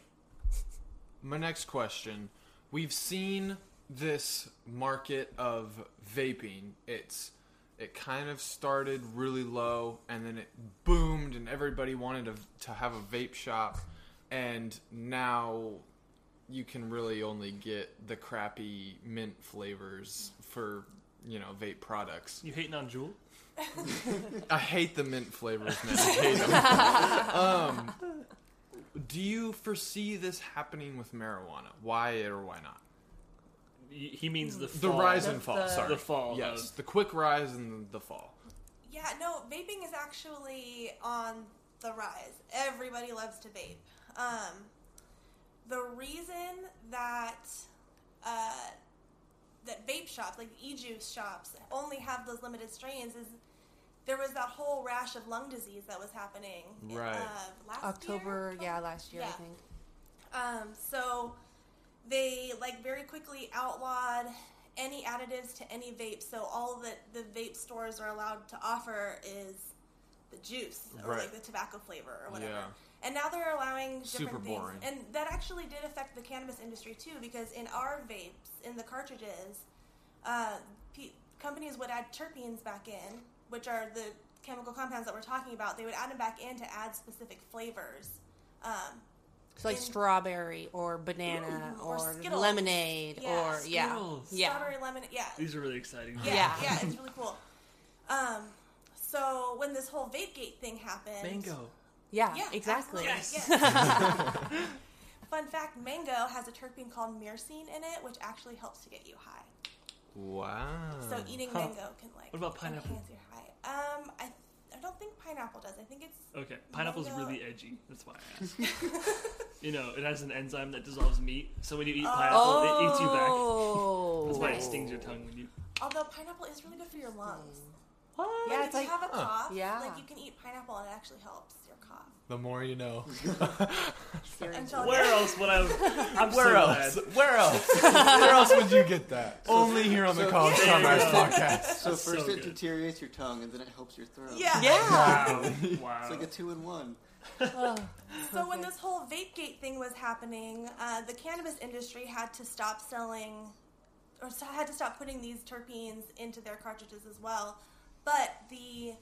My 1.23 1.37
next 1.39 1.67
question: 1.67 2.29
We've 2.73 2.93
seen 2.93 3.57
this 3.99 4.49
market 4.67 5.33
of 5.39 5.85
vaping. 6.15 6.73
It's 6.87 7.33
it 7.79 7.95
kind 7.95 8.29
of 8.29 8.41
started 8.41 9.03
really 9.15 9.43
low 9.43 9.99
and 10.09 10.25
then 10.25 10.39
it 10.39 10.49
boomed 10.85 11.35
and 11.35 11.49
everybody 11.49 11.95
wanted 11.95 12.27
to, 12.27 12.35
to 12.67 12.73
have 12.73 12.95
a 12.95 13.01
vape 13.01 13.35
shop 13.35 13.79
and 14.31 14.79
now 14.93 15.71
you 16.49 16.65
can 16.65 16.91
really 16.91 17.23
only 17.23 17.51
get 17.51 17.91
the 18.07 18.15
crappy 18.15 18.97
mint 19.05 19.35
flavors 19.41 20.31
for 20.49 20.85
you 21.27 21.39
know 21.39 21.49
vape 21.61 21.81
products 21.81 22.41
You 22.45 22.53
hating 22.53 22.75
on 22.75 22.89
Juul? 22.89 23.11
I 24.51 24.59
hate 24.59 24.95
the 24.95 25.05
mint 25.05 25.33
flavors, 25.33 25.77
man. 25.85 25.99
I 25.99 26.13
hate 26.13 26.39
them. 26.39 27.35
um, 27.35 28.13
do 29.09 29.21
you 29.21 29.53
foresee 29.53 30.17
this 30.17 30.41
happening 30.41 30.97
with 30.97 31.13
marijuana? 31.15 31.69
Why 31.83 32.23
or 32.23 32.41
why 32.41 32.61
not? 32.63 32.81
Y- 33.93 34.11
He 34.13 34.29
means 34.29 34.59
the 34.59 34.67
The 34.67 34.89
rise 34.91 35.25
The- 35.27 35.33
and 35.33 35.43
fall. 35.43 35.57
the- 35.57 35.69
sorry, 35.69 35.89
The 35.89 35.97
fall 35.99 36.37
Yes, 36.39 36.71
of- 36.71 36.77
the 36.77 36.83
quick 36.83 37.13
rise 37.13 37.53
and 37.53 37.91
the 37.93 38.01
fall. 38.01 38.35
Yeah, 38.91 39.09
no, 39.21 39.43
vaping 39.51 39.85
is 39.85 39.93
actually 39.95 40.93
on 41.03 41.47
the 41.81 41.93
rise. 41.93 42.35
Everybody 42.53 43.13
loves 43.13 43.39
to 43.41 43.49
vape. 43.49 43.77
Um, 44.17 44.65
the 45.69 45.81
reason 45.83 46.67
that 46.91 47.47
uh, 48.25 48.71
that 49.65 49.87
vape 49.87 50.07
shops, 50.09 50.39
like 50.39 50.49
e-juice 50.61 51.11
shops, 51.11 51.57
only 51.71 51.97
have 51.99 52.25
those 52.27 52.43
limited 52.43 52.71
strains 52.73 53.15
is 53.17 53.27
there 54.07 54.17
was 54.17 54.31
that 54.33 54.49
whole 54.49 54.83
rash 54.85 55.17
of 55.17 55.27
lung 55.29 55.49
disease 55.49 55.85
that 55.89 55.99
was 55.99 56.11
happening. 56.13 56.65
Right. 56.83 57.17
Uh, 57.17 57.29
last 57.69 57.85
October, 57.85 58.53
year? 58.53 58.63
yeah, 58.63 58.79
last 58.81 59.13
year 59.13 59.23
I 59.23 59.27
think. 59.33 59.59
Um, 60.33 60.73
so 60.75 61.35
they 62.09 62.53
like 62.61 62.83
very 62.83 63.03
quickly 63.03 63.51
outlawed 63.53 64.27
any 64.77 65.05
additives 65.05 65.55
to 65.59 65.71
any 65.73 65.93
vape. 65.93 66.23
So 66.23 66.43
all 66.51 66.81
that 66.83 66.99
the 67.13 67.21
vape 67.39 67.57
stores 67.57 68.01
are 68.01 68.09
allowed 68.09 68.49
to 68.49 68.59
offer 68.63 69.19
is 69.25 69.55
the 70.31 70.39
juice 70.39 70.89
or 71.05 71.11
Right. 71.11 71.19
like 71.21 71.33
the 71.33 71.41
tobacco 71.41 71.79
flavor 71.79 72.21
or 72.27 72.33
whatever. 72.33 72.53
Yeah. 72.53 72.65
And 73.05 73.15
now 73.15 73.29
they're 73.29 73.55
allowing 73.55 74.01
different 74.03 74.07
Super 74.09 74.39
things, 74.39 74.59
boring. 74.59 74.79
and 74.83 75.05
that 75.13 75.27
actually 75.31 75.65
did 75.65 75.85
affect 75.85 76.15
the 76.15 76.23
cannabis 76.23 76.61
industry 76.61 76.95
too, 76.95 77.19
because 77.21 77.51
in 77.53 77.67
our 77.69 78.01
vapes, 78.09 78.65
in 78.65 78.77
the 78.77 78.85
cartridges, 78.85 79.65
uh, 80.25 80.57
pe- 80.97 81.11
companies 81.41 81.77
would 81.79 81.91
add 81.91 82.13
terpenes 82.13 82.63
back 82.63 82.87
in, 82.89 83.21
which 83.51 83.67
are 83.67 83.91
the 83.95 84.05
chemical 84.45 84.73
compounds 84.73 85.05
that 85.07 85.15
we're 85.15 85.21
talking 85.21 85.53
about. 85.53 85.77
They 85.77 85.85
would 85.85 85.95
add 85.95 86.11
them 86.11 86.19
back 86.19 86.41
in 86.41 86.57
to 86.59 86.73
add 86.73 86.95
specific 86.95 87.41
flavors. 87.51 88.09
Um, 88.63 89.01
It's 89.57 89.65
like 89.65 89.77
in- 89.77 89.83
strawberry 89.83 90.69
or 90.73 90.99
banana 90.99 91.75
Or 91.83 91.97
or, 91.99 92.37
lemonade 92.37 93.19
Yeah, 93.23 93.31
or 93.31 93.61
yeah, 93.67 93.87
Skittles. 93.91 94.29
yeah. 94.33 94.49
strawberry 94.57 94.81
lemon, 94.83 95.03
yeah, 95.13 95.27
These 95.37 95.55
are 95.55 95.61
really 95.61 95.77
exciting. 95.77 96.19
yeah, 96.25 96.35
Yeah. 96.35 96.53
yeah, 96.63 96.79
it's 96.83 96.97
really 96.97 97.11
cool. 97.17 97.37
Um, 98.09 98.43
so 98.97 99.55
when 99.59 99.73
this 99.75 99.89
whole 99.89 100.07
vape 100.07 100.35
gate 100.35 100.57
thing 100.61 100.77
happened, 100.79 101.23
Mango. 101.23 101.69
Yeah, 102.11 102.35
Yeah, 102.37 102.49
exactly. 102.53 103.07
absolutely, 103.09 103.57
yes. 103.59 104.53
Fun 105.31 105.47
fact: 105.47 105.79
mango 105.79 106.27
has 106.29 106.47
a 106.47 106.51
terpene 106.51 106.91
called 106.91 107.19
myrcene 107.19 107.69
in 107.75 107.83
it, 107.85 108.03
which 108.03 108.17
actually 108.21 108.55
helps 108.57 108.81
to 108.85 108.91
get 108.91 109.07
you 109.07 109.15
high. 109.17 109.43
Wow. 110.15 110.99
So 111.09 111.25
eating 111.27 111.49
Huh. 111.53 111.61
mango 111.61 111.89
can 112.01 112.11
like 112.17 112.31
What 112.33 112.39
about 112.39 112.55
pineapple? 112.57 112.91
enhance 112.91 113.09
your 113.09 113.19
high. 113.33 113.49
Um, 113.65 114.11
I 114.21 114.25
I 114.25 114.31
don't 114.83 114.99
think 114.99 115.13
pineapple 115.25 115.61
does. 115.61 115.75
I 115.81 115.85
think 115.85 116.03
it's 116.03 116.19
Okay, 116.37 116.57
pineapple's 116.73 117.07
Mango. 117.09 117.25
really 117.25 117.43
edgy. 117.43 117.79
That's 117.89 118.05
why 118.07 118.15
I 118.15 118.43
asked. 118.43 118.59
you 119.63 119.73
know, 119.73 119.93
it 119.97 120.05
has 120.05 120.23
an 120.23 120.33
enzyme 120.33 120.73
that 120.73 120.85
dissolves 120.85 121.21
meat, 121.21 121.51
so 121.63 121.77
when 121.79 121.87
you 121.87 121.95
eat 121.95 122.05
pineapple, 122.05 122.63
it 122.63 122.91
eats 122.91 123.01
you 123.01 123.07
back. 123.07 123.29
Oh, 123.31 124.27
That's 124.27 124.39
why 124.39 124.51
it 124.53 124.63
stings 124.63 124.91
your 124.91 125.01
tongue 125.01 125.25
when 125.27 125.39
you. 125.39 125.49
although 125.81 126.05
pineapple 126.05 126.47
is 126.47 126.65
really 126.65 126.77
good 126.79 126.89
for 126.89 126.99
your 126.99 127.11
lungs. 127.11 127.61
What? 128.17 128.29
Yeah, 128.51 128.57
Like, 128.59 128.67
it's 128.67 128.69
if 128.69 128.75
like 128.75 128.85
you 128.85 128.91
have 128.91 129.03
a 129.03 129.17
huh. 129.17 129.25
cough, 129.25 129.53
Yeah. 129.55 129.81
like 129.81 129.97
you 129.97 130.05
can 130.05 130.19
eat 130.19 130.35
pineapple 130.43 130.77
and 130.77 130.89
it 130.89 130.93
actually 130.93 131.21
helps 131.23 131.55
your 131.67 131.77
cough. 131.81 132.09
The 132.33 132.39
more 132.39 132.65
you 132.65 132.75
know. 132.77 133.01
Where 134.39 135.05
else 135.05 135.39
would 135.39 135.51
I? 135.51 135.59
I'm 136.17 136.33
Where 136.33 136.47
so 136.47 136.57
else? 136.57 136.95
glad. 136.95 137.15
Where 137.15 137.37
else? 137.37 137.83
Where 137.83 138.31
else 138.31 138.53
would 138.57 138.73
you 138.73 138.83
get 138.85 139.11
that? 139.11 139.45
Only 139.49 139.83
here 139.83 140.07
on 140.07 140.17
the 140.17 140.27
College 140.29 140.57
There 140.57 140.67
you 140.67 140.73
Comrades 140.73 141.05
go. 141.05 141.11
podcast. 141.11 141.63
So 141.65 141.91
That's 141.91 142.05
first 142.05 142.27
so 142.27 142.33
it 142.33 142.37
good. 142.37 142.43
deteriorates 142.55 143.03
your 143.03 143.11
tongue, 143.11 143.43
and 143.43 143.53
then 143.53 143.61
it 143.61 143.69
helps 143.77 143.99
your 143.99 144.07
throat. 144.07 144.31
Yeah. 144.37 144.59
Yeah. 144.63 144.71
Wow. 144.91 145.53
wow. 145.83 145.99
It's 146.01 146.11
like 146.11 146.23
a 146.23 146.27
two 146.27 146.51
in 146.53 146.63
one. 146.65 146.97
So 147.39 148.49
when 148.49 148.63
this 148.63 148.79
whole 148.79 149.01
vape 149.03 149.35
gate 149.35 149.61
thing 149.61 149.79
was 149.79 149.93
happening, 149.93 150.71
uh, 150.81 151.03
the 151.03 151.13
cannabis 151.13 151.57
industry 151.61 152.07
had 152.07 152.33
to 152.35 152.47
stop 152.47 152.81
selling, 152.81 153.51
or 154.23 154.29
s- 154.29 154.41
had 154.41 154.67
to 154.69 154.73
stop 154.73 154.99
putting 154.99 155.21
these 155.21 155.41
terpenes 155.45 156.05
into 156.17 156.41
their 156.41 156.57
cartridges 156.57 157.03
as 157.09 157.21
well. 157.21 157.59
But 158.07 158.35
the 158.49 158.95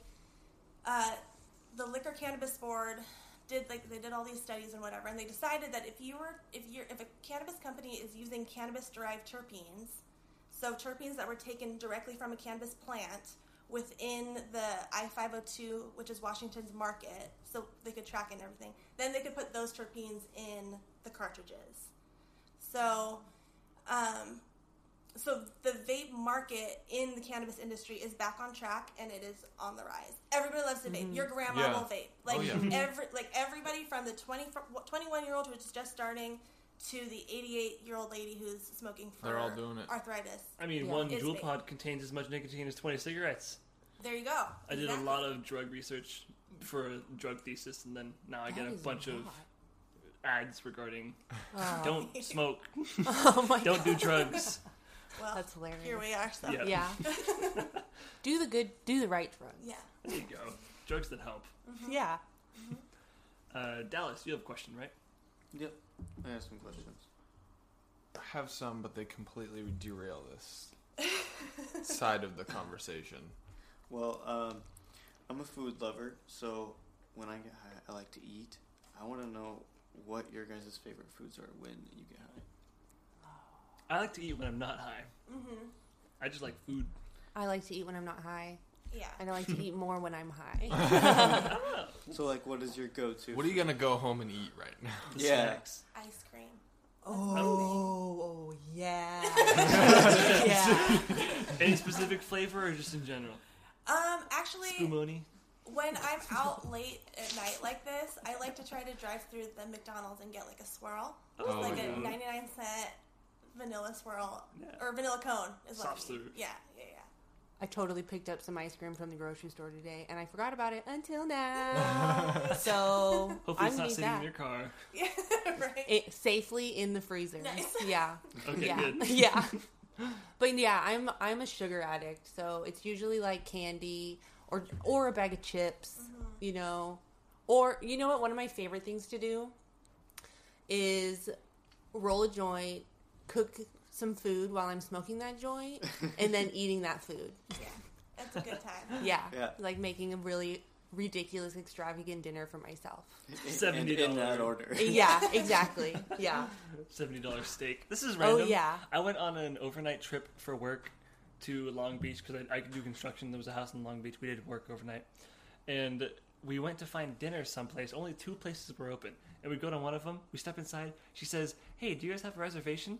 uh, 0.85 1.11
the 1.77 1.85
liquor 1.85 2.11
cannabis 2.11 2.57
board 2.57 2.97
did 3.47 3.69
like 3.69 3.89
they 3.89 3.97
did 3.97 4.13
all 4.13 4.23
these 4.23 4.41
studies 4.41 4.73
and 4.73 4.81
whatever, 4.81 5.07
and 5.07 5.19
they 5.19 5.25
decided 5.25 5.73
that 5.73 5.87
if 5.87 5.99
you 5.99 6.17
were 6.17 6.35
if 6.53 6.63
you're 6.69 6.85
if 6.89 7.01
a 7.01 7.05
cannabis 7.21 7.55
company 7.63 7.95
is 7.95 8.15
using 8.15 8.45
cannabis 8.45 8.89
derived 8.89 9.29
terpenes, 9.31 9.89
so 10.51 10.73
terpenes 10.73 11.15
that 11.17 11.27
were 11.27 11.35
taken 11.35 11.77
directly 11.77 12.15
from 12.15 12.31
a 12.31 12.35
cannabis 12.35 12.73
plant 12.75 13.35
within 13.69 14.35
the 14.51 14.65
I 14.93 15.07
502, 15.07 15.91
which 15.95 16.09
is 16.09 16.21
Washington's 16.21 16.73
market, 16.73 17.31
so 17.51 17.65
they 17.83 17.91
could 17.91 18.05
track 18.05 18.31
and 18.31 18.41
everything. 18.41 18.73
Then 18.97 19.13
they 19.13 19.21
could 19.21 19.35
put 19.35 19.53
those 19.53 19.73
terpenes 19.73 20.23
in 20.35 20.77
the 21.03 21.09
cartridges. 21.09 21.89
So, 22.59 23.19
um, 23.89 24.41
so 25.15 25.41
the 25.63 25.71
vape 25.89 26.11
market 26.11 26.81
in 26.89 27.13
the 27.15 27.21
cannabis 27.21 27.59
industry 27.59 27.95
is 27.95 28.13
back 28.13 28.37
on 28.39 28.53
track 28.53 28.91
and 28.99 29.11
it 29.11 29.23
is 29.23 29.45
on 29.59 29.75
the 29.75 29.83
rise. 29.83 30.13
Everybody 30.31 30.61
loves 30.63 30.81
to 30.81 30.89
vape. 30.89 31.03
Mm-hmm. 31.05 31.13
Your 31.15 31.27
grandma 31.27 31.59
Yeah. 31.61 31.73
will 31.73 31.87
vape. 31.87 32.07
Like 32.25 32.37
Oh, 32.39 32.41
yeah. 32.41 32.53
every 32.71 33.05
like 33.13 33.29
everybody 33.35 33.83
from 33.83 34.05
the 34.05 34.13
20, 34.13 34.45
21 34.85 35.25
year 35.25 35.35
old 35.35 35.47
who's 35.47 35.71
just 35.71 35.91
starting 35.91 36.39
to 36.89 36.97
the 37.09 37.23
88 37.29 37.81
year 37.85 37.95
old 37.97 38.09
lady 38.11 38.35
who's 38.39 38.61
smoking 38.77 39.11
for 39.19 39.27
They're 39.27 39.37
all 39.37 39.51
doing 39.51 39.77
it. 39.77 39.89
arthritis. 39.89 40.41
I 40.59 40.65
mean, 40.65 40.85
Yeah. 40.85 40.91
one 40.91 41.11
It's 41.11 41.23
Juul 41.23 41.35
vape. 41.37 41.41
pod 41.41 41.67
contains 41.67 42.03
as 42.03 42.11
much 42.13 42.29
nicotine 42.29 42.67
as 42.67 42.75
20 42.75 42.97
cigarettes. 42.97 43.57
There 44.01 44.15
you 44.15 44.25
go. 44.25 44.45
I 44.69 44.75
did 44.75 44.85
Exactly. 44.85 45.05
a 45.05 45.09
lot 45.09 45.23
of 45.23 45.43
drug 45.43 45.71
research 45.71 46.25
for 46.61 46.87
a 46.87 46.97
drug 47.17 47.39
thesis, 47.41 47.85
and 47.85 47.95
then 47.95 48.13
now 48.27 48.43
I 48.43 48.49
get 48.51 48.65
a 48.65 48.69
That 48.69 48.73
is 48.75 48.81
bunch 48.81 49.07
of 49.07 49.25
ads 50.23 50.65
regarding 50.65 51.13
Oh. 51.57 51.81
don't 51.83 52.23
smoke, 52.23 52.67
Oh 53.05 53.45
my 53.49 53.59
don't 53.63 53.83
do 53.83 53.93
drugs. 53.95 54.59
Well, 55.19 55.33
That's 55.35 55.53
hilarious. 55.53 55.83
Here 55.83 55.99
we 55.99 56.13
are. 56.13 56.31
So. 56.31 56.51
Yeah. 56.51 56.63
Yeah. 56.65 56.87
do 58.23 58.39
the 58.39 58.47
good, 58.47 58.71
do 58.85 59.01
the 59.01 59.07
right 59.07 59.31
drugs. 59.37 59.55
Yeah. 59.63 59.75
There 60.05 60.17
you 60.17 60.23
go. 60.29 60.53
Drugs 60.87 61.09
that 61.09 61.19
help. 61.19 61.43
Yeah. 61.89 62.17
Uh, 63.53 63.83
Dallas, 63.89 64.23
you 64.25 64.31
have 64.33 64.41
a 64.41 64.45
question, 64.45 64.73
right? 64.77 64.91
Yep. 65.53 65.73
I 66.25 66.31
have 66.33 66.43
some 66.43 66.57
questions. 66.59 66.87
I 68.15 68.21
have 68.37 68.49
some, 68.49 68.81
but 68.81 68.95
they 68.95 69.05
completely 69.05 69.63
derail 69.79 70.23
this 70.31 70.69
side 71.83 72.23
of 72.23 72.37
the 72.37 72.45
conversation. 72.45 73.19
Well, 73.89 74.21
um, 74.25 74.57
I'm 75.29 75.39
a 75.41 75.43
food 75.43 75.81
lover, 75.81 76.15
so 76.27 76.75
when 77.15 77.29
I 77.29 77.37
get 77.37 77.53
high, 77.63 77.79
I 77.89 77.93
like 77.93 78.11
to 78.11 78.19
eat. 78.23 78.57
I 79.01 79.05
want 79.05 79.21
to 79.21 79.27
know 79.27 79.63
what 80.05 80.25
your 80.31 80.45
guys' 80.45 80.79
favorite 80.83 81.11
foods 81.11 81.37
are 81.37 81.49
when 81.59 81.73
you 81.95 82.03
get 82.09 82.19
high. 82.19 82.41
I 83.91 83.99
like 83.99 84.13
to 84.13 84.23
eat 84.23 84.37
when 84.37 84.47
I'm 84.47 84.57
not 84.57 84.79
high. 84.79 85.03
Mm-hmm. 85.31 85.65
I 86.21 86.29
just 86.29 86.41
like 86.41 86.53
food. 86.65 86.85
I 87.35 87.45
like 87.45 87.65
to 87.67 87.75
eat 87.75 87.85
when 87.85 87.95
I'm 87.95 88.05
not 88.05 88.21
high, 88.21 88.57
Yeah. 88.93 89.07
and 89.19 89.29
I 89.29 89.33
like 89.33 89.47
to 89.47 89.61
eat 89.61 89.75
more 89.75 89.99
when 89.99 90.13
I'm 90.15 90.29
high. 90.29 90.69
I 90.71 91.49
don't 91.49 91.71
know. 91.73 92.13
So, 92.13 92.25
like, 92.25 92.45
what 92.47 92.61
is 92.63 92.77
your 92.77 92.87
go-to? 92.87 93.35
What 93.35 93.45
are 93.45 93.49
you 93.49 93.55
gonna 93.55 93.73
go 93.73 93.95
home 93.97 94.21
and 94.21 94.31
eat 94.31 94.51
right 94.57 94.75
now? 94.81 94.89
The 95.17 95.23
Yeah. 95.23 95.43
snacks. 95.45 95.83
Ice 95.95 96.23
cream. 96.31 96.47
oh, 97.05 98.53
yeah. 98.73 99.21
yeah. 100.45 100.99
Any 101.59 101.75
specific 101.75 102.21
flavor 102.21 102.67
or 102.67 102.71
just 102.71 102.93
in 102.93 103.05
general? 103.05 103.33
Um, 103.87 104.19
actually, 104.31 104.69
Spumoni. 104.79 105.21
when 105.65 105.95
I'm 105.97 106.19
out 106.31 106.69
late 106.71 107.01
at 107.17 107.35
night 107.35 107.59
like 107.63 107.83
this, 107.85 108.17
I 108.25 108.37
like 108.39 108.55
to 108.57 108.67
try 108.67 108.83
to 108.83 108.93
drive 108.95 109.23
through 109.31 109.45
the 109.57 109.65
McDonald's 109.69 110.21
and 110.21 110.31
get 110.31 110.45
like 110.47 110.59
a 110.59 110.65
swirl, 110.65 111.15
Oh, 111.39 111.59
like 111.61 111.77
yeah. 111.77 111.85
a 111.95 111.99
99 111.99 112.47
cent 112.55 112.89
vanilla 113.57 113.93
swirl 113.93 114.45
Yeah. 114.59 114.67
or 114.81 114.93
vanilla 114.93 115.19
cone 115.23 115.49
is 115.69 115.77
what 115.77 115.87
Soft 115.97 116.09
I 116.09 116.13
mean. 116.13 116.21
Yeah, 116.35 116.47
yeah, 116.77 116.83
yeah. 116.93 116.97
I 117.61 117.65
totally 117.67 118.01
picked 118.01 118.27
up 118.29 118.41
some 118.41 118.57
ice 118.57 118.75
cream 118.75 118.95
from 118.95 119.09
the 119.11 119.15
grocery 119.15 119.49
store 119.51 119.69
today, 119.69 120.05
and 120.09 120.17
I 120.17 120.25
forgot 120.25 120.51
about 120.53 120.73
it 120.73 120.83
until 120.87 121.27
now. 121.27 122.53
so 122.57 123.37
Hopefully, 123.45 123.57
I'm 123.59 123.67
it's 123.67 123.77
not 123.77 123.87
need 123.87 123.95
sitting 123.95 124.15
in 124.15 124.21
your 124.23 124.31
car. 124.31 124.71
Yeah, 124.93 125.07
right. 125.59 125.85
it, 125.87 126.11
safely 126.13 126.69
in 126.69 126.93
the 126.93 127.01
freezer. 127.01 127.39
Nice. 127.41 127.75
Yeah. 127.85 128.15
Okay, 128.49 128.65
yeah. 128.65 128.77
good. 128.79 129.07
yeah. 129.09 129.45
But 130.39 130.57
yeah, 130.57 130.81
I'm 130.83 131.11
I'm 131.19 131.41
a 131.41 131.45
sugar 131.45 131.81
addict, 131.81 132.27
so 132.35 132.63
it's 132.65 132.83
usually 132.85 133.19
like 133.19 133.45
candy 133.45 134.19
or 134.47 134.63
or 134.83 135.07
a 135.07 135.11
bag 135.11 135.33
of 135.33 135.41
chips, 135.43 135.99
Mm-hmm. 136.01 136.23
you 136.39 136.53
know. 136.53 136.97
Or 137.47 137.77
you 137.81 137.97
know 137.97 138.07
what? 138.07 138.21
One 138.21 138.31
of 138.31 138.37
my 138.37 138.47
favorite 138.47 138.83
things 138.85 139.05
to 139.07 139.19
do 139.19 139.49
is 140.69 141.29
roll 141.93 142.23
a 142.23 142.29
joint, 142.29 142.83
cook 143.31 143.55
some 143.91 144.15
food 144.15 144.51
while 144.51 144.67
I'm 144.67 144.81
smoking 144.81 145.19
that 145.19 145.39
joint, 145.39 145.83
and 146.19 146.33
then 146.33 146.49
eating 146.53 146.81
that 146.81 147.03
food. 147.03 147.31
Yeah, 147.59 147.67
that's 148.17 148.35
a 148.35 148.41
good 148.41 148.59
time. 148.61 149.03
Yeah, 149.03 149.21
Yeah. 149.33 149.49
like 149.59 149.77
making 149.77 150.13
a 150.13 150.17
really 150.17 150.63
ridiculous, 150.93 151.55
extravagant 151.55 152.21
dinner 152.21 152.45
for 152.45 152.57
myself. 152.57 153.05
In- 153.29 153.75
in, 153.87 153.87
in 153.99 154.15
that 154.15 154.39
$70. 154.39 154.43
order. 154.43 154.75
Yeah, 154.79 155.21
exactly. 155.33 155.95
Yeah. 156.19 156.47
Seventy 156.89 157.19
dollars 157.19 157.47
steak. 157.47 157.87
This 157.89 158.03
is 158.03 158.17
random. 158.17 158.27
Oh 158.27 158.37
random. 158.39 158.49
yeah. 158.49 158.75
I 158.91 158.99
went 158.99 159.17
on 159.17 159.37
an 159.37 159.57
overnight 159.59 160.01
trip 160.01 160.27
for 160.37 160.55
work 160.55 160.91
to 161.41 161.71
Long 161.71 161.97
Beach 161.97 162.23
because 162.25 162.43
I, 162.51 162.57
I 162.57 162.61
could 162.61 162.73
do 162.73 162.81
construction. 162.81 163.31
There 163.31 163.37
was 163.37 163.47
a 163.47 163.53
house 163.53 163.73
in 163.73 163.83
Long 163.83 164.01
Beach. 164.01 164.15
We 164.21 164.27
did 164.27 164.45
work 164.45 164.65
overnight, 164.71 165.05
and 165.67 166.09
we 166.43 166.59
went 166.59 166.77
to 166.79 166.85
find 166.85 167.17
dinner 167.19 167.43
someplace. 167.45 167.93
Only 167.93 168.13
two 168.13 168.33
places 168.33 168.77
were 168.77 168.89
open, 168.91 169.11
and 169.43 169.51
we 169.51 169.57
go 169.57 169.69
to 169.69 169.77
one 169.77 169.93
of 169.93 170.03
them. 170.03 170.19
We 170.33 170.39
step 170.39 170.57
inside. 170.57 170.91
She 171.13 171.25
says, 171.25 171.55
"Hey, 171.77 171.93
do 171.95 172.05
you 172.05 172.11
guys 172.13 172.21
have 172.23 172.35
a 172.35 172.39
reservation?" 172.39 172.99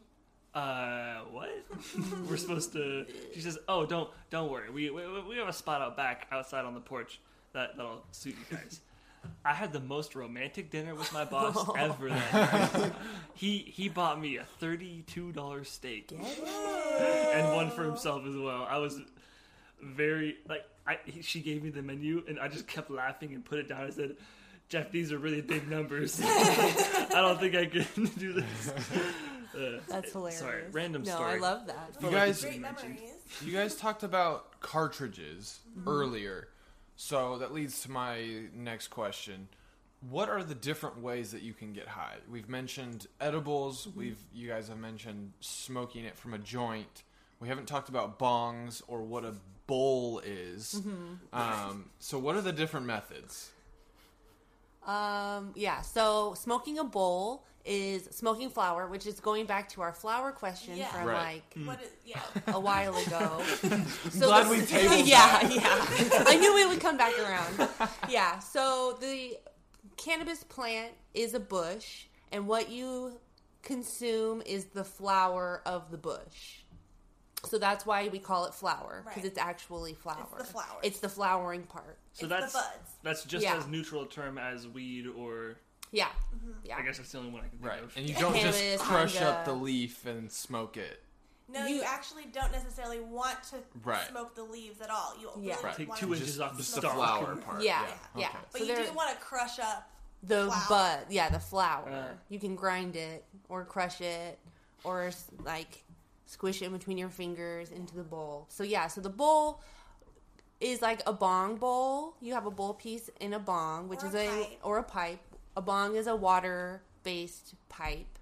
Uh, 0.53 1.19
what? 1.31 1.49
we're 2.29 2.37
supposed 2.37 2.73
to. 2.73 3.05
She 3.33 3.39
says, 3.41 3.57
"Oh, 3.67 3.85
don't 3.85 4.09
don't 4.29 4.51
worry. 4.51 4.69
We, 4.69 4.89
we 4.89 5.03
we 5.21 5.37
have 5.37 5.47
a 5.47 5.53
spot 5.53 5.81
out 5.81 5.95
back 5.95 6.27
outside 6.31 6.65
on 6.65 6.73
the 6.73 6.81
porch 6.81 7.19
that 7.53 7.77
that'll 7.77 8.03
suit 8.11 8.35
you 8.37 8.57
guys." 8.57 8.81
I 9.45 9.53
had 9.53 9.71
the 9.71 9.79
most 9.79 10.15
romantic 10.15 10.71
dinner 10.71 10.95
with 10.95 11.13
my 11.13 11.25
boss 11.25 11.69
ever. 11.77 12.09
That 12.09 12.73
night. 12.73 12.93
he 13.33 13.59
he 13.59 13.87
bought 13.87 14.19
me 14.19 14.37
a 14.37 14.43
thirty-two 14.59 15.31
dollar 15.31 15.63
steak 15.63 16.11
and 16.11 17.55
one 17.55 17.69
for 17.71 17.83
himself 17.83 18.25
as 18.25 18.35
well. 18.35 18.67
I 18.69 18.79
was 18.79 18.99
very 19.81 20.37
like 20.49 20.63
I 20.85 20.97
he, 21.05 21.21
she 21.21 21.41
gave 21.41 21.63
me 21.63 21.69
the 21.69 21.81
menu 21.81 22.23
and 22.27 22.39
I 22.39 22.47
just 22.47 22.67
kept 22.67 22.89
laughing 22.89 23.33
and 23.33 23.45
put 23.45 23.59
it 23.59 23.69
down. 23.69 23.85
I 23.85 23.89
said, 23.91 24.17
"Jeff, 24.69 24.91
these 24.91 25.11
are 25.11 25.17
really 25.17 25.41
big 25.41 25.69
numbers. 25.69 26.19
I 26.21 27.07
don't 27.11 27.39
think 27.39 27.55
I 27.55 27.67
can 27.67 27.85
do 28.17 28.33
this." 28.33 28.73
That's 29.87 30.11
hilarious. 30.11 30.39
Sorry, 30.39 30.63
random 30.71 31.03
no, 31.03 31.15
story. 31.15 31.33
I 31.33 31.37
love 31.37 31.67
that. 31.67 31.95
You 31.99 32.07
like 32.07 32.15
guys, 32.15 32.41
Great 32.41 32.61
mentioned. 32.61 32.95
memories. 32.95 33.13
you 33.45 33.53
guys 33.53 33.75
talked 33.75 34.03
about 34.03 34.59
cartridges 34.59 35.59
earlier. 35.87 36.47
So 36.95 37.37
that 37.39 37.53
leads 37.53 37.81
to 37.81 37.91
my 37.91 38.43
next 38.55 38.89
question. 38.89 39.47
What 40.09 40.29
are 40.29 40.43
the 40.43 40.55
different 40.55 41.01
ways 41.01 41.31
that 41.31 41.41
you 41.41 41.53
can 41.53 41.73
get 41.73 41.87
high? 41.87 42.17
We've 42.29 42.49
mentioned 42.49 43.07
edibles. 43.19 43.87
Mm-hmm. 43.87 43.99
We've 43.99 44.23
you 44.33 44.47
guys 44.47 44.67
have 44.67 44.77
mentioned 44.77 45.33
smoking 45.39 46.05
it 46.05 46.17
from 46.17 46.33
a 46.33 46.39
joint. 46.39 47.03
We 47.39 47.47
haven't 47.47 47.67
talked 47.67 47.89
about 47.89 48.19
bongs 48.19 48.81
or 48.87 49.01
what 49.01 49.25
a 49.25 49.33
bowl 49.67 50.21
is. 50.23 50.75
Mm-hmm. 50.79 51.33
Um, 51.33 51.89
so 51.99 52.19
what 52.19 52.35
are 52.35 52.41
the 52.41 52.51
different 52.51 52.85
methods? 52.85 53.49
Um, 54.85 55.51
yeah, 55.55 55.81
so 55.81 56.33
smoking 56.35 56.79
a 56.79 56.83
bowl 56.83 57.45
is 57.65 58.05
smoking 58.11 58.49
flower, 58.49 58.87
which 58.87 59.05
is 59.05 59.19
going 59.19 59.45
back 59.45 59.69
to 59.69 59.81
our 59.81 59.93
flower 59.93 60.31
question 60.31 60.75
Yeah. 60.77 60.87
from 60.87 61.05
Right. 61.05 61.35
like 61.35 61.53
mm. 61.55 61.67
What 61.67 61.81
is 61.81 61.89
yeah? 62.05 62.21
a 62.47 62.59
while 62.59 62.95
ago. 62.97 63.43
so 64.11 64.27
glad 64.27 64.45
the- 64.45 64.49
we 64.49 64.61
tabled 64.65 65.05
Yeah, 65.05 65.47
yeah. 65.47 66.23
I 66.27 66.37
knew 66.39 66.53
we 66.55 66.65
would 66.65 66.79
come 66.79 66.97
back 66.97 67.13
around. 67.19 67.69
Yeah. 68.09 68.39
So 68.39 68.97
the 68.99 69.37
cannabis 69.97 70.43
plant 70.43 70.93
is 71.13 71.33
a 71.33 71.39
bush, 71.39 72.05
and 72.31 72.47
what 72.47 72.69
you 72.69 73.19
consume 73.61 74.41
is 74.45 74.65
the 74.65 74.83
flower 74.83 75.61
of 75.65 75.91
the 75.91 75.97
bush. 75.97 76.57
So 77.45 77.57
that's 77.57 77.85
why 77.85 78.07
we 78.09 78.19
call 78.19 78.45
it 78.45 78.53
flower 78.53 79.01
because 79.03 79.17
Right. 79.23 79.25
it's 79.25 79.37
actually 79.39 79.93
flower. 79.95 80.27
the 80.37 80.43
flowers. 80.43 80.79
It's 80.83 80.99
the 80.99 81.09
flowering 81.09 81.63
part. 81.63 81.97
So 82.13 82.19
It's 82.19 82.21
the 82.21 82.27
that's 82.27 82.53
buds. 82.53 82.89
that's 83.03 83.23
just 83.25 83.43
Yeah. 83.43 83.55
as 83.57 83.67
neutral 83.67 84.03
a 84.03 84.07
term 84.07 84.37
as 84.37 84.67
weed 84.67 85.07
or 85.07 85.57
Yeah. 85.91 86.05
Mm-hmm. 86.35 86.51
Yeah. 86.63 86.77
I 86.77 86.81
guess 86.83 86.97
that's 86.97 87.11
the 87.11 87.17
only 87.19 87.31
one 87.31 87.41
I 87.41 87.47
can 87.49 87.57
think 87.59 87.69
Right. 87.71 87.83
of. 87.83 87.95
And 87.97 88.07
you 88.09 88.15
don't 88.15 88.35
just 88.35 88.79
crush 88.79 89.17
ganja. 89.17 89.23
up 89.23 89.45
the 89.45 89.53
leaf 89.53 90.05
and 90.05 90.31
smoke 90.31 90.77
it. 90.77 91.01
No, 91.49 91.65
You- 91.65 91.75
you, 91.77 91.81
actually 91.83 92.25
don't 92.31 92.51
necessarily 92.53 93.01
want 93.01 93.43
to 93.51 93.57
Right. 93.83 94.07
smoke 94.07 94.35
the 94.35 94.43
leaves 94.43 94.79
at 94.79 94.89
all. 94.89 95.15
You 95.19 95.29
Yeah. 95.37 95.51
really 95.55 95.63
Right. 95.65 95.75
Take 95.75 95.87
want 95.89 95.99
two 95.99 96.07
to 96.07 96.13
inches 96.13 96.39
off 96.39 96.51
the 96.53 96.57
just 96.59 96.75
the 96.75 96.81
stalk. 96.81 96.93
flower 96.95 97.35
part. 97.35 97.61
Yeah, 97.61 97.81
Yeah. 97.83 97.93
yeah. 98.15 98.27
Okay. 98.29 98.37
But 98.53 98.59
So 98.61 98.67
you 98.67 98.75
there- 98.75 98.85
do 98.85 98.93
want 98.93 99.09
to 99.09 99.17
crush 99.23 99.59
up 99.59 99.89
the 100.23 100.45
flower. 100.45 100.65
bud 100.69 101.05
yeah 101.09 101.29
the 101.29 101.39
flower 101.39 101.89
Uh. 101.89 102.13
you 102.29 102.39
can 102.39 102.55
grind 102.55 102.95
it 102.95 103.25
or 103.49 103.65
crush 103.65 104.01
it 104.01 104.37
or 104.83 105.05
s- 105.05 105.25
like 105.39 105.83
squish 106.27 106.61
it 106.61 106.65
in 106.65 106.71
between 106.73 106.95
your 106.99 107.09
fingers 107.09 107.71
into 107.71 107.95
the 107.95 108.03
bowl 108.03 108.45
so 108.47 108.61
yeah 108.61 108.85
so 108.87 109.01
the 109.01 109.09
bowl 109.09 109.63
is 110.59 110.79
like 110.79 111.01
a 111.07 111.11
bong 111.11 111.55
bowl 111.55 112.15
you 112.21 112.35
have 112.35 112.45
a 112.45 112.51
bowl 112.51 112.75
piece 112.75 113.09
in 113.19 113.33
a 113.33 113.39
bong 113.39 113.87
which 113.89 114.03
Or 114.03 114.07
is 114.09 114.13
a 114.13 114.27
a 114.27 114.43
pipe. 114.45 114.59
or 114.61 114.77
a 114.77 114.83
pipe 114.83 115.19
a 115.55 115.61
bong 115.61 115.95
is 115.95 116.07
a 116.07 116.15
water 116.15 116.81
based 117.03 117.55
pipe 117.69 118.17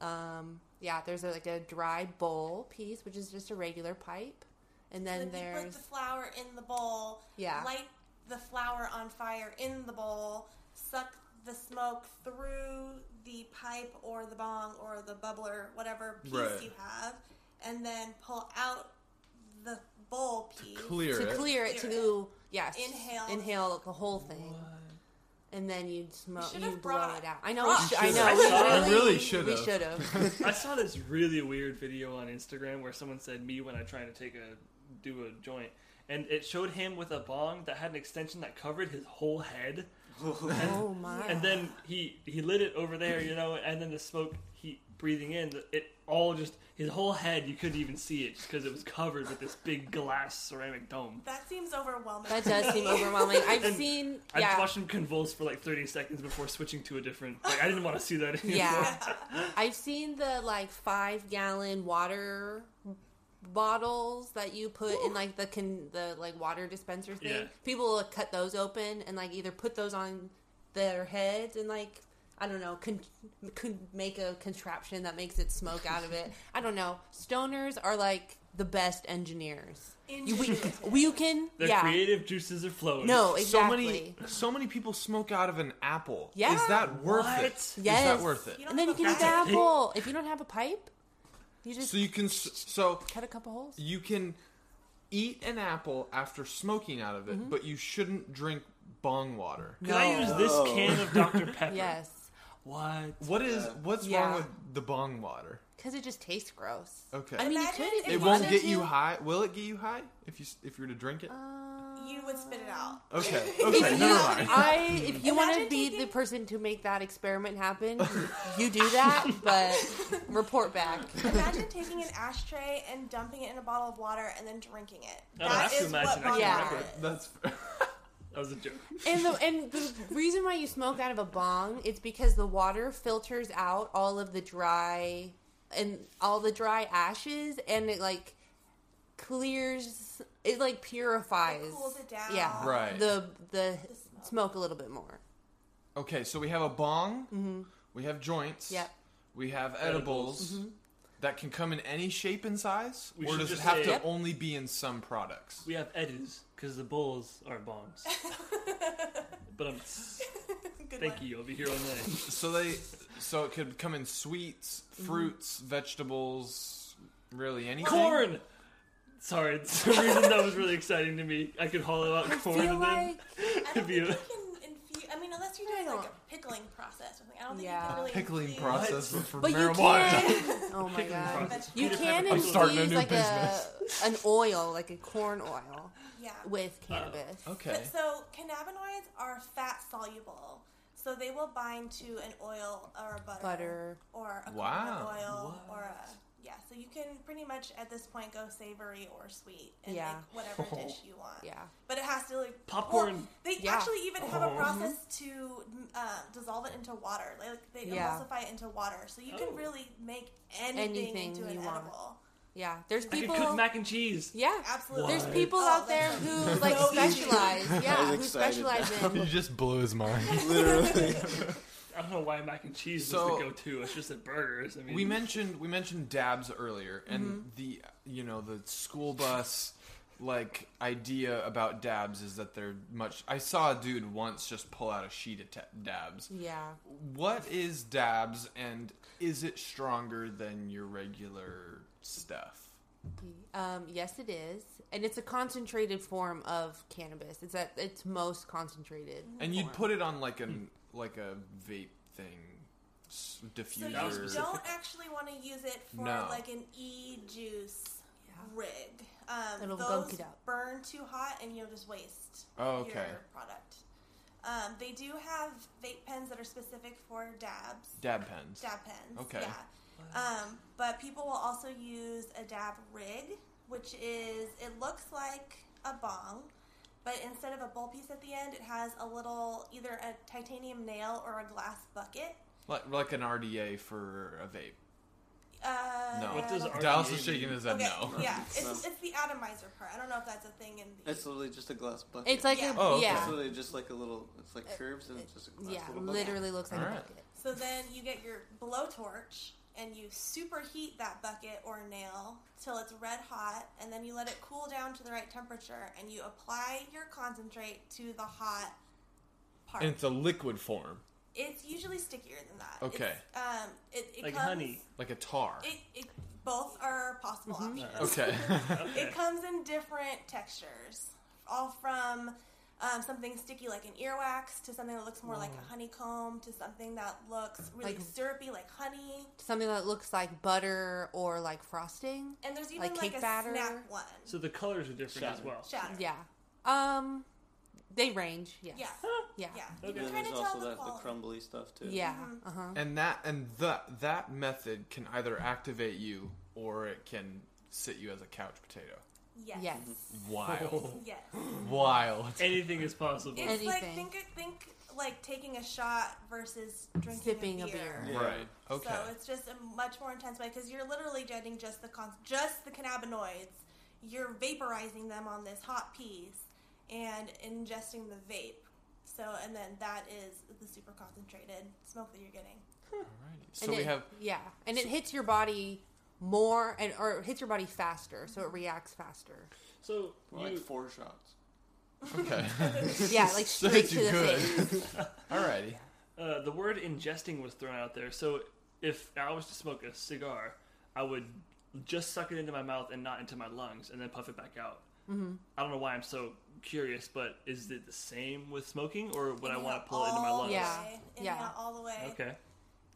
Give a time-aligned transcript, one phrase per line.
[0.00, 4.44] um yeah there's a, like a dry bowl piece which is just a regular pipe
[4.92, 7.62] and then So if you put the flower in the bowl, Yeah.
[7.64, 7.88] light
[8.28, 11.12] the flower on fire in the bowl, suck
[11.44, 12.90] the smoke through
[13.24, 16.62] the pipe or the bong or the bubbler, whatever piece Right.
[16.62, 17.14] you have,
[17.64, 18.92] and then pull out
[19.64, 19.78] the
[20.08, 20.78] bowl piece.
[20.78, 21.36] Clear to it.
[21.36, 23.26] clear it Clear to yes Inhale.
[23.28, 24.54] inhale the whole thing
[25.56, 27.38] and then you'd smoke should you have blow brought it out.
[27.42, 28.26] I know we sh- i know.
[28.28, 29.58] should we really, I really should have.
[29.58, 33.62] we should have I saw this really weird video on Instagram where someone said me
[33.62, 34.54] when I tried to take a
[35.02, 35.70] do a joint,
[36.08, 39.38] and it showed him with a bong that had an extension that covered his whole
[39.38, 39.86] head,
[40.22, 43.98] oh my and then he he lit it over there, you know, and then the
[43.98, 48.36] smoke he breathing in, it all just his whole head you couldn't even see it
[48.36, 51.20] just because it was covered with this big glass ceramic dome.
[51.24, 52.30] That seems overwhelming.
[52.30, 55.86] that does seem overwhelming i've And seen I yeah watched him convulse for like 30
[55.86, 57.42] seconds before switching to a different.
[57.44, 58.58] Like I didn't want to see that anymore.
[58.58, 58.98] yeah
[59.56, 62.62] i've seen the like five gallon water
[63.52, 67.42] bottles that you put in like the con- the like water dispenser thing Yeah.
[67.64, 70.30] people will cut those open and like either put those on
[70.74, 72.02] their heads and like
[72.38, 73.00] I don't know, con-
[73.54, 76.30] could make a contraption that makes it smoke out of it.
[76.54, 76.98] I don't know.
[77.12, 79.92] Stoners are like the best engineers.
[80.08, 80.72] You, we, Ingenuity.
[81.00, 81.80] you can, Their yeah.
[81.80, 83.06] creative juices are flowing.
[83.06, 83.86] No, exactly.
[83.86, 86.30] So many, so many people smoke out of an apple.
[86.34, 86.54] Yeah.
[86.54, 87.44] Is that worth What?
[87.44, 87.54] it?
[87.54, 88.04] Is Yes.
[88.04, 88.58] that worth it?
[88.68, 89.92] And then you can eat a the apple.
[89.96, 90.90] If you don't have a pipe,
[91.64, 93.74] you just So you can, so cut a couple holes.
[93.78, 94.34] you can
[95.10, 97.50] eat an apple after smoking out of it, Mm-hmm.
[97.50, 98.62] but you shouldn't drink
[99.02, 99.76] bong water.
[99.84, 101.46] Can I use this can of Dr.
[101.46, 101.74] Pepper?
[101.74, 102.08] Yes,
[102.66, 103.14] What?
[103.26, 104.22] What is what's Yeah.
[104.22, 105.60] wrong with the bong water?
[105.76, 107.02] because it just tastes gross.
[107.14, 107.36] Okay.
[107.38, 108.66] I mean, you Imagine could if if it you won't wanted get to.
[108.66, 109.18] you high.
[109.22, 111.30] Will it get you high if you s- if you were to drink it?
[111.30, 113.02] Um, you would spit it out.
[113.14, 113.52] Okay.
[113.58, 113.92] If Okay.
[113.92, 114.48] you, Never mind.
[114.50, 118.00] I, if you want to Imagine be taking- the person to make that experiment happen,
[118.58, 121.00] you do that, but report back.
[121.22, 125.02] Imagine taking an ashtray and dumping it in a bottle of water and then drinking
[125.02, 125.22] it.
[125.38, 126.62] I don't That have to is imagine, what I bong Yeah.
[126.64, 127.18] water remember.
[127.18, 127.28] is.
[127.42, 127.54] That's
[128.36, 128.74] That was a joke.
[129.08, 132.46] And the and the reason why you smoke out of a bong is because the
[132.46, 135.30] water filters out all of the dry
[135.74, 138.34] and all the dry ashes, and it like
[139.16, 140.20] clears.
[140.44, 141.64] It like purifies.
[141.66, 142.34] It cools it down.
[142.34, 142.98] Yeah, Right.
[142.98, 144.24] The the The smoke.
[144.26, 145.18] smoke a little bit more.
[145.96, 146.22] okay.
[146.24, 147.64] So we have a bong.
[147.94, 148.66] We have joints.
[148.66, 148.74] Mm-hmm.
[148.74, 148.90] Yep.
[149.34, 150.52] We have edibles.
[150.52, 150.70] Edibles.
[151.22, 153.78] That can come in any shape and size, We or should does it just have
[153.78, 154.02] say- to Yep.
[154.04, 155.62] only be in some products?
[155.66, 158.04] We have eddies because the bulls are bombs.
[159.56, 159.80] but I'm.
[160.88, 161.26] Good Thank one.
[161.26, 161.38] you.
[161.38, 162.04] I'll be here all night.
[162.06, 162.74] So they,
[163.18, 165.04] so it could come in sweets, Mm-hmm.
[165.06, 166.94] fruits, vegetables,
[167.34, 167.86] really anything.
[167.86, 168.40] Corn.
[169.20, 171.50] Sorry, for some reason that was really exciting to me.
[171.60, 173.16] I could hollow out I corn feel and like I
[173.74, 174.14] don't It'd be think a- you can infuse.
[175.66, 177.36] I mean, I doing like don't- a pickling process or something.
[177.40, 177.82] I don't think Yeah.
[177.82, 180.10] you can really Pickling infuse process but for but you marijuana.
[180.10, 180.70] can.
[180.74, 181.48] Oh my Pickling god.
[181.48, 181.70] process.
[181.74, 182.34] You can Pepper.
[182.34, 183.62] I'm starting a infuse new like a
[184.04, 185.90] an oil, like a corn oil,
[186.20, 186.30] Yeah.
[186.48, 187.36] with oh, cannabis.
[187.48, 187.70] Okay.
[187.70, 190.60] But so cannabinoids are fat soluble.
[190.94, 193.96] So they will bind to an oil or a butter, Butter.
[194.12, 194.84] or a Wow.
[195.04, 196.08] coconut oil or a
[196.46, 196.52] yeah.
[196.68, 200.14] So you can pretty much at this point go savory or sweet and Yeah.
[200.32, 201.38] make whatever dish you want.
[201.42, 201.60] Yeah.
[201.88, 203.14] But it has to like Popcorn.
[203.16, 203.74] well, they Yeah.
[203.74, 204.56] actually even have a Oh.
[204.56, 205.28] process to
[205.94, 207.36] uh, dissolve it into water.
[207.40, 208.08] Like they Yeah.
[208.08, 209.38] emulsify it into water, so you Oh.
[209.38, 211.76] can really make anything, Anything into an want.
[211.84, 212.16] edible.
[212.54, 213.36] Yeah, there's I can people.
[213.36, 214.30] cook mac and cheese.
[214.32, 215.08] yeah, Absolutely.
[215.18, 217.20] there's people Oh, out there who like so easy.
[217.22, 217.70] specialize.
[217.70, 219.08] I Yeah, was who specialize now.
[219.10, 219.16] in.
[219.16, 220.24] You just blew his mind.
[220.48, 221.14] Literally.
[221.96, 223.82] I don't know why mac and cheese So- is the go-to.
[223.82, 224.76] It's just at burgers.
[224.76, 227.48] I mean, we mentioned we mentioned dabs earlier, and Mm-hmm.
[227.56, 229.72] the you know the school bus
[230.18, 233.22] like idea about dabs is that they're much.
[233.28, 236.30] I saw a dude once just pull out a sheet of ta- dabs.
[236.32, 236.68] Yeah.
[237.14, 242.70] What is dabs, and is it stronger than your regular stuff?
[243.54, 247.38] Um, yes, it is, and it's a concentrated form of cannabis.
[247.42, 249.24] It's at its most concentrated.
[249.38, 251.36] And you'd put it on like an like a
[251.68, 252.58] vape thing,
[253.08, 253.90] s- So diffuser.
[254.04, 254.44] You specific.
[254.44, 256.26] don't actually want to use it for No.
[256.30, 258.34] like an e-juice Yeah.
[258.54, 259.04] rig.
[259.28, 260.44] Um, It'll those gunk it up.
[260.44, 263.08] burn too hot and you'll just waste Oh, okay.
[263.10, 263.74] your product.
[264.44, 265.50] Um, they do have
[265.82, 267.88] vape pens that are specific for dabs.
[268.00, 268.60] Dab pens.
[268.60, 269.18] Dab pens.
[269.20, 269.40] Okay.
[269.40, 269.54] Yeah.
[270.14, 275.94] Um, but people will also use a dab rig, which is it looks like a
[275.94, 276.44] bong,
[277.06, 280.30] but instead of a bowl piece at the end, it has a little either a
[280.30, 282.34] titanium nail or a glass bucket.
[282.66, 284.72] Like like an RDA for a vape.
[285.64, 286.34] Uh, No.
[286.34, 288.12] What does RDA Dallas is shaking his head Okay, no.
[288.20, 288.70] yeah, it's, No.
[288.72, 289.92] it's the atomizer part.
[289.94, 291.12] I don't know if that's a thing in the.
[291.12, 292.32] It's literally just a glass bucket.
[292.32, 292.74] It's like Yeah.
[292.74, 293.02] a Oh, okay.
[293.02, 294.28] yeah, It's literally just like a little.
[294.40, 295.80] It's like curves and it's just a glass yeah.
[295.88, 296.26] little bucket.
[296.26, 297.06] Literally looks like a Alright.
[297.06, 297.24] bucket.
[297.40, 302.92] So then you get your blowtorch and you superheat that bucket or nail till it's
[303.00, 306.20] red hot, and then you let it cool down to the right temperature, and you
[306.24, 308.72] apply your concentrate to the hot
[309.66, 309.82] part.
[309.84, 310.98] And it's a liquid form,
[311.34, 312.78] it's usually stickier than that.
[312.82, 313.12] Okay.
[313.30, 314.80] It's, um, it, it Like comes, honey.
[314.98, 315.58] like a tar.
[315.64, 316.06] It, it
[316.44, 317.80] both are possible Mm-hmm.
[318.00, 318.18] options.
[318.18, 318.34] Okay.
[318.70, 319.00] Okay.
[319.02, 321.08] It comes in different textures,
[321.50, 322.30] all from
[322.80, 326.52] um, something sticky like an earwax to something that looks more like a honeycomb to
[326.52, 329.26] something that looks really Like- syrupy like honey.
[329.38, 332.36] Something that looks like butter or like frosting.
[332.44, 333.52] And there's even Like like, cake a batter?
[333.54, 334.02] snack one.
[334.26, 335.64] So the colors are different as well.
[335.68, 335.94] Shatter.
[335.98, 336.14] Yeah.
[336.66, 337.24] Um,
[337.94, 338.56] they range.
[338.60, 338.76] Yes.
[338.78, 338.88] Yeah.
[339.38, 339.48] Yeah.
[339.56, 339.88] Yeah.
[339.88, 339.98] Okay.
[340.00, 341.86] And there's also the that the crumbly stuff too.
[341.88, 342.12] Yeah.
[342.14, 342.48] Mm-hmm.
[342.48, 342.68] Uh huh.
[342.76, 347.40] and that and that that method can either activate you or it can
[347.70, 348.96] sit you as a couch potato.
[349.44, 349.58] Yes.
[349.58, 349.62] Mm-hmm.
[349.62, 349.78] Yes.
[350.28, 351.02] Wild.
[351.04, 351.18] Yes.
[351.70, 352.26] Wild.
[352.40, 353.34] Anything is possible.
[353.36, 354.06] It's like Anything.
[354.10, 358.02] think think like taking a shot versus drinking Sipping a a beer.
[358.06, 358.12] beer.
[358.12, 358.18] Yeah.
[358.18, 358.48] Right.
[358.70, 358.88] Okay.
[358.88, 362.12] So it's just a much more intense way because you're literally getting just the con-
[362.24, 363.52] just the cannabinoids.
[364.02, 366.44] You're vaporizing them on this hot piece
[366.90, 368.54] and ingesting the vape.
[369.04, 372.56] So and then that is the super concentrated smoke that you're getting.
[372.92, 373.48] Alrighty.
[373.52, 375.82] So And we it- have yeah, and it hits your body
[376.20, 379.48] more and or it hits your body faster, so it reacts faster.
[379.82, 381.34] So More like four shots.
[382.18, 382.46] okay.
[383.10, 384.38] Yeah, like So straight it's to the good.
[384.38, 384.94] face.
[385.30, 385.74] Alrighty.
[386.18, 388.10] uh, the word ingesting was thrown out there.
[388.10, 388.40] So
[388.82, 390.54] if I was to smoke a cigar,
[390.94, 391.24] I would
[391.84, 394.36] just suck it into my mouth and not into my lungs, and then puff it
[394.36, 394.80] back out.
[395.10, 395.32] Mm-hmm.
[395.56, 396.30] I don't know why I'm so
[396.62, 400.08] curious, but is it the same with smoking, or would I want to pull it
[400.08, 400.52] into my lungs?
[400.52, 400.80] Yeah.
[400.82, 401.48] way, Yeah.
[401.56, 401.96] All the way.
[402.08, 402.32] Okay.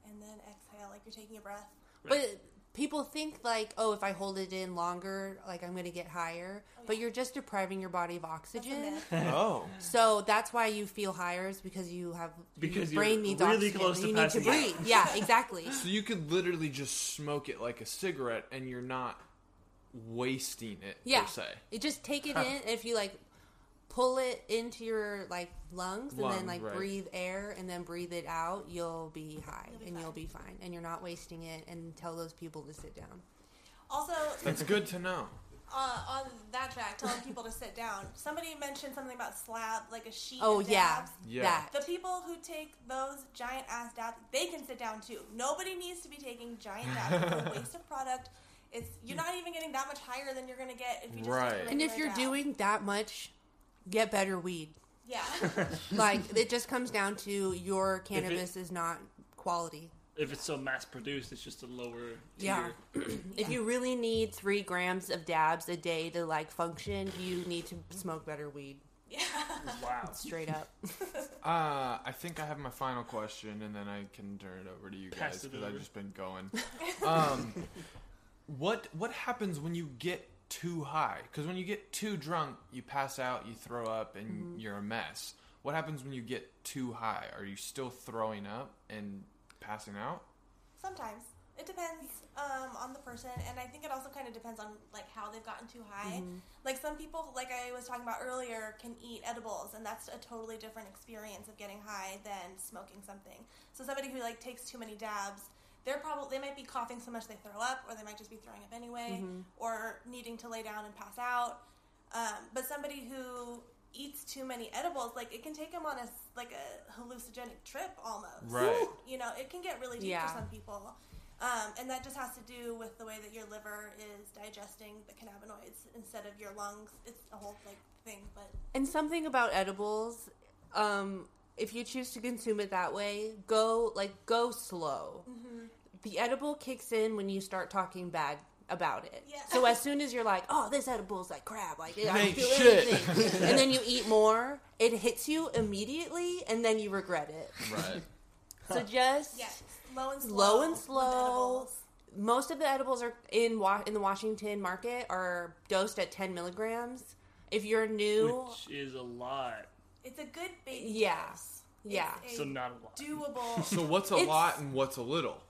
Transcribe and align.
And 0.08 0.20
then 0.20 0.38
exhale 0.48 0.88
like 0.90 1.02
you're 1.04 1.12
taking 1.14 1.36
a 1.36 1.40
breath. 1.40 1.66
But 2.04 2.40
people 2.80 3.04
think 3.04 3.34
like, 3.44 3.74
oh, 3.76 3.92
if 3.92 4.02
I 4.02 4.12
hold 4.12 4.38
it 4.38 4.54
in 4.54 4.74
longer, 4.74 5.38
like 5.46 5.62
I'm 5.62 5.72
going 5.72 5.84
to 5.84 5.90
get 5.90 6.08
higher. 6.08 6.64
But 6.86 6.96
you're 6.96 7.10
just 7.10 7.34
depriving 7.34 7.78
your 7.78 7.90
body 7.90 8.16
of 8.16 8.24
oxygen. 8.24 8.94
Oh. 9.12 9.66
So 9.78 10.22
that's 10.22 10.50
why 10.52 10.68
you 10.68 10.86
feel 10.86 11.12
higher 11.12 11.46
is 11.48 11.60
because 11.60 11.92
you 11.92 12.12
have 12.14 12.30
Because 12.58 12.90
your 12.90 13.02
brain 13.02 13.18
you're 13.18 13.22
needs 13.22 13.42
really 13.42 13.56
oxygen. 13.68 13.80
close 13.80 14.00
to 14.00 14.06
you 14.08 14.14
need 14.14 14.30
to 14.30 14.40
passing 14.40 14.40
out. 14.48 14.74
breathe. 14.76 14.86
Yeah, 14.86 15.06
exactly. 15.14 15.64
So 15.72 15.88
you 15.88 16.02
could 16.02 16.32
literally 16.32 16.70
just 16.70 17.14
smoke 17.14 17.50
it 17.50 17.60
like 17.60 17.82
a 17.82 17.86
cigarette 17.86 18.46
and 18.50 18.66
you're 18.66 18.80
not 18.80 19.20
wasting 20.08 20.78
it 20.82 20.96
Yeah. 21.04 21.22
per 21.22 21.26
se. 21.28 21.44
It 21.70 21.80
just 21.82 22.02
take 22.02 22.26
it 22.26 22.36
in. 22.36 22.60
If 22.66 22.84
you 22.86 22.94
like 22.94 23.12
pull 23.90 24.16
it 24.18 24.42
into 24.48 24.84
your 24.84 25.26
like 25.28 25.50
lungs 25.72 26.14
and 26.14 26.30
then 26.32 26.46
like 26.46 26.62
right. 26.62 26.74
breathe 26.74 27.06
air 27.12 27.54
and 27.58 27.68
then 27.68 27.82
breathe 27.82 28.12
it 28.12 28.24
out, 28.26 28.64
you'll 28.68 29.10
be 29.12 29.40
high 29.44 29.68
You'll 29.72 29.78
be 29.80 29.86
and 29.86 29.94
fine. 29.94 30.02
you'll 30.02 30.12
be 30.12 30.26
fine. 30.26 30.56
And 30.62 30.72
you're 30.72 30.82
not 30.82 31.02
wasting 31.02 31.42
it. 31.42 31.64
And 31.68 31.94
tell 31.96 32.16
those 32.16 32.32
people 32.32 32.62
to 32.62 32.72
sit 32.72 32.96
down. 32.96 33.20
Also, 33.90 34.14
That's 34.44 34.62
good 34.62 34.86
to 34.86 34.98
know. 34.98 35.26
uh, 35.74 35.98
on 36.08 36.22
that 36.52 36.72
track, 36.72 36.98
telling 36.98 37.20
people 37.22 37.42
to 37.42 37.50
sit 37.50 37.74
down. 37.74 38.04
Somebody 38.14 38.54
mentioned 38.58 38.94
something 38.94 39.14
about 39.14 39.36
slab, 39.38 39.82
like 39.92 40.06
a 40.06 40.12
sheet. 40.12 40.40
Oh 40.42 40.60
of 40.60 40.68
yeah, 40.70 40.96
dabs. 41.00 41.10
Yeah. 41.28 41.42
that. 41.42 41.70
The 41.72 41.80
people 41.84 42.22
who 42.26 42.36
take 42.42 42.74
those 42.88 43.24
giant 43.34 43.64
ass 43.68 43.92
dabs, 43.94 44.16
they 44.32 44.46
can 44.46 44.64
sit 44.66 44.78
down 44.78 45.00
too. 45.00 45.18
Nobody 45.34 45.74
needs 45.74 46.00
to 46.02 46.08
be 46.08 46.16
taking 46.16 46.56
giant 46.58 46.88
dabs. 46.94 47.24
It's 47.24 47.46
a 47.46 47.50
waste 47.58 47.74
of 47.74 47.88
product. 47.88 48.30
It's 48.72 48.88
you're 49.04 49.16
not 49.16 49.34
even 49.36 49.52
getting 49.52 49.72
that 49.72 49.88
much 49.88 49.98
higher 49.98 50.32
than 50.32 50.46
you're 50.46 50.56
gonna 50.56 50.74
get 50.74 51.02
if 51.04 51.12
you 51.12 51.18
just 51.24 51.30
Right. 51.30 51.60
take 51.62 51.72
And 51.72 51.82
if 51.82 51.96
you're 51.98 52.06
dab. 52.08 52.16
doing 52.16 52.54
that 52.58 52.84
much, 52.84 53.32
get 53.90 54.10
better 54.10 54.38
weed. 54.38 54.70
yeah, 55.06 55.22
Like 55.92 56.20
it 56.36 56.48
just 56.48 56.68
comes 56.68 56.90
down 56.90 57.16
to 57.16 57.52
your 57.52 58.00
cannabis 58.00 58.56
is 58.56 58.70
not 58.72 58.98
quality. 59.36 59.90
If 60.16 60.32
it's 60.32 60.44
so 60.44 60.56
mass 60.56 60.84
produced, 60.84 61.32
it's 61.32 61.42
just 61.42 61.62
a 61.62 61.66
lower 61.66 62.16
Yeah. 62.38 62.68
tier. 62.92 63.02
If 63.36 63.48
you 63.48 63.62
really 63.62 63.94
need 63.96 64.34
three 64.34 64.60
grams 64.62 65.08
of 65.10 65.24
dabs 65.24 65.68
a 65.68 65.76
day 65.76 66.10
to 66.10 66.26
like 66.26 66.50
function, 66.50 67.10
you 67.18 67.42
need 67.46 67.66
to 67.66 67.76
smoke 67.90 68.26
better 68.26 68.48
weed. 68.50 68.76
yeah. 69.10 69.20
Wow. 69.82 70.10
Straight 70.12 70.50
up. 70.50 70.68
Uh, 71.42 71.96
I 72.04 72.12
think 72.12 72.38
I 72.38 72.44
have 72.44 72.58
my 72.58 72.68
final 72.68 73.02
question, 73.02 73.62
and 73.62 73.74
then 73.74 73.88
I 73.88 74.04
can 74.14 74.36
turn 74.36 74.58
it 74.58 74.66
over 74.78 74.90
to 74.90 74.96
you 74.96 75.08
Pass 75.08 75.36
guys 75.38 75.44
because 75.46 75.64
I've 75.64 75.78
just 75.78 75.94
been 75.94 76.12
going. 76.14 76.50
Um, 77.06 77.54
what 78.58 78.88
what 78.92 79.10
happens 79.12 79.58
when 79.58 79.74
you 79.74 79.88
get 79.98 80.28
too 80.50 80.84
high? 80.84 81.20
Because 81.22 81.46
when 81.46 81.56
you 81.56 81.64
get 81.64 81.92
too 81.92 82.16
drunk, 82.18 82.56
you 82.72 82.82
pass 82.82 83.18
out, 83.18 83.46
you 83.46 83.54
throw 83.54 83.86
up, 83.86 84.16
and 84.16 84.26
Mm-hmm. 84.28 84.60
you're 84.60 84.76
a 84.76 84.82
mess. 84.82 85.34
What 85.62 85.74
happens 85.74 86.02
when 86.04 86.12
you 86.12 86.20
get 86.22 86.46
too 86.64 86.92
high? 86.92 87.26
Are 87.38 87.44
you 87.44 87.56
still 87.56 87.90
throwing 87.90 88.46
up 88.46 88.72
and 88.90 89.22
passing 89.60 89.94
out? 89.96 90.22
Sometimes 90.82 91.22
it 91.58 91.66
depends 91.66 92.08
um, 92.36 92.70
on 92.80 92.92
the 92.94 92.98
person, 93.00 93.30
and 93.48 93.58
I 93.58 93.64
think 93.64 93.84
it 93.84 93.90
also 93.90 94.08
kind 94.08 94.26
of 94.26 94.32
depends 94.32 94.58
on 94.60 94.68
like 94.94 95.04
how 95.14 95.30
they've 95.30 95.44
gotten 95.44 95.68
too 95.68 95.84
high. 95.90 96.22
Like 96.64 96.80
some 96.80 96.96
people, 96.96 97.32
like 97.36 97.50
I 97.52 97.72
was 97.72 97.86
talking 97.86 98.02
about 98.02 98.18
earlier, 98.22 98.76
can 98.80 98.94
eat 99.02 99.20
edibles, 99.24 99.74
and 99.74 99.84
that's 99.84 100.08
a 100.08 100.16
totally 100.18 100.56
different 100.56 100.88
experience 100.88 101.48
of 101.48 101.56
getting 101.58 101.80
high 101.84 102.18
than 102.24 102.56
smoking 102.58 103.02
something. 103.06 103.44
So 103.74 103.84
somebody 103.84 104.08
who 104.10 104.20
like 104.20 104.40
takes 104.40 104.64
too 104.64 104.78
many 104.78 104.94
dabs, 104.96 105.42
they're 105.84 105.98
probably 105.98 106.36
they 106.36 106.40
might 106.44 106.56
be 106.56 106.62
coughing 106.62 107.00
so 107.00 107.10
much 107.10 107.26
they 107.28 107.36
throw 107.42 107.60
up, 107.60 107.84
or 107.88 107.94
they 107.94 108.02
might 108.04 108.18
just 108.18 108.30
be 108.30 108.36
throwing 108.36 108.62
up 108.62 108.72
anyway, 108.74 109.20
Mm-hmm. 109.22 109.40
or 109.58 110.00
needing 110.08 110.36
to 110.38 110.48
lay 110.48 110.62
down 110.62 110.84
and 110.84 110.94
pass 110.94 111.18
out. 111.18 111.58
Um, 112.14 112.44
but 112.54 112.66
somebody 112.66 113.08
who 113.10 113.62
eats 113.92 114.24
too 114.24 114.44
many 114.44 114.70
edibles, 114.72 115.12
like 115.16 115.32
it 115.34 115.42
can 115.42 115.52
take 115.54 115.72
them 115.72 115.84
on 115.86 115.98
a 115.98 116.02
s- 116.02 116.28
like 116.36 116.52
a 116.52 117.00
hallucinogenic 117.00 117.62
trip 117.64 117.90
almost. 118.04 118.32
Right. 118.46 118.86
You 119.06 119.18
know, 119.18 119.30
it 119.38 119.50
can 119.50 119.62
get 119.62 119.80
really 119.80 119.98
deep 119.98 120.10
Yeah. 120.10 120.26
for 120.28 120.38
some 120.38 120.48
people. 120.48 120.94
Um, 121.40 121.72
and 121.78 121.88
that 121.88 122.04
just 122.04 122.16
has 122.16 122.34
to 122.36 122.40
do 122.42 122.74
with 122.74 122.98
the 122.98 123.06
way 123.06 123.16
that 123.22 123.32
your 123.32 123.46
liver 123.46 123.92
is 123.98 124.28
digesting 124.30 124.96
the 125.08 125.14
cannabinoids 125.14 125.86
instead 125.96 126.26
of 126.26 126.38
your 126.38 126.52
lungs. 126.52 126.90
It's 127.06 127.22
a 127.32 127.36
whole 127.36 127.56
like 127.64 127.78
thing, 128.04 128.18
but 128.34 128.50
And 128.74 128.86
something 128.86 129.24
about 129.26 129.50
edibles, 129.54 130.28
um, 130.74 131.28
if 131.56 131.72
you 131.74 131.82
choose 131.82 132.12
to 132.12 132.20
consume 132.20 132.60
it 132.60 132.70
that 132.70 132.92
way, 132.92 133.32
go 133.46 133.92
like 133.96 134.14
go 134.26 134.50
slow. 134.50 135.24
Mm-hmm. 135.28 135.49
The 136.02 136.18
edible 136.18 136.54
kicks 136.54 136.92
in 136.92 137.16
when 137.16 137.28
you 137.28 137.40
start 137.40 137.70
talking 137.70 138.08
bad 138.10 138.38
about 138.68 139.04
it. 139.04 139.24
Yeah. 139.28 139.40
So 139.50 139.64
as 139.66 139.80
soon 139.80 140.00
as 140.00 140.12
you're 140.14 140.24
like, 140.24 140.44
"Oh, 140.48 140.68
this 140.70 140.86
edible 140.88 141.20
is 141.20 141.30
like 141.30 141.44
crap," 141.44 141.78
like 141.78 141.98
I 141.98 142.04
don't 142.04 142.32
feel 142.34 142.48
shit. 142.48 142.88
anything, 142.88 143.42
and 143.48 143.58
then 143.58 143.70
you 143.70 143.80
eat 143.86 144.06
more, 144.16 144.60
it 144.78 144.92
hits 144.94 145.28
you 145.28 145.50
immediately, 145.54 146.42
and 146.48 146.64
then 146.64 146.78
you 146.78 146.90
regret 146.90 147.30
it. 147.30 147.50
Right. 147.72 148.02
So 148.72 148.82
just 148.82 149.38
yeah, 149.38 149.46
low 149.96 150.12
and 150.12 150.22
slow. 150.22 150.36
Low 150.36 150.62
and 150.62 150.76
slow. 150.76 151.68
most 152.16 152.50
of 152.50 152.58
the 152.60 152.68
edibles 152.68 153.02
are 153.02 153.14
in 153.32 153.58
wa- 153.58 153.82
in 153.86 153.92
the 153.94 154.00
Washington 154.00 154.62
market 154.62 155.06
are 155.10 155.54
dosed 155.68 155.98
at 155.98 156.10
10 156.12 156.32
milligrams. 156.32 157.16
If 157.50 157.64
you're 157.64 157.88
new, 157.88 158.46
Which 158.48 158.74
is 158.74 158.94
a 158.94 159.02
lot. 159.02 159.66
It's 160.04 160.20
a 160.20 160.24
good 160.24 160.50
baby 160.64 160.86
Yeah. 160.92 161.16
dose. 161.30 161.62
Yeah. 161.84 162.12
So 162.36 162.44
not 162.44 162.70
a 162.70 162.84
lot. 162.84 162.96
doable. 162.96 163.64
So 163.74 163.82
what's 163.82 164.12
a 164.12 164.14
It's- 164.14 164.28
lot 164.28 164.58
and 164.60 164.72
what's 164.72 164.96
a 164.96 165.02
little? 165.02 165.42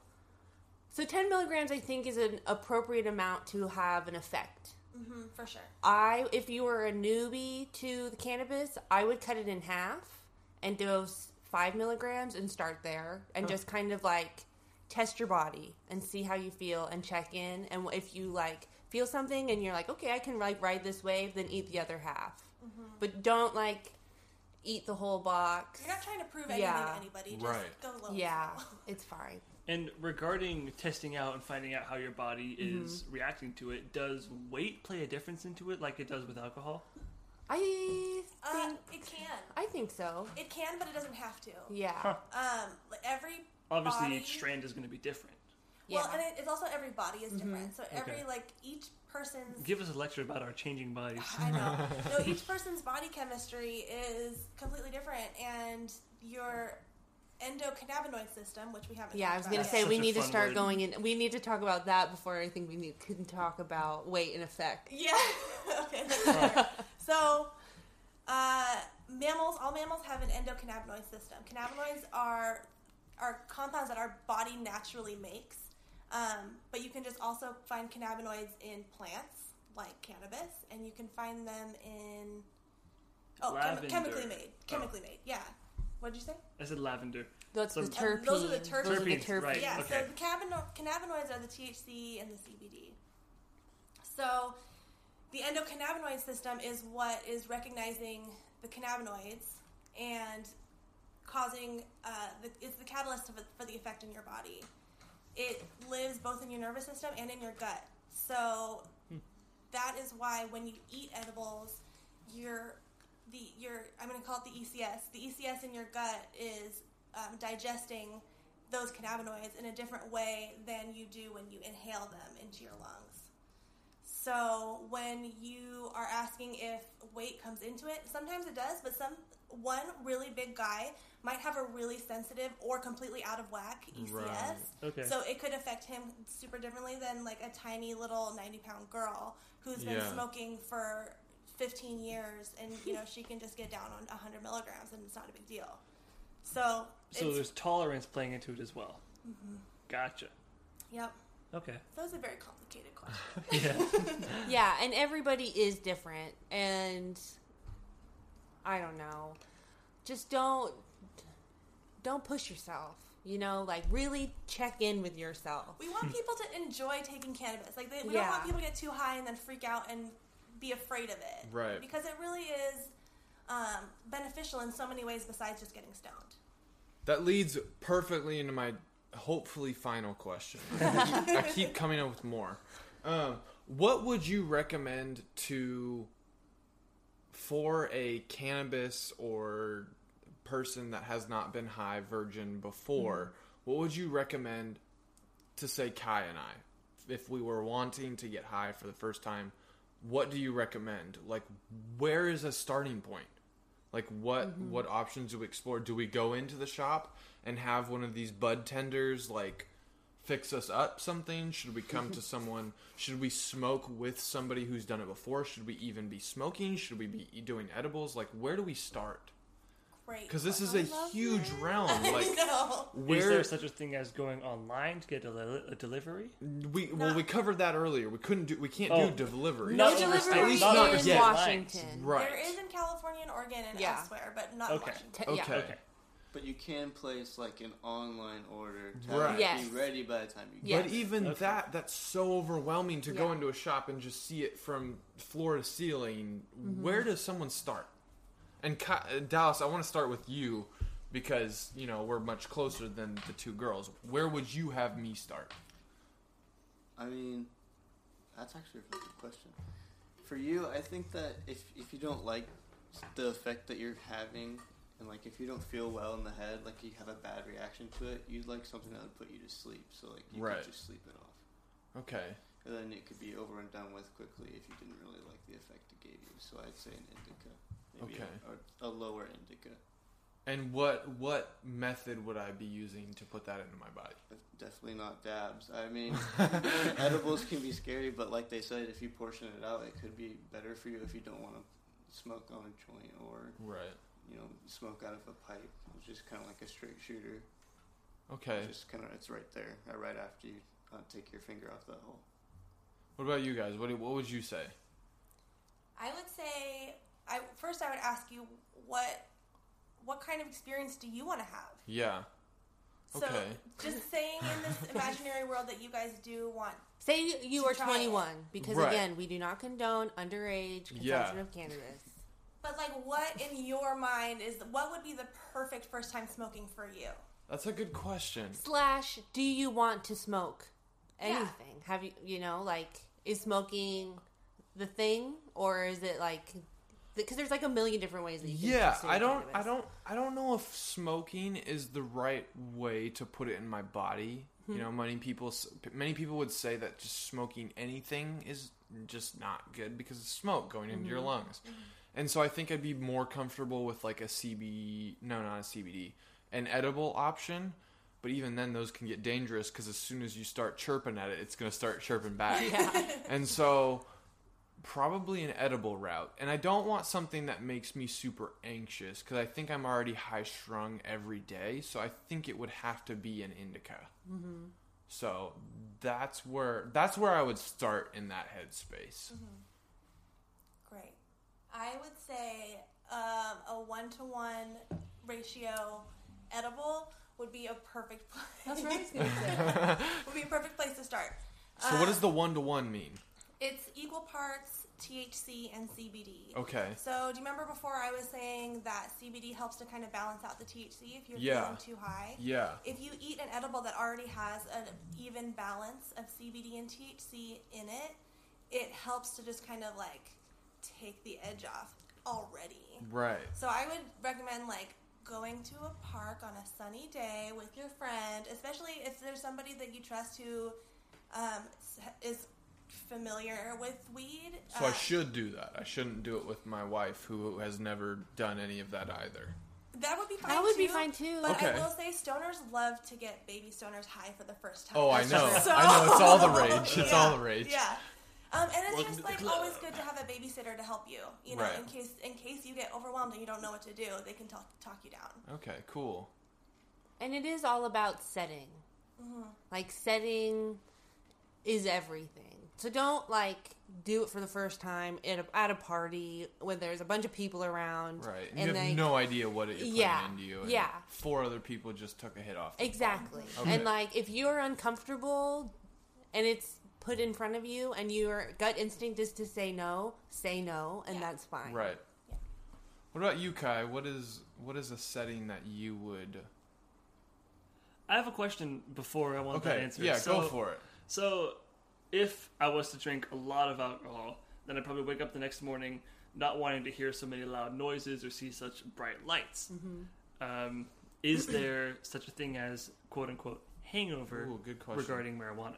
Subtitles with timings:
[0.93, 4.71] So 10 milligrams I think is an appropriate amount to have an effect.
[4.99, 5.61] Mhm, for sure.
[5.83, 10.21] I, if you were a newbie to the cannabis, I would cut it in half
[10.63, 14.45] and dose five milligrams and start there and just kind of like
[14.89, 17.67] test your body and see how you feel and check in.
[17.71, 21.03] And if you like feel something and you're like, okay, I can like ride this
[21.05, 22.43] wave, then eat the other half.
[22.99, 23.93] But don't like
[24.65, 25.81] eat the whole box.
[25.87, 26.85] You're not trying to prove anything Yeah.
[26.85, 27.31] to anybody.
[27.37, 27.81] Just Right.
[27.81, 28.13] go low.
[28.13, 28.51] Yeah,
[28.87, 29.41] it's fine.
[29.71, 32.85] And regarding testing out and finding out how your body Mm-hmm.
[32.85, 36.39] is reacting to it, does weight play a difference into it like it does with
[36.39, 36.85] alcohol?
[37.49, 39.39] I Uh, think it can.
[39.57, 40.27] I think so.
[40.37, 41.51] It can, but it doesn't have to.
[41.71, 41.93] Yeah.
[41.95, 42.15] Huh.
[42.33, 42.71] Um,
[43.05, 45.37] every Obviously, body, each strand is going to be different.
[45.89, 46.07] Well, Yeah.
[46.07, 46.15] Mm-hmm.
[46.15, 47.77] and it, it's also every body is different.
[47.77, 48.25] So every Okay.
[48.27, 51.23] like each person's Give us a lecture about our changing bodies.
[51.39, 51.77] I know.
[52.19, 55.93] No, each person's body chemistry is completely different, and
[56.23, 56.79] your
[57.43, 59.19] endocannabinoid system, which we haven't.
[59.19, 60.55] Yeah, I was gonna say we need to start word.
[60.55, 61.01] going in.
[61.03, 64.35] We need to talk about that before I think we need, can talk about weight
[64.35, 64.89] and effect.
[64.91, 65.11] Yeah.
[65.83, 66.05] okay.
[66.07, 66.69] That's
[66.99, 67.49] so,
[68.29, 68.77] uh,
[69.09, 71.39] mammals, all mammals have an endocannabinoid system.
[71.53, 72.63] Cannabinoids are
[73.19, 75.57] are compounds that our body naturally makes,
[76.13, 81.09] um, but you can just also find cannabinoids in plants like cannabis, and you can
[81.17, 82.43] find them in
[83.43, 84.65] oh chem- chemically made, Oh.
[84.67, 85.19] chemically made.
[85.25, 85.43] Yeah.
[86.01, 86.33] What did you say?
[86.61, 87.27] I said lavender.
[87.53, 88.25] That's So- the Um, terpenes.
[88.27, 88.85] those are the terpenes.
[88.85, 89.61] Those are the Terpenes, right.
[89.61, 89.89] Yeah, okay.
[90.03, 92.95] so the cannabino- cannabinoids are the THC and the CBD.
[94.17, 94.55] So
[95.33, 98.23] the endocannabinoid system is what is recognizing
[98.63, 99.45] the cannabinoids
[99.99, 100.47] and
[101.25, 104.63] causing uh, the, it's the catalyst of for the effect in your body.
[105.37, 107.85] It lives both in your nervous system and in your gut.
[108.13, 108.83] So
[109.73, 111.75] that is why when you eat edibles,
[112.35, 112.75] your
[113.33, 115.11] the your I'm going to call it the ECS.
[115.13, 116.83] The ECS in your gut is
[117.15, 118.21] um, digesting
[118.71, 122.73] those cannabinoids in a different way than you do when you inhale them into your
[122.81, 123.25] lungs.
[124.03, 126.83] So when you are asking if
[127.15, 129.15] weight comes into it, sometimes it does, but some
[129.49, 130.93] one really big guy
[131.23, 134.13] might have a really sensitive or completely out of whack ECS.
[134.13, 134.55] Right.
[134.85, 135.05] Okay.
[135.05, 139.37] So it could affect him super differently than like a tiny little 90 pound girl
[139.61, 140.13] who's been Yeah.
[140.13, 141.17] smoking for
[141.61, 145.15] 15 years and you know she can just get down on 100 milligrams and it's
[145.15, 145.69] not a big deal.
[146.43, 148.99] So, So it's, there's tolerance playing into it as well.
[149.29, 149.57] Mm-hmm.
[149.89, 150.29] Gotcha.
[150.91, 151.13] yep.
[151.55, 151.75] Okay.
[151.97, 153.77] That was a very complicated question.
[154.11, 154.27] Yeah.
[154.49, 157.21] Yeah, and everybody is different, and
[158.65, 159.33] I don't know.
[160.07, 160.73] Just don't
[162.03, 162.97] don't push yourself.
[163.25, 165.75] You know, like really check in with yourself.
[165.79, 167.77] We want people to enjoy taking cannabis.
[167.77, 170.07] Like they, we don't want people to get too high and then freak out and
[170.61, 171.47] be afraid of it.
[171.51, 171.81] Right.
[171.81, 172.89] Because it really is
[173.49, 176.15] um, beneficial in so many ways besides just getting stoned.
[177.07, 178.75] That leads perfectly into my
[179.15, 180.61] hopefully final question.
[180.81, 182.57] I keep, coming up with more.
[183.05, 186.07] Um, what would you recommend to
[187.33, 189.89] for a cannabis or
[190.45, 193.33] person that has not been high virgin before?
[193.65, 194.79] What would you recommend
[195.57, 199.23] to say Kai and I if we were wanting to get high for the first
[199.23, 199.53] time?
[200.09, 201.19] What do you recommend?
[201.27, 201.43] Like,
[201.99, 203.27] where is a starting point?
[203.93, 204.71] Like what mm-hmm.
[204.71, 205.81] what options do we explore?
[205.81, 209.67] Do we go into the shop and have one of these bud tenders like
[210.23, 211.51] fix us up something?
[211.51, 212.73] Should we come to someone?
[212.97, 215.45] Should we smoke with somebody who's done it before?
[215.45, 216.77] Should we even be smoking?
[216.77, 218.15] Should we be doing edibles?
[218.15, 219.31] Like where do we start?
[220.11, 220.23] Great.
[220.23, 220.83] Because this is a
[221.13, 221.61] huge it.
[221.61, 221.89] realm.
[222.13, 222.89] Like no.
[222.99, 226.31] Is where there such a thing as going online to get a, li- a delivery?
[226.73, 228.09] we well we covered that earlier.
[228.09, 229.11] We couldn't do we can't Oh.
[229.11, 229.77] do delivery.
[229.77, 231.21] No delivery at least not in yet.
[231.21, 232.03] Washington.
[232.03, 232.29] Right.
[232.29, 233.99] There is in California and Oregon and Yeah.
[234.01, 234.91] elsewhere, but not Okay.
[234.91, 235.27] Washington.
[235.27, 235.43] Te- yeah.
[235.45, 235.55] Okay.
[235.55, 235.75] Okay.
[236.33, 239.39] But you can place like an online order to Right.
[239.39, 239.69] Yes.
[239.69, 240.83] be ready by the time you Yes.
[240.83, 241.41] get But even Okay.
[241.41, 245.57] that, that's so overwhelming to go into a shop and just see it from floor
[245.57, 246.43] to ceiling.
[246.61, 246.83] Mm-hmm.
[246.83, 247.87] Where does someone start?
[248.63, 250.67] And Ki- uh, Dallas, I want to start with you
[251.13, 253.91] because you know we're much closer than the two girls.
[254.09, 255.53] Where would you have me start?
[256.99, 257.47] I mean,
[258.37, 259.51] that's actually a really good question.
[260.25, 262.47] For you, I think that if if you don't like
[263.15, 264.59] the effect that you're having,
[264.99, 267.45] and like if you don't feel well in the head, like you have a bad
[267.49, 269.87] reaction to it, you'd like something that would put you to sleep.
[269.91, 270.63] So like you Right.
[270.63, 272.37] could just sleep it off, Okay.
[272.67, 275.41] and then it could be over and done with quickly if you didn't really like
[275.49, 276.35] the effect it gave you.
[276.39, 277.51] So I'd say an indica,
[277.95, 278.25] maybe Okay.
[278.81, 279.75] a, a, a lower indica.
[280.47, 284.15] And what what method would I be using to put that into my body?
[284.59, 285.71] Definitely not dabs.
[285.75, 286.15] I mean,
[286.99, 290.17] edibles can be scary, but like they said, if you portion it out, it could
[290.17, 291.63] be better for you if you don't want to
[292.19, 293.95] smoke on a joint or Right.
[294.31, 297.43] you know smoke out of a pipe, which is kind of like a straight shooter.
[298.33, 298.63] Okay.
[298.67, 300.55] Just kind of it's right there, uh, right after you
[300.93, 302.19] uh, take your finger off that hole.
[303.17, 303.77] What about you guys?
[303.77, 304.63] What do- what would you say?
[305.99, 306.95] I would say,
[307.31, 308.47] I first I would ask you
[308.87, 309.27] what
[310.05, 311.71] what kind of experience do you want to have?
[311.87, 312.23] Yeah.
[313.13, 313.45] So Okay.
[313.83, 316.75] just saying in this imaginary world that you guys do want.
[316.99, 318.89] Say you, you To are try 21 because Right.
[318.93, 321.05] again, we do not condone underage consumption
[321.37, 321.41] Yeah.
[321.41, 322.03] of cannabis.
[322.63, 326.67] But like, what in your mind is what would be the perfect first time smoking
[326.75, 327.09] for you?
[327.49, 328.55] That's a good question.
[328.55, 330.67] Slash, do you want to smoke
[331.21, 331.27] Yeah.
[331.37, 331.83] anything?
[331.87, 334.19] Have you, you know, like, is smoking
[334.77, 336.53] the thing, or is it like,
[337.23, 338.79] because there's like a million different ways that you can.
[338.79, 339.55] Yeah, I don't, cannabis.
[339.55, 343.69] I don't, I don't know if smoking is the right way to put it in
[343.69, 344.47] my body.
[344.69, 344.81] You hmm.
[344.81, 345.55] know, many people,
[345.93, 348.71] many people would say that just smoking anything is
[349.07, 351.27] just not good because it's smoke going into your mm-hmm.
[351.27, 351.61] lungs.
[351.65, 351.81] Mm-hmm.
[352.15, 355.63] And so I think I'd be more comfortable with like a CBD, no, not a
[355.63, 356.13] CBD,
[356.53, 357.73] an edible option.
[358.23, 361.31] But even then, those can get dangerous because as soon as you start chirping at
[361.31, 362.63] it, it's going to start chirping back.
[363.31, 364.05] And so,
[364.83, 366.33] probably an edible route.
[366.39, 370.15] And I don't want something that makes me super anxious because I think I'm already
[370.15, 371.81] high strung every day.
[371.83, 373.97] So I think it would have to be an indica.
[374.31, 374.67] Mm-hmm.
[375.09, 375.55] So
[376.01, 379.33] that's where that's where I would start in that headspace.
[380.89, 381.15] Great.
[381.75, 382.81] I would say
[383.11, 384.77] um, a one to one
[385.27, 386.03] ratio
[386.53, 388.45] edible would be a perfect place.
[388.67, 390.05] That's what I was gonna say.
[390.27, 391.33] would be a perfect place to start.
[391.79, 393.13] So what does the one to one mean?
[393.61, 396.57] It's equal parts THC and CBD.
[396.57, 396.89] Okay.
[396.97, 400.45] So, do you remember before I was saying that CBD helps to kind of balance
[400.45, 401.63] out the THC if you're Yeah.
[401.65, 402.37] feeling too high?
[402.39, 402.77] Yeah.
[402.85, 404.85] If you eat an edible that already has an
[405.19, 408.17] even balance of CBD and THC in it,
[408.71, 410.31] it helps to just kind of like
[410.83, 411.95] take the edge off
[412.27, 412.99] already.
[413.11, 413.47] Right.
[413.53, 417.89] So I would recommend like going to a park on a sunny day with your
[417.89, 420.73] friend, especially if there's somebody that you trust who
[421.35, 421.63] um,
[422.23, 422.47] is
[423.11, 424.53] familiar with weed.
[424.79, 425.73] So I Uh, should do that.
[425.77, 429.55] I shouldn't do it with my wife who has never done any of that either.
[429.95, 430.51] That would be fine.
[430.51, 431.41] That would too, be fine, too.
[431.43, 431.73] But Okay.
[431.73, 434.97] I will say, stoners love to get baby stoners high for the first time.
[434.99, 435.51] Oh, I know.
[435.59, 436.13] So- I know.
[436.13, 436.73] It's all the rage.
[436.97, 437.67] It's Yeah, all the rage.
[437.67, 437.97] Yeah.
[438.53, 439.53] Um, and it's Welcome just like club.
[439.59, 441.21] always good to have a babysitter to help you.
[441.45, 441.79] You know, Right.
[441.79, 444.33] in case in case you get overwhelmed and you don't know what to do, they
[444.33, 445.31] can talk talk you down.
[445.55, 445.83] Okay.
[445.87, 446.29] Cool.
[447.21, 448.67] And it is all about setting.
[449.23, 449.43] Mm-hmm.
[449.71, 450.81] Like setting
[451.65, 452.60] is everything.
[452.81, 456.79] So don't like do it for the first time at a, at a party when
[456.79, 458.25] there's a bunch of people around.
[458.25, 458.49] Right.
[458.53, 460.61] And, And you have like, no idea what it you're putting Yeah, into you.
[460.63, 460.89] And yeah.
[461.11, 462.79] Four other people just took a hit off.
[462.79, 463.43] the Exactly.
[463.59, 463.75] Okay.
[463.75, 465.75] And like if you're uncomfortable
[466.33, 470.15] and it's put in front of you and your gut instinct is to say no,
[470.31, 471.21] say no and Yeah.
[471.31, 471.75] that's fine.
[471.75, 471.99] Right.
[472.31, 472.37] Yeah.
[473.13, 473.85] What about you, Kai?
[473.85, 476.39] What is what is a setting that you would?
[478.09, 479.85] I have a question before I want that Okay.
[479.85, 480.03] answer.
[480.03, 480.17] Yeah.
[480.17, 480.81] So- go for it.
[481.07, 481.55] So,
[482.13, 485.39] if I was to drink a lot of alcohol, then I'd probably wake up the
[485.39, 486.01] next morning
[486.37, 489.73] not wanting to hear so many loud noises or see such bright lights.
[489.73, 490.43] Mm-hmm.
[490.43, 490.87] Um,
[491.23, 495.77] is there such a thing as quote unquote hangover Ooh, good regarding marijuana?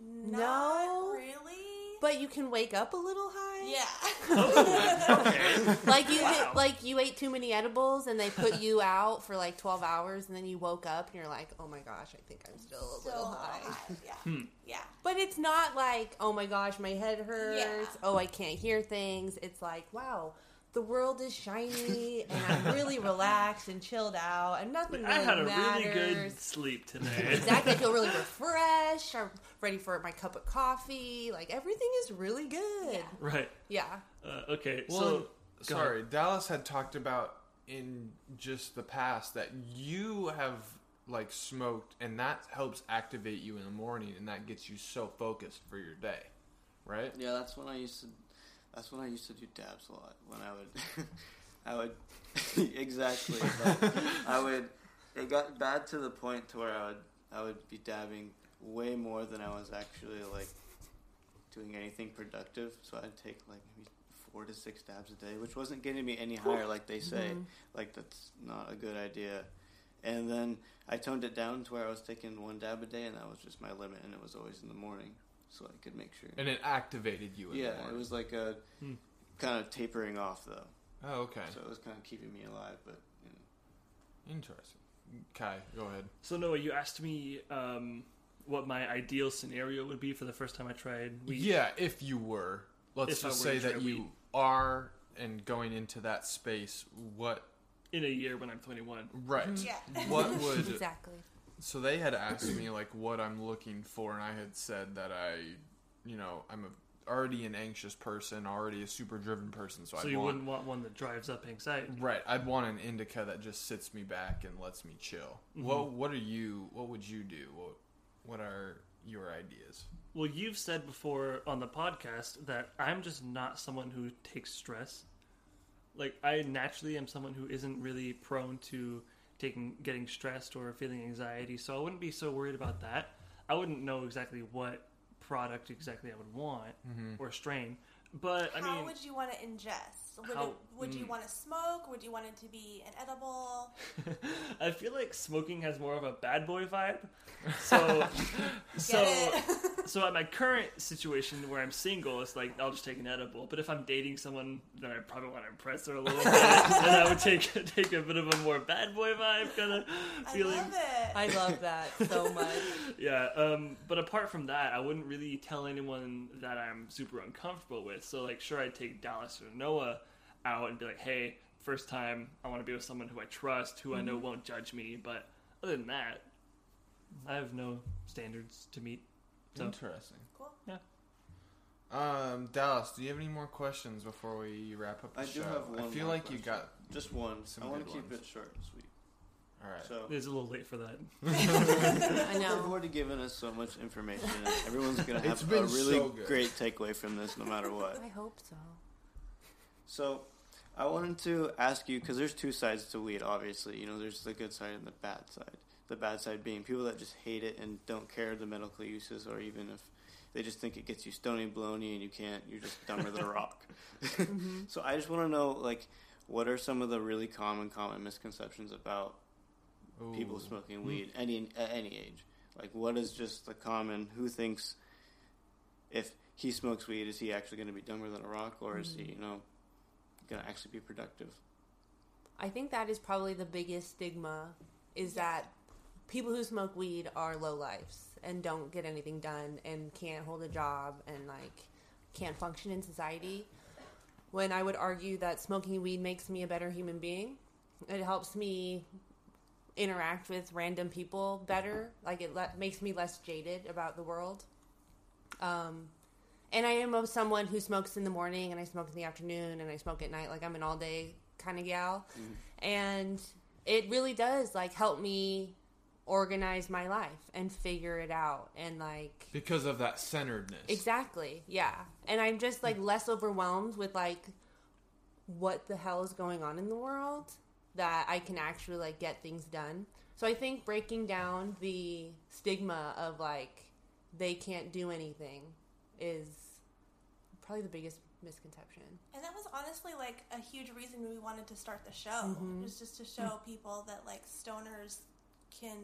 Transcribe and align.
Not 0.00 0.38
No. 0.38 1.12
really. 1.12 1.77
But 2.00 2.20
you 2.20 2.28
can 2.28 2.50
wake 2.50 2.74
up 2.74 2.92
a 2.92 2.96
little 2.96 3.30
high. 3.34 3.68
yeah. 3.68 5.18
Okay. 5.18 5.76
Like 5.86 6.10
you 6.10 6.22
Wow. 6.22 6.32
hit, 6.32 6.54
like 6.54 6.84
you 6.84 6.98
ate 6.98 7.16
too 7.16 7.30
many 7.30 7.52
edibles 7.52 8.06
and 8.06 8.18
they 8.20 8.30
put 8.30 8.60
you 8.60 8.80
out 8.80 9.24
for 9.24 9.36
like 9.36 9.56
12 9.58 9.82
hours 9.82 10.28
and 10.28 10.36
then 10.36 10.46
you 10.46 10.58
woke 10.58 10.86
up 10.86 11.06
and 11.08 11.14
you're 11.16 11.28
like, 11.28 11.48
"Oh 11.58 11.66
my 11.66 11.80
gosh, 11.80 12.08
I 12.14 12.20
think 12.28 12.40
I'm 12.46 12.58
still 12.58 12.78
a 12.78 13.00
Still 13.00 13.12
little 13.12 13.26
high." 13.32 13.60
high. 13.62 13.96
Yeah. 14.04 14.14
Hmm. 14.24 14.40
Yeah. 14.66 14.80
But 15.02 15.16
it's 15.16 15.38
not 15.38 15.74
like, 15.76 16.14
"Oh 16.20 16.32
my 16.32 16.46
gosh, 16.46 16.78
my 16.78 16.90
head 16.90 17.18
hurts. 17.20 17.58
Yeah. 17.58 17.84
Oh, 18.02 18.16
I 18.16 18.26
can't 18.26 18.58
hear 18.58 18.80
things." 18.82 19.38
It's 19.42 19.60
like, 19.62 19.86
"Wow, 19.92 20.34
the 20.72 20.82
world 20.82 21.20
is 21.20 21.34
shiny 21.34 22.24
and 22.28 22.44
I'm 22.48 22.74
really 22.74 22.98
relaxed 23.10 23.68
and 23.68 23.80
chilled 23.80 24.14
out 24.16 24.58
and 24.60 24.72
nothing 24.72 25.02
really 25.02 25.14
I 25.14 25.18
had 25.18 25.38
a 25.38 25.44
matters." 25.44 25.94
really 25.94 26.14
good 26.14 26.40
sleep 26.40 26.86
today. 26.86 27.28
Exactly. 27.32 27.72
I 27.72 27.76
feel 27.76 27.92
really 27.92 28.06
refreshed. 28.16 29.14
I'm 29.14 29.30
ready 29.60 29.78
for 29.78 29.98
my 30.00 30.12
cup 30.12 30.36
of 30.36 30.44
coffee. 30.46 31.30
Like 31.32 31.50
everything 31.50 31.88
is 32.04 32.12
really 32.12 32.48
good. 32.48 32.92
Yeah. 32.92 33.00
right. 33.20 33.50
Yeah. 33.68 33.84
Uh, 34.24 34.42
okay. 34.52 34.84
Well, 34.88 35.00
so, 35.00 35.26
go 35.68 35.74
sorry, 35.76 36.04
Dallas 36.08 36.48
had 36.48 36.64
talked 36.64 36.94
about 36.94 37.34
in 37.66 38.10
just 38.36 38.74
the 38.74 38.82
past 38.82 39.34
that 39.34 39.50
you 39.74 40.28
have 40.28 40.56
like 41.06 41.32
smoked 41.32 41.94
and 42.00 42.18
that 42.20 42.40
helps 42.50 42.82
activate 42.88 43.40
you 43.40 43.56
in 43.56 43.64
the 43.64 43.70
morning 43.70 44.12
and 44.18 44.28
that 44.28 44.46
gets 44.46 44.68
you 44.68 44.76
so 44.76 45.10
focused 45.18 45.60
for 45.68 45.78
your 45.78 45.94
day, 45.94 46.20
right? 46.84 47.12
Yeah, 47.18 47.32
that's 47.32 47.56
when 47.56 47.68
I 47.68 47.76
used 47.76 48.00
to. 48.02 48.06
That's 48.78 48.92
when 48.92 49.00
I 49.00 49.08
used 49.08 49.26
to 49.26 49.32
do 49.32 49.44
dabs 49.56 49.88
a 49.88 49.92
lot. 49.92 50.14
When 50.28 50.38
I 50.40 50.52
would, 50.52 51.08
I 51.66 51.74
would 51.74 52.76
exactly. 52.78 53.40
But 53.82 53.92
I 54.24 54.40
would. 54.40 54.68
It 55.16 55.28
got 55.28 55.58
bad 55.58 55.84
to 55.88 55.98
the 55.98 56.10
point 56.10 56.48
to 56.50 56.58
where 56.58 56.72
I 56.72 56.86
would. 56.86 56.96
I 57.32 57.42
would 57.42 57.68
be 57.68 57.78
dabbing 57.78 58.30
way 58.60 58.94
more 58.94 59.24
than 59.24 59.40
I 59.40 59.48
was 59.48 59.72
actually 59.74 60.22
like 60.32 60.46
doing 61.52 61.74
anything 61.74 62.10
productive. 62.10 62.70
So 62.82 62.98
I'd 62.98 63.16
take 63.16 63.40
like 63.48 63.58
maybe 63.76 63.90
four 64.32 64.44
to 64.44 64.54
six 64.54 64.84
dabs 64.84 65.10
a 65.10 65.16
day, 65.16 65.38
which 65.38 65.56
wasn't 65.56 65.82
getting 65.82 66.04
me 66.04 66.16
any 66.16 66.36
higher, 66.36 66.64
like 66.64 66.86
they 66.86 67.00
say. 67.00 67.30
Mm-hmm. 67.30 67.40
Like 67.74 67.94
that's 67.94 68.30
not 68.46 68.70
a 68.70 68.76
good 68.76 68.96
idea. 68.96 69.42
And 70.04 70.30
then 70.30 70.56
I 70.88 70.98
toned 70.98 71.24
it 71.24 71.34
down 71.34 71.64
to 71.64 71.74
where 71.74 71.84
I 71.84 71.90
was 71.90 72.00
taking 72.00 72.40
one 72.40 72.60
dab 72.60 72.80
a 72.80 72.86
day, 72.86 73.06
and 73.06 73.16
that 73.16 73.28
was 73.28 73.40
just 73.40 73.60
my 73.60 73.72
limit, 73.72 73.98
and 74.04 74.14
it 74.14 74.22
was 74.22 74.36
always 74.36 74.60
in 74.62 74.68
the 74.68 74.74
morning, 74.76 75.10
so 75.50 75.64
I 75.66 75.70
could 75.82 75.96
make 75.96 76.12
sure. 76.20 76.30
And 76.36 76.48
it 76.48 76.60
activated 76.62 77.30
you 77.36 77.50
in 77.52 77.56
the 77.58 77.62
yeah, 77.64 77.88
it 77.88 77.94
was 77.96 78.10
like 78.12 78.32
a 78.32 78.56
Hmm. 78.80 78.94
kind 79.38 79.58
of 79.64 79.70
tapering 79.70 80.18
off 80.18 80.44
though, 80.44 80.66
Oh, 81.04 81.20
okay. 81.22 81.42
so 81.52 81.60
it 81.60 81.68
was 81.68 81.78
kind 81.78 81.96
of 81.96 82.02
keeping 82.04 82.32
me 82.32 82.44
alive. 82.44 82.76
But 82.84 83.00
you 83.24 83.30
know. 83.30 84.34
Interesting. 84.34 84.80
Kai, 85.34 85.56
go 85.76 85.86
ahead. 85.86 86.04
So 86.22 86.36
Noah, 86.36 86.58
you 86.58 86.72
asked 86.72 87.00
me 87.00 87.40
um, 87.50 88.04
what 88.44 88.66
my 88.66 88.86
ideal 88.88 89.30
scenario 89.30 89.86
would 89.86 90.00
be 90.00 90.12
for 90.12 90.24
the 90.26 90.32
first 90.34 90.54
time 90.54 90.66
I 90.66 90.72
tried 90.72 91.12
weed. 91.26 91.38
Yeah, 91.40 91.68
if 91.78 92.02
you 92.02 92.18
were, 92.18 92.64
let's 92.94 93.12
If 93.12 93.22
just 93.22 93.44
were 93.44 93.52
say 93.52 93.58
that 93.58 93.80
you 93.82 93.96
weed. 93.96 94.04
are 94.34 94.90
and 95.16 95.42
going 95.46 95.72
into 95.72 96.00
that 96.00 96.26
space, 96.26 96.84
what 97.16 97.42
in 97.90 98.04
a 98.04 98.08
year 98.08 98.36
when 98.36 98.50
I'm 98.50 98.58
21. 98.58 99.08
right? 99.26 99.48
Yeah. 99.56 99.76
What 100.08 100.30
would 100.34 100.58
Exactly. 100.68 101.14
So 101.60 101.80
they 101.80 101.98
had 101.98 102.14
asked 102.14 102.54
me 102.54 102.70
like 102.70 102.88
what 102.94 103.20
I'm 103.20 103.42
looking 103.44 103.82
for, 103.82 104.12
and 104.14 104.22
I 104.22 104.32
had 104.38 104.56
said 104.56 104.94
that 104.96 105.10
I, 105.12 105.38
you 106.04 106.16
know, 106.16 106.44
I'm 106.50 106.64
a, 106.64 107.10
already 107.10 107.46
an 107.46 107.54
anxious 107.54 107.94
person, 107.94 108.46
already 108.46 108.82
a 108.82 108.86
super 108.86 109.18
driven 109.18 109.48
person, 109.50 109.86
so, 109.86 109.96
So 109.96 110.08
I 110.08 110.10
you 110.10 110.18
want 110.18 110.26
wouldn't 110.26 110.44
want 110.44 110.66
one 110.66 110.82
that 110.82 110.94
drives 110.94 111.28
up 111.28 111.46
anxiety. 111.48 111.92
right. 112.00 112.22
I'd 112.26 112.46
want 112.46 112.66
an 112.66 112.78
indica 112.78 113.24
that 113.24 113.40
just 113.40 113.66
sits 113.66 113.94
me 113.94 114.02
back 114.02 114.44
and 114.44 114.60
lets 114.60 114.84
me 114.84 114.96
chill. 115.00 115.40
Mm-hmm. 115.56 115.66
What 115.66 115.92
What 115.92 116.10
are 116.10 116.16
you? 116.16 116.68
What 116.72 116.88
would 116.88 117.06
you 117.08 117.22
do? 117.24 117.46
What 117.54 117.76
What 118.24 118.40
are 118.40 118.82
your 119.06 119.32
ideas? 119.32 119.84
Well, 120.14 120.28
you've 120.28 120.58
said 120.58 120.84
before 120.86 121.40
on 121.46 121.60
the 121.60 121.68
podcast 121.68 122.44
that 122.46 122.70
I'm 122.78 123.02
just 123.02 123.24
not 123.24 123.58
someone 123.58 123.90
who 123.90 124.10
takes 124.22 124.52
stress. 124.52 125.04
Like 125.96 126.14
I 126.22 126.42
naturally 126.42 126.96
am 126.98 127.06
someone 127.08 127.32
who 127.34 127.46
isn't 127.46 127.80
really 127.80 128.12
prone 128.12 128.58
to 128.70 129.02
taking 129.38 129.76
getting 129.82 130.06
stressed 130.06 130.56
or 130.56 130.72
feeling 130.72 131.02
anxiety, 131.04 131.56
so 131.56 131.76
I 131.76 131.82
wouldn't 131.82 132.00
be 132.00 132.10
so 132.10 132.30
worried 132.30 132.54
about 132.54 132.80
that. 132.80 133.10
I 133.48 133.54
wouldn't 133.54 133.82
know 133.82 134.04
exactly 134.04 134.42
what 134.52 134.86
product 135.20 135.70
exactly 135.70 136.10
I 136.10 136.16
would 136.16 136.32
want 136.34 136.74
mm-hmm. 136.88 137.14
or 137.22 137.30
strain, 137.30 137.76
but 138.20 138.50
I 138.56 138.60
How 138.60 138.76
mean, 138.76 138.84
would 138.86 139.04
you 139.04 139.14
want 139.14 139.32
to 139.32 139.38
ingest? 139.38 140.07
Would, 140.26 140.36
How- 140.36 140.46
it, 140.46 140.54
would 140.78 140.94
you 140.94 141.04
mm. 141.04 141.08
want 141.08 141.22
to 141.22 141.28
smoke? 141.28 141.90
Would 141.90 142.02
you 142.02 142.10
want 142.12 142.26
it 142.26 142.36
to 142.38 142.46
be 142.46 142.82
an 142.86 142.92
edible? 143.02 143.70
I 144.60 144.70
feel 144.70 144.92
like 144.92 145.14
smoking 145.14 145.62
has 145.62 145.78
more 145.78 145.94
of 145.94 146.04
a 146.04 146.12
bad 146.12 146.46
boy 146.46 146.66
vibe. 146.66 146.98
So, 147.60 148.04
so, 148.76 149.04
it? 149.06 149.44
so 149.88 150.04
at 150.04 150.12
my 150.12 150.24
current 150.24 150.68
situation 150.76 151.48
where 151.48 151.62
I'm 151.62 151.70
single, 151.70 152.20
it's 152.20 152.34
like 152.34 152.58
I'll 152.58 152.72
just 152.72 152.84
take 152.84 152.98
an 152.98 153.06
edible. 153.06 153.46
But 153.48 153.60
if 153.60 153.70
I'm 153.70 153.84
dating 153.84 154.16
someone, 154.16 154.60
then 154.80 154.90
I 154.90 154.96
probably 154.98 155.30
want 155.30 155.44
to 155.44 155.50
impress 155.50 155.86
her 155.86 155.94
a 155.94 156.00
little 156.00 156.18
bit, 156.18 156.26
and 156.26 156.96
I 156.96 157.08
would 157.08 157.20
take 157.20 157.52
take 157.76 157.92
a 157.92 158.00
bit 158.00 158.16
of 158.16 158.28
a 158.28 158.36
more 158.38 158.58
bad 158.58 158.92
boy 158.92 159.12
vibe 159.14 159.56
kind 159.56 159.72
of 159.72 159.84
feeling. 159.84 160.26
I 160.26 160.32
feeling. 160.32 160.56
love 160.56 160.74
it. 160.74 161.16
I 161.16 161.26
love 161.28 161.60
that 161.60 162.08
so 162.08 162.32
much. 162.32 162.48
Yeah. 162.98 163.28
Um, 163.36 163.76
but 163.86 163.98
apart 163.98 164.30
from 164.30 164.46
that, 164.46 164.72
I 164.72 164.80
wouldn't 164.80 165.06
really 165.06 165.36
tell 165.36 165.68
anyone 165.68 166.28
that 166.40 166.58
I'm 166.58 166.86
super 166.88 167.20
uncomfortable 167.20 167.84
with. 167.84 168.04
So 168.04 168.24
like, 168.24 168.40
sure, 168.40 168.60
I'd 168.60 168.74
take 168.74 169.00
Dallas 169.00 169.40
or 169.40 169.56
Noah 169.56 169.98
out 170.48 170.70
and 170.70 170.78
be 170.78 170.84
like, 170.84 170.98
hey, 170.98 171.36
first 171.60 171.88
time 171.88 172.28
I 172.44 172.48
want 172.48 172.60
to 172.60 172.64
be 172.64 172.72
with 172.72 172.84
someone 172.84 173.08
who 173.08 173.20
I 173.20 173.24
trust, 173.24 173.80
who 173.80 173.94
I 173.94 174.00
know 174.00 174.16
won't 174.16 174.44
judge 174.44 174.72
me. 174.72 174.98
But 175.02 175.28
other 175.62 175.76
than 175.76 175.86
that, 175.88 176.22
I 177.26 177.34
have 177.34 177.54
no 177.54 177.78
standards 178.06 178.68
to 178.72 178.80
meet. 178.80 179.02
So 179.54 179.64
Interesting. 179.64 180.18
Cool. 180.36 180.50
Yeah. 180.66 180.76
Um, 181.90 182.48
Dallas, 182.52 182.92
do 182.94 183.02
you 183.02 183.08
have 183.08 183.18
any 183.18 183.28
more 183.28 183.46
questions 183.46 184.04
before 184.04 184.38
we 184.38 184.74
wrap 184.74 185.02
up 185.04 185.14
the 185.14 185.20
I 185.20 185.24
show? 185.24 185.40
I 185.40 185.44
do 185.44 185.48
have 185.50 185.68
one. 185.68 185.78
I 185.80 185.86
feel 185.88 186.06
more 186.06 186.14
like 186.14 186.30
you 186.30 186.38
got. 186.38 186.68
just 186.92 187.12
one. 187.12 187.46
some 187.46 187.64
I 187.64 187.66
want 187.66 187.86
to 187.86 187.92
keep 187.92 188.10
ones. 188.10 188.20
it 188.20 188.26
short 188.26 188.52
and 188.54 188.64
sweet. 188.64 188.84
All 189.64 189.70
right. 189.70 189.84
So 189.86 190.06
it's 190.10 190.26
a 190.26 190.30
little 190.30 190.46
late 190.46 190.66
for 190.66 190.76
that. 190.76 190.98
I 192.30 192.38
know. 192.38 192.56
They've 192.56 192.70
already 192.70 192.88
given 192.88 193.20
us 193.20 193.32
so 193.32 193.50
much 193.52 193.70
information. 193.82 194.28
Everyone's 194.66 195.00
gonna 195.00 195.18
It's 195.24 195.40
have 195.40 195.50
been 195.50 195.64
a 195.64 195.66
really 195.66 195.94
so 195.94 196.14
great 196.26 196.50
takeaway 196.50 196.94
from 196.94 197.16
this, 197.16 197.36
no 197.36 197.44
matter 197.44 197.72
what. 197.72 198.00
I 198.04 198.08
hope 198.08 198.38
so. 198.48 198.56
So, 199.86 200.20
I 200.78 200.86
wanted 200.86 201.18
to 201.24 201.50
ask 201.58 201.88
you 201.88 201.98
because 201.98 202.16
there's 202.16 202.32
two 202.32 202.52
sides 202.52 202.84
to 202.92 203.00
weed. 203.00 203.20
Obviously, 203.20 203.78
you 203.78 203.86
know, 203.86 203.98
there's 203.98 204.22
the 204.22 204.32
good 204.32 204.52
side 204.52 204.70
and 204.76 204.86
the 204.86 204.92
bad 204.92 205.28
side. 205.28 205.56
The 205.88 205.96
bad 205.96 206.20
side 206.20 206.44
being 206.44 206.62
people 206.62 206.84
that 206.84 206.98
just 206.98 207.16
hate 207.24 207.42
it 207.42 207.58
and 207.58 207.84
don't 207.86 208.08
care 208.14 208.36
the 208.36 208.46
medical 208.46 208.84
uses, 208.84 209.26
or 209.26 209.40
even 209.40 209.70
if 209.70 209.80
they 210.34 210.42
just 210.42 210.60
think 210.60 210.76
it 210.76 210.86
gets 210.86 211.04
you 211.04 211.10
stony 211.10 211.48
baloney 211.48 211.94
and 211.94 212.02
you 212.02 212.08
can't, 212.08 212.44
you're 212.48 212.60
just 212.60 212.86
dumber 212.86 213.10
than 213.10 213.24
a 213.24 213.28
rock. 213.28 213.66
Mm-hmm. 214.00 214.60
So 214.68 214.80
I 214.84 214.94
just 214.94 215.10
want 215.10 215.22
to 215.22 215.28
know, 215.28 215.50
like, 215.50 215.84
what 216.28 216.46
are 216.46 216.56
some 216.56 216.82
of 216.82 216.88
the 216.88 217.00
really 217.00 217.26
common, 217.26 217.68
common 217.68 218.04
misconceptions 218.04 218.70
about 218.70 219.16
people 220.14 220.38
smoking 220.38 220.82
hmm. 220.82 220.86
weed 220.86 221.10
any 221.16 221.48
at 221.56 221.72
any 221.72 221.88
age? 221.88 222.24
Like, 222.56 222.70
what 222.74 222.96
is 222.96 223.10
just 223.10 223.46
the 223.46 223.54
common? 223.54 224.06
Who 224.14 224.28
thinks 224.28 224.76
if 225.90 226.12
he 226.36 226.52
smokes 226.52 226.86
weed, 226.86 227.08
is 227.08 227.18
he 227.18 227.32
actually 227.32 227.56
going 227.56 227.66
to 227.66 227.72
be 227.72 227.80
dumber 227.80 228.08
than 228.08 228.24
a 228.24 228.28
rock, 228.28 228.58
or 228.60 228.78
is 228.78 228.94
he, 228.96 229.02
hmm. 229.02 229.10
you 229.10 229.16
know, 229.20 229.40
going 230.28 230.42
to 230.42 230.48
actually 230.48 230.72
be 230.72 230.80
productive? 230.80 231.28
I 232.38 232.48
think 232.48 232.70
that 232.70 232.88
is 232.88 232.98
probably 232.98 233.34
the 233.34 233.44
biggest 233.44 233.90
stigma 233.90 234.48
is 234.94 235.14
that 235.14 235.46
people 236.08 236.34
who 236.34 236.42
smoke 236.44 236.76
weed 236.76 237.10
are 237.16 237.36
low 237.36 237.54
lives 237.54 238.08
and 238.22 238.42
don't 238.42 238.70
get 238.72 238.84
anything 238.84 239.20
done 239.20 239.60
and 239.64 239.92
can't 239.94 240.24
hold 240.24 240.42
a 240.42 240.48
job 240.48 241.02
and 241.06 241.26
like 241.26 241.64
can't 242.14 242.38
function 242.38 242.70
in 242.70 242.82
society. 242.82 243.46
When 244.30 244.52
I 244.52 244.62
would 244.62 244.76
argue 244.76 245.16
that 245.18 245.40
smoking 245.40 245.80
weed 245.82 246.00
makes 246.00 246.28
me 246.28 246.42
a 246.42 246.46
better 246.46 246.70
human 246.70 246.98
being, 246.98 247.36
it 247.88 248.02
helps 248.02 248.36
me 248.36 248.84
interact 249.76 250.28
with 250.28 250.52
random 250.52 250.88
people 250.88 251.44
better. 251.46 251.90
Like 252.04 252.20
it 252.20 252.34
le- 252.34 252.52
makes 252.58 252.82
me 252.82 252.92
less 252.92 253.18
jaded 253.18 253.66
about 253.68 253.96
the 253.96 254.02
world. 254.02 254.44
Um, 255.40 255.88
and 256.52 256.66
I 256.66 256.72
am 256.72 257.06
someone 257.06 257.46
who 257.46 257.60
smokes 257.60 257.96
in 257.96 258.04
the 258.04 258.10
morning 258.10 258.52
and 258.52 258.60
I 258.60 258.64
smoke 258.64 258.88
in 258.88 258.94
the 258.94 259.04
afternoon 259.04 259.60
and 259.60 259.70
I 259.70 259.76
smoke 259.76 260.02
at 260.02 260.10
night. 260.10 260.30
Like 260.30 260.42
I'm 260.42 260.54
an 260.54 260.62
all 260.62 260.76
day 260.76 261.14
kind 261.38 261.58
of 261.58 261.66
gal. 261.66 262.06
Mm-hmm. 262.12 262.66
And 262.66 263.22
it 263.66 263.90
really 263.90 264.14
does 264.14 264.54
like 264.54 264.72
help 264.72 265.00
me 265.00 265.54
organize 266.06 266.70
my 266.70 266.88
life 266.88 267.30
and 267.34 267.52
figure 267.52 267.98
it 267.98 268.10
out 268.10 268.50
and 268.56 268.78
like 268.78 269.28
Because 269.32 269.66
of 269.66 269.78
that 269.78 270.00
centeredness. 270.00 270.62
Exactly. 270.68 271.42
Yeah. 271.46 271.74
And 272.06 272.20
I'm 272.20 272.38
just 272.38 272.62
like 272.62 272.78
less 272.78 273.08
overwhelmed 273.08 273.76
with 273.76 273.94
like 273.94 274.24
what 275.26 275.68
the 275.68 275.76
hell 275.76 276.02
is 276.02 276.12
going 276.12 276.42
on 276.42 276.58
in 276.58 276.68
the 276.68 276.76
world 276.76 277.30
that 277.74 278.06
I 278.08 278.18
can 278.18 278.38
actually 278.38 278.78
like 278.78 278.98
get 278.98 279.22
things 279.22 279.44
done. 279.44 279.84
So 280.16 280.26
I 280.26 280.34
think 280.34 280.64
breaking 280.64 281.06
down 281.06 281.56
the 281.60 282.06
stigma 282.30 282.94
of 282.96 283.20
like 283.20 283.64
they 284.16 284.34
can't 284.34 284.72
do 284.72 284.90
anything 284.90 285.42
is 286.00 286.26
probably 287.40 287.62
the 287.62 287.68
biggest 287.68 287.98
misconception. 288.22 288.82
And 289.14 289.22
that 289.22 289.32
was 289.34 289.46
honestly 289.52 289.92
like 289.98 290.24
a 290.32 290.40
huge 290.40 290.70
reason 290.76 291.08
we 291.08 291.18
wanted 291.18 291.46
to 291.48 291.56
start 291.56 291.80
the 291.86 291.92
show. 291.92 292.10
Mm-hmm. 292.10 292.60
It 292.60 292.64
was 292.64 292.78
just 292.78 292.96
to 292.98 293.04
show 293.04 293.40
people 293.46 293.84
that 293.86 294.02
like 294.06 294.22
stoners 294.26 294.98
can 295.60 295.76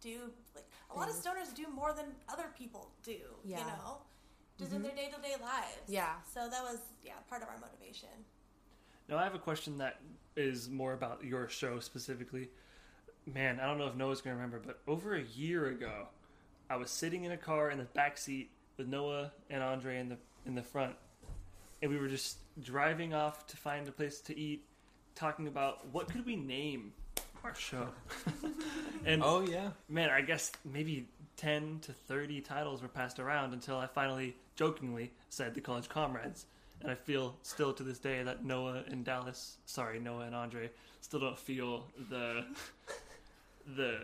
do 0.00 0.30
like 0.54 0.64
a 0.90 0.96
lot 0.96 1.08
of 1.08 1.14
stoners 1.14 1.54
do 1.54 1.66
more 1.74 1.92
than 1.92 2.06
other 2.28 2.46
people 2.56 2.90
do. 3.02 3.10
You 3.12 3.20
Yeah. 3.44 3.58
Mm-hmm. 3.58 3.68
know, 3.68 3.98
just 4.58 4.72
in 4.72 4.82
their 4.82 4.94
day 4.94 5.10
to 5.14 5.20
day 5.22 5.34
lives. 5.40 5.88
Yeah. 5.88 6.14
So 6.32 6.48
that 6.48 6.62
was 6.62 6.78
yeah 7.04 7.14
part 7.28 7.42
of 7.42 7.48
our 7.48 7.58
motivation. 7.58 8.08
Now 9.08 9.18
I 9.18 9.24
have 9.24 9.34
a 9.34 9.38
question 9.38 9.78
that 9.78 10.00
is 10.36 10.68
more 10.68 10.92
about 10.92 11.24
your 11.24 11.48
show 11.48 11.80
specifically. 11.80 12.48
Man, 13.26 13.60
I 13.60 13.66
don't 13.66 13.76
know 13.78 13.86
if 13.86 13.96
Noah's 13.96 14.20
gonna 14.20 14.36
remember, 14.36 14.60
but 14.64 14.80
over 14.86 15.14
a 15.14 15.22
year 15.22 15.66
ago, 15.66 16.06
I 16.70 16.76
was 16.76 16.90
sitting 16.90 17.24
in 17.24 17.32
a 17.32 17.36
car 17.36 17.70
in 17.70 17.78
the 17.78 17.84
back 17.84 18.16
seat 18.16 18.50
with 18.76 18.88
Noah 18.88 19.32
and 19.48 19.62
Andre 19.62 19.98
in 19.98 20.08
the 20.08 20.16
in 20.46 20.54
the 20.54 20.62
front, 20.62 20.94
and 21.82 21.90
we 21.90 21.98
were 21.98 22.08
just 22.08 22.38
driving 22.62 23.12
off 23.14 23.46
to 23.48 23.56
find 23.56 23.86
a 23.88 23.92
place 23.92 24.20
to 24.22 24.38
eat, 24.38 24.64
talking 25.14 25.46
about 25.46 25.86
what 25.92 26.08
could 26.08 26.24
we 26.26 26.36
name 26.36 26.92
our 27.44 27.54
show. 27.54 27.88
and 29.04 29.22
Oh 29.24 29.40
yeah. 29.42 29.70
man, 29.88 30.10
I 30.10 30.20
guess 30.22 30.52
maybe 30.64 31.08
10 31.36 31.80
to 31.82 31.92
30 31.92 32.40
titles 32.42 32.82
were 32.82 32.88
passed 32.88 33.18
around 33.18 33.52
until 33.54 33.76
I 33.76 33.86
finally 33.86 34.36
jokingly 34.56 35.10
said 35.30 35.54
the 35.54 35.60
college 35.60 35.88
comrades. 35.88 36.44
and 36.82 36.90
I 36.90 36.94
feel 36.94 37.34
still 37.42 37.72
to 37.74 37.82
this 37.82 37.98
day 37.98 38.22
that 38.22 38.44
Noah 38.44 38.84
and 38.88 39.04
Dallas, 39.04 39.56
sorry, 39.66 39.98
Noah 40.00 40.24
and 40.26 40.34
Andre, 40.34 40.70
still 41.00 41.20
don't 41.20 41.38
feel 41.38 41.86
the 42.10 42.44
the 43.66 43.98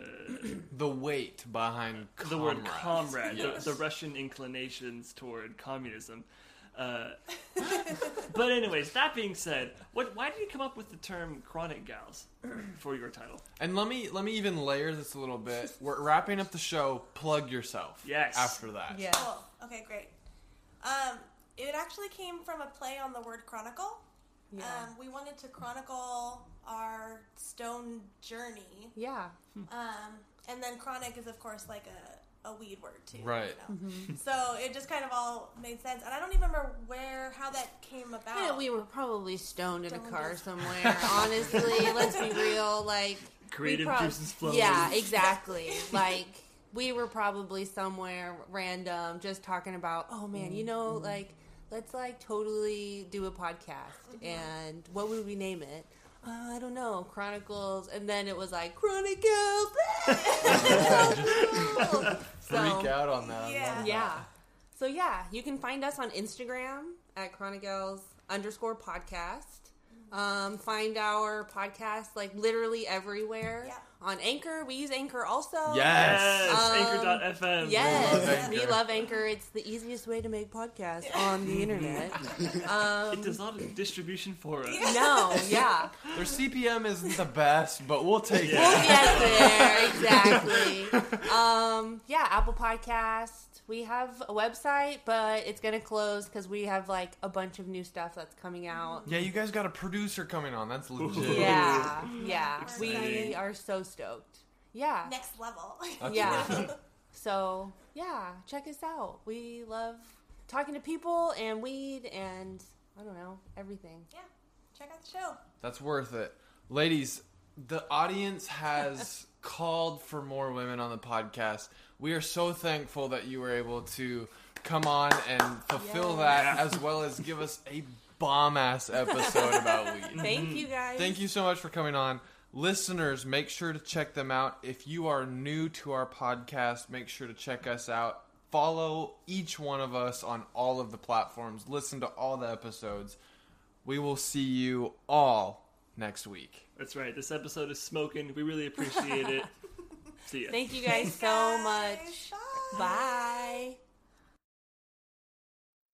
The 0.77 0.87
weight 0.87 1.45
behind 1.51 2.07
the 2.29 2.37
word 2.37 2.63
comrade. 2.65 3.33
comrade, 3.33 3.37
Yes. 3.37 3.63
the, 3.65 3.71
the 3.71 3.77
Russian 3.77 4.15
inclinations 4.15 5.13
toward 5.13 5.57
communism. 5.57 6.23
Uh, 6.77 7.09
but 8.35 8.51
anyways, 8.51 8.91
that 8.91 9.15
being 9.15 9.33
said, 9.33 9.71
what 9.93 10.15
why 10.15 10.29
did 10.29 10.39
you 10.39 10.47
come 10.47 10.61
up 10.61 10.77
with 10.77 10.89
the 10.91 10.97
term 10.97 11.41
chronic 11.43 11.85
gals 11.85 12.25
for 12.77 12.95
your 12.95 13.09
title? 13.09 13.41
And 13.59 13.75
let 13.75 13.87
me 13.87 14.09
let 14.09 14.23
me 14.23 14.33
even 14.33 14.57
layer 14.63 14.93
this 14.93 15.15
a 15.15 15.19
little 15.19 15.39
bit. 15.39 15.71
We're 15.81 15.99
wrapping 16.01 16.39
up 16.39 16.51
the 16.51 16.59
show. 16.59 17.01
Plug 17.15 17.49
yourself. 17.51 18.03
Yes. 18.07 18.37
After 18.37 18.71
that. 18.73 18.95
Yeah. 18.99 19.09
Oh, 19.15 19.43
okay, 19.63 19.83
great. 19.87 20.09
Um, 20.83 21.17
it 21.57 21.73
actually 21.75 22.09
came 22.09 22.43
from 22.43 22.61
a 22.61 22.67
play 22.67 22.97
on 23.03 23.11
the 23.11 23.21
word 23.21 23.47
chronicle. 23.47 23.97
Yeah. 24.55 24.63
Um, 24.83 24.95
we 24.99 25.09
wanted 25.09 25.37
to 25.39 25.47
chronicle 25.47 26.47
our 26.67 27.21
stone 27.35 28.01
journey. 28.21 28.91
yeah. 28.95 29.25
Um, 29.55 30.19
and 30.49 30.61
then 30.61 30.77
chronic 30.77 31.17
is, 31.17 31.27
of 31.27 31.39
course, 31.39 31.65
like 31.67 31.85
a, 32.45 32.49
a 32.49 32.53
weed 32.55 32.77
word, 32.81 33.05
too. 33.05 33.19
Right. 33.23 33.49
you 33.69 33.75
know? 33.75 33.91
Mm-hmm. 33.91 34.15
So 34.15 34.55
it 34.59 34.73
just 34.73 34.89
kind 34.89 35.03
of 35.03 35.11
all 35.11 35.51
made 35.61 35.81
sense. 35.81 36.03
And 36.05 36.13
I 36.13 36.19
don't 36.19 36.29
even 36.29 36.49
remember 36.49 36.71
where, 36.87 37.33
how 37.37 37.49
that 37.49 37.81
came 37.81 38.13
about. 38.13 38.37
Yeah, 38.37 38.57
we 38.57 38.69
were 38.69 38.81
probably 38.81 39.37
stoned 39.37 39.85
in 39.85 39.93
a 39.93 39.99
car 39.99 40.31
as- 40.31 40.41
somewhere. 40.41 40.97
Honestly, 41.11 41.61
let's 41.95 42.17
be 42.17 42.31
real. 42.31 42.83
Like 42.85 43.17
Creative 43.51 43.87
prob- 43.87 44.03
juices 44.03 44.31
flowing. 44.31 44.57
Yeah, 44.57 44.91
exactly. 44.93 45.71
like 45.91 46.43
we 46.73 46.91
were 46.91 47.07
probably 47.07 47.65
somewhere 47.65 48.35
random, 48.51 49.19
just 49.19 49.43
talking 49.43 49.75
about. 49.75 50.07
Oh 50.11 50.27
man, 50.27 50.53
you 50.53 50.63
know, 50.63 50.93
mm-hmm. 50.95 51.05
like 51.05 51.33
let's 51.71 51.93
like 51.93 52.19
totally 52.19 53.07
do 53.11 53.25
a 53.25 53.31
podcast, 53.31 54.13
mm-hmm. 54.13 54.25
and 54.25 54.83
what 54.93 55.09
would 55.09 55.25
we 55.25 55.35
name 55.35 55.61
it? 55.61 55.85
Uh, 56.27 56.55
I 56.55 56.59
don't 56.59 56.73
know, 56.73 57.07
Chronic 57.09 57.47
Gals, 57.47 57.87
and 57.87 58.07
then 58.07 58.27
it 58.27 58.35
was 58.35 58.51
like 58.51 58.75
Chronicles. 58.75 59.71
so, 62.41 62.43
Freak 62.49 62.85
out 62.85 63.07
on 63.07 63.29
that. 63.29 63.49
Yeah. 63.49 63.85
yeah. 63.85 64.11
So 64.77 64.87
yeah, 64.87 65.23
you 65.31 65.41
can 65.41 65.57
find 65.57 65.85
us 65.85 65.99
on 65.99 66.09
Instagram 66.09 66.81
at 67.15 67.31
Chronicles 67.31 68.01
underscore 68.29 68.75
podcast. 68.75 69.71
Um, 70.11 70.57
find 70.57 70.97
our 70.97 71.45
podcast 71.45 72.07
like 72.15 72.35
literally 72.35 72.85
everywhere. 72.85 73.63
Yeah. 73.67 73.77
On 73.99 74.17
Anchor, 74.21 74.63
we 74.65 74.75
use 74.75 74.91
Anchor 74.91 75.25
also. 75.25 75.57
Yes. 75.73 76.21
Yes, 76.21 76.53
Um, 76.53 76.77
Anchor.fm. 76.77 77.71
Yes, 77.71 78.13
We 78.13 78.19
love 78.19 78.29
Anchor. 78.29 78.49
we 78.51 78.65
love 78.67 78.89
Anchor. 78.91 79.25
It's 79.25 79.47
the 79.49 79.67
easiest 79.67 80.05
way 80.07 80.21
to 80.21 80.29
make 80.29 80.51
podcasts 80.51 81.13
on 81.15 81.45
the 81.47 81.63
internet. 81.63 82.11
Um, 82.69 83.13
It 83.13 83.23
does 83.23 83.39
not 83.39 83.59
have 83.59 83.73
distribution 83.75 84.33
for 84.35 84.63
us. 84.63 84.69
no, 84.93 85.35
yeah, 85.49 85.89
Their 86.15 86.25
CPM 86.25 86.85
isn't 86.85 87.17
the 87.17 87.25
best, 87.25 87.87
but 87.87 88.05
we'll 88.05 88.19
take 88.19 88.51
Yeah. 88.51 88.59
we'll 88.61 88.79
it. 88.81 88.87
get 88.87 89.19
there 89.19 89.87
exactly. 89.89 91.29
Um, 91.31 91.99
yeah, 92.07 92.27
Apple 92.29 92.53
Podcast. 92.53 93.31
We 93.67 93.83
have 93.83 94.23
a 94.29 94.33
website, 94.33 94.99
but 95.05 95.45
it's 95.45 95.59
gonna 95.59 95.79
close 95.81 96.25
because 96.25 96.47
we 96.47 96.63
have 96.63 96.87
like 96.87 97.11
a 97.21 97.27
bunch 97.29 97.59
of 97.59 97.67
new 97.67 97.83
stuff 97.83 98.15
that's 98.15 98.33
coming 98.35 98.65
out. 98.67 99.03
Yeah, 99.07 99.19
you 99.19 99.31
guys 99.31 99.51
got 99.51 99.65
a 99.65 99.69
producer 99.69 100.23
coming 100.25 100.53
on. 100.53 100.69
That's 100.69 100.89
legit. 100.91 101.37
Yeah, 101.37 102.07
yeah, 102.23 102.63
we 102.79 103.35
are 103.35 103.53
so 103.53 103.83
stoked. 103.83 104.39
Yeah, 104.73 105.07
Next 105.11 105.39
level. 105.39 105.77
That's 106.01 106.15
yeah. 106.15 106.43
legit. 106.49 106.71
So 107.11 107.73
yeah, 107.95 108.27
check 108.45 108.67
us 108.67 108.83
out. 108.83 109.21
We 109.25 109.63
love 109.67 109.95
talking 110.47 110.75
to 110.75 110.79
people 110.79 111.33
and 111.39 111.63
weed 111.63 112.05
and 112.05 112.63
I 112.99 113.03
don't 113.03 113.15
know 113.15 113.39
everything. 113.57 114.01
yeah. 114.13 114.19
Check 114.77 114.89
out 114.93 115.01
the 115.03 115.09
show. 115.09 115.31
That's 115.61 115.81
worth 115.81 116.13
it. 116.13 116.31
Ladies, 116.69 117.23
the 117.67 117.83
audience 117.89 118.45
has 118.47 119.25
called 119.41 120.03
for 120.03 120.21
more 120.21 120.51
women 120.53 120.79
on 120.79 120.91
the 120.91 120.97
podcast. 120.99 121.69
We 121.99 122.13
are 122.13 122.21
so 122.21 122.53
thankful 122.53 123.09
that 123.09 123.25
you 123.25 123.39
were 123.39 123.55
able 123.55 123.81
to 123.81 124.27
come 124.63 124.85
on 124.85 125.11
and 125.27 125.41
fulfill 125.63 126.17
that 126.17 126.59
as 126.59 126.79
well 126.79 127.03
as 127.03 127.19
give 127.19 127.39
us 127.39 127.59
a 127.71 127.83
bomb 128.19 128.57
ass 128.57 128.89
episode 128.89 129.53
about 129.55 129.93
weed. 129.93 130.03
Thank 130.21 130.51
you 130.51 130.67
guys. 130.67 130.97
Thank 130.97 131.19
you 131.19 131.27
so 131.27 131.43
much 131.43 131.59
for 131.59 131.69
coming 131.69 131.95
on. 131.95 132.19
Listeners, 132.53 133.25
make 133.25 133.49
sure 133.49 133.73
to 133.73 133.79
check 133.79 134.13
them 134.13 134.31
out. 134.31 134.57
If 134.63 134.87
you 134.87 135.07
are 135.07 135.25
new 135.25 135.69
to 135.69 135.91
our 135.91 136.05
podcast, 136.05 136.89
make 136.89 137.09
sure 137.09 137.27
to 137.27 137.33
check 137.33 137.67
us 137.67 137.89
out. 137.89 138.23
Follow 138.51 139.15
each 139.25 139.59
one 139.59 139.81
of 139.81 139.93
us 139.93 140.23
on 140.23 140.43
all 140.53 140.79
of 140.79 140.91
the 140.91 140.97
platforms. 140.97 141.67
Listen 141.67 141.99
to 142.01 142.07
all 142.07 142.37
the 142.37 142.49
episodes. 142.49 143.17
We 143.85 143.99
will 143.99 144.15
see 144.15 144.43
you 144.43 144.93
all 145.09 145.67
next 145.97 146.27
week. 146.27 146.67
That's 146.77 146.95
right. 146.95 147.15
This 147.15 147.31
episode 147.31 147.71
is 147.71 147.81
smoking. 147.81 148.31
We 148.35 148.43
really 148.43 148.67
appreciate 148.67 149.27
it. 149.29 149.43
See 150.27 150.43
ya. 150.45 150.51
Thank 150.51 150.73
you 150.73 150.81
guys 150.85 151.13
so 151.13 151.57
much. 151.63 152.31
Bye. 152.77 152.77
Bye. 152.77 153.77